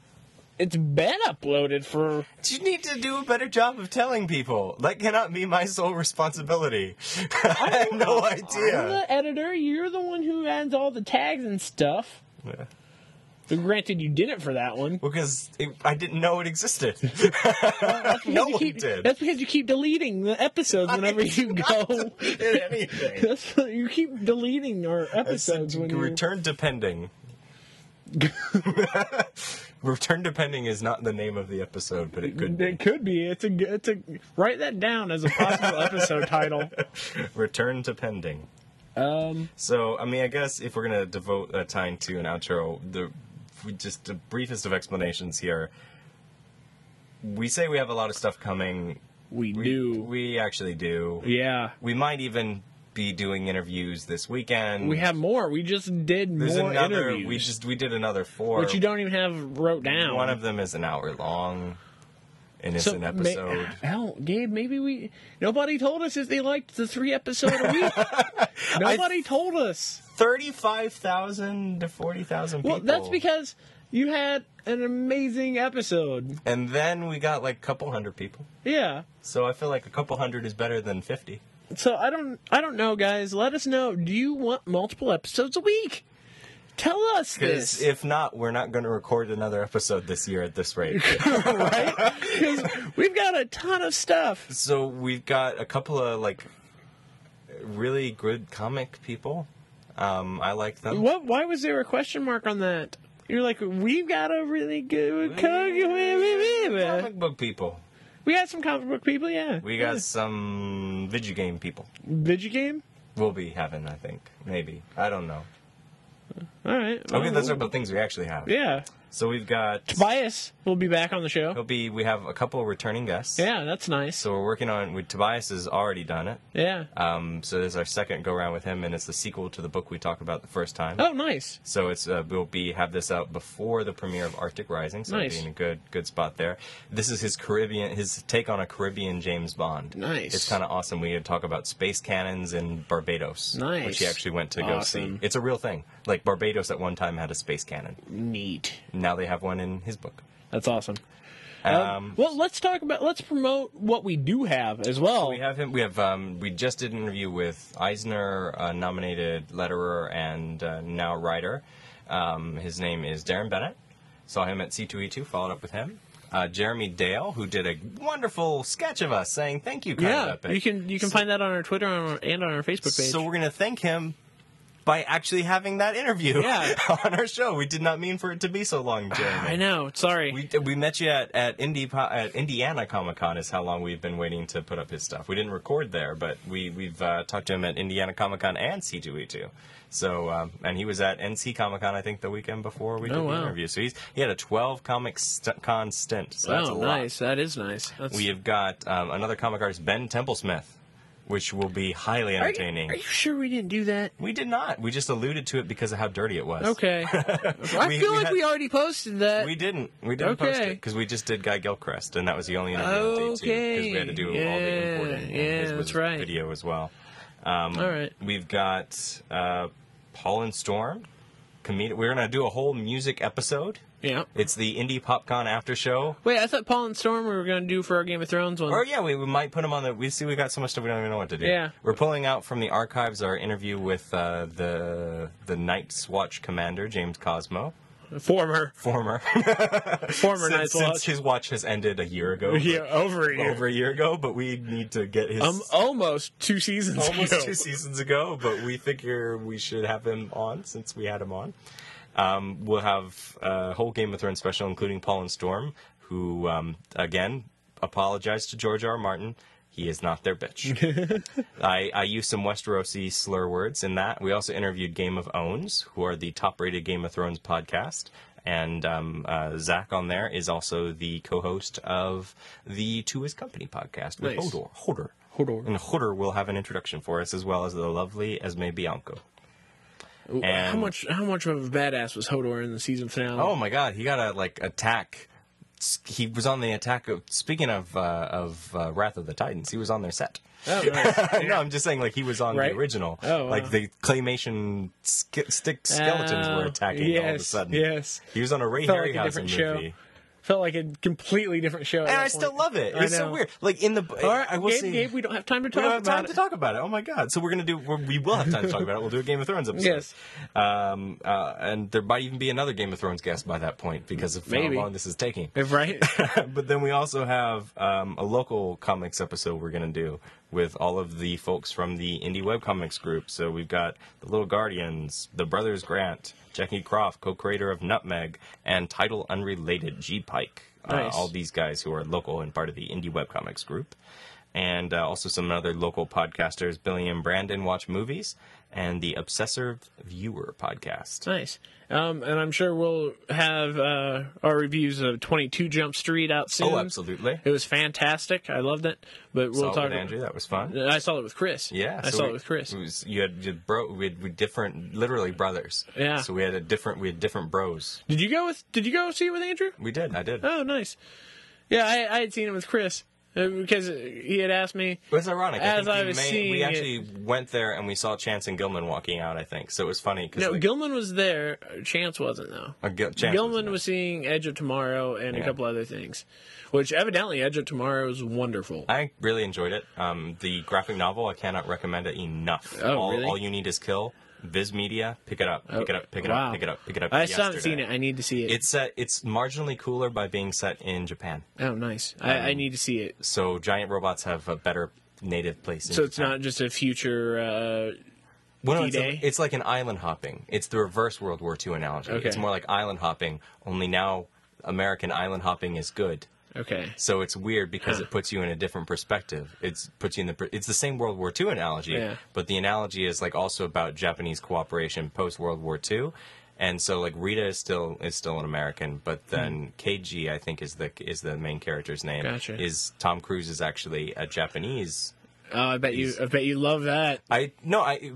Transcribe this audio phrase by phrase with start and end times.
[0.59, 4.77] "It's been uploaded for." You need to do a better job of telling people.
[4.81, 6.97] That cannot be my sole responsibility.
[7.45, 8.89] I have no I'm idea.
[8.89, 9.55] the editor.
[9.55, 12.23] You're the one who adds all the tags and stuff.
[12.47, 12.65] Yeah.
[13.47, 14.97] But granted, you did it for that one.
[14.97, 16.97] Because it, I didn't know it existed.
[18.27, 19.05] no one keep- did.
[19.05, 22.13] That's because you keep deleting the episodes whenever you go.
[22.21, 23.21] anything.
[23.23, 27.11] That's you keep deleting our episodes when you return to pending.
[29.85, 32.65] Return to pending is not the name of the episode, but it could be.
[32.65, 33.27] It could be.
[33.27, 33.75] It's a.
[33.75, 33.99] It's a.
[34.37, 36.71] Write that down as a possible episode title.
[37.35, 38.49] Return to pending.
[38.97, 42.81] Um, So, I mean, I guess if we're gonna devote uh, time to an outro,
[42.91, 43.11] the
[43.73, 45.71] just the briefest of explanations here.
[47.23, 48.99] We say we have a lot of stuff coming.
[49.31, 50.03] we, We do.
[50.03, 51.23] We actually do.
[51.25, 51.71] Yeah.
[51.81, 52.63] We might even
[52.95, 54.89] be doing interviews this weekend.
[54.89, 55.51] We have more.
[55.51, 57.09] We just did There's more another.
[57.11, 57.27] interviews.
[57.29, 58.61] We just we did another four.
[58.61, 60.15] which you don't even have wrote down.
[60.15, 61.77] One of them is an hour long,
[62.61, 63.65] and it's So, an episode.
[63.83, 65.11] hell, Gabe, maybe we.
[65.41, 67.93] Nobody told us if they liked the three episode a week.
[68.81, 70.01] Nobody told us.
[70.17, 72.79] Thirty-five thousand to forty thousand people.
[72.79, 73.57] Well, that's because
[73.91, 76.39] you had an amazing episode.
[76.47, 78.47] And then we got like a couple hundred people.
[78.65, 79.03] Yeah.
[79.23, 81.41] So I feel like a couple hundred is better than fifty.
[81.77, 82.41] So I don't.
[82.51, 83.33] I don't know, guys.
[83.35, 83.95] Let us know.
[83.95, 86.05] Do you want multiple episodes a week?
[86.77, 87.81] Tell us this.
[87.81, 91.01] if not, we're not going to record another episode this year at this rate.
[91.27, 92.13] right?
[92.21, 92.65] Because
[92.97, 94.51] we've got a ton of stuff.
[94.51, 96.45] so we've got a couple of like
[97.63, 99.47] really good comic people.
[99.97, 101.03] Um, I like them.
[101.03, 101.25] What?
[101.25, 102.97] Why was there a question mark on that?
[103.29, 105.83] You're like, we've got a really good comic.
[105.83, 107.81] Comic book people.
[108.25, 109.61] We got some comic book people, yeah.
[109.63, 111.87] We got some video game people.
[112.07, 112.83] Video game.
[113.17, 114.83] We'll be having, I think, maybe.
[114.97, 115.43] I don't know.
[116.65, 117.01] All right.
[117.01, 118.49] Okay, well, those are the things we actually have.
[118.49, 118.85] Yeah.
[119.15, 119.87] So we've got.
[119.87, 121.55] Tobias will be back on the show.
[121.55, 121.89] He'll be.
[121.89, 123.39] We have a couple of returning guests.
[123.39, 124.17] Yeah, that's nice.
[124.17, 124.93] So we're working on.
[124.93, 126.41] With Tobias has already done it.
[126.53, 126.87] Yeah.
[126.97, 129.63] Um, so this is our second go around with him, and it's the sequel to
[129.63, 130.97] the book we talked about the first time.
[130.99, 131.61] Oh, nice.
[131.63, 135.17] So it's uh, we'll be have this out before the premiere of Arctic Rising, so
[135.17, 135.33] Nice.
[135.35, 136.59] it'll be in a good good spot there.
[136.91, 139.97] This is his Caribbean his take on a Caribbean James Bond.
[139.97, 140.35] Nice.
[140.35, 141.01] It's kind of awesome.
[141.01, 143.87] We had talk about space cannons in Barbados, Nice.
[143.87, 145.21] which he actually went to go see.
[145.23, 145.85] It's a real thing.
[146.07, 147.95] Like Barbados at one time had a space cannon.
[148.09, 148.73] Neat.
[149.05, 150.23] Now they have one in his book.
[150.51, 150.97] That's awesome.
[151.63, 153.03] Um, Um, well, let's talk about.
[153.03, 155.29] Let's promote what we do have as well.
[155.29, 155.73] we have him.
[155.73, 155.99] We have.
[155.99, 161.63] Um, we just did an interview with Eisner uh, nominated letterer and uh, now writer.
[162.09, 163.77] Um, his name is Darren Bennett.
[164.27, 165.27] Saw him at C2E2.
[165.27, 166.01] Followed up with him.
[166.33, 170.51] Uh, Jeremy Dale, who did a wonderful sketch of us saying thank you, kind yeah,
[170.51, 173.11] you can you can find that on our Twitter and on our Facebook page.
[173.11, 174.15] So we're gonna thank him
[174.85, 176.75] by actually having that interview Yeah.
[177.05, 177.55] on our show.
[177.55, 179.49] We did not mean for it to be so long, Jeremy.
[179.49, 179.91] I know.
[179.95, 180.33] Sorry.
[180.33, 183.37] We, we met you at at, Indy, at Indiana Comic Con.
[183.39, 185.29] Is how long we've been waiting to put up his stuff.
[185.29, 188.57] We didn't record there, but we we've uh, talked to him at Indiana Comic Con
[188.57, 189.49] and C2E2.
[189.91, 193.09] So um, and he was at NC Comic Con I think the weekend before we
[193.09, 193.67] did Oh, the interview.
[193.69, 196.35] So he's he had a 12 comic st- con stint.
[196.35, 196.87] So that's a oh, lot.
[197.01, 197.19] nice.
[197.21, 197.91] That is nice.
[197.99, 200.65] That's, We have got um, another comic artist Ben Templesmith,
[201.27, 202.91] which will be highly are, you, entertaining.
[202.91, 204.13] are you sure we didn't do that?
[204.19, 204.81] We did not.
[204.81, 206.67] We just alluded to it because of how dirty it was.
[206.67, 207.05] Okay.
[207.13, 209.47] I feel we like had- we already posted that.
[209.47, 209.91] We didn't.
[210.03, 212.75] We didn't post it because we just did Guy Gilchrist, and that was the only
[212.75, 214.65] interview on day two because we had to do all Okay.
[214.65, 215.31] the importing.
[215.35, 216.19] Yeah, yeah, that's right.
[216.19, 216.91] Video as well.
[217.45, 218.13] Um, All right.
[218.23, 219.69] We've got uh,
[220.15, 221.05] Paul and Storm.
[221.63, 221.95] Comedic.
[221.97, 223.79] We're gonna do a whole music episode.
[224.05, 224.25] Yeah.
[224.35, 226.17] It's the Indie PopCon after show.
[226.25, 228.29] Wait, I thought Paul and Storm we were going to do for our Game of
[228.29, 228.73] Thrones one.
[228.73, 229.95] Or yeah, we, we might put them on the.
[229.95, 231.47] We see we got so much stuff we don't even know what to do.
[231.47, 231.71] Yeah.
[231.83, 236.89] we're pulling out from the archives our interview with uh, the the Night's Watch commander
[236.89, 237.73] James Cosmo,
[238.21, 238.73] Former.
[238.77, 239.19] former
[240.11, 241.07] Former since, Night's since Watch.
[241.07, 242.55] his watch has ended a year ago.
[242.55, 243.51] Yeah, over a year.
[243.51, 247.33] over a year ago, but we need to get his Um, almost two seasons almost
[247.33, 247.45] ago.
[247.45, 248.39] two seasons ago.
[248.41, 251.55] But we figure we should have him on since we had him on.
[252.17, 256.77] Um, we'll have a whole Game of Thrones special, including Paul and Storm, who um,
[256.97, 257.45] again
[257.83, 258.93] apologized to George R.
[258.93, 258.99] R.
[258.99, 259.35] Martin.
[259.71, 261.25] He is not their bitch.
[261.61, 264.23] I, I used some Westerosi slur words in that.
[264.23, 268.05] We also interviewed Game of Owns, who are the top-rated Game of Thrones podcast.
[268.47, 273.67] And um, uh, Zach on there is also the co-host of the To His Company
[273.67, 274.53] podcast with Nice.
[274.53, 274.71] Hodor.
[274.77, 275.09] Hodor.
[275.37, 275.67] Hodor.
[275.67, 279.19] And Hodor will have an introduction for us, as well as the lovely Esme Bianco.
[280.33, 281.07] Ooh, how much?
[281.11, 283.41] How much of a badass was Hodor in the season finale?
[283.41, 285.29] Oh my God, he got a like attack.
[286.07, 287.23] He was on the attack of.
[287.29, 290.41] Speaking of uh, of uh, Wrath of the Titans, he was on their set.
[290.67, 291.43] Oh, nice.
[291.47, 292.73] no, I'm just saying, like he was on Right.
[292.73, 293.19] the original.
[293.23, 293.51] Oh, wow.
[293.51, 297.75] like the claymation sk- stick skeletons were Oh, attacking all of a sudden.
[297.75, 298.23] yes.
[298.33, 299.81] he was on a Ray Felt like a Harryhausen different show.
[300.45, 302.03] Felt like a completely different show.
[302.05, 302.59] and I still point.
[302.59, 302.95] love it.
[302.95, 303.49] It's so weird.
[303.63, 305.71] Like in the, All right, I will Gabe, say, Gabe, we don't have time to
[305.71, 305.77] talk.
[305.77, 306.29] we don't have about time it.
[306.29, 306.81] to talk about it.
[306.81, 307.33] Oh my god!
[307.33, 307.79] So we're gonna do.
[307.79, 309.01] We're, we will have time to talk about it.
[309.01, 309.85] We'll do a Game of Thrones episode.
[309.95, 310.15] Yes.
[310.55, 314.07] Um, uh, and there might even be another Game of Thrones guest by that point
[314.07, 314.77] because of Maybe.
[314.77, 315.51] how long this is taking.
[315.55, 315.99] Right?
[316.53, 320.21] but then we also have um, a local comics episode we're going to do
[320.55, 323.31] with all of the folks from the indie webcomics group.
[323.31, 328.89] So we've got the Little Guardians, the Brothers Grant, Jackie Croft, co-creator of Nutmeg, and
[328.89, 330.63] title unrelated G Pike.
[330.89, 331.15] Nice.
[331.15, 333.95] Uh, all these guys who are local and part of the indie webcomics group.
[334.55, 338.37] and uh, also some other local podcasters, Billy and Brandon watch movies,
[338.73, 341.27] and the Obsessive Viewer podcast.
[341.27, 341.59] Nice.
[341.91, 346.73] Um, and I'm sure we'll have uh, our reviews of 22 Jump Street out soon.
[346.73, 347.39] Oh, absolutely.
[347.45, 348.49] It was fantastic.
[348.49, 349.05] I loved it.
[349.35, 349.85] But we'll Saw it talk.
[349.91, 350.21] with Andrew.
[350.21, 350.79] That was fun.
[350.79, 351.71] I saw it with Chris.
[351.73, 352.73] Yeah, I so saw we- it with Chris.
[352.73, 355.85] It was, you had you bro, we had we different, literally brothers.
[355.97, 356.23] Yeah.
[356.23, 358.03] So we had a different, we had different bros.
[358.09, 358.65] Did you go with?
[358.73, 359.71] Did you go see it with Andrew?
[359.79, 360.15] We did.
[360.15, 360.45] I did.
[360.45, 360.97] Oh, nice.
[361.69, 363.05] Yeah, I, I had seen it with Chris
[363.35, 364.93] because he had asked me.
[364.93, 365.61] It was ironic.
[365.61, 368.17] I As think I was may- seeing we it- actually went there and we saw
[368.17, 369.37] Chance and Gilman walking out.
[369.37, 369.85] I think so.
[369.85, 371.59] It was funny because No, like, Gilman was there.
[371.85, 372.75] Chance wasn't though.
[372.83, 376.25] uh, Gil- Chance Gilman was, seeing Edge of Tomorrow and a couple other things,
[376.71, 378.85] which evidently Edge of Tomorrow is wonderful.
[378.89, 379.85] I really enjoyed it.
[379.97, 382.75] Um, the graphic novel, I cannot recommend it enough.
[382.83, 383.25] Oh, all, really?
[383.25, 384.15] all you need is kill.
[384.45, 386.47] Viz Media, pick it up, pick it up, pick it wow.
[386.49, 387.13] up, pick it up, pick it up.
[387.13, 387.89] I still haven't seen it.
[387.89, 388.51] I need to see it.
[388.51, 388.93] It's set.
[388.97, 391.43] It's marginally cooler by being set in Japan.
[391.61, 392.15] oh, nice.
[392.21, 393.17] I, I Um, need to see it.
[393.25, 394.91] So giant robots have a better
[395.23, 395.89] native place.
[395.89, 396.31] In So it's Japan.
[396.33, 397.39] not just a future.
[397.41, 397.99] Uh,
[398.63, 400.45] Well, no, it's, a- it's like an island hopping.
[400.49, 402.13] It's the reverse World War II analogy.
[402.13, 402.29] Okay.
[402.29, 403.41] It's more like island hopping.
[403.67, 404.27] Only now,
[404.63, 406.27] American island hopping is good.
[406.57, 406.93] Okay.
[406.97, 408.05] So it's weird because Huh.
[408.05, 409.57] it puts you in a different perspective.
[409.61, 410.49] It's puts you in the.
[410.53, 412.17] It's the same World War II analogy, Yeah.
[412.33, 416.13] but the analogy is like also about Japanese cooperation post World War II.
[416.57, 420.63] And so like Rita is still is still an American, but then Keiji I think
[420.63, 422.25] is the is the main character's name.
[422.25, 422.31] Hmm.
[422.33, 422.61] Gotcha.
[422.63, 425.15] Is Tom Cruise is actually a Japanese.
[425.53, 426.13] Oh, I bet you.
[426.21, 427.21] I bet you love that.
[427.31, 428.13] I no I.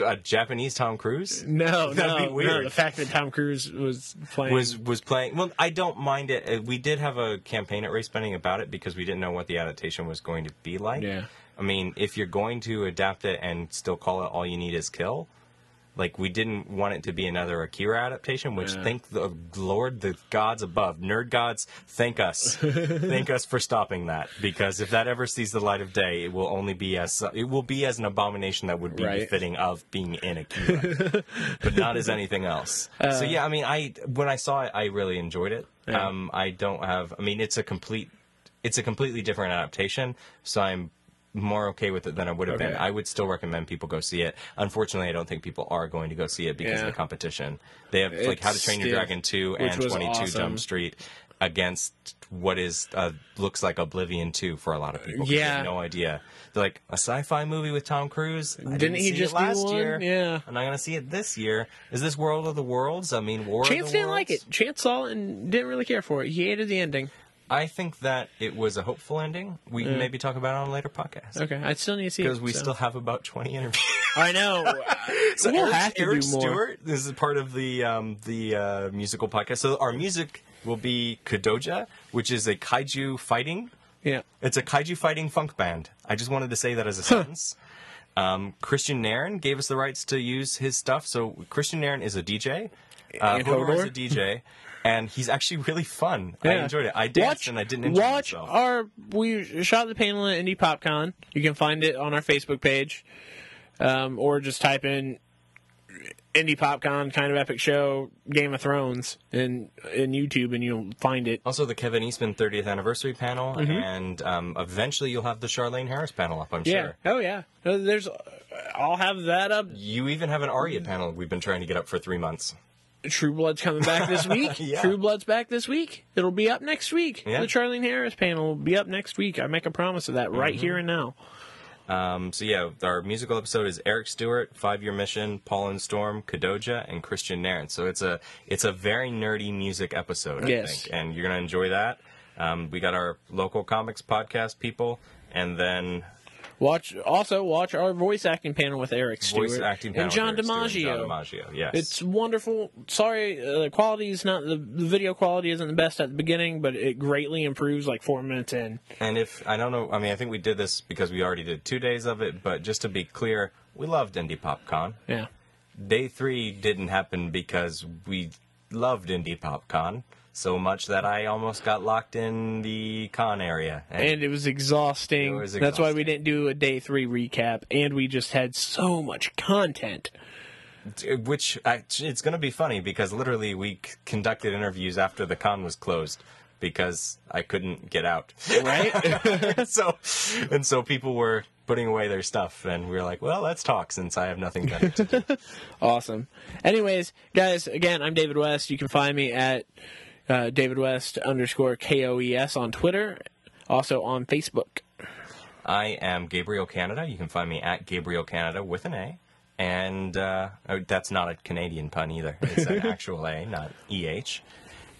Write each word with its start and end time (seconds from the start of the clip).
A 0.00 0.16
Japanese 0.16 0.74
Tom 0.74 0.96
Cruise? 0.98 1.44
No, 1.46 1.92
That'd 1.94 2.10
no, 2.12 2.18
be 2.18 2.26
no. 2.26 2.32
weird. 2.32 2.66
The 2.66 2.70
fact 2.70 2.96
that 2.96 3.08
Tom 3.08 3.30
Cruise 3.30 3.70
was 3.70 4.16
playing 4.32 4.54
was 4.54 4.76
was 4.78 5.00
playing. 5.00 5.36
Well, 5.36 5.50
I 5.58 5.70
don't 5.70 5.98
mind 5.98 6.30
it. 6.30 6.48
Uh, 6.48 6.62
We 6.62 6.78
did 6.78 6.98
have 6.98 7.16
a 7.18 7.38
campaign 7.38 7.84
at 7.84 7.90
Race 7.92 8.08
Bending 8.08 8.34
about 8.34 8.60
it 8.60 8.70
because 8.70 8.96
we 8.96 9.04
didn't 9.04 9.20
know 9.20 9.32
what 9.32 9.46
the 9.46 9.58
adaptation 9.58 10.06
was 10.06 10.20
going 10.20 10.44
to 10.44 10.52
be 10.62 10.78
like. 10.78 11.02
Yeah. 11.02 11.24
I 11.58 11.62
mean, 11.62 11.92
if 11.96 12.16
you're 12.16 12.26
going 12.26 12.60
to 12.62 12.84
adapt 12.84 13.24
it 13.24 13.38
and 13.42 13.72
still 13.72 13.96
call 13.96 14.22
it 14.24 14.26
"All 14.26 14.44
You 14.44 14.56
Need 14.56 14.74
Is 14.74 14.88
Kill," 14.90 15.28
like 15.96 16.18
we 16.18 16.28
didn't 16.28 16.68
want 16.70 16.94
it 16.94 17.02
to 17.04 17.12
be 17.12 17.26
another 17.26 17.62
Akira 17.62 18.00
adaptation. 18.04 18.56
Which 18.56 18.74
Yeah. 18.74 18.82
thank 18.82 19.08
the 19.10 19.32
Lord, 19.56 20.00
the 20.00 20.16
gods 20.30 20.62
above, 20.62 20.98
nerd 20.98 21.30
gods, 21.30 21.66
thank 21.86 22.18
us, 22.20 22.56
thank 22.60 23.30
us 23.30 23.44
for 23.44 23.58
stopping 23.60 24.06
that. 24.06 24.28
Because 24.40 24.80
if 24.80 24.90
that 24.90 25.06
ever 25.08 25.26
sees 25.26 25.52
the 25.52 25.60
light 25.60 25.80
of 25.80 25.92
day, 25.92 26.24
it 26.24 26.32
will 26.32 26.48
only 26.48 26.74
be 26.74 26.96
as 26.98 27.22
it 27.32 27.44
will 27.44 27.62
be 27.62 27.86
as 27.86 27.98
an 27.98 28.04
abomination 28.04 28.68
that 28.68 28.80
would 28.80 28.96
be 28.96 29.04
Right. 29.04 29.20
befitting 29.20 29.56
of 29.56 29.88
being 29.90 30.14
in 30.16 30.38
Akira 30.38 31.22
but 31.62 31.76
not 31.76 31.96
as 31.96 32.08
anything 32.08 32.44
else. 32.44 32.88
Uh, 33.00 33.12
so 33.12 33.24
yeah, 33.24 33.44
I 33.44 33.48
mean, 33.48 33.64
I 33.64 33.94
when 34.06 34.28
I 34.28 34.36
saw 34.36 34.62
it, 34.62 34.70
I 34.74 34.86
really 34.86 35.18
enjoyed 35.18 35.52
it. 35.52 35.66
Yeah. 35.86 36.06
Um, 36.08 36.30
I 36.32 36.50
don't 36.50 36.84
have. 36.84 37.12
I 37.18 37.22
mean, 37.22 37.40
it's 37.40 37.58
a 37.58 37.62
complete, 37.62 38.10
it's 38.62 38.78
a 38.78 38.82
completely 38.82 39.20
different 39.22 39.52
adaptation. 39.52 40.16
So 40.42 40.62
I'm 40.62 40.90
more 41.34 41.68
okay 41.68 41.90
with 41.90 42.06
it 42.06 42.14
than 42.14 42.28
I 42.28 42.32
would 42.32 42.48
have 42.48 42.58
been. 42.58 42.74
I 42.76 42.90
would 42.90 43.06
still 43.08 43.26
recommend 43.26 43.66
people 43.66 43.88
go 43.88 44.00
see 44.00 44.22
it. 44.22 44.36
Unfortunately, 44.56 45.08
I 45.08 45.12
don't 45.12 45.28
think 45.28 45.42
people 45.42 45.66
are 45.70 45.88
going 45.88 46.08
to 46.10 46.14
go 46.16 46.26
see 46.28 46.46
it 46.46 46.56
because 46.56 46.74
Yeah. 46.80 46.86
of 46.86 46.92
the 46.92 46.96
competition. 46.96 47.58
They 47.90 48.00
have 48.00 48.12
like 48.12 48.40
How 48.40 48.52
to 48.52 48.60
Train 48.62 48.80
Your 48.80 48.90
Dragon 48.90 49.20
two 49.20 49.56
and 49.56 49.72
Twenty 49.80 50.06
Two 50.06 50.22
awesome. 50.22 50.40
Jump 50.40 50.58
Street 50.60 50.96
against 51.40 51.92
what 52.30 52.58
is 52.58 52.88
uh, 52.94 53.10
looks 53.36 53.62
like 53.62 53.78
Oblivion 53.78 54.32
two 54.32 54.56
for 54.56 54.72
a 54.72 54.78
lot 54.78 54.94
of 54.94 55.04
people. 55.04 55.26
Yeah. 55.26 55.56
have 55.56 55.64
no 55.64 55.78
idea. 55.78 56.20
They're 56.52 56.62
like 56.62 56.80
a 56.88 56.94
sci-fi 56.94 57.44
movie 57.44 57.70
with 57.72 57.84
Tom 57.84 58.08
Cruise. 58.08 58.56
I 58.58 58.62
Didn't 58.62 58.78
didn't 58.78 58.96
he 58.96 59.10
see 59.10 59.16
just 59.16 59.32
it 59.32 59.36
last 59.36 59.68
year. 59.68 59.98
Yeah. 60.00 60.40
I'm 60.46 60.54
not 60.54 60.64
gonna 60.64 60.78
see 60.78 60.94
it 60.94 61.10
this 61.10 61.36
year. 61.36 61.66
Is 61.90 62.00
this 62.00 62.16
World 62.16 62.46
of 62.46 62.54
the 62.54 62.62
Worlds? 62.62 63.12
I 63.12 63.20
mean, 63.20 63.46
War 63.46 63.64
Chance 63.64 63.68
of 63.68 63.68
the 63.68 63.74
Worlds. 63.76 63.92
Chance 63.92 63.92
didn't 63.92 64.10
like 64.10 64.30
it. 64.30 64.50
Chance 64.50 64.82
saw 64.82 65.04
it 65.06 65.12
and 65.12 65.50
didn't 65.50 65.66
really 65.66 65.84
care 65.84 66.02
for 66.02 66.22
it. 66.24 66.30
He 66.30 66.44
hated 66.46 66.68
the 66.68 66.78
ending. 66.78 67.10
I 67.50 67.66
think 67.66 67.98
that 68.00 68.30
it 68.40 68.56
was 68.56 68.76
a 68.76 68.82
hopeful 68.82 69.20
ending. 69.20 69.58
We 69.70 69.84
can 69.84 69.98
maybe 69.98 70.16
talk 70.18 70.36
about 70.36 70.54
it 70.54 70.58
on 70.62 70.68
a 70.68 70.72
later 70.72 70.88
podcast. 70.88 71.36
Okay, 71.42 71.56
I 71.62 71.74
still 71.74 71.96
need 71.96 72.04
to 72.04 72.10
see 72.10 72.22
it 72.22 72.26
Because 72.26 72.40
we 72.40 72.52
so. 72.52 72.60
still 72.60 72.74
have 72.74 72.96
about 72.96 73.22
20 73.24 73.50
interviews. 73.54 73.84
I 74.16 74.32
know. 74.32 74.64
so 75.36 75.50
we'll 75.52 75.64
Eric, 75.66 75.74
have 75.74 75.94
to 75.94 76.02
Eric 76.02 76.20
do 76.22 76.30
more. 76.30 76.40
Stewart 76.40 76.80
this 76.84 77.04
is 77.04 77.12
part 77.12 77.36
of 77.36 77.52
the 77.52 77.84
um, 77.84 78.16
the 78.24 78.56
uh, 78.56 78.90
musical 78.92 79.28
podcast. 79.28 79.58
So 79.58 79.76
our 79.76 79.92
music 79.92 80.44
will 80.64 80.76
be 80.78 81.18
Kadoja, 81.26 81.86
which 82.12 82.30
is 82.30 82.46
a 82.46 82.54
kaiju 82.56 83.18
fighting. 83.18 83.70
Yeah. 84.02 84.22
It's 84.40 84.56
a 84.56 84.62
kaiju 84.62 84.96
fighting 84.96 85.28
funk 85.28 85.56
band. 85.56 85.90
I 86.06 86.14
just 86.16 86.30
wanted 86.30 86.50
to 86.50 86.56
say 86.56 86.74
that 86.74 86.86
as 86.86 86.98
a 86.98 87.02
sentence. 87.02 87.56
Um, 88.16 88.54
Christian 88.60 89.02
Nairn 89.02 89.38
gave 89.38 89.58
us 89.58 89.66
the 89.68 89.76
rights 89.76 90.04
to 90.06 90.18
use 90.20 90.56
his 90.58 90.76
stuff. 90.76 91.06
So 91.06 91.44
Christian 91.50 91.80
Nairn 91.80 92.00
is 92.00 92.14
a 92.16 92.22
DJ. 92.22 92.70
Uh, 93.20 93.36
And 93.38 93.46
Hodor 93.46 93.74
is 93.76 93.84
a 93.84 93.90
DJ. 93.90 94.42
And 94.84 95.08
he's 95.08 95.30
actually 95.30 95.56
really 95.58 95.82
fun. 95.84 96.36
I 96.42 96.56
enjoyed 96.56 96.84
it. 96.84 96.92
I 96.94 97.08
danced 97.08 97.28
Watch- 97.28 97.48
and 97.48 97.58
I 97.58 97.64
didn't 97.64 97.86
enjoy 97.86 98.02
Watch 98.02 98.34
myself. 98.34 98.50
our. 98.50 98.84
We 99.12 99.64
shot 99.64 99.88
the 99.88 99.94
panel 99.94 100.28
at 100.28 100.38
Indie 100.44 100.58
PopCon. 100.58 101.14
You 101.32 101.40
can 101.42 101.54
find 101.54 101.82
it 101.82 101.96
on 101.96 102.12
our 102.12 102.20
Facebook 102.20 102.60
page, 102.60 103.02
um, 103.80 104.18
or 104.18 104.40
just 104.40 104.60
type 104.60 104.84
in 104.84 105.18
Indie 106.34 106.58
PopCon 106.58 107.12
kind 107.14 107.30
of 107.30 107.38
epic 107.38 107.60
show 107.60 108.10
Game 108.28 108.52
of 108.52 108.60
Thrones 108.60 109.16
in 109.32 109.70
in 109.94 110.12
YouTube, 110.12 110.54
and 110.54 110.62
you'll 110.62 110.90
find 111.00 111.28
it. 111.28 111.40
Also, 111.46 111.64
the 111.64 111.74
Kevin 111.74 112.02
Eastman 112.02 112.34
30th 112.34 112.66
anniversary 112.66 113.14
panel, 113.14 113.54
Mhm. 113.54 113.82
and 113.82 114.20
um, 114.22 114.54
eventually 114.58 115.10
you'll 115.12 115.22
have 115.22 115.40
the 115.40 115.46
Charlaine 115.46 115.86
Harris 115.88 116.10
panel 116.12 116.42
up. 116.42 116.52
I'm 116.52 116.62
yeah. 116.66 116.72
sure. 116.82 116.96
Oh 117.06 117.18
yeah. 117.20 117.42
Uh, 117.64 117.78
There's. 117.78 118.08
I'll 118.74 118.96
have 118.96 119.22
that 119.22 119.50
up. 119.52 119.68
You 119.72 120.08
even 120.08 120.28
have 120.28 120.42
an 120.42 120.50
aria 120.50 120.80
panel 120.80 121.10
we've 121.12 121.28
been 121.28 121.40
trying 121.40 121.60
to 121.60 121.66
get 121.66 121.76
up 121.76 121.86
for 121.88 121.98
three 121.98 122.18
months. 122.18 122.54
True 123.08 123.32
Blood's 123.32 123.60
coming 123.62 123.82
back 123.82 124.08
this 124.08 124.26
week. 124.26 124.52
Yeah. 124.60 124.80
True 124.80 124.96
Blood's 124.98 125.24
back 125.24 125.48
this 125.48 125.68
week. 125.68 126.04
It'll 126.16 126.30
be 126.30 126.48
up 126.50 126.62
next 126.62 126.92
week. 126.92 127.24
Yeah. 127.26 127.40
The 127.40 127.46
Charlaine 127.46 127.82
Harris 127.82 128.14
panel 128.14 128.46
will 128.48 128.54
be 128.56 128.76
up 128.76 128.86
next 128.86 129.18
week. 129.18 129.38
I 129.38 129.46
make 129.46 129.66
a 129.66 129.70
promise 129.70 130.08
of 130.08 130.14
that 130.14 130.32
right 130.32 130.54
Mhm. 130.54 130.58
here 130.60 130.76
and 130.78 130.86
now. 130.86 131.14
Um, 131.86 132.32
so 132.32 132.46
yeah, 132.46 132.70
our 132.82 133.02
musical 133.02 133.36
episode 133.36 133.66
is 133.66 133.80
Eric 133.84 134.06
Stewart, 134.06 134.52
Five 134.56 134.82
Year 134.82 134.92
Mission, 134.92 135.38
Paul 135.40 135.68
and 135.68 135.82
Storm, 135.82 136.22
Kadoja, 136.22 136.84
and 136.88 137.02
Christian 137.02 137.42
Nairn. 137.42 137.68
So 137.68 137.86
it's 137.86 138.00
a 138.00 138.20
it's 138.46 138.64
a 138.64 138.72
very 138.72 139.10
nerdy 139.10 139.52
music 139.52 139.92
episode, 139.94 140.44
I 140.44 140.48
Yes. 140.48 140.82
think, 140.84 140.94
and 140.94 141.14
you're 141.14 141.24
gonna 141.28 141.38
enjoy 141.40 141.68
that. 141.68 141.98
Um, 142.38 142.70
we 142.70 142.80
got 142.80 142.94
our 142.94 143.18
local 143.30 143.64
comics 143.64 144.00
podcast 144.00 144.58
people, 144.58 144.98
and 145.30 145.58
then 145.58 146.04
Watch 146.58 146.96
also 147.04 147.42
watch 147.42 147.74
our 147.74 147.92
voice 147.92 148.24
acting 148.24 148.54
panel 148.54 148.78
with 148.78 148.92
Eric 148.92 149.22
Stewart 149.22 149.50
voice 149.50 149.60
acting 149.60 149.92
panel 149.92 150.04
and 150.04 150.12
John 150.12 150.36
DiMaggio. 150.36 150.82
John 150.82 151.08
DiMaggio, 151.08 151.54
yes. 151.54 151.70
It's 151.74 152.02
wonderful. 152.02 152.70
Sorry, 152.86 153.40
uh, 153.40 153.60
the 153.60 153.70
quality 153.70 154.10
is 154.10 154.24
not 154.24 154.44
the, 154.44 154.56
the 154.56 154.86
video 154.86 155.14
quality 155.14 155.50
isn't 155.50 155.66
the 155.66 155.74
best 155.74 156.00
at 156.00 156.10
the 156.10 156.14
beginning, 156.14 156.60
but 156.60 156.76
it 156.76 156.98
greatly 156.98 157.44
improves 157.44 157.86
like 157.86 158.02
four 158.02 158.22
minutes 158.22 158.52
in. 158.52 158.78
And 159.00 159.18
if 159.18 159.46
I 159.46 159.56
don't 159.56 159.72
know, 159.72 159.90
I 159.90 159.98
mean, 159.98 160.12
I 160.12 160.16
think 160.16 160.30
we 160.30 160.38
did 160.38 160.56
this 160.56 160.80
because 160.80 161.10
we 161.10 161.22
already 161.22 161.44
did 161.44 161.64
two 161.64 161.78
days 161.78 162.06
of 162.06 162.22
it. 162.22 162.42
But 162.42 162.62
just 162.62 162.82
to 162.82 162.88
be 162.88 163.04
clear, 163.04 163.52
we 163.74 163.86
loved 163.86 164.14
Indie 164.14 164.38
PopCon. 164.38 164.94
Yeah. 165.08 165.26
Day 165.88 166.08
three 166.08 166.52
didn't 166.52 166.88
happen 166.88 167.30
because 167.30 167.84
we 168.06 168.30
loved 168.70 169.08
Indie 169.08 169.38
PopCon 169.38 170.04
so 170.34 170.58
much 170.58 170.86
that 170.86 171.04
I 171.04 171.26
almost 171.26 171.64
got 171.64 171.82
locked 171.82 172.16
in 172.16 172.62
the 172.62 173.08
con 173.12 173.40
area. 173.40 173.84
And 173.88 174.22
it 174.22 174.28
was 174.28 174.46
exhausting. 174.46 175.36
It 175.36 175.40
was 175.40 175.52
That's 175.54 175.78
why 175.78 175.92
we 175.92 176.02
didn't 176.02 176.24
do 176.24 176.48
a 176.48 176.54
day 176.54 176.80
three 176.80 177.06
recap, 177.06 177.62
and 177.70 177.94
we 177.94 178.08
just 178.08 178.32
had 178.32 178.54
so 178.56 179.00
much 179.00 179.34
content. 179.36 180.10
Uh, 180.86 181.16
which 181.18 181.58
act- 181.64 182.00
it's 182.00 182.20
going 182.20 182.32
to 182.32 182.38
be 182.38 182.50
funny 182.50 182.80
because 182.80 183.12
literally 183.12 183.54
we 183.54 183.78
c- 183.84 183.94
conducted 184.04 184.52
interviews 184.52 184.98
after 184.98 185.24
the 185.24 185.36
con 185.36 185.62
was 185.62 185.76
closed 185.76 186.22
because 186.60 187.18
I 187.30 187.42
couldn't 187.42 187.88
get 187.88 188.04
out. 188.04 188.34
Right? 188.62 189.64
so 189.68 189.96
and 190.50 190.66
so 190.66 190.82
people 190.82 191.14
were 191.14 191.44
putting 191.66 191.86
away 191.86 192.08
their 192.08 192.22
stuff 192.22 192.64
and 192.64 192.90
we 192.90 192.96
were 192.96 193.02
like, 193.02 193.22
well, 193.22 193.40
let's 193.40 193.62
talk 193.62 193.92
since 193.92 194.18
I 194.18 194.26
have 194.26 194.38
nothing 194.38 194.66
better 194.66 194.88
to 194.90 195.04
do. 195.04 195.36
Awesome. 195.80 196.26
Anyways, 196.64 197.12
guys, 197.34 197.66
again, 197.66 198.02
I'm 198.02 198.14
David 198.14 198.36
West. 198.36 198.68
You 198.70 198.76
can 198.76 198.88
find 198.88 199.16
me 199.16 199.32
at 199.32 199.64
uh, 200.28 200.50
David 200.50 200.78
West 200.78 201.18
underscore 201.18 201.76
KOES 201.76 202.56
on 202.56 202.72
Twitter, 202.72 203.18
also 203.68 204.02
on 204.02 204.26
Facebook. 204.26 204.80
I 205.64 205.98
am 206.00 206.26
Gabriel 206.26 206.66
Canada. 206.66 207.06
You 207.06 207.16
can 207.16 207.28
find 207.28 207.48
me 207.48 207.60
at 207.60 207.86
Gabriel 207.86 208.24
Canada 208.24 208.62
with 208.62 208.84
an 208.84 208.94
A. 208.94 209.18
And 209.56 210.16
uh, 210.16 210.50
oh, 210.68 210.80
that's 210.80 211.10
not 211.10 211.30
a 211.30 211.36
Canadian 211.36 211.88
pun 211.88 212.10
either. 212.10 212.36
It's 212.42 212.66
an 212.66 212.78
actual 212.86 213.26
A, 213.26 213.46
not 213.46 213.70
EH. 213.90 214.40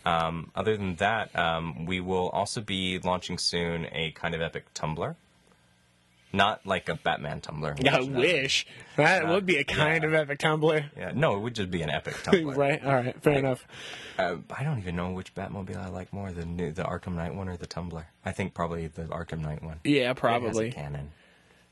Um, 0.06 0.50
other 0.54 0.76
than 0.76 0.96
that, 0.96 1.36
um, 1.36 1.86
we 1.86 2.00
will 2.00 2.28
also 2.30 2.60
be 2.60 2.98
launching 3.00 3.38
soon 3.38 3.86
a 3.90 4.12
kind 4.12 4.34
of 4.34 4.40
epic 4.40 4.72
Tumblr. 4.74 5.16
Not 6.34 6.66
like 6.66 6.88
a 6.88 6.94
Batman 6.96 7.40
Tumblr. 7.40 7.88
I 7.88 8.00
wish 8.02 8.66
that 8.96 9.28
would 9.28 9.46
be 9.46 9.56
a 9.56 9.64
kind 9.64 10.04
of 10.04 10.12
epic 10.14 10.38
Tumblr. 10.38 10.84
Yeah, 10.96 11.12
no, 11.14 11.36
it 11.36 11.40
would 11.40 11.54
just 11.54 11.70
be 11.70 11.82
an 11.82 11.90
epic 11.90 12.14
Tumblr. 12.24 12.56
right. 12.56 12.84
All 12.84 12.92
right. 12.94 13.22
Fair 13.22 13.38
enough. 13.38 13.66
Uh, 14.18 14.36
I 14.56 14.64
don't 14.64 14.78
even 14.78 14.96
know 14.96 15.10
which 15.12 15.34
Batmobile 15.34 15.76
I 15.76 15.88
like 15.88 16.12
more, 16.12 16.32
the 16.32 16.44
new, 16.44 16.72
the 16.72 16.82
Arkham 16.84 17.14
Knight 17.14 17.34
one 17.34 17.48
or 17.48 17.56
the 17.56 17.66
Tumblr. 17.66 18.04
I 18.24 18.32
think 18.32 18.54
probably 18.54 18.86
the 18.88 19.04
Arkham 19.04 19.40
Knight 19.40 19.62
one. 19.62 19.80
Yeah, 19.84 20.12
probably. 20.12 20.70
cannon. 20.72 21.10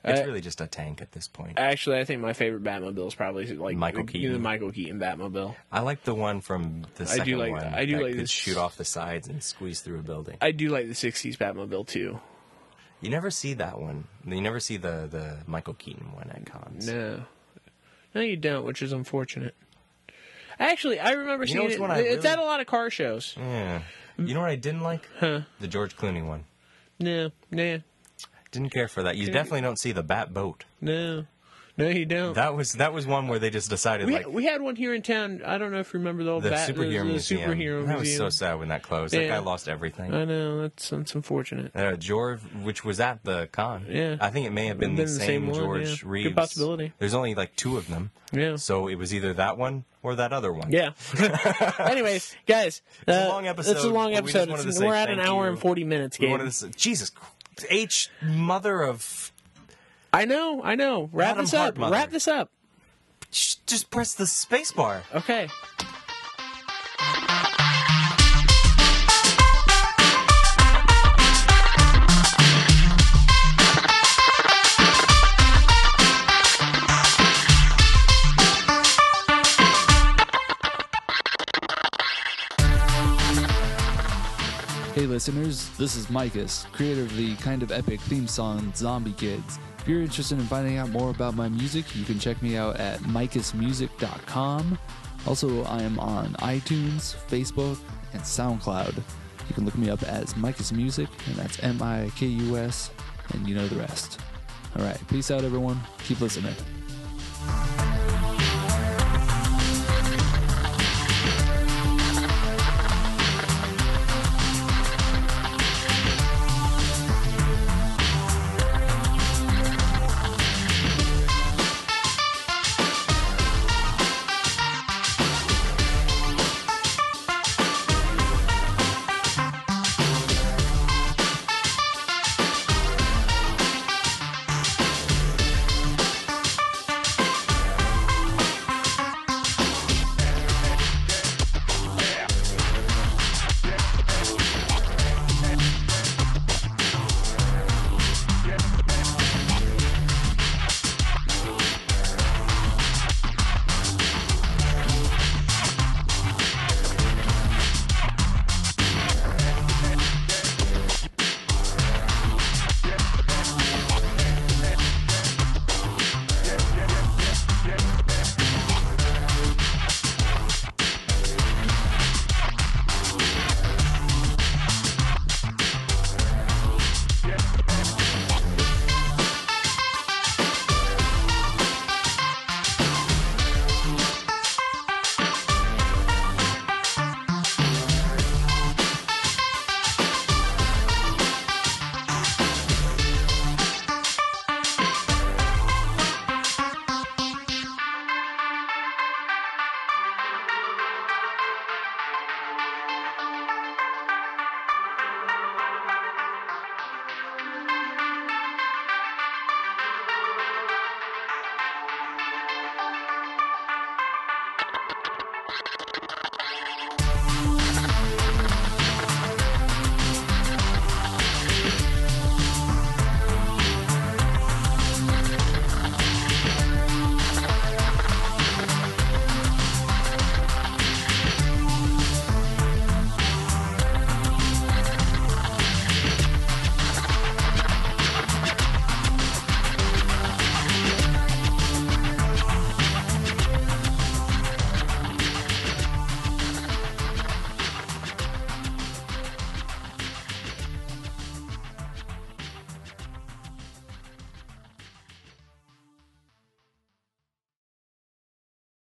It's 0.04 0.20
Uh, 0.20 0.24
really 0.26 0.40
just 0.40 0.60
a 0.60 0.66
tank 0.66 1.00
at 1.00 1.12
this 1.12 1.28
point. 1.28 1.60
Actually, 1.60 2.00
I 2.00 2.04
think 2.04 2.20
my 2.20 2.32
favorite 2.32 2.64
Batmobile 2.64 3.06
is 3.06 3.14
probably 3.14 3.46
like 3.54 3.76
Michael 3.76 4.04
the, 4.04 4.12
Keaton. 4.12 4.32
the 4.32 4.38
Michael 4.40 4.72
Keaton 4.72 4.98
Batmobile. 4.98 5.54
I 5.70 5.78
like 5.80 6.02
the 6.02 6.12
one 6.14 6.40
from 6.40 6.84
the 6.96 7.06
second 7.06 7.22
I 7.22 7.24
do 7.24 7.36
like- 7.36 7.52
one. 7.52 7.62
I 7.66 7.84
do 7.84 7.96
that 7.98 8.02
like 8.02 8.12
could 8.14 8.22
this- 8.22 8.30
shoot 8.30 8.56
off 8.56 8.76
the 8.76 8.84
sides 8.84 9.28
and 9.28 9.40
squeeze 9.40 9.80
through 9.80 10.00
a 10.00 10.02
building. 10.02 10.38
I 10.40 10.50
do 10.50 10.70
like 10.70 10.88
the 10.88 10.94
'60s 10.94 11.36
Batmobile 11.36 11.86
too. 11.86 12.18
You 13.02 13.10
never 13.10 13.30
see 13.30 13.52
that 13.54 13.78
one. 13.80 14.04
You 14.26 14.40
never 14.40 14.60
see 14.60 14.78
the 14.78 15.06
the 15.10 15.38
Michael 15.46 15.74
Keaton 15.74 16.12
one 16.14 16.30
at 16.30 16.46
cons. 16.46 16.86
No, 16.86 17.24
no, 18.14 18.20
you 18.22 18.36
don't, 18.36 18.64
which 18.64 18.80
is 18.80 18.92
unfortunate. 18.92 19.54
Actually, 20.58 21.00
I 21.00 21.10
remember 21.12 21.44
You 21.44 21.54
know 21.56 21.60
seeing 21.68 21.70
it. 21.82 21.90
it's 21.90 22.24
really- 22.24 22.28
at 22.28 22.38
a 22.38 22.44
lot 22.44 22.60
of 22.60 22.66
car 22.66 22.88
shows. 22.90 23.34
Yeah. 23.36 23.82
You 24.18 24.34
know 24.34 24.40
what 24.40 24.50
I 24.50 24.56
didn't 24.56 24.82
like? 24.82 25.08
Huh? 25.18 25.40
The 25.58 25.66
George 25.66 25.96
Clooney 25.96 26.24
one. 26.24 26.44
No, 27.00 27.30
nah, 27.50 27.78
Didn't 28.52 28.70
care 28.70 28.86
for 28.86 29.02
that. 29.02 29.16
You 29.16 29.26
definitely 29.32 29.62
don't 29.62 29.78
see 29.78 29.90
the 29.92 30.02
Bat 30.02 30.32
boat. 30.32 30.64
no, 30.80 31.26
no, 31.76 31.88
you 31.88 32.04
don't. 32.04 32.34
That 32.34 32.54
was 32.54 32.72
that 32.74 32.92
was 32.92 33.06
one 33.06 33.28
where 33.28 33.38
they 33.38 33.48
just 33.50 33.70
decided 33.70 34.06
we, 34.06 34.12
like 34.14 34.28
we 34.28 34.44
had 34.44 34.60
one 34.60 34.76
here 34.76 34.92
in 34.94 35.00
town. 35.02 35.40
I 35.44 35.56
don't 35.58 35.72
know 35.72 35.78
if 35.80 35.92
you 35.94 35.98
remember 36.00 36.22
the 36.24 36.30
old 36.30 36.42
the 36.42 36.50
Bat, 36.50 36.68
superhero 36.68 36.76
the, 36.90 36.98
the 36.98 37.04
museum. 37.04 37.50
superhero 37.50 37.86
that 37.86 37.98
was 37.98 38.16
so 38.16 38.28
sad 38.28 38.58
when 38.58 38.68
that 38.68 38.82
closed. 38.82 39.14
That 39.14 39.22
Yeah. 39.22 39.28
guy 39.28 39.38
lost 39.38 39.68
everything. 39.68 40.12
I 40.14 40.24
know 40.24 40.60
that's 40.62 40.90
that's 40.90 41.14
unfortunate. 41.14 41.74
Uh, 41.74 41.96
George, 41.96 42.40
which 42.62 42.84
was 42.84 43.00
at 43.00 43.24
the 43.24 43.48
con. 43.52 43.86
Yeah. 43.88 44.16
I 44.20 44.30
think 44.30 44.46
it 44.46 44.50
may 44.52 44.66
have 44.66 44.78
been, 44.78 44.90
Been 44.96 45.06
the, 45.06 45.12
the 45.12 45.18
same, 45.18 45.26
same 45.26 45.46
one, 45.48 45.54
George 45.60 46.04
yeah. 46.04 46.22
Good 46.24 46.36
possibility. 46.36 46.92
There's 46.98 47.14
only 47.14 47.34
like 47.34 47.56
two 47.56 47.76
of 47.76 47.88
them. 47.88 48.10
Yeah. 48.32 48.56
So 48.56 48.88
it 48.88 48.96
was 48.96 49.14
either 49.14 49.32
that 49.34 49.56
one 49.58 49.84
or 50.02 50.14
that 50.16 50.32
other 50.32 50.52
one. 50.52 50.70
Yeah. 50.72 50.90
Anyways, 51.78 52.34
guys, 52.46 52.82
It's 53.06 53.16
a 53.16 53.26
uh, 53.26 53.28
long 53.28 53.44
It's 53.46 53.66
a 53.66 53.70
episode, 53.70 53.92
long 53.92 54.10
we 54.10 54.16
episode. 54.16 54.48
wanted 54.48 54.62
to 54.62 54.68
It's- 54.68 54.78
say 54.78 54.86
we're 54.86 54.94
at 54.94 55.10
an 55.10 55.20
hour 55.20 55.44
you. 55.46 55.50
and 55.52 55.58
forty 55.58 55.84
minutes. 55.84 56.18
We 56.18 56.26
Gabe. 56.28 56.40
to 56.40 56.50
say, 56.50 56.70
Jesus, 56.76 57.10
H 57.70 58.10
mother 58.22 58.82
of. 58.82 59.31
I 60.12 60.24
know, 60.24 60.62
I 60.62 60.74
know. 60.74 61.08
Wrap 61.12 61.32
Adam 61.32 61.44
this 61.44 61.54
up. 61.54 61.60
Hartmother. 61.60 61.92
Wrap 61.92 62.10
this 62.10 62.28
up. 62.28 62.50
Sh- 63.30 63.56
Just 63.66 63.90
press 63.90 64.14
the 64.14 64.26
space 64.26 64.72
bar. 64.72 65.02
Okay. 65.14 65.48
Hey 84.94 85.06
listeners, 85.06 85.70
this 85.78 85.96
is 85.96 86.06
Mikus, 86.08 86.70
creator 86.72 87.00
of 87.02 87.16
the 87.16 87.34
kind 87.36 87.62
of 87.62 87.72
epic 87.72 87.98
theme 88.02 88.28
song 88.28 88.70
Zombie 88.76 89.12
Kids. 89.14 89.58
If 89.82 89.88
you're 89.88 90.00
interested 90.00 90.38
in 90.38 90.44
finding 90.44 90.78
out 90.78 90.90
more 90.90 91.10
about 91.10 91.34
my 91.34 91.48
music, 91.48 91.96
you 91.96 92.04
can 92.04 92.20
check 92.20 92.40
me 92.40 92.56
out 92.56 92.76
at 92.76 93.00
mikusmusic.com. 93.00 94.78
Also, 95.26 95.64
I 95.64 95.82
am 95.82 95.98
on 95.98 96.34
iTunes, 96.34 97.16
Facebook, 97.26 97.78
and 98.12 98.22
SoundCloud. 98.22 98.96
You 99.48 99.54
can 99.56 99.64
look 99.64 99.76
me 99.76 99.90
up 99.90 100.04
as 100.04 100.34
Mikus 100.34 100.70
Music, 100.70 101.08
and 101.26 101.34
that's 101.34 101.60
M 101.64 101.82
I 101.82 102.12
K 102.14 102.26
U 102.26 102.58
S, 102.58 102.92
and 103.32 103.48
you 103.48 103.56
know 103.56 103.66
the 103.66 103.74
rest. 103.74 104.20
Alright, 104.76 105.00
peace 105.08 105.32
out 105.32 105.42
everyone. 105.42 105.80
Keep 106.04 106.20
listening. 106.20 106.54